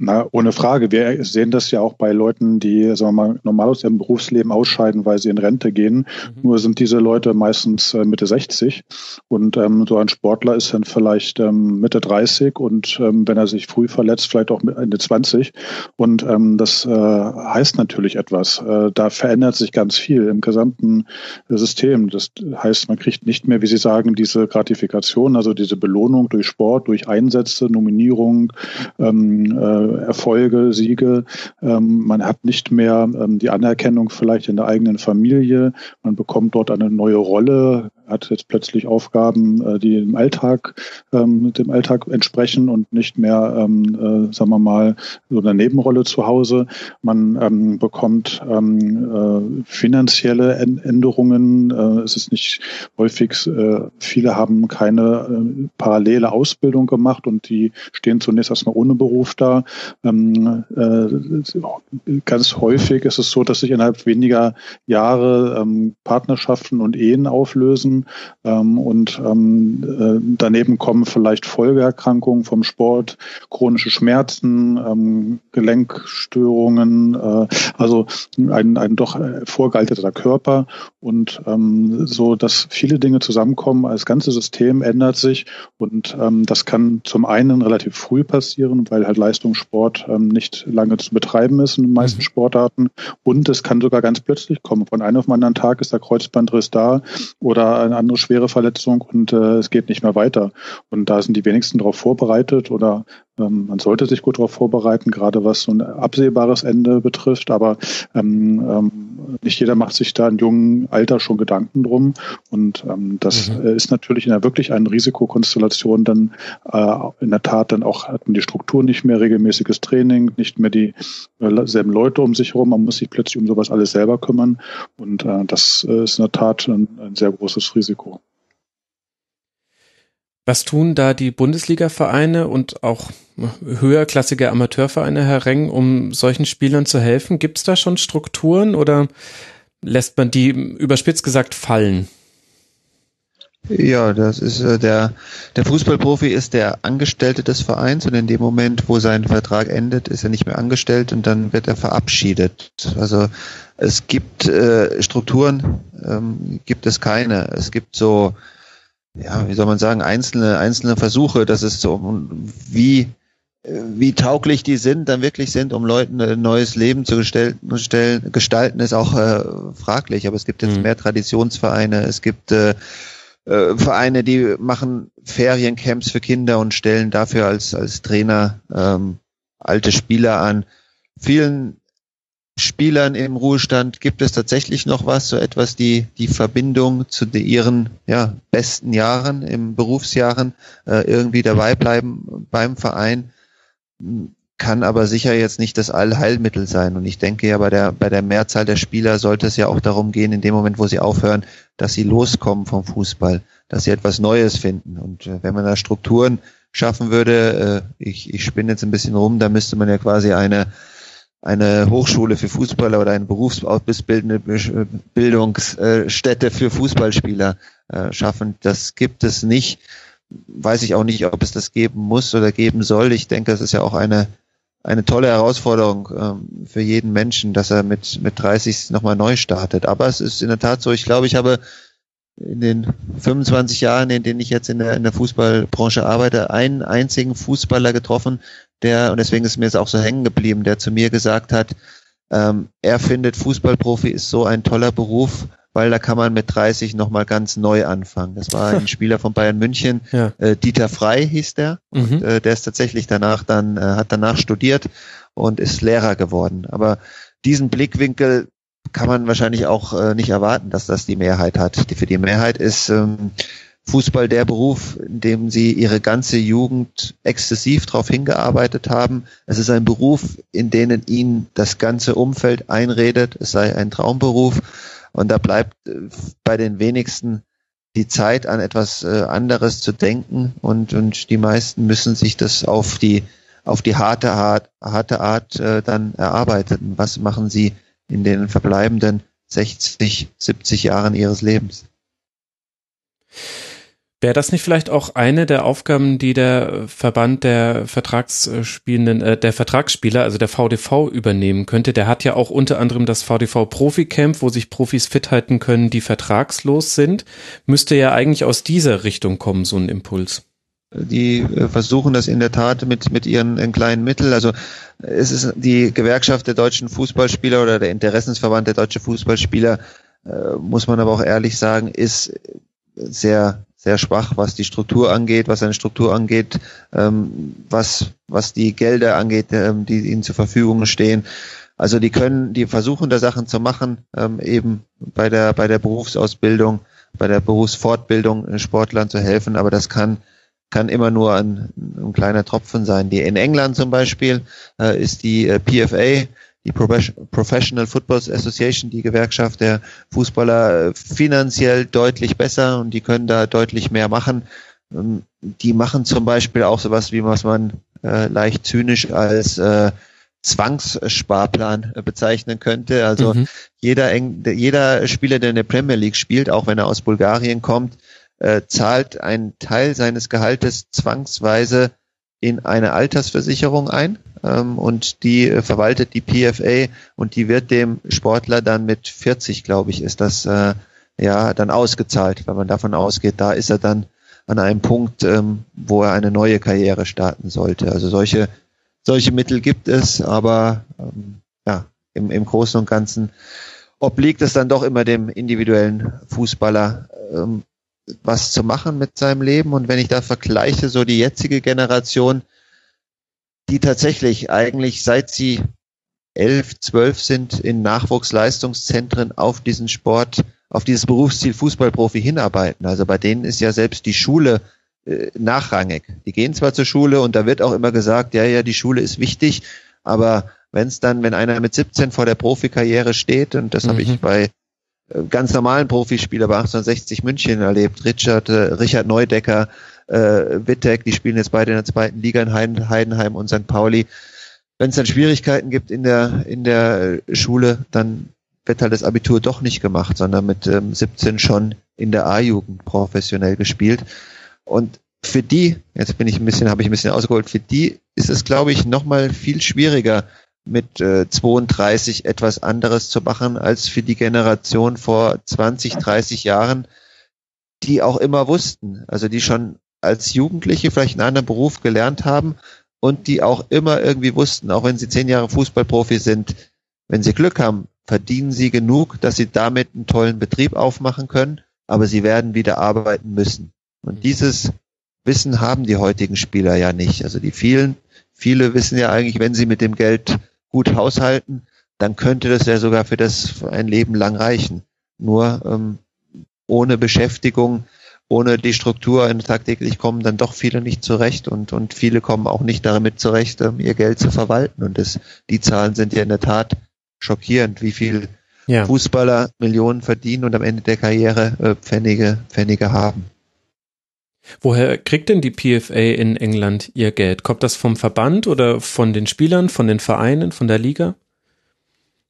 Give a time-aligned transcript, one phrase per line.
[0.01, 0.93] Na, ohne Frage.
[0.93, 4.53] Wir sehen das ja auch bei Leuten, die sagen wir mal, normal aus ihrem Berufsleben
[4.53, 6.07] ausscheiden, weil sie in Rente gehen.
[6.37, 6.43] Mhm.
[6.43, 8.85] Nur sind diese Leute meistens äh, Mitte 60
[9.27, 13.49] und ähm, so ein Sportler ist dann vielleicht ähm, Mitte 30 und ähm, wenn er
[13.49, 15.53] sich früh verletzt, vielleicht auch Ende 20.
[15.97, 18.62] Und ähm, das äh, heißt natürlich etwas.
[18.65, 21.07] Äh, da verändert sich ganz viel im gesamten
[21.49, 22.09] System.
[22.09, 26.47] Das heißt, man kriegt nicht mehr, wie Sie sagen, diese Gratifikation, also diese Belohnung durch
[26.47, 28.53] Sport, durch Einsätze, Nominierung,
[29.01, 31.24] ähm, äh, Erfolge, Siege.
[31.62, 35.73] Ähm, man hat nicht mehr ähm, die Anerkennung vielleicht in der eigenen Familie.
[36.02, 40.74] Man bekommt dort eine neue Rolle, hat jetzt plötzlich Aufgaben, äh, die dem Alltag,
[41.12, 44.97] ähm, dem Alltag entsprechen und nicht mehr, ähm, äh, sagen wir mal,
[45.30, 46.66] so eine Nebenrolle zu Hause.
[47.02, 51.70] Man ähm, bekommt ähm, äh, finanzielle Änderungen.
[51.70, 52.60] Äh, es ist nicht
[52.97, 58.94] häufig, äh, viele haben keine äh, parallele Ausbildung gemacht und die stehen zunächst erstmal ohne
[58.94, 59.64] Beruf da.
[60.05, 64.55] Ähm, äh, ganz häufig ist es so, dass sich innerhalb weniger
[64.86, 67.98] Jahre ähm, Partnerschaften und Ehen auflösen
[68.45, 73.19] Ähm, und ähm, äh, daneben kommen vielleicht Folgeerkrankungen vom Sport,
[73.51, 77.47] chronische Schmerzen, ähm, Gelenkstörungen, äh,
[77.77, 78.07] also
[78.39, 80.66] ein, ein doch vorgealterter Körper
[81.01, 83.91] und ähm, so, dass viele Dinge zusammenkommen.
[83.91, 85.47] Das ganze System ändert sich
[85.77, 90.97] und ähm, das kann zum einen relativ früh passieren, weil halt Leistungssport ähm, nicht lange
[90.97, 92.25] zu betreiben ist in den meisten mhm.
[92.25, 92.91] Sportarten
[93.23, 94.87] und es kann sogar ganz plötzlich kommen.
[94.87, 97.03] Von einem auf den anderen Tag ist der Kreuzbandriss da
[97.41, 100.52] oder eine andere schwere Verletzung und äh, es geht nicht mehr weiter.
[100.90, 103.05] Und da sind die wenigsten darauf vorbereitet oder
[103.39, 107.51] man sollte sich gut darauf vorbereiten, gerade was so ein absehbares Ende betrifft.
[107.51, 107.78] Aber
[108.15, 108.93] ähm, ähm,
[109.43, 112.15] nicht jeder macht sich da in jungen Alter schon Gedanken drum.
[112.51, 113.66] Und ähm, das mhm.
[113.66, 116.32] ist natürlich in der wirklich einen Risikokonstellation dann
[116.70, 120.59] äh, in der Tat dann auch hat man die Struktur nicht mehr, regelmäßiges Training, nicht
[120.59, 120.94] mehr die
[121.40, 122.70] äh, selben Leute um sich herum.
[122.70, 124.60] Man muss sich plötzlich um sowas alles selber kümmern.
[124.97, 128.20] Und äh, das äh, ist in der Tat ein, ein sehr großes Risiko.
[130.49, 133.11] Was tun da die Bundesliga-Vereine und auch
[133.62, 137.39] höherklassige Amateurvereine, Herr Reng, um solchen Spielern zu helfen?
[137.39, 139.09] Gibt es da schon Strukturen oder
[139.83, 142.09] lässt man die überspitzt gesagt fallen?
[143.69, 145.12] Ja, das ist äh, der
[145.57, 150.09] der Fußballprofi ist der Angestellte des Vereins und in dem Moment, wo sein Vertrag endet,
[150.09, 152.73] ist er nicht mehr angestellt und dann wird er verabschiedet.
[152.99, 153.29] Also
[153.77, 157.49] es gibt äh, Strukturen, ähm, gibt es keine.
[157.49, 158.33] Es gibt so
[159.23, 162.01] ja, wie soll man sagen, einzelne, einzelne Versuche, dass es so,
[162.69, 163.09] wie,
[163.62, 167.69] wie tauglich die sind, dann wirklich sind, um Leuten ein neues Leben zu gestalten,
[168.32, 170.27] gestalten, ist auch äh, fraglich.
[170.27, 170.82] Aber es gibt jetzt mhm.
[170.82, 172.74] mehr Traditionsvereine, es gibt äh,
[173.45, 179.19] äh, Vereine, die machen Feriencamps für Kinder und stellen dafür als, als Trainer ähm,
[179.59, 180.65] alte Spieler an.
[181.19, 181.81] Vielen
[182.59, 187.90] Spielern im Ruhestand gibt es tatsächlich noch was, so etwas die die Verbindung zu ihren
[188.06, 190.55] ja, besten Jahren im Berufsjahren
[190.86, 193.30] äh, irgendwie dabei bleiben beim Verein,
[194.59, 196.97] kann aber sicher jetzt nicht das Allheilmittel sein.
[196.97, 199.80] Und ich denke ja bei der bei der Mehrzahl der Spieler sollte es ja auch
[199.80, 203.93] darum gehen, in dem Moment, wo sie aufhören, dass sie loskommen vom Fußball, dass sie
[203.93, 204.98] etwas Neues finden.
[204.98, 206.40] Und äh, wenn man da Strukturen
[206.72, 210.32] schaffen würde, äh, ich, ich spinne jetzt ein bisschen rum, da müsste man ja quasi
[210.32, 210.66] eine
[211.40, 214.40] eine Hochschule für Fußballer oder eine berufsausbildende
[215.15, 217.56] Bildungsstätte für Fußballspieler
[217.89, 218.56] äh, schaffen.
[218.60, 219.81] Das gibt es nicht.
[220.31, 223.12] Weiß ich auch nicht, ob es das geben muss oder geben soll.
[223.12, 224.27] Ich denke, es ist ja auch eine,
[224.82, 229.86] eine tolle Herausforderung ähm, für jeden Menschen, dass er mit, mit 30 nochmal neu startet.
[229.86, 231.60] Aber es ist in der Tat so, ich glaube, ich habe
[232.36, 236.82] in den 25 Jahren, in denen ich jetzt in der, in der Fußballbranche arbeite, einen
[236.82, 238.40] einzigen Fußballer getroffen,
[238.82, 241.74] der, und deswegen ist mir es auch so hängen geblieben, der zu mir gesagt hat,
[242.30, 246.94] ähm, er findet Fußballprofi ist so ein toller Beruf, weil da kann man mit 30
[246.94, 248.34] nochmal ganz neu anfangen.
[248.34, 250.32] Das war ein Spieler von Bayern München, ja.
[250.38, 251.78] äh, Dieter Frei hieß der.
[251.90, 252.00] Mhm.
[252.00, 254.88] Und, äh, der ist tatsächlich danach dann, äh, hat danach studiert
[255.34, 256.66] und ist Lehrer geworden.
[256.68, 256.98] Aber
[257.44, 258.48] diesen Blickwinkel
[258.92, 261.90] kann man wahrscheinlich auch äh, nicht erwarten, dass das die Mehrheit hat.
[261.90, 263.30] Die, für die Mehrheit ist ähm,
[263.89, 269.24] Fußball der Beruf, in dem sie ihre ganze Jugend exzessiv darauf hingearbeitet haben.
[269.47, 274.60] Es ist ein Beruf, in dem ihnen das ganze Umfeld einredet, es sei ein Traumberuf.
[275.12, 276.09] Und da bleibt äh,
[276.44, 277.43] bei den wenigsten
[277.97, 282.65] die Zeit an etwas äh, anderes zu denken und, und die meisten müssen sich das
[282.65, 283.24] auf die
[283.65, 286.94] auf die harte Art, harte Art äh, dann erarbeiten.
[286.97, 287.74] Was machen sie
[288.09, 291.85] in den verbleibenden 60, 70 Jahren ihres Lebens.
[294.20, 299.53] Wäre das nicht vielleicht auch eine der Aufgaben, die der Verband der Vertragsspielenden, äh, der
[299.53, 301.93] Vertragsspieler, also der VDV übernehmen könnte?
[301.93, 305.89] Der hat ja auch unter anderem das VDV Profi-Camp, wo sich Profis fit halten können,
[305.89, 307.24] die vertragslos sind.
[307.66, 310.43] Müsste ja eigentlich aus dieser Richtung kommen, so ein Impuls.
[310.93, 314.32] Die äh, versuchen das in der Tat mit, mit ihren kleinen Mitteln.
[314.32, 314.53] Also
[314.99, 319.78] es ist die Gewerkschaft der deutschen Fußballspieler oder der Interessensverband der deutschen Fußballspieler,
[320.27, 322.32] äh, muss man aber auch ehrlich sagen, ist
[322.97, 326.59] sehr, sehr schwach, was die Struktur angeht, was eine Struktur angeht,
[326.92, 331.24] ähm, was, was die Gelder angeht, ähm, die ihnen zur Verfügung stehen.
[331.76, 335.78] Also die können, die versuchen da Sachen zu machen, ähm, eben bei der, bei der
[335.78, 336.80] Berufsausbildung,
[337.16, 340.18] bei der Berufsfortbildung Sportlern zu helfen, aber das kann
[340.70, 343.09] kann immer nur ein, ein kleiner Tropfen sein.
[343.09, 344.42] Die in England zum Beispiel
[344.78, 346.28] äh, ist die äh, PFA,
[346.69, 349.81] die Professional Football Association, die Gewerkschaft der
[350.12, 354.43] Fußballer, äh, finanziell deutlich besser und die können da deutlich mehr machen.
[354.95, 357.73] Ähm, die machen zum Beispiel auch sowas, wie was man
[358.03, 359.93] äh, leicht zynisch als äh,
[360.43, 363.07] Zwangssparplan bezeichnen könnte.
[363.07, 363.49] Also mhm.
[363.81, 367.99] jeder, jeder Spieler, der in der Premier League spielt, auch wenn er aus Bulgarien kommt,
[368.39, 371.90] äh, zahlt einen Teil seines Gehaltes zwangsweise
[372.40, 378.01] in eine Altersversicherung ein ähm, und die äh, verwaltet die PFA und die wird dem
[378.09, 380.74] Sportler dann mit 40, glaube ich, ist das äh,
[381.19, 384.06] ja dann ausgezahlt, weil man davon ausgeht, da ist er dann
[384.47, 387.93] an einem Punkt, ähm, wo er eine neue Karriere starten sollte.
[387.93, 388.48] Also solche
[389.02, 393.31] solche Mittel gibt es, aber ähm, ja im, im Großen und Ganzen
[393.98, 397.62] obliegt es dann doch immer dem individuellen Fußballer, ähm,
[398.22, 399.72] was zu machen mit seinem Leben.
[399.72, 402.43] Und wenn ich da vergleiche, so die jetzige Generation,
[403.68, 405.60] die tatsächlich eigentlich seit sie
[406.35, 412.86] elf, zwölf sind in Nachwuchsleistungszentren auf diesen Sport, auf dieses Berufsziel Fußballprofi hinarbeiten.
[412.86, 414.60] Also bei denen ist ja selbst die Schule
[415.05, 416.05] äh, nachrangig.
[416.26, 419.01] Die gehen zwar zur Schule und da wird auch immer gesagt, ja, ja, die Schule
[419.01, 419.62] ist wichtig,
[420.05, 423.89] aber wenn es dann, wenn einer mit 17 vor der Profikarriere steht, und das mhm.
[423.89, 424.51] habe ich bei
[425.30, 428.05] ganz normalen Profispieler bei 1860 München erlebt.
[428.05, 429.68] Richard, äh, Richard Neudecker,
[430.06, 433.66] äh, Wittek, die spielen jetzt beide in der zweiten Liga in Heidenheim und St.
[433.66, 434.06] Pauli.
[434.78, 438.28] Wenn es dann Schwierigkeiten gibt in der, in der Schule, dann
[438.64, 442.85] wird halt das Abitur doch nicht gemacht, sondern mit ähm, 17 schon in der A-Jugend
[442.85, 444.05] professionell gespielt.
[444.64, 447.98] Und für die, jetzt bin ich ein bisschen, habe ich ein bisschen ausgeholt, für die
[448.14, 450.24] ist es, glaube ich, nochmal viel schwieriger,
[450.69, 456.86] mit äh, 32 etwas anderes zu machen als für die Generation vor 20, 30 Jahren,
[457.82, 462.57] die auch immer wussten, also die schon als Jugendliche vielleicht einen anderen Beruf gelernt haben
[463.01, 466.55] und die auch immer irgendwie wussten, auch wenn sie zehn Jahre Fußballprofi sind,
[467.09, 471.61] wenn sie Glück haben, verdienen sie genug, dass sie damit einen tollen Betrieb aufmachen können,
[471.86, 473.73] aber sie werden wieder arbeiten müssen.
[474.03, 474.20] Und mhm.
[474.20, 474.73] dieses
[475.24, 477.24] Wissen haben die heutigen Spieler ja nicht.
[477.24, 477.97] Also die vielen,
[478.32, 480.39] viele wissen ja eigentlich, wenn sie mit dem Geld
[480.70, 481.66] gut haushalten,
[481.99, 484.82] dann könnte das ja sogar für das für ein Leben lang reichen.
[485.19, 485.99] Nur ähm,
[486.66, 487.85] ohne Beschäftigung,
[488.28, 492.47] ohne die Struktur in tagtäglich kommen dann doch viele nicht zurecht und, und viele kommen
[492.47, 494.85] auch nicht damit zurecht, ähm, ihr Geld zu verwalten.
[494.85, 495.19] Und das,
[495.51, 496.77] die Zahlen sind ja in der Tat
[497.19, 498.28] schockierend, wie viel
[498.66, 498.85] ja.
[498.85, 503.24] Fußballer Millionen verdienen und am Ende der Karriere äh, Pfennige, Pfennige haben.
[504.61, 507.43] Woher kriegt denn die PFA in England ihr Geld?
[507.43, 511.15] Kommt das vom Verband oder von den Spielern, von den Vereinen, von der Liga?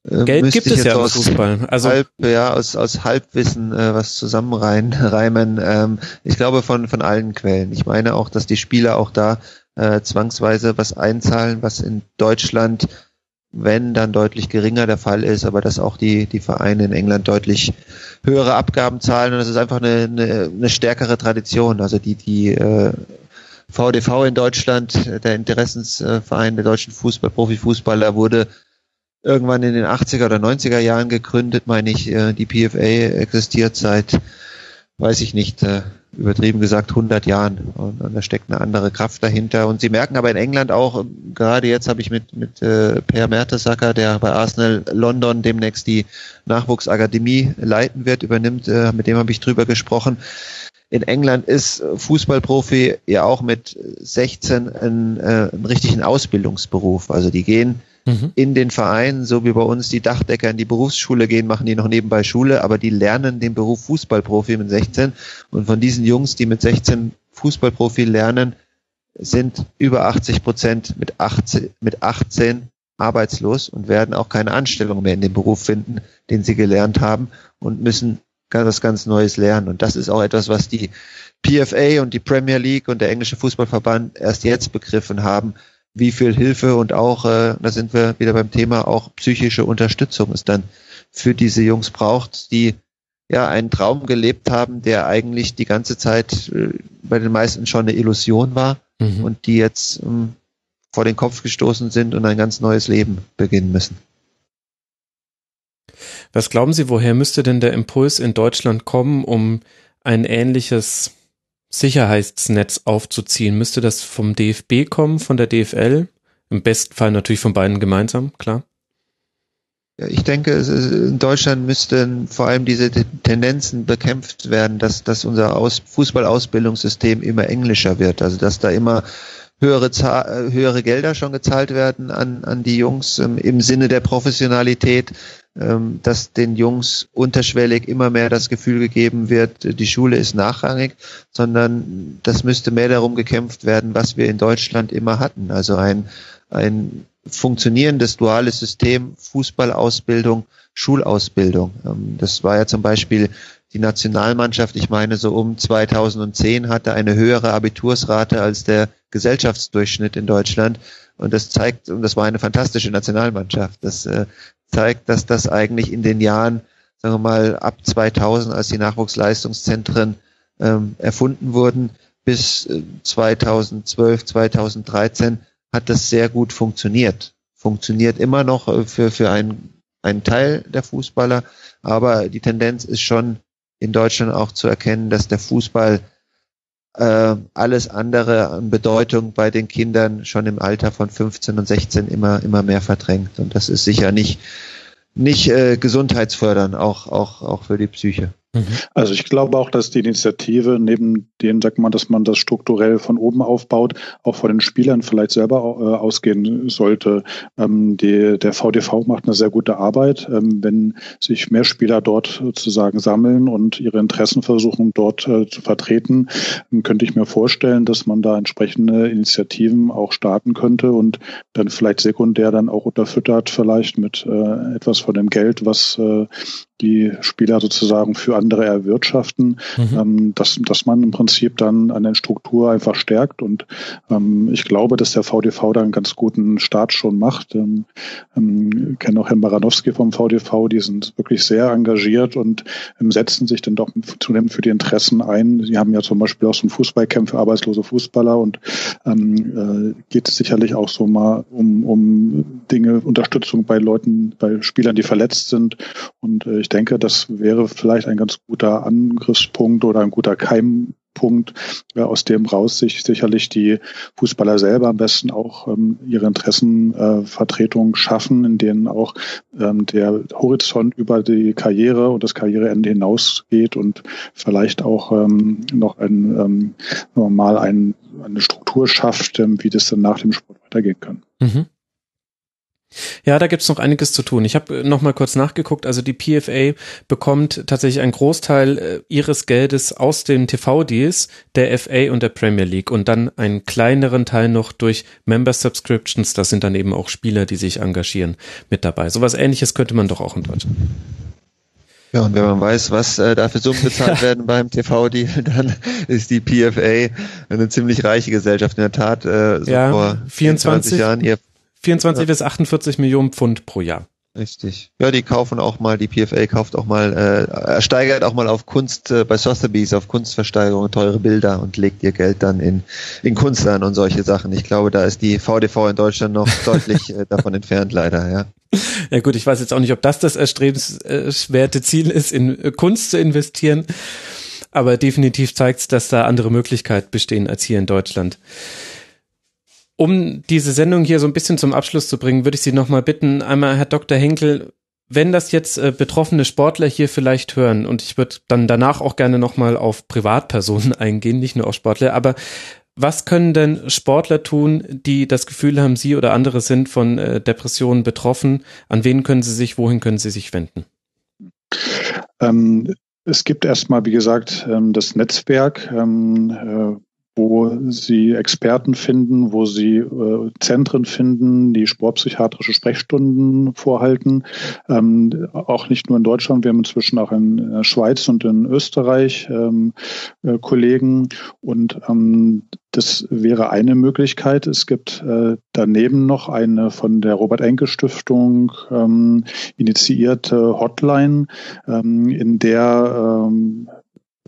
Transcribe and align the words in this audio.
Äh, 0.03 0.25
Geld 0.25 0.51
gibt 0.51 0.67
es 0.67 0.83
ja 0.83 1.01
im 1.01 1.09
Fußball. 1.09 1.67
Also 1.67 1.89
halb, 1.89 2.07
ja, 2.19 2.53
aus, 2.53 2.75
aus 2.75 3.03
Halbwissen 3.03 3.73
äh, 3.73 3.93
was 3.93 4.15
zusammenreimen. 4.15 5.59
Ähm, 5.61 5.99
ich 6.23 6.37
glaube 6.37 6.61
von, 6.61 6.87
von 6.87 7.01
allen 7.01 7.33
Quellen. 7.33 7.71
Ich 7.71 7.85
meine 7.85 8.15
auch, 8.15 8.29
dass 8.29 8.45
die 8.45 8.57
Spieler 8.57 8.97
auch 8.97 9.11
da 9.11 9.39
äh, 9.75 10.01
zwangsweise 10.01 10.77
was 10.77 10.93
einzahlen, 10.93 11.61
was 11.61 11.79
in 11.79 12.01
Deutschland 12.17 12.87
wenn 13.51 13.93
dann 13.93 14.11
deutlich 14.11 14.49
geringer 14.49 14.85
der 14.85 14.97
Fall 14.97 15.23
ist, 15.23 15.43
aber 15.43 15.61
dass 15.61 15.79
auch 15.79 15.97
die, 15.97 16.27
die 16.27 16.39
Vereine 16.39 16.85
in 16.85 16.93
England 16.93 17.27
deutlich 17.27 17.73
höhere 18.23 18.53
Abgaben 18.53 19.01
zahlen 19.01 19.33
und 19.33 19.39
das 19.39 19.47
ist 19.47 19.57
einfach 19.57 19.81
eine, 19.81 20.03
eine, 20.03 20.51
eine 20.55 20.69
stärkere 20.69 21.17
Tradition. 21.17 21.81
Also 21.81 21.97
die, 21.97 22.15
die 22.15 22.49
äh, 22.49 22.93
VDV 23.69 24.25
in 24.25 24.35
Deutschland, 24.35 25.23
der 25.23 25.35
Interessensverein 25.35 26.55
der 26.55 26.65
deutschen 26.65 26.93
Fußball, 26.93 27.29
Profifußballer, 27.29 28.15
wurde 28.15 28.47
irgendwann 29.23 29.63
in 29.63 29.73
den 29.73 29.85
80er 29.85 30.25
oder 30.25 30.37
90er 30.37 30.79
Jahren 30.79 31.09
gegründet, 31.09 31.63
meine 31.65 31.89
ich. 31.89 32.11
Äh, 32.11 32.33
die 32.33 32.45
PFA 32.45 32.79
existiert 32.79 33.75
seit, 33.75 34.19
weiß 34.97 35.21
ich 35.21 35.33
nicht, 35.33 35.63
äh, 35.63 35.81
übertrieben 36.11 36.59
gesagt 36.59 36.91
100 36.91 37.25
Jahren. 37.25 37.57
Und, 37.75 38.01
und 38.01 38.15
da 38.15 38.21
steckt 38.21 38.49
eine 38.49 38.61
andere 38.61 38.91
Kraft 38.91 39.23
dahinter. 39.23 39.67
Und 39.67 39.81
sie 39.81 39.89
merken 39.89 40.17
aber 40.17 40.31
in 40.31 40.37
England 40.37 40.71
auch, 40.71 41.05
gerade 41.33 41.67
jetzt 41.67 41.87
habe 41.87 42.01
ich 42.01 42.09
mit, 42.09 42.35
mit 42.35 42.61
äh, 42.61 43.01
Per 43.01 43.27
Mertesacker, 43.27 43.93
der 43.93 44.19
bei 44.19 44.31
Arsenal 44.31 44.83
London 44.91 45.41
demnächst 45.41 45.87
die 45.87 46.05
Nachwuchsakademie 46.45 47.53
leiten 47.57 48.05
wird, 48.05 48.23
übernimmt, 48.23 48.67
äh, 48.67 48.91
mit 48.91 49.07
dem 49.07 49.17
habe 49.17 49.31
ich 49.31 49.39
drüber 49.39 49.65
gesprochen. 49.65 50.17
In 50.91 51.03
England 51.03 51.47
ist 51.47 51.83
Fußballprofi 51.97 52.95
ja 53.05 53.23
auch 53.23 53.43
mit 53.43 53.77
16 53.99 54.69
ein, 54.69 55.19
äh, 55.19 55.49
ein 55.53 55.65
richtigen 55.65 56.01
Ausbildungsberuf. 56.01 57.11
Also 57.11 57.29
die 57.29 57.43
gehen 57.43 57.81
mhm. 58.05 58.31
in 58.35 58.53
den 58.55 58.71
Vereinen, 58.71 59.25
so 59.25 59.43
wie 59.45 59.53
bei 59.53 59.61
uns 59.61 59.89
die 59.89 60.01
Dachdecker 60.01 60.49
in 60.49 60.57
die 60.57 60.65
Berufsschule 60.65 61.27
gehen, 61.27 61.47
machen 61.47 61.65
die 61.65 61.75
noch 61.75 61.87
nebenbei 61.87 62.23
Schule, 62.23 62.63
aber 62.63 62.77
die 62.77 62.89
lernen 62.89 63.39
den 63.39 63.53
Beruf 63.53 63.85
Fußballprofi 63.85 64.57
mit 64.57 64.69
16. 64.69 65.13
Und 65.51 65.65
von 65.65 65.79
diesen 65.79 66.05
Jungs, 66.05 66.35
die 66.35 66.45
mit 66.45 66.61
16 66.61 67.11
Fußballprofi 67.31 68.05
lernen, 68.05 68.55
sind 69.17 69.65
über 69.77 70.05
80 70.05 70.43
Prozent 70.43 70.95
mit 70.97 71.19
18, 71.19 71.71
mit 71.81 72.01
18 72.03 72.69
arbeitslos 72.97 73.69
und 73.69 73.87
werden 73.87 74.13
auch 74.13 74.29
keine 74.29 74.51
Anstellung 74.51 75.01
mehr 75.01 75.13
in 75.13 75.21
dem 75.21 75.33
Beruf 75.33 75.63
finden, 75.63 76.01
den 76.29 76.43
sie 76.43 76.55
gelernt 76.55 76.99
haben 76.99 77.29
und 77.59 77.81
müssen 77.81 78.19
ganz 78.49 78.81
ganz 78.81 79.05
Neues 79.05 79.37
lernen. 79.37 79.67
Und 79.67 79.81
das 79.81 79.95
ist 79.95 80.09
auch 80.09 80.21
etwas, 80.21 80.49
was 80.49 80.67
die 80.67 80.89
PFA 81.45 82.01
und 82.01 82.13
die 82.13 82.19
Premier 82.19 82.57
League 82.57 82.87
und 82.87 82.99
der 82.99 83.09
englische 83.09 83.35
Fußballverband 83.35 84.19
erst 84.19 84.43
jetzt 84.43 84.71
begriffen 84.71 85.23
haben, 85.23 85.53
wie 85.93 86.11
viel 86.11 86.35
Hilfe 86.35 86.75
und 86.75 86.93
auch, 86.93 87.25
äh, 87.25 87.55
da 87.59 87.71
sind 87.71 87.93
wir 87.93 88.15
wieder 88.19 88.33
beim 88.33 88.51
Thema, 88.51 88.87
auch 88.87 89.13
psychische 89.15 89.65
Unterstützung 89.65 90.31
es 90.31 90.43
dann 90.43 90.63
für 91.11 91.33
diese 91.33 91.61
Jungs 91.61 91.89
braucht, 91.89 92.51
die 92.51 92.75
ja 93.27 93.47
einen 93.47 93.69
Traum 93.69 94.05
gelebt 94.05 94.49
haben, 94.49 94.81
der 94.81 95.07
eigentlich 95.07 95.55
die 95.55 95.65
ganze 95.65 95.97
Zeit 95.97 96.49
äh, 96.49 96.69
bei 97.03 97.19
den 97.19 97.31
meisten 97.31 97.65
schon 97.65 97.87
eine 97.87 97.97
Illusion 97.97 98.55
war 98.55 98.77
mhm. 98.99 99.23
und 99.23 99.45
die 99.45 99.57
jetzt 99.57 100.01
ähm, 100.01 100.35
vor 100.91 101.05
den 101.05 101.15
Kopf 101.15 101.43
gestoßen 101.43 101.91
sind 101.91 102.15
und 102.15 102.25
ein 102.25 102.37
ganz 102.37 102.61
neues 102.61 102.87
Leben 102.87 103.19
beginnen 103.37 103.71
müssen. 103.71 103.97
Was 106.33 106.49
glauben 106.49 106.73
Sie, 106.73 106.89
woher 106.89 107.13
müsste 107.13 107.43
denn 107.43 107.59
der 107.59 107.73
Impuls 107.73 108.19
in 108.19 108.33
Deutschland 108.33 108.85
kommen, 108.85 109.23
um 109.23 109.61
ein 110.03 110.25
ähnliches 110.25 111.11
Sicherheitsnetz 111.69 112.81
aufzuziehen? 112.85 113.57
Müsste 113.57 113.81
das 113.81 114.01
vom 114.01 114.35
DFB 114.35 114.89
kommen, 114.89 115.19
von 115.19 115.37
der 115.37 115.47
DFL? 115.47 116.07
Im 116.49 116.61
besten 116.63 116.93
Fall 116.95 117.11
natürlich 117.11 117.39
von 117.39 117.53
beiden 117.53 117.79
gemeinsam, 117.79 118.31
klar. 118.37 118.63
Ich 120.07 120.23
denke, 120.23 120.53
in 120.53 121.19
Deutschland 121.19 121.65
müssten 121.65 122.27
vor 122.29 122.47
allem 122.47 122.63
diese 122.63 122.89
Tendenzen 122.89 123.85
bekämpft 123.85 124.49
werden, 124.49 124.79
dass, 124.79 125.03
dass 125.03 125.25
unser 125.25 125.57
Aus 125.57 125.81
Fußballausbildungssystem 125.85 127.21
immer 127.21 127.49
englischer 127.49 127.99
wird. 127.99 128.21
Also 128.21 128.37
dass 128.37 128.59
da 128.59 128.69
immer 128.69 129.03
höhere, 129.59 129.89
höhere 130.51 130.83
Gelder 130.83 131.15
schon 131.15 131.33
gezahlt 131.33 131.73
werden 131.73 132.11
an, 132.11 132.45
an 132.45 132.63
die 132.63 132.77
Jungs 132.77 133.19
ähm, 133.19 133.37
im 133.37 133.59
Sinne 133.59 133.89
der 133.89 133.99
Professionalität, 133.99 135.11
ähm, 135.59 135.99
dass 136.03 136.31
den 136.33 136.55
Jungs 136.55 137.07
unterschwellig 137.13 137.87
immer 137.87 138.09
mehr 138.09 138.29
das 138.29 138.49
Gefühl 138.49 138.79
gegeben 138.79 139.29
wird, 139.29 139.79
die 139.79 139.87
Schule 139.87 140.17
ist 140.17 140.35
nachrangig, 140.35 140.95
sondern 141.31 142.19
das 142.23 142.43
müsste 142.43 142.71
mehr 142.71 142.89
darum 142.89 143.15
gekämpft 143.15 143.65
werden, 143.65 143.95
was 143.95 144.15
wir 144.15 144.27
in 144.29 144.37
Deutschland 144.37 144.91
immer 144.91 145.19
hatten. 145.19 145.51
Also 145.51 145.75
ein, 145.75 146.07
ein 146.49 147.05
funktionierendes 147.25 148.17
duales 148.17 148.59
System, 148.59 149.15
Fußballausbildung, 149.17 150.45
Schulausbildung. 150.73 151.73
Ähm, 151.85 152.17
das 152.17 152.43
war 152.43 152.57
ja 152.57 152.65
zum 152.65 152.81
Beispiel 152.81 153.29
die 153.73 153.79
Nationalmannschaft, 153.79 154.75
ich 154.75 154.89
meine 154.89 155.17
so 155.17 155.35
um 155.35 155.57
2010 155.57 156.69
hatte 156.69 156.93
eine 156.93 157.13
höhere 157.13 157.53
Abitursrate 157.53 158.41
als 158.41 158.63
der 158.63 158.89
Gesellschaftsdurchschnitt 159.11 160.15
in 160.15 160.25
Deutschland. 160.25 160.79
Und 161.17 161.33
das 161.33 161.49
zeigt, 161.49 161.89
und 161.89 162.01
das 162.01 162.15
war 162.15 162.25
eine 162.25 162.39
fantastische 162.39 162.91
Nationalmannschaft. 162.91 163.83
Das 163.83 164.05
äh, 164.05 164.25
zeigt, 164.69 165.09
dass 165.09 165.25
das 165.25 165.47
eigentlich 165.47 165.91
in 165.91 166.03
den 166.03 166.21
Jahren, 166.21 166.61
sagen 166.97 167.15
wir 167.15 167.19
mal, 167.19 167.57
ab 167.57 167.77
2000, 167.83 168.53
als 168.53 168.67
die 168.67 168.77
Nachwuchsleistungszentren 168.77 170.15
ähm, 170.59 170.95
erfunden 170.97 171.53
wurden, 171.53 171.91
bis 172.25 172.69
2012, 173.03 174.21
äh, 174.21 174.25
2013 174.25 175.39
hat 175.73 175.89
das 175.89 176.09
sehr 176.09 176.29
gut 176.29 176.53
funktioniert. 176.53 177.33
Funktioniert 177.55 178.19
immer 178.19 178.43
noch 178.43 178.67
äh, 178.67 178.85
für, 178.85 179.11
für 179.11 179.29
einen, 179.29 179.81
einen 180.01 180.23
Teil 180.23 180.63
der 180.67 180.83
Fußballer, 180.83 181.43
aber 181.81 182.29
die 182.29 182.39
Tendenz 182.39 182.85
ist 182.85 183.01
schon 183.01 183.39
in 183.79 183.93
Deutschland 183.93 184.33
auch 184.33 184.51
zu 184.51 184.67
erkennen, 184.67 185.09
dass 185.09 185.27
der 185.27 185.39
Fußball 185.39 186.01
äh, 186.95 187.35
alles 187.53 187.89
andere 187.89 188.49
an 188.49 188.69
Bedeutung 188.69 189.33
bei 189.33 189.51
den 189.51 189.67
Kindern 189.67 190.25
schon 190.25 190.45
im 190.45 190.59
Alter 190.59 190.91
von 190.91 191.09
15 191.09 191.57
und 191.59 191.67
16 191.67 192.07
immer, 192.07 192.41
immer 192.43 192.63
mehr 192.63 192.81
verdrängt. 192.81 193.39
Und 193.39 193.55
das 193.55 193.69
ist 193.69 193.83
sicher 193.83 194.11
nicht, 194.11 194.39
nicht 195.15 195.49
äh, 195.49 195.77
gesundheitsfördernd, 195.77 196.75
auch, 196.75 197.07
auch, 197.07 197.41
auch 197.41 197.63
für 197.63 197.77
die 197.77 197.87
Psyche. 197.87 198.33
Mhm. 198.53 198.65
Also 198.95 199.13
ich 199.13 199.25
glaube 199.25 199.57
auch, 199.57 199.69
dass 199.69 199.91
die 199.91 199.99
Initiative 199.99 200.79
neben 200.79 201.29
dem, 201.41 201.61
sagt 201.61 201.77
man, 201.77 201.91
dass 201.91 202.09
man 202.09 202.23
das 202.23 202.39
strukturell 202.39 202.97
von 202.97 203.17
oben 203.19 203.43
aufbaut, 203.43 203.93
auch 204.23 204.35
von 204.35 204.49
den 204.49 204.59
Spielern 204.59 205.03
vielleicht 205.03 205.31
selber 205.31 205.57
äh, 205.57 205.83
ausgehen 205.95 206.67
sollte. 206.67 207.23
Ähm, 207.57 207.95
die, 207.97 208.39
der 208.39 208.53
VDV 208.53 209.05
macht 209.05 209.25
eine 209.25 209.35
sehr 209.35 209.51
gute 209.51 209.77
Arbeit. 209.77 210.27
Ähm, 210.31 210.63
wenn 210.63 210.97
sich 211.19 211.51
mehr 211.51 211.63
Spieler 211.63 212.01
dort 212.01 212.41
sozusagen 212.43 212.99
sammeln 212.99 213.47
und 213.47 213.79
ihre 213.79 213.99
Interessen 213.99 214.41
versuchen 214.41 214.91
dort 214.95 215.27
äh, 215.27 215.47
zu 215.47 215.61
vertreten, 215.61 216.27
könnte 216.81 217.05
ich 217.05 217.15
mir 217.15 217.27
vorstellen, 217.27 217.85
dass 217.85 218.07
man 218.07 218.23
da 218.23 218.35
entsprechende 218.35 219.09
Initiativen 219.09 219.91
auch 219.91 220.11
starten 220.11 220.55
könnte 220.55 220.91
und 220.91 221.19
dann 221.53 221.69
vielleicht 221.69 222.01
sekundär 222.01 222.51
dann 222.51 222.69
auch 222.69 222.85
unterfüttert 222.85 223.51
vielleicht 223.51 223.99
mit 223.99 224.25
äh, 224.25 224.75
etwas 224.75 224.99
von 224.99 225.13
dem 225.13 225.29
Geld, 225.29 225.65
was 225.65 225.99
äh, 225.99 226.25
die 226.81 227.11
Spieler 227.21 227.59
sozusagen 227.59 228.15
für 228.15 228.38
andere 228.39 228.65
erwirtschaften, 228.65 229.59
mhm. 229.77 229.99
ähm, 229.99 230.35
dass, 230.35 230.59
dass 230.61 230.85
man 230.85 231.03
im 231.03 231.11
Prinzip 231.11 231.57
dann 231.57 231.91
an 231.91 232.03
der 232.03 232.15
Struktur 232.15 232.71
einfach 232.71 232.95
stärkt. 232.95 233.41
Und 233.41 233.65
ähm, 234.09 234.49
ich 234.51 234.65
glaube, 234.65 234.97
dass 234.97 235.11
der 235.11 235.23
VDV 235.23 235.73
da 235.73 235.81
einen 235.81 235.91
ganz 235.91 236.15
guten 236.15 236.59
Start 236.59 236.93
schon 236.93 237.19
macht. 237.19 237.55
Ähm, 237.55 237.85
ähm, 238.35 238.97
kenne 238.99 239.19
auch 239.19 239.29
Herrn 239.29 239.41
Baranowski 239.41 239.91
vom 239.93 240.11
VDV, 240.11 240.67
die 240.69 240.79
sind 240.79 241.13
wirklich 241.17 241.43
sehr 241.43 241.71
engagiert 241.71 242.35
und 242.35 242.63
ähm, 242.99 243.11
setzen 243.11 243.47
sich 243.47 243.61
dann 243.61 243.75
doch 243.75 243.89
zunehmend 244.19 244.53
für 244.53 244.61
die 244.61 244.69
Interessen 244.69 245.21
ein. 245.21 245.63
Sie 245.63 245.77
haben 245.77 245.93
ja 245.93 246.01
zum 246.01 246.19
Beispiel 246.19 246.47
auch 246.47 246.53
so 246.53 246.67
ein 246.67 246.69
Fußballcamp 246.69 247.29
für 247.29 247.39
arbeitslose 247.39 247.83
Fußballer 247.83 248.37
und 248.37 248.59
ähm, 249.05 249.95
äh, 249.95 250.03
geht 250.09 250.27
es 250.27 250.37
sicherlich 250.37 250.75
auch 250.75 250.89
so 250.89 251.07
mal 251.07 251.45
um, 251.51 251.83
um 251.83 252.61
Dinge, 252.71 252.99
Unterstützung 253.01 253.63
bei 253.63 253.77
Leuten, 253.77 254.33
bei 254.37 254.61
Spielern, 254.61 254.95
die 254.95 255.03
verletzt 255.03 255.49
sind. 255.49 255.77
Und 256.19 256.45
äh, 256.45 256.59
ich 256.59 256.69
denke, 256.69 256.99
das 256.99 257.27
wäre 257.29 257.67
vielleicht 257.67 258.07
ein 258.07 258.17
ganz 258.17 258.28
guter 258.47 258.85
Angriffspunkt 258.85 259.83
oder 259.83 260.01
ein 260.01 260.11
guter 260.11 260.35
Keimpunkt, 260.35 261.53
äh, 261.95 262.01
aus 262.01 262.25
dem 262.25 262.45
raus 262.45 262.79
sich 262.79 263.03
sicherlich 263.03 263.49
die 263.49 263.79
Fußballer 264.17 264.59
selber 264.59 264.89
am 264.89 264.97
besten 264.97 265.31
auch 265.31 265.67
ähm, 265.67 265.99
ihre 266.05 266.27
Interessenvertretung 266.27 267.93
äh, 267.93 267.97
schaffen, 267.97 268.45
in 268.45 268.57
denen 268.57 268.87
auch 268.87 269.13
ähm, 269.59 269.85
der 269.85 270.23
Horizont 270.33 270.95
über 270.95 271.23
die 271.23 271.53
Karriere 271.53 272.09
und 272.09 272.23
das 272.23 272.35
Karriereende 272.35 272.89
hinausgeht 272.89 273.75
und 273.75 274.03
vielleicht 274.33 274.83
auch 274.83 275.11
ähm, 275.11 275.61
noch 275.73 275.97
ein, 275.97 276.75
ähm, 277.15 277.35
mal 277.35 277.57
ein, 277.57 277.95
eine 278.23 278.41
Struktur 278.41 278.87
schafft, 278.87 279.39
ähm, 279.39 279.57
wie 279.61 279.69
das 279.69 279.89
dann 279.89 280.01
nach 280.01 280.19
dem 280.19 280.31
Sport 280.31 280.59
weitergehen 280.63 280.99
kann. 280.99 281.23
Mhm. 281.39 281.65
Ja, 283.23 283.37
da 283.37 283.47
gibt's 283.47 283.69
noch 283.69 283.77
einiges 283.77 284.13
zu 284.13 284.23
tun. 284.23 284.45
Ich 284.45 284.55
habe 284.55 284.83
noch 284.83 285.01
mal 285.01 285.13
kurz 285.13 285.35
nachgeguckt. 285.35 285.85
Also 285.85 286.01
die 286.01 286.13
PFA 286.13 286.73
bekommt 287.07 287.67
tatsächlich 287.67 288.01
einen 288.01 288.11
Großteil 288.11 288.77
äh, 288.77 288.99
ihres 289.09 289.45
Geldes 289.45 289.93
aus 289.93 290.23
den 290.23 290.47
TV-Deals 290.47 291.27
der 291.55 291.77
FA 291.77 292.11
und 292.11 292.23
der 292.23 292.29
Premier 292.29 292.65
League 292.65 292.89
und 292.89 293.07
dann 293.07 293.29
einen 293.37 293.65
kleineren 293.65 294.25
Teil 294.25 294.49
noch 294.49 294.71
durch 294.71 295.05
Member 295.25 295.53
Subscriptions. 295.53 296.33
Das 296.33 296.49
sind 296.49 296.63
dann 296.63 296.73
eben 296.73 296.93
auch 296.93 297.09
Spieler, 297.09 297.45
die 297.45 297.57
sich 297.57 297.79
engagieren, 297.79 298.37
mit 298.69 298.83
dabei. 298.83 299.09
Sowas 299.09 299.35
ähnliches 299.35 299.73
könnte 299.73 299.93
man 299.93 300.07
doch 300.07 300.21
auch 300.21 300.35
in 300.35 300.43
Deutschland. 300.43 300.77
Ja, 302.11 302.21
und 302.21 302.33
wenn 302.33 302.43
man 302.43 302.59
weiß, 302.59 302.89
was 302.89 303.19
äh, 303.19 303.35
da 303.35 303.49
für 303.49 303.59
Summen 303.59 303.83
bezahlt 303.83 304.21
werden 304.23 304.47
beim 304.47 304.71
TV-Deal, 304.71 305.43
dann 305.43 305.75
ist 306.07 306.31
die 306.31 306.39
PFA 306.39 307.13
eine 307.49 307.69
ziemlich 307.69 308.03
reiche 308.03 308.31
Gesellschaft. 308.31 308.77
In 308.77 308.81
der 308.81 308.91
Tat, 308.91 309.25
äh, 309.25 309.63
so 309.63 309.71
ja, 309.71 309.91
vor 309.91 310.17
24 310.27 310.97
Jahren 310.97 311.21
ihr 311.21 311.37
24 311.81 312.21
ja. 312.21 312.25
bis 312.25 312.41
48 312.41 312.97
Millionen 312.99 313.31
Pfund 313.31 313.65
pro 313.65 313.81
Jahr. 313.81 314.07
Richtig. 314.37 314.91
Ja, 315.01 315.09
die 315.09 315.23
kaufen 315.23 315.59
auch 315.59 315.79
mal, 315.79 315.97
die 315.97 316.07
PFA 316.07 316.45
kauft 316.45 316.75
auch 316.75 316.85
mal, 316.85 317.13
äh, 317.13 317.71
ersteigert 317.71 318.23
auch 318.23 318.33
mal 318.33 318.47
auf 318.47 318.67
Kunst 318.67 319.09
äh, 319.09 319.23
bei 319.25 319.37
Sotheby's, 319.37 319.91
auf 319.91 320.07
Kunstversteigerung 320.07 320.91
teure 320.91 321.19
Bilder 321.19 321.61
und 321.61 321.77
legt 321.77 322.03
ihr 322.03 322.11
Geld 322.11 322.43
dann 322.43 322.59
in, 322.59 322.83
in 323.23 323.33
Kunst 323.33 323.67
an 323.67 323.83
und 323.83 323.95
solche 323.95 324.21
Sachen. 324.21 324.53
Ich 324.53 324.63
glaube, 324.63 324.91
da 324.91 325.03
ist 325.03 325.23
die 325.23 325.39
VDV 325.39 325.89
in 325.89 325.95
Deutschland 325.95 326.33
noch 326.35 326.47
deutlich 326.65 327.09
äh, 327.09 327.25
davon 327.27 327.55
entfernt, 327.55 327.91
leider, 327.91 328.29
ja. 328.29 328.45
Ja 329.09 329.19
gut, 329.19 329.35
ich 329.35 329.47
weiß 329.47 329.59
jetzt 329.61 329.73
auch 329.73 329.79
nicht, 329.79 329.91
ob 329.91 330.01
das 330.03 330.19
das 330.19 330.35
erstrebenswerte 330.35 331.81
Ziel 331.81 332.11
ist, 332.11 332.31
in 332.31 332.63
äh, 332.63 332.71
Kunst 332.71 333.09
zu 333.09 333.19
investieren, 333.19 333.85
aber 334.69 334.97
definitiv 334.97 335.55
zeigt 335.55 335.79
es, 335.79 335.87
dass 335.87 336.07
da 336.07 336.25
andere 336.25 336.51
Möglichkeiten 336.51 337.09
bestehen 337.09 337.49
als 337.49 337.63
hier 337.63 337.79
in 337.79 337.87
Deutschland. 337.87 338.37
Um 339.99 340.43
diese 340.49 340.71
Sendung 340.71 341.03
hier 341.03 341.19
so 341.19 341.27
ein 341.27 341.33
bisschen 341.33 341.57
zum 341.57 341.73
Abschluss 341.73 342.07
zu 342.07 342.17
bringen, 342.17 342.45
würde 342.45 342.55
ich 342.55 342.61
Sie 342.61 342.71
nochmal 342.71 343.01
bitten, 343.01 343.41
einmal 343.41 343.75
Herr 343.75 343.83
Dr. 343.83 344.17
Henkel, 344.17 344.71
wenn 345.09 345.33
das 345.33 345.51
jetzt 345.51 345.77
äh, 345.77 345.91
betroffene 345.91 346.45
Sportler 346.45 346.87
hier 346.87 347.09
vielleicht 347.09 347.57
hören, 347.57 347.85
und 347.85 348.01
ich 348.01 348.17
würde 348.17 348.37
dann 348.47 348.65
danach 348.65 349.01
auch 349.01 349.17
gerne 349.17 349.39
nochmal 349.39 349.75
auf 349.75 350.07
Privatpersonen 350.07 350.93
eingehen, 350.99 351.39
nicht 351.39 351.57
nur 351.57 351.67
auf 351.67 351.75
Sportler, 351.75 352.13
aber 352.13 352.35
was 352.95 353.25
können 353.25 353.53
denn 353.53 353.89
Sportler 353.89 354.41
tun, 354.41 354.85
die 354.87 355.27
das 355.27 355.45
Gefühl 355.45 355.81
haben, 355.81 355.97
sie 355.97 356.15
oder 356.15 356.31
andere 356.31 356.61
sind 356.61 356.87
von 356.87 357.17
äh, 357.17 357.41
Depressionen 357.41 358.03
betroffen? 358.03 358.63
An 358.87 359.03
wen 359.03 359.23
können 359.23 359.43
sie 359.43 359.53
sich, 359.53 359.77
wohin 359.77 359.99
können 359.99 360.17
sie 360.17 360.31
sich 360.31 360.53
wenden? 360.53 360.85
Ähm, 362.39 362.93
es 363.25 363.43
gibt 363.43 363.65
erstmal, 363.65 364.05
wie 364.05 364.11
gesagt, 364.11 364.65
ähm, 364.71 364.93
das 364.93 365.17
Netzwerk, 365.17 365.91
ähm, 365.91 366.51
äh, 366.51 367.08
wo 367.35 367.71
sie 367.89 368.33
Experten 368.33 368.95
finden, 368.95 369.53
wo 369.53 369.65
sie 369.65 369.97
äh, 369.97 370.51
Zentren 370.59 371.05
finden, 371.05 371.73
die 371.73 371.87
sportpsychiatrische 371.87 372.73
Sprechstunden 372.73 373.73
vorhalten. 373.75 374.43
Ähm, 374.89 375.47
auch 375.53 375.89
nicht 375.89 376.09
nur 376.09 376.17
in 376.17 376.23
Deutschland, 376.23 376.63
wir 376.63 376.69
haben 376.69 376.79
inzwischen 376.79 377.17
auch 377.17 377.31
in 377.31 377.57
der 377.57 377.83
Schweiz 377.83 378.27
und 378.27 378.43
in 378.43 378.65
Österreich 378.65 379.47
ähm, 379.49 379.93
äh, 380.43 380.57
Kollegen. 380.59 381.29
Und 381.61 381.99
ähm, 382.09 382.63
das 382.91 383.27
wäre 383.29 383.69
eine 383.69 383.95
Möglichkeit. 383.95 384.65
Es 384.65 384.87
gibt 384.87 385.23
äh, 385.25 385.57
daneben 385.73 386.25
noch 386.25 386.49
eine 386.49 386.89
von 386.89 387.21
der 387.21 387.35
Robert 387.35 387.61
Enke 387.61 387.87
Stiftung 387.87 388.71
ähm, 388.89 389.43
initiierte 389.77 390.79
Hotline, 390.79 391.45
ähm, 391.87 392.29
in 392.29 392.57
der 392.59 393.45
ähm, 393.47 393.89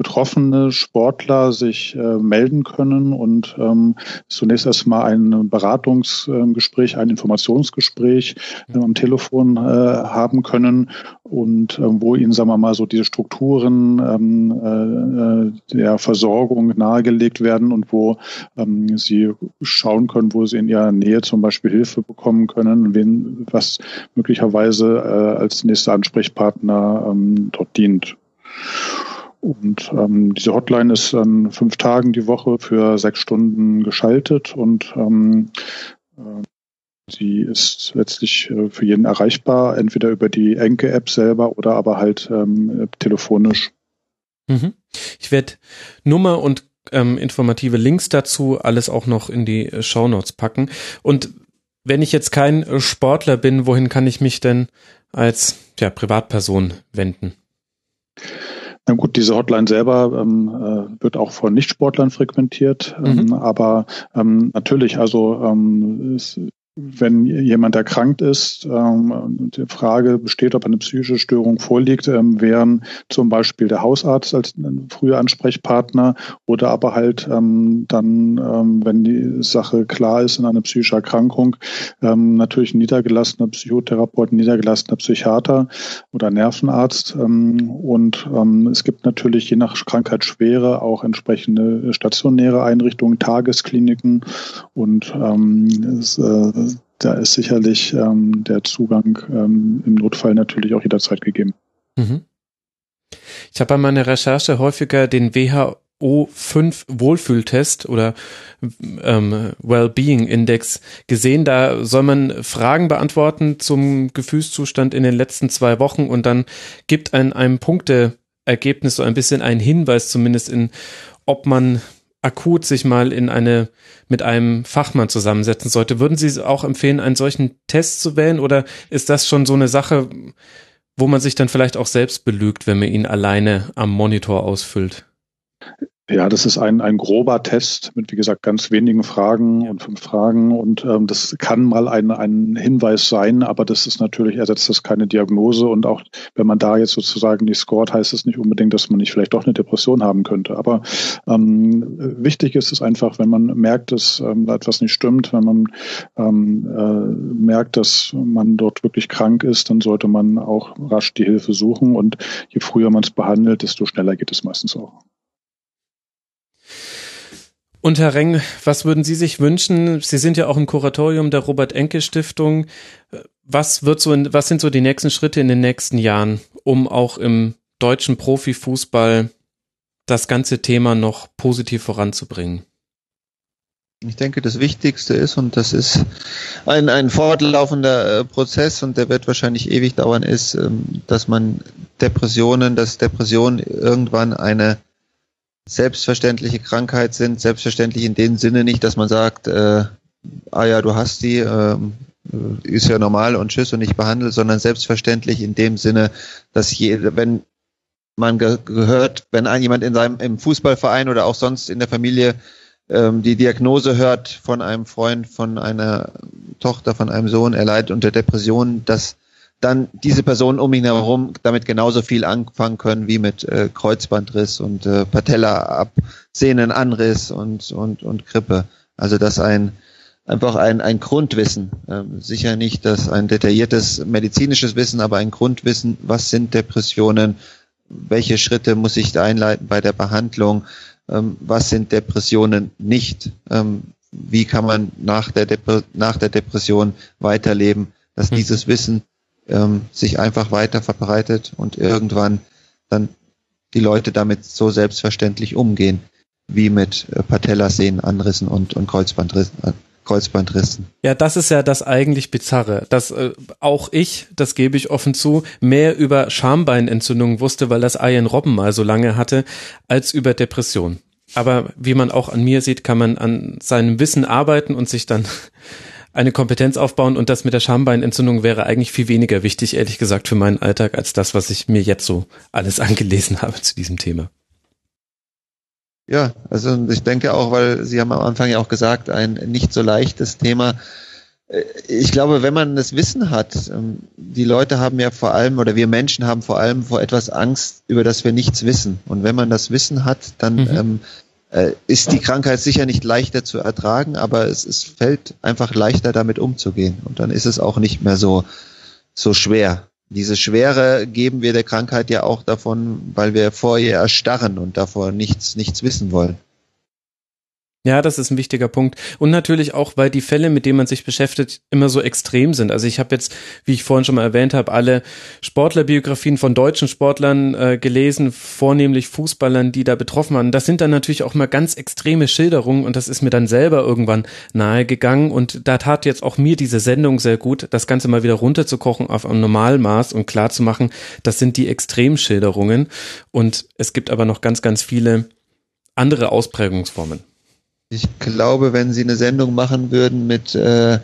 betroffene 0.01 0.71
Sportler 0.71 1.51
sich 1.53 1.95
äh, 1.95 2.17
melden 2.17 2.63
können 2.63 3.13
und 3.13 3.55
ähm, 3.59 3.93
zunächst 4.27 4.65
erstmal 4.65 5.11
ein 5.11 5.47
Beratungsgespräch, 5.47 6.97
ein 6.97 7.11
Informationsgespräch 7.11 8.33
äh, 8.73 8.79
am 8.79 8.95
Telefon 8.95 9.57
äh, 9.57 9.59
haben 9.59 10.41
können 10.41 10.89
und 11.21 11.77
äh, 11.77 11.83
wo 11.83 12.15
ihnen, 12.15 12.31
sagen 12.31 12.49
wir 12.49 12.57
mal, 12.57 12.73
so 12.73 12.87
diese 12.87 13.05
Strukturen 13.05 13.99
ähm, 13.99 15.53
äh, 15.69 15.75
der 15.75 15.99
Versorgung 15.99 16.73
nahegelegt 16.75 17.41
werden 17.41 17.71
und 17.71 17.93
wo 17.93 18.17
ähm, 18.57 18.97
sie 18.97 19.29
schauen 19.61 20.07
können, 20.07 20.33
wo 20.33 20.47
sie 20.47 20.57
in 20.57 20.67
ihrer 20.67 20.91
Nähe 20.91 21.21
zum 21.21 21.41
Beispiel 21.41 21.69
Hilfe 21.69 22.01
bekommen 22.01 22.47
können, 22.47 22.95
wen, 22.95 23.45
was 23.51 23.77
möglicherweise 24.15 24.97
äh, 24.97 25.39
als 25.41 25.63
nächster 25.63 25.93
Ansprechpartner 25.93 27.05
ähm, 27.07 27.49
dort 27.51 27.77
dient. 27.77 28.17
Und 29.41 29.91
ähm, 29.91 30.35
diese 30.35 30.53
Hotline 30.53 30.93
ist 30.93 31.15
an 31.15 31.51
fünf 31.51 31.75
Tagen 31.75 32.13
die 32.13 32.27
Woche 32.27 32.57
für 32.59 32.99
sechs 32.99 33.19
Stunden 33.19 33.83
geschaltet 33.83 34.55
und 34.55 34.93
ähm, 34.95 35.49
äh, 36.15 36.43
sie 37.11 37.41
ist 37.41 37.93
letztlich 37.95 38.51
äh, 38.51 38.69
für 38.69 38.85
jeden 38.85 39.05
erreichbar, 39.05 39.79
entweder 39.79 40.09
über 40.09 40.29
die 40.29 40.55
Enke-App 40.55 41.09
selber 41.09 41.57
oder 41.57 41.73
aber 41.73 41.97
halt 41.97 42.29
ähm, 42.31 42.87
telefonisch. 42.99 43.71
Mhm. 44.47 44.73
Ich 45.19 45.31
werde 45.31 45.53
Nummer 46.03 46.41
und 46.43 46.63
ähm, 46.91 47.17
informative 47.17 47.77
Links 47.77 48.09
dazu 48.09 48.59
alles 48.61 48.89
auch 48.89 49.07
noch 49.07 49.31
in 49.31 49.45
die 49.45 49.65
äh, 49.65 49.81
Show 49.81 50.07
Notes 50.07 50.33
packen. 50.33 50.69
Und 51.01 51.31
wenn 51.83 52.03
ich 52.03 52.11
jetzt 52.11 52.31
kein 52.31 52.79
Sportler 52.79 53.37
bin, 53.37 53.65
wohin 53.65 53.89
kann 53.89 54.05
ich 54.05 54.21
mich 54.21 54.39
denn 54.39 54.67
als 55.11 55.57
ja, 55.79 55.89
Privatperson 55.89 56.73
wenden? 56.93 57.33
Na 58.87 58.95
gut, 58.95 59.15
diese 59.15 59.35
Hotline 59.35 59.67
selber 59.67 60.11
ähm, 60.19 60.49
äh, 60.49 61.03
wird 61.03 61.15
auch 61.15 61.31
von 61.31 61.53
Nichtsportlern 61.53 62.09
frequentiert, 62.09 62.95
ähm, 63.03 63.25
mhm. 63.25 63.33
aber 63.33 63.85
ähm, 64.15 64.51
natürlich, 64.53 64.97
also 64.97 65.41
ähm, 65.43 66.15
es 66.15 66.39
wenn 66.75 67.25
jemand 67.25 67.75
erkrankt 67.75 68.21
ist 68.21 68.65
ähm, 68.65 69.11
und 69.11 69.57
die 69.57 69.65
Frage 69.67 70.17
besteht, 70.17 70.55
ob 70.55 70.65
eine 70.65 70.77
psychische 70.77 71.19
Störung 71.19 71.59
vorliegt, 71.59 72.07
ähm, 72.07 72.39
wären 72.39 72.85
zum 73.09 73.27
Beispiel 73.27 73.67
der 73.67 73.81
Hausarzt 73.81 74.33
als 74.33 74.53
früher 74.89 75.17
Ansprechpartner 75.17 76.15
oder 76.45 76.69
aber 76.69 76.95
halt 76.95 77.27
ähm, 77.29 77.85
dann, 77.89 78.37
ähm, 78.37 78.85
wenn 78.85 79.03
die 79.03 79.43
Sache 79.43 79.85
klar 79.85 80.21
ist 80.21 80.39
in 80.39 80.45
einer 80.45 80.61
psychischen 80.61 80.95
Erkrankung, 80.95 81.57
ähm, 82.01 82.35
natürlich 82.35 82.73
ein 82.73 82.77
niedergelassener 82.77 83.49
Psychotherapeut, 83.49 84.31
ein 84.31 84.37
niedergelassener 84.37 84.95
Psychiater 84.95 85.67
oder 86.13 86.31
Nervenarzt. 86.31 87.15
Ähm, 87.19 87.69
und 87.69 88.29
ähm, 88.33 88.67
es 88.67 88.85
gibt 88.85 89.03
natürlich 89.03 89.49
je 89.49 89.57
nach 89.57 89.75
Krankheitsschwere 89.85 90.81
auch 90.81 91.03
entsprechende 91.03 91.93
stationäre 91.93 92.63
Einrichtungen, 92.63 93.19
Tageskliniken 93.19 94.23
und 94.73 95.13
ähm, 95.13 95.67
äh, 96.17 96.61
da 97.03 97.13
ist 97.13 97.33
sicherlich 97.33 97.93
ähm, 97.93 98.43
der 98.43 98.63
Zugang 98.63 99.19
ähm, 99.29 99.83
im 99.85 99.95
Notfall 99.95 100.33
natürlich 100.33 100.73
auch 100.73 100.83
jederzeit 100.83 101.21
gegeben. 101.21 101.53
Mhm. 101.97 102.21
Ich 103.53 103.59
habe 103.59 103.69
bei 103.69 103.77
meiner 103.77 104.07
Recherche 104.07 104.59
häufiger 104.59 105.07
den 105.07 105.35
WHO 105.35 106.29
5 106.31 106.85
Wohlfühltest 106.87 107.89
oder 107.89 108.13
ähm, 109.03 109.51
Wellbeing 109.61 110.27
Index 110.27 110.81
gesehen. 111.07 111.43
Da 111.43 111.83
soll 111.83 112.03
man 112.03 112.43
Fragen 112.43 112.87
beantworten 112.87 113.59
zum 113.59 114.13
Gefühlszustand 114.13 114.93
in 114.93 115.03
den 115.03 115.15
letzten 115.15 115.49
zwei 115.49 115.79
Wochen 115.79 116.07
und 116.07 116.25
dann 116.25 116.45
gibt 116.87 117.13
ein 117.13 117.33
einem 117.33 117.59
Punkteergebnis 117.59 118.95
so 118.95 119.03
ein 119.03 119.13
bisschen 119.13 119.41
einen 119.41 119.59
Hinweis 119.59 120.09
zumindest 120.09 120.49
in, 120.49 120.69
ob 121.25 121.45
man 121.45 121.81
akut 122.21 122.65
sich 122.65 122.85
mal 122.85 123.11
in 123.11 123.29
eine 123.29 123.69
mit 124.07 124.21
einem 124.21 124.63
Fachmann 124.65 125.09
zusammensetzen 125.09 125.71
sollte. 125.71 125.99
Würden 125.99 126.17
Sie 126.17 126.45
auch 126.45 126.63
empfehlen, 126.63 126.99
einen 126.99 127.15
solchen 127.15 127.59
Test 127.67 128.01
zu 128.01 128.15
wählen 128.15 128.39
oder 128.39 128.65
ist 128.89 129.09
das 129.09 129.27
schon 129.27 129.45
so 129.45 129.53
eine 129.53 129.67
Sache, 129.67 130.09
wo 130.95 131.07
man 131.07 131.21
sich 131.21 131.35
dann 131.35 131.49
vielleicht 131.49 131.77
auch 131.77 131.87
selbst 131.87 132.25
belügt, 132.25 132.67
wenn 132.67 132.79
man 132.79 132.89
ihn 132.89 133.05
alleine 133.05 133.71
am 133.75 133.89
Monitor 133.89 134.43
ausfüllt? 134.43 135.05
Ja, 136.09 136.27
das 136.27 136.45
ist 136.45 136.57
ein, 136.57 136.81
ein 136.81 136.97
grober 136.97 137.41
Test 137.41 137.95
mit, 137.95 138.11
wie 138.11 138.17
gesagt, 138.17 138.41
ganz 138.41 138.69
wenigen 138.69 139.01
Fragen 139.03 139.69
und 139.69 139.81
fünf 139.81 140.01
Fragen. 140.01 140.51
Und 140.51 140.83
ähm, 140.83 141.07
das 141.07 141.35
kann 141.39 141.63
mal 141.63 141.87
ein, 141.87 142.11
ein 142.11 142.57
Hinweis 142.57 143.07
sein, 143.07 143.43
aber 143.43 143.63
das 143.63 143.87
ist 143.87 144.01
natürlich, 144.01 144.35
ersetzt 144.35 144.67
das 144.67 144.83
keine 144.83 145.07
Diagnose. 145.07 145.67
Und 145.67 145.85
auch 145.85 146.01
wenn 146.35 146.47
man 146.47 146.59
da 146.59 146.75
jetzt 146.75 146.91
sozusagen 146.91 147.45
nicht 147.45 147.59
scored, 147.59 147.93
heißt 147.93 148.11
es 148.13 148.25
nicht 148.25 148.39
unbedingt, 148.39 148.73
dass 148.73 148.89
man 148.89 148.97
nicht 148.97 149.13
vielleicht 149.13 149.33
doch 149.33 149.45
eine 149.45 149.53
Depression 149.53 150.03
haben 150.03 150.23
könnte. 150.23 150.57
Aber 150.57 150.81
ähm, 151.27 151.95
wichtig 151.97 152.55
ist 152.55 152.73
es 152.73 152.81
einfach, 152.81 153.17
wenn 153.17 153.29
man 153.29 153.45
merkt, 153.45 153.93
dass 153.93 154.19
ähm, 154.19 154.47
da 154.47 154.55
etwas 154.55 154.81
nicht 154.81 154.91
stimmt, 154.91 155.31
wenn 155.31 155.43
man 155.43 155.67
ähm, 156.17 156.67
äh, 156.75 157.41
merkt, 157.41 157.77
dass 157.77 158.13
man 158.13 158.57
dort 158.57 158.83
wirklich 158.83 159.07
krank 159.07 159.45
ist, 159.45 159.69
dann 159.69 159.79
sollte 159.79 160.09
man 160.09 160.39
auch 160.39 160.75
rasch 160.77 161.13
die 161.13 161.23
Hilfe 161.23 161.53
suchen. 161.53 161.95
Und 161.95 162.17
je 162.49 162.59
früher 162.59 162.89
man 162.89 163.03
es 163.03 163.11
behandelt, 163.11 163.61
desto 163.61 163.85
schneller 163.85 164.17
geht 164.17 164.31
es 164.31 164.43
meistens 164.43 164.75
auch. 164.75 165.03
Und 167.81 167.97
Herr 167.97 168.13
Reng, 168.13 168.39
was 168.63 168.85
würden 168.85 169.03
Sie 169.03 169.15
sich 169.15 169.39
wünschen? 169.39 170.01
Sie 170.01 170.19
sind 170.19 170.37
ja 170.37 170.45
auch 170.45 170.57
im 170.57 170.67
Kuratorium 170.67 171.31
der 171.31 171.39
Robert 171.39 171.73
Enke 171.73 172.01
Stiftung. 172.01 172.67
Was 173.43 173.83
wird 173.83 173.99
so, 173.99 174.11
was 174.31 174.47
sind 174.47 174.61
so 174.61 174.69
die 174.69 174.81
nächsten 174.81 175.09
Schritte 175.09 175.41
in 175.41 175.47
den 175.47 175.61
nächsten 175.61 175.97
Jahren, 175.97 176.39
um 176.63 176.87
auch 176.87 177.17
im 177.17 177.55
deutschen 177.79 178.17
Profifußball 178.17 179.31
das 180.05 180.27
ganze 180.27 180.61
Thema 180.61 180.93
noch 180.93 181.27
positiv 181.37 181.81
voranzubringen? 181.81 182.63
Ich 184.03 184.15
denke, 184.15 184.41
das 184.41 184.59
Wichtigste 184.59 185.13
ist, 185.13 185.37
und 185.37 185.57
das 185.57 185.73
ist 185.73 186.05
ein, 186.65 186.89
ein 186.89 187.09
fortlaufender 187.09 188.19
äh, 188.19 188.25
Prozess 188.25 188.81
und 188.81 188.97
der 188.97 189.09
wird 189.09 189.27
wahrscheinlich 189.27 189.69
ewig 189.69 189.93
dauern, 189.95 190.23
ist, 190.23 190.55
ähm, 190.55 191.03
dass 191.05 191.27
man 191.27 191.59
Depressionen, 191.99 192.75
dass 192.75 192.97
Depressionen 192.97 193.59
irgendwann 193.59 194.33
eine 194.33 194.77
selbstverständliche 195.67 196.59
Krankheit 196.59 197.13
sind, 197.13 197.39
selbstverständlich 197.39 198.05
in 198.05 198.15
dem 198.15 198.37
Sinne 198.37 198.63
nicht, 198.63 198.83
dass 198.83 198.97
man 198.97 199.07
sagt, 199.07 199.47
äh, 199.47 199.85
ah 200.51 200.65
ja, 200.65 200.81
du 200.81 200.95
hast 200.95 201.21
die, 201.23 201.37
äh, 201.37 201.77
ist 202.63 202.87
ja 202.87 202.99
normal 202.99 203.35
und 203.35 203.49
tschüss 203.49 203.73
und 203.73 203.79
nicht 203.79 203.97
behandelt, 203.97 204.33
sondern 204.33 204.59
selbstverständlich 204.59 205.41
in 205.41 205.55
dem 205.55 205.77
Sinne, 205.77 206.11
dass 206.53 206.77
je, 206.77 206.99
wenn 207.15 207.43
man 208.15 208.37
ge 208.37 208.57
gehört, 208.63 209.25
wenn 209.31 209.47
ein 209.47 209.61
jemand 209.61 209.83
in 209.83 209.93
seinem 209.93 210.19
im 210.19 210.37
Fußballverein 210.37 211.09
oder 211.09 211.25
auch 211.25 211.35
sonst 211.35 211.69
in 211.69 211.79
der 211.79 211.87
Familie 211.87 212.35
ähm, 212.89 213.21
die 213.21 213.35
Diagnose 213.35 213.97
hört 213.97 214.29
von 214.29 214.61
einem 214.61 214.85
Freund, 214.85 215.27
von 215.27 215.57
einer 215.57 216.11
Tochter, 216.59 216.93
von 216.93 217.09
einem 217.09 217.29
Sohn, 217.29 217.53
er 217.53 217.65
leidet 217.65 217.91
unter 217.91 218.11
Depressionen, 218.11 218.85
dass 218.85 219.15
dann 219.61 219.87
diese 219.93 220.23
Personen 220.23 220.59
um 220.59 220.73
ihn 220.73 220.83
herum 220.83 221.31
damit 221.43 221.65
genauso 221.65 222.01
viel 222.01 222.25
anfangen 222.25 222.77
können 222.77 223.07
wie 223.07 223.19
mit 223.19 223.45
äh, 223.45 223.69
Kreuzbandriss 223.73 224.59
und 224.59 224.85
äh, 224.85 225.05
Patella-Sehnenanriss 225.05 227.31
und, 227.31 227.71
und, 227.71 228.03
und 228.03 228.25
Grippe. 228.25 228.65
Also 228.97 229.17
dass 229.17 229.39
ein 229.39 229.71
einfach 230.25 230.55
ein, 230.55 230.81
ein 230.81 230.99
Grundwissen, 230.99 231.71
ähm, 231.87 232.21
sicher 232.21 232.55
nicht 232.55 232.85
das 232.85 233.09
ein 233.09 233.27
detailliertes 233.27 234.05
medizinisches 234.05 234.75
Wissen, 234.75 235.01
aber 235.01 235.17
ein 235.17 235.31
Grundwissen, 235.31 235.97
was 236.01 236.29
sind 236.29 236.53
Depressionen, 236.53 237.37
welche 237.89 238.37
Schritte 238.37 238.75
muss 238.75 238.97
ich 238.97 239.17
einleiten 239.19 239.67
bei 239.67 239.81
der 239.81 239.93
Behandlung, 239.93 240.65
ähm, 241.09 241.37
was 241.39 241.69
sind 241.69 241.91
Depressionen 241.91 242.71
nicht, 242.77 243.31
ähm, 243.49 243.83
wie 244.11 244.45
kann 244.45 244.65
man 244.65 244.91
nach 244.97 245.31
der, 245.31 245.45
Dep 245.45 245.83
nach 245.93 246.17
der 246.17 246.29
Depression 246.29 246.93
weiterleben, 247.19 247.93
dass 248.15 248.29
hm. 248.29 248.37
dieses 248.37 248.67
Wissen 248.67 249.03
ähm, 249.51 249.81
sich 249.91 250.19
einfach 250.19 250.51
weiter 250.51 250.81
verbreitet 250.81 251.53
und 251.57 251.77
irgendwann 251.77 252.41
dann 252.89 253.09
die 253.73 253.79
Leute 253.79 254.11
damit 254.11 254.45
so 254.45 254.69
selbstverständlich 254.69 255.55
umgehen, 255.55 256.01
wie 256.47 256.69
mit 256.69 257.07
äh, 257.11 257.23
Patellasehnenanrissen 257.23 258.47
und, 258.47 258.73
und 258.73 258.87
Kreuzbandrissen. 258.87 259.53
Äh, 259.63 259.71
Kreuzbandrissen. 260.03 260.87
Ja, 261.03 261.13
das 261.13 261.37
ist 261.37 261.49
ja 261.49 261.61
das 261.61 261.83
eigentlich 261.83 262.31
Bizarre, 262.31 262.85
dass 262.89 263.11
äh, 263.11 263.31
auch 263.59 263.89
ich, 263.91 264.27
das 264.35 264.55
gebe 264.55 264.75
ich 264.75 264.89
offen 264.89 265.13
zu, 265.13 265.43
mehr 265.59 265.95
über 265.95 266.29
Schambeinentzündungen 266.29 267.39
wusste, 267.39 267.69
weil 267.69 267.81
das 267.81 267.95
Ian 268.01 268.25
Robben 268.25 268.55
mal 268.55 268.73
so 268.73 268.83
lange 268.83 269.15
hatte, 269.15 269.45
als 269.87 270.13
über 270.13 270.33
Depression. 270.33 270.97
Aber 271.35 271.69
wie 271.77 271.93
man 271.93 272.11
auch 272.11 272.29
an 272.29 272.43
mir 272.43 272.61
sieht, 272.61 272.83
kann 272.83 272.97
man 272.97 273.17
an 273.17 273.57
seinem 273.61 273.99
Wissen 273.99 274.25
arbeiten 274.25 274.75
und 274.75 274.89
sich 274.89 275.05
dann 275.05 275.25
eine 276.13 276.31
Kompetenz 276.31 276.77
aufbauen 276.77 277.17
und 277.17 277.29
das 277.29 277.43
mit 277.43 277.53
der 277.53 277.59
Schambeinentzündung 277.59 278.43
wäre 278.43 278.65
eigentlich 278.65 278.91
viel 278.91 279.07
weniger 279.07 279.43
wichtig, 279.43 279.75
ehrlich 279.75 279.97
gesagt, 279.97 280.27
für 280.27 280.35
meinen 280.35 280.61
Alltag, 280.61 280.97
als 280.97 281.13
das, 281.13 281.33
was 281.33 281.49
ich 281.49 281.67
mir 281.67 281.81
jetzt 281.81 282.05
so 282.05 282.25
alles 282.51 282.79
angelesen 282.81 283.41
habe 283.41 283.61
zu 283.61 283.75
diesem 283.75 283.97
Thema. 283.97 284.29
Ja, 286.07 286.33
also 286.49 286.87
ich 286.89 287.03
denke 287.03 287.33
auch, 287.33 287.51
weil 287.51 287.85
Sie 287.85 288.01
haben 288.01 288.11
am 288.11 288.21
Anfang 288.21 288.49
ja 288.49 288.59
auch 288.59 288.67
gesagt, 288.67 289.09
ein 289.09 289.33
nicht 289.33 289.71
so 289.71 289.81
leichtes 289.81 290.37
Thema. 290.37 290.73
Äh, 291.47 291.63
ich 291.87 292.11
glaube, 292.11 292.43
wenn 292.43 292.53
man 292.53 292.75
das 292.75 292.95
Wissen 292.95 293.29
hat, 293.29 293.55
ähm, 293.69 293.99
die 294.17 294.43
Leute 294.43 294.79
haben 294.79 294.99
ja 294.99 295.11
vor 295.11 295.33
allem 295.33 295.57
oder 295.57 295.75
wir 295.77 295.87
Menschen 295.87 296.25
haben 296.25 296.41
vor 296.41 296.59
allem 296.59 296.83
vor 296.83 297.01
etwas 297.01 297.29
Angst, 297.29 297.83
über 297.87 298.03
das 298.03 298.25
wir 298.25 298.33
nichts 298.33 298.65
wissen. 298.65 298.99
Und 299.05 299.23
wenn 299.23 299.35
man 299.35 299.49
das 299.49 299.71
Wissen 299.71 300.03
hat, 300.03 300.33
dann 300.37 300.55
mhm. 300.55 300.77
ähm, 300.77 300.99
äh, 301.51 301.73
ist 301.87 302.11
die 302.11 302.19
Krankheit 302.19 302.59
sicher 302.59 302.85
nicht 302.85 303.03
leichter 303.03 303.43
zu 303.43 303.59
ertragen, 303.59 304.15
aber 304.15 304.47
es, 304.47 304.65
es 304.65 304.83
fällt 304.83 305.35
einfach 305.41 305.75
leichter 305.75 306.11
damit 306.11 306.39
umzugehen. 306.39 306.97
Und 307.03 307.19
dann 307.19 307.29
ist 307.29 307.45
es 307.45 307.59
auch 307.59 307.77
nicht 307.77 308.01
mehr 308.01 308.17
so, 308.17 308.45
so 309.13 309.33
schwer. 309.33 309.87
Diese 310.09 310.35
Schwere 310.35 311.07
geben 311.07 311.41
wir 311.41 311.53
der 311.53 311.63
Krankheit 311.63 312.09
ja 312.09 312.23
auch 312.23 312.43
davon, 312.43 313.11
weil 313.13 313.33
wir 313.33 313.51
vor 313.51 313.77
ihr 313.77 313.95
erstarren 313.95 314.57
und 314.57 314.75
davor 314.77 315.11
nichts, 315.11 315.55
nichts 315.55 315.83
wissen 315.83 316.11
wollen. 316.11 316.37
Ja, 317.83 318.03
das 318.03 318.19
ist 318.19 318.29
ein 318.29 318.37
wichtiger 318.37 318.67
Punkt. 318.67 318.95
Und 319.17 319.31
natürlich 319.31 319.73
auch, 319.73 319.93
weil 319.95 320.11
die 320.11 320.21
Fälle, 320.21 320.51
mit 320.51 320.67
denen 320.67 320.77
man 320.77 320.85
sich 320.85 321.03
beschäftigt, 321.03 321.61
immer 321.71 321.89
so 321.89 321.99
extrem 321.99 322.53
sind. 322.53 322.71
Also 322.71 322.85
ich 322.85 322.99
habe 322.99 323.15
jetzt, 323.15 323.33
wie 323.65 323.73
ich 323.73 323.83
vorhin 323.83 324.05
schon 324.05 324.13
mal 324.13 324.21
erwähnt 324.21 324.53
habe, 324.53 324.71
alle 324.71 325.01
Sportlerbiografien 325.41 326.37
von 326.37 326.53
deutschen 326.53 326.87
Sportlern 326.87 327.55
äh, 327.55 327.79
gelesen, 327.79 328.31
vornehmlich 328.31 329.07
Fußballern, 329.07 329.71
die 329.71 329.83
da 329.83 329.95
betroffen 329.95 330.35
waren. 330.35 330.51
Das 330.51 330.67
sind 330.67 330.79
dann 330.79 330.91
natürlich 330.91 331.23
auch 331.23 331.33
mal 331.33 331.47
ganz 331.47 331.73
extreme 331.73 332.27
Schilderungen 332.27 332.85
und 332.85 332.95
das 332.95 333.07
ist 333.07 333.23
mir 333.23 333.31
dann 333.31 333.47
selber 333.47 333.79
irgendwann 333.79 334.27
nahegegangen. 334.53 335.31
Und 335.31 335.67
da 335.67 335.79
tat 335.79 336.05
jetzt 336.05 336.21
auch 336.21 336.37
mir 336.37 336.55
diese 336.55 336.79
Sendung 336.79 337.19
sehr 337.19 337.37
gut, 337.37 337.65
das 337.71 337.87
Ganze 337.87 338.07
mal 338.09 338.21
wieder 338.21 338.35
runterzukochen 338.35 339.07
auf 339.07 339.25
ein 339.25 339.39
Normalmaß 339.39 340.13
und 340.13 340.27
klar 340.27 340.51
zu 340.51 340.61
machen, 340.61 340.91
das 341.23 341.39
sind 341.39 341.57
die 341.57 341.67
Extremschilderungen. 341.67 342.89
Und 343.31 343.65
es 343.79 343.91
gibt 343.93 344.11
aber 344.11 344.25
noch 344.25 344.41
ganz, 344.41 344.61
ganz 344.61 344.83
viele 344.83 345.29
andere 345.95 346.31
Ausprägungsformen. 346.31 347.30
Ich 347.93 348.07
glaube, 348.19 348.71
wenn 348.71 348.93
sie 348.93 349.01
eine 349.01 349.17
Sendung 349.17 349.53
machen 349.53 349.91
würden 349.91 350.25
mit 350.25 350.55
äh, 350.55 350.99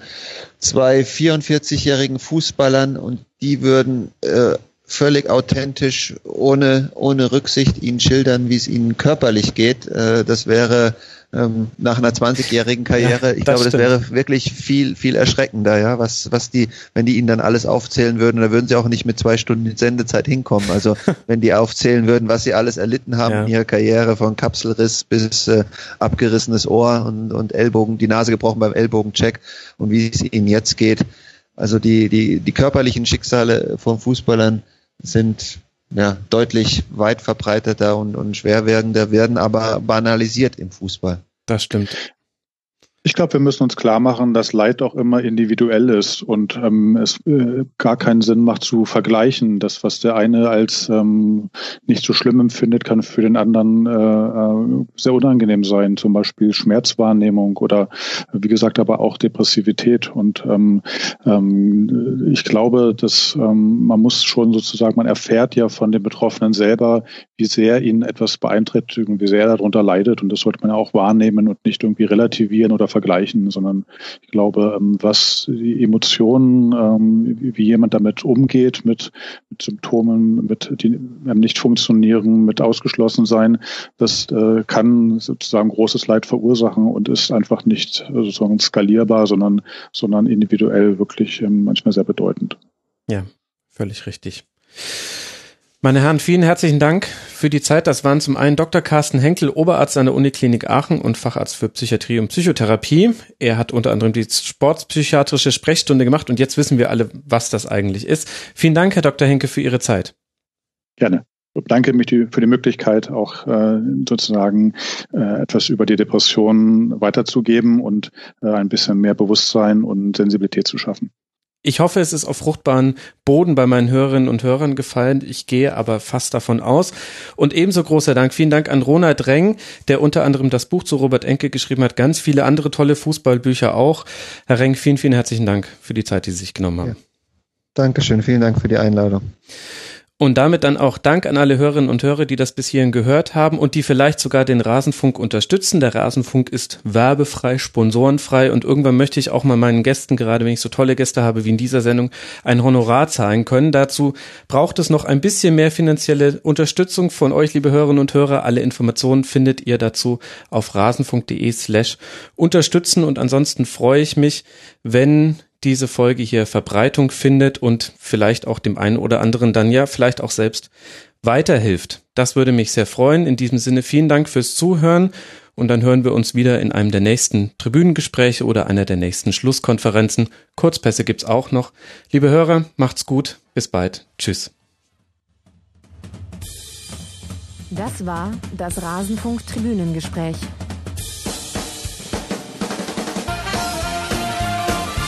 zwei 0.57 1.01
44-jährigen 1.01 2.17
Fußballern 2.17 2.95
und 2.95 3.19
die 3.41 3.61
würden 3.61 4.11
äh, 4.21 4.53
völlig 4.85 5.29
authentisch, 5.29 6.15
ohne, 6.23 6.89
ohne 6.95 7.33
Rücksicht 7.33 7.83
ihnen 7.83 7.99
schildern, 7.99 8.47
wie 8.47 8.55
es 8.55 8.69
ihnen 8.69 8.95
körperlich 8.95 9.53
geht, 9.53 9.85
äh, 9.89 10.23
das 10.23 10.47
wäre 10.47 10.95
ähm, 11.37 11.67
nach 11.77 11.97
einer 11.97 12.09
20-jährigen 12.09 12.83
Karriere. 12.83 13.27
Ja, 13.27 13.33
ich 13.33 13.45
glaube, 13.45 13.59
stimmt. 13.59 13.75
das 13.75 13.79
wäre 13.79 14.09
wirklich 14.11 14.51
viel, 14.51 14.95
viel 14.95 15.15
erschreckender, 15.15 15.77
ja, 15.77 15.99
was, 15.99 16.31
was 16.31 16.49
die, 16.49 16.69
wenn 16.93 17.05
die 17.05 17.17
ihnen 17.17 17.27
dann 17.27 17.39
alles 17.39 17.65
aufzählen 17.65 18.19
würden, 18.19 18.41
da 18.41 18.51
würden 18.51 18.67
sie 18.67 18.75
auch 18.75 18.87
nicht 18.87 19.05
mit 19.05 19.19
zwei 19.19 19.37
Stunden 19.37 19.77
Sendezeit 19.77 20.25
hinkommen. 20.25 20.71
Also 20.71 20.97
wenn 21.27 21.41
die 21.41 21.53
aufzählen 21.53 22.07
würden, 22.07 22.27
was 22.27 22.43
sie 22.43 22.53
alles 22.53 22.77
erlitten 22.77 23.17
haben 23.17 23.33
ja. 23.33 23.43
in 23.43 23.49
ihrer 23.49 23.65
Karriere, 23.65 24.17
von 24.17 24.35
Kapselriss 24.35 25.03
bis 25.03 25.47
äh, 25.47 25.63
abgerissenes 25.99 26.67
Ohr 26.67 27.05
und, 27.05 27.31
und 27.31 27.53
Ellbogen, 27.53 27.97
die 27.97 28.07
Nase 28.07 28.31
gebrochen 28.31 28.59
beim 28.59 28.73
Ellbogencheck 28.73 29.39
und 29.77 29.91
wie 29.91 30.09
es 30.09 30.23
ihnen 30.23 30.47
jetzt 30.47 30.77
geht. 30.77 31.05
Also 31.55 31.79
die, 31.79 32.09
die, 32.09 32.39
die 32.39 32.51
körperlichen 32.51 33.05
Schicksale 33.05 33.77
von 33.77 33.99
Fußballern 33.99 34.63
sind 35.01 35.59
ja, 35.89 36.17
deutlich 36.29 36.83
weit 36.89 37.21
verbreiteter 37.21 37.97
und, 37.97 38.15
und 38.15 38.35
schwerwiegender, 38.35 39.11
werden 39.11 39.37
aber 39.37 39.79
banalisiert 39.79 40.57
im 40.57 40.71
Fußball. 40.71 41.21
Das 41.47 41.63
stimmt. 41.63 42.13
Ich 43.07 43.13
glaube, 43.13 43.31
wir 43.31 43.39
müssen 43.39 43.63
uns 43.63 43.77
klar 43.77 44.01
machen, 44.01 44.33
dass 44.33 44.51
Leid 44.51 44.81
auch 44.81 44.93
immer 44.93 45.23
individuell 45.23 45.87
ist 45.91 46.23
und 46.23 46.59
ähm, 46.61 46.97
es 46.97 47.17
äh, 47.25 47.63
gar 47.77 47.95
keinen 47.95 48.19
Sinn 48.19 48.41
macht 48.41 48.65
zu 48.65 48.83
vergleichen. 48.83 49.59
Das, 49.59 49.81
was 49.81 50.01
der 50.01 50.17
eine 50.17 50.49
als 50.49 50.89
ähm, 50.89 51.49
nicht 51.85 52.03
so 52.03 52.11
schlimm 52.11 52.41
empfindet, 52.41 52.83
kann 52.83 53.03
für 53.03 53.21
den 53.21 53.37
anderen 53.37 53.85
äh, 53.85 53.91
äh 53.91 54.85
sehr 54.97 55.13
unangenehm 55.13 55.63
sein. 55.63 55.95
Zum 55.95 56.11
Beispiel 56.11 56.51
Schmerzwahrnehmung 56.51 57.55
oder 57.55 57.87
wie 58.33 58.49
gesagt, 58.49 58.77
aber 58.77 58.99
auch 58.99 59.17
Depressivität. 59.17 60.13
Und 60.13 60.43
ähm, 60.45 60.81
ähm, 61.25 62.27
ich 62.29 62.43
glaube, 62.43 62.93
dass 62.93 63.37
ähm, 63.39 63.85
man 63.85 64.01
muss 64.01 64.25
schon 64.25 64.51
sozusagen, 64.51 64.97
man 64.97 65.07
erfährt 65.07 65.55
ja 65.55 65.69
von 65.69 65.93
den 65.93 66.03
Betroffenen 66.03 66.51
selber, 66.51 67.05
wie 67.37 67.45
sehr 67.45 67.81
ihn 67.81 68.01
etwas 68.01 68.37
beeinträchtigt, 68.37 69.07
wie 69.07 69.27
sehr 69.27 69.43
er 69.43 69.55
darunter 69.55 69.81
leidet. 69.81 70.21
Und 70.21 70.27
das 70.29 70.41
sollte 70.41 70.59
man 70.59 70.71
ja 70.71 70.75
auch 70.75 70.93
wahrnehmen 70.93 71.47
und 71.47 71.63
nicht 71.63 71.83
irgendwie 71.83 72.03
relativieren 72.03 72.73
oder 72.73 72.89
vergleichen, 72.97 73.51
sondern 73.51 73.85
ich 74.21 74.29
glaube, 74.29 74.75
ähm, 74.79 74.97
was 75.01 75.45
die 75.47 75.83
Emotionen, 75.83 76.73
ähm, 76.73 77.37
wie 77.39 77.65
jemand 77.65 77.93
damit 77.93 78.25
umgeht, 78.25 78.85
mit, 78.85 79.11
mit 79.49 79.61
Symptomen, 79.61 80.47
mit 80.47 80.73
die 80.81 80.99
nicht 81.33 81.59
funktionieren, 81.59 82.45
mit 82.45 82.59
ausgeschlossen 82.59 83.25
sein, 83.25 83.59
das 83.97 84.27
äh, 84.31 84.63
kann 84.65 85.19
sozusagen 85.19 85.69
großes 85.69 86.07
Leid 86.07 86.25
verursachen 86.25 86.87
und 86.87 87.07
ist 87.07 87.31
einfach 87.31 87.65
nicht 87.65 88.05
äh, 88.09 88.13
sozusagen 88.13 88.59
skalierbar, 88.59 89.27
sondern, 89.27 89.61
sondern 89.91 90.25
individuell 90.25 90.97
wirklich 90.97 91.41
ähm, 91.41 91.63
manchmal 91.63 91.91
sehr 91.91 92.03
bedeutend. 92.03 92.57
Ja, 93.09 93.25
völlig 93.69 94.07
richtig. 94.07 94.43
Meine 95.81 96.01
Herren, 96.01 96.17
vielen 96.17 96.41
herzlichen 96.41 96.79
Dank 96.79 97.05
für 97.05 97.51
die 97.51 97.61
Zeit. 97.61 97.85
Das 97.85 98.03
waren 98.03 98.19
zum 98.19 98.35
einen 98.35 98.55
Dr. 98.55 98.81
Carsten 98.81 99.19
Henkel, 99.19 99.49
Oberarzt 99.49 99.95
an 99.97 100.07
der 100.07 100.15
Uniklinik 100.15 100.67
Aachen 100.67 100.99
und 100.99 101.19
Facharzt 101.19 101.55
für 101.55 101.69
Psychiatrie 101.69 102.17
und 102.17 102.29
Psychotherapie. 102.29 103.11
Er 103.37 103.59
hat 103.59 103.73
unter 103.73 103.91
anderem 103.91 104.11
die 104.11 104.25
sportpsychiatrische 104.27 105.51
Sprechstunde 105.51 106.03
gemacht 106.03 106.31
und 106.31 106.39
jetzt 106.39 106.57
wissen 106.57 106.79
wir 106.79 106.89
alle, 106.89 107.11
was 107.23 107.51
das 107.51 107.67
eigentlich 107.67 108.07
ist. 108.07 108.27
Vielen 108.55 108.73
Dank, 108.73 108.95
Herr 108.95 109.03
Dr. 109.03 109.27
Henke, 109.27 109.47
für 109.47 109.61
Ihre 109.61 109.77
Zeit. 109.77 110.15
Gerne. 110.95 111.25
Ich 111.53 111.63
danke 111.67 111.93
mich 111.93 112.09
für 112.09 112.41
die 112.41 112.47
Möglichkeit, 112.47 113.11
auch 113.11 113.45
äh, 113.45 113.79
sozusagen 114.07 114.73
äh, 115.13 115.41
etwas 115.43 115.69
über 115.69 115.85
die 115.85 115.95
Depression 115.95 116.99
weiterzugeben 116.99 117.81
und 117.81 118.09
äh, 118.41 118.49
ein 118.49 118.69
bisschen 118.69 118.97
mehr 118.97 119.13
Bewusstsein 119.13 119.83
und 119.83 120.17
Sensibilität 120.17 120.67
zu 120.67 120.79
schaffen. 120.79 121.11
Ich 121.67 121.81
hoffe, 121.81 121.99
es 121.99 122.13
ist 122.13 122.23
auf 122.23 122.37
fruchtbaren 122.37 122.95
Boden 123.25 123.53
bei 123.53 123.67
meinen 123.67 123.89
Hörerinnen 123.89 124.29
und 124.29 124.41
Hörern 124.41 124.77
gefallen. 124.77 125.21
Ich 125.27 125.47
gehe 125.47 125.75
aber 125.75 125.99
fast 125.99 126.33
davon 126.33 126.61
aus. 126.61 126.93
Und 127.35 127.53
ebenso 127.53 127.83
großer 127.83 128.15
Dank, 128.15 128.33
vielen 128.33 128.49
Dank 128.49 128.69
an 128.69 128.81
Ronald 128.81 129.27
Reng, 129.27 129.57
der 129.89 130.01
unter 130.01 130.23
anderem 130.23 130.49
das 130.49 130.67
Buch 130.67 130.85
zu 130.85 130.95
Robert 130.95 131.25
Enke 131.25 131.49
geschrieben 131.49 131.83
hat, 131.83 131.97
ganz 131.97 132.21
viele 132.21 132.45
andere 132.45 132.71
tolle 132.71 132.95
Fußballbücher 132.95 133.75
auch. 133.75 134.05
Herr 134.45 134.59
Reng, 134.59 134.75
vielen, 134.75 134.97
vielen 134.97 135.11
herzlichen 135.11 135.45
Dank 135.45 135.67
für 135.81 135.93
die 135.93 136.05
Zeit, 136.05 136.25
die 136.25 136.31
Sie 136.31 136.37
sich 136.37 136.53
genommen 136.53 136.79
haben. 136.79 136.89
Ja. 136.91 136.95
Dankeschön, 137.73 138.23
vielen 138.23 138.39
Dank 138.39 138.61
für 138.61 138.69
die 138.69 138.77
Einladung. 138.77 139.33
Und 140.19 140.39
damit 140.39 140.63
dann 140.63 140.77
auch 140.77 140.97
Dank 140.97 141.27
an 141.27 141.37
alle 141.37 141.59
Hörerinnen 141.59 141.91
und 141.91 142.01
Hörer, 142.01 142.25
die 142.25 142.37
das 142.37 142.51
bis 142.51 142.67
hierhin 142.67 142.91
gehört 142.91 143.35
haben 143.35 143.59
und 143.59 143.75
die 143.75 143.83
vielleicht 143.83 144.19
sogar 144.19 144.45
den 144.45 144.61
Rasenfunk 144.61 145.19
unterstützen. 145.19 145.79
Der 145.79 145.93
Rasenfunk 145.93 146.49
ist 146.49 146.79
werbefrei, 146.83 147.59
sponsorenfrei 147.59 148.51
und 148.51 148.63
irgendwann 148.63 148.97
möchte 148.97 149.19
ich 149.19 149.29
auch 149.29 149.43
mal 149.43 149.57
meinen 149.57 149.83
Gästen, 149.83 150.17
gerade 150.17 150.43
wenn 150.43 150.53
ich 150.53 150.59
so 150.59 150.69
tolle 150.69 150.95
Gäste 150.95 151.21
habe 151.21 151.45
wie 151.45 151.51
in 151.51 151.57
dieser 151.57 151.81
Sendung, 151.81 152.09
ein 152.43 152.63
Honorar 152.63 153.07
zahlen 153.09 153.45
können. 153.45 153.71
Dazu 153.71 154.13
braucht 154.47 154.79
es 154.79 154.89
noch 154.89 155.05
ein 155.05 155.21
bisschen 155.21 155.53
mehr 155.53 155.69
finanzielle 155.69 156.39
Unterstützung 156.41 157.11
von 157.11 157.31
euch, 157.31 157.53
liebe 157.53 157.69
Hörerinnen 157.69 157.99
und 157.99 158.15
Hörer. 158.15 158.43
Alle 158.43 158.61
Informationen 158.61 159.23
findet 159.23 159.67
ihr 159.67 159.77
dazu 159.77 160.17
auf 160.49 160.73
rasenfunk.de 160.73 161.51
slash 161.51 161.99
unterstützen 162.35 163.03
und 163.03 163.19
ansonsten 163.19 163.67
freue 163.67 164.01
ich 164.01 164.17
mich, 164.17 164.45
wenn 164.81 165.35
diese 165.67 165.89
Folge 165.89 166.23
hier 166.23 166.45
Verbreitung 166.45 167.11
findet 167.11 167.57
und 167.57 167.91
vielleicht 167.99 168.47
auch 168.47 168.57
dem 168.57 168.77
einen 168.77 168.95
oder 168.95 169.19
anderen 169.19 169.51
dann 169.51 169.69
ja 169.69 169.85
vielleicht 169.85 170.21
auch 170.21 170.31
selbst 170.31 170.69
weiterhilft. 171.21 172.03
Das 172.15 172.37
würde 172.37 172.53
mich 172.53 172.71
sehr 172.71 172.85
freuen. 172.85 173.27
In 173.27 173.35
diesem 173.35 173.57
Sinne 173.57 173.83
vielen 173.83 174.07
Dank 174.07 174.29
fürs 174.29 174.55
Zuhören 174.55 175.11
und 175.55 175.67
dann 175.67 175.81
hören 175.81 176.05
wir 176.05 176.13
uns 176.13 176.35
wieder 176.35 176.61
in 176.61 176.71
einem 176.71 176.89
der 176.89 177.01
nächsten 177.01 177.51
Tribünengespräche 177.57 178.45
oder 178.45 178.67
einer 178.67 178.85
der 178.85 178.95
nächsten 178.95 179.33
Schlusskonferenzen. 179.33 180.29
Kurzpässe 180.55 181.03
gibt's 181.03 181.25
auch 181.25 181.51
noch. 181.51 181.73
Liebe 182.13 182.29
Hörer, 182.29 182.63
macht's 182.77 183.05
gut. 183.05 183.39
Bis 183.53 183.67
bald. 183.67 184.07
Tschüss. 184.17 184.51
Das 187.71 188.05
war 188.05 188.31
das 188.55 188.81
Rasenfunk 188.81 189.45
Tribünengespräch. 189.45 190.37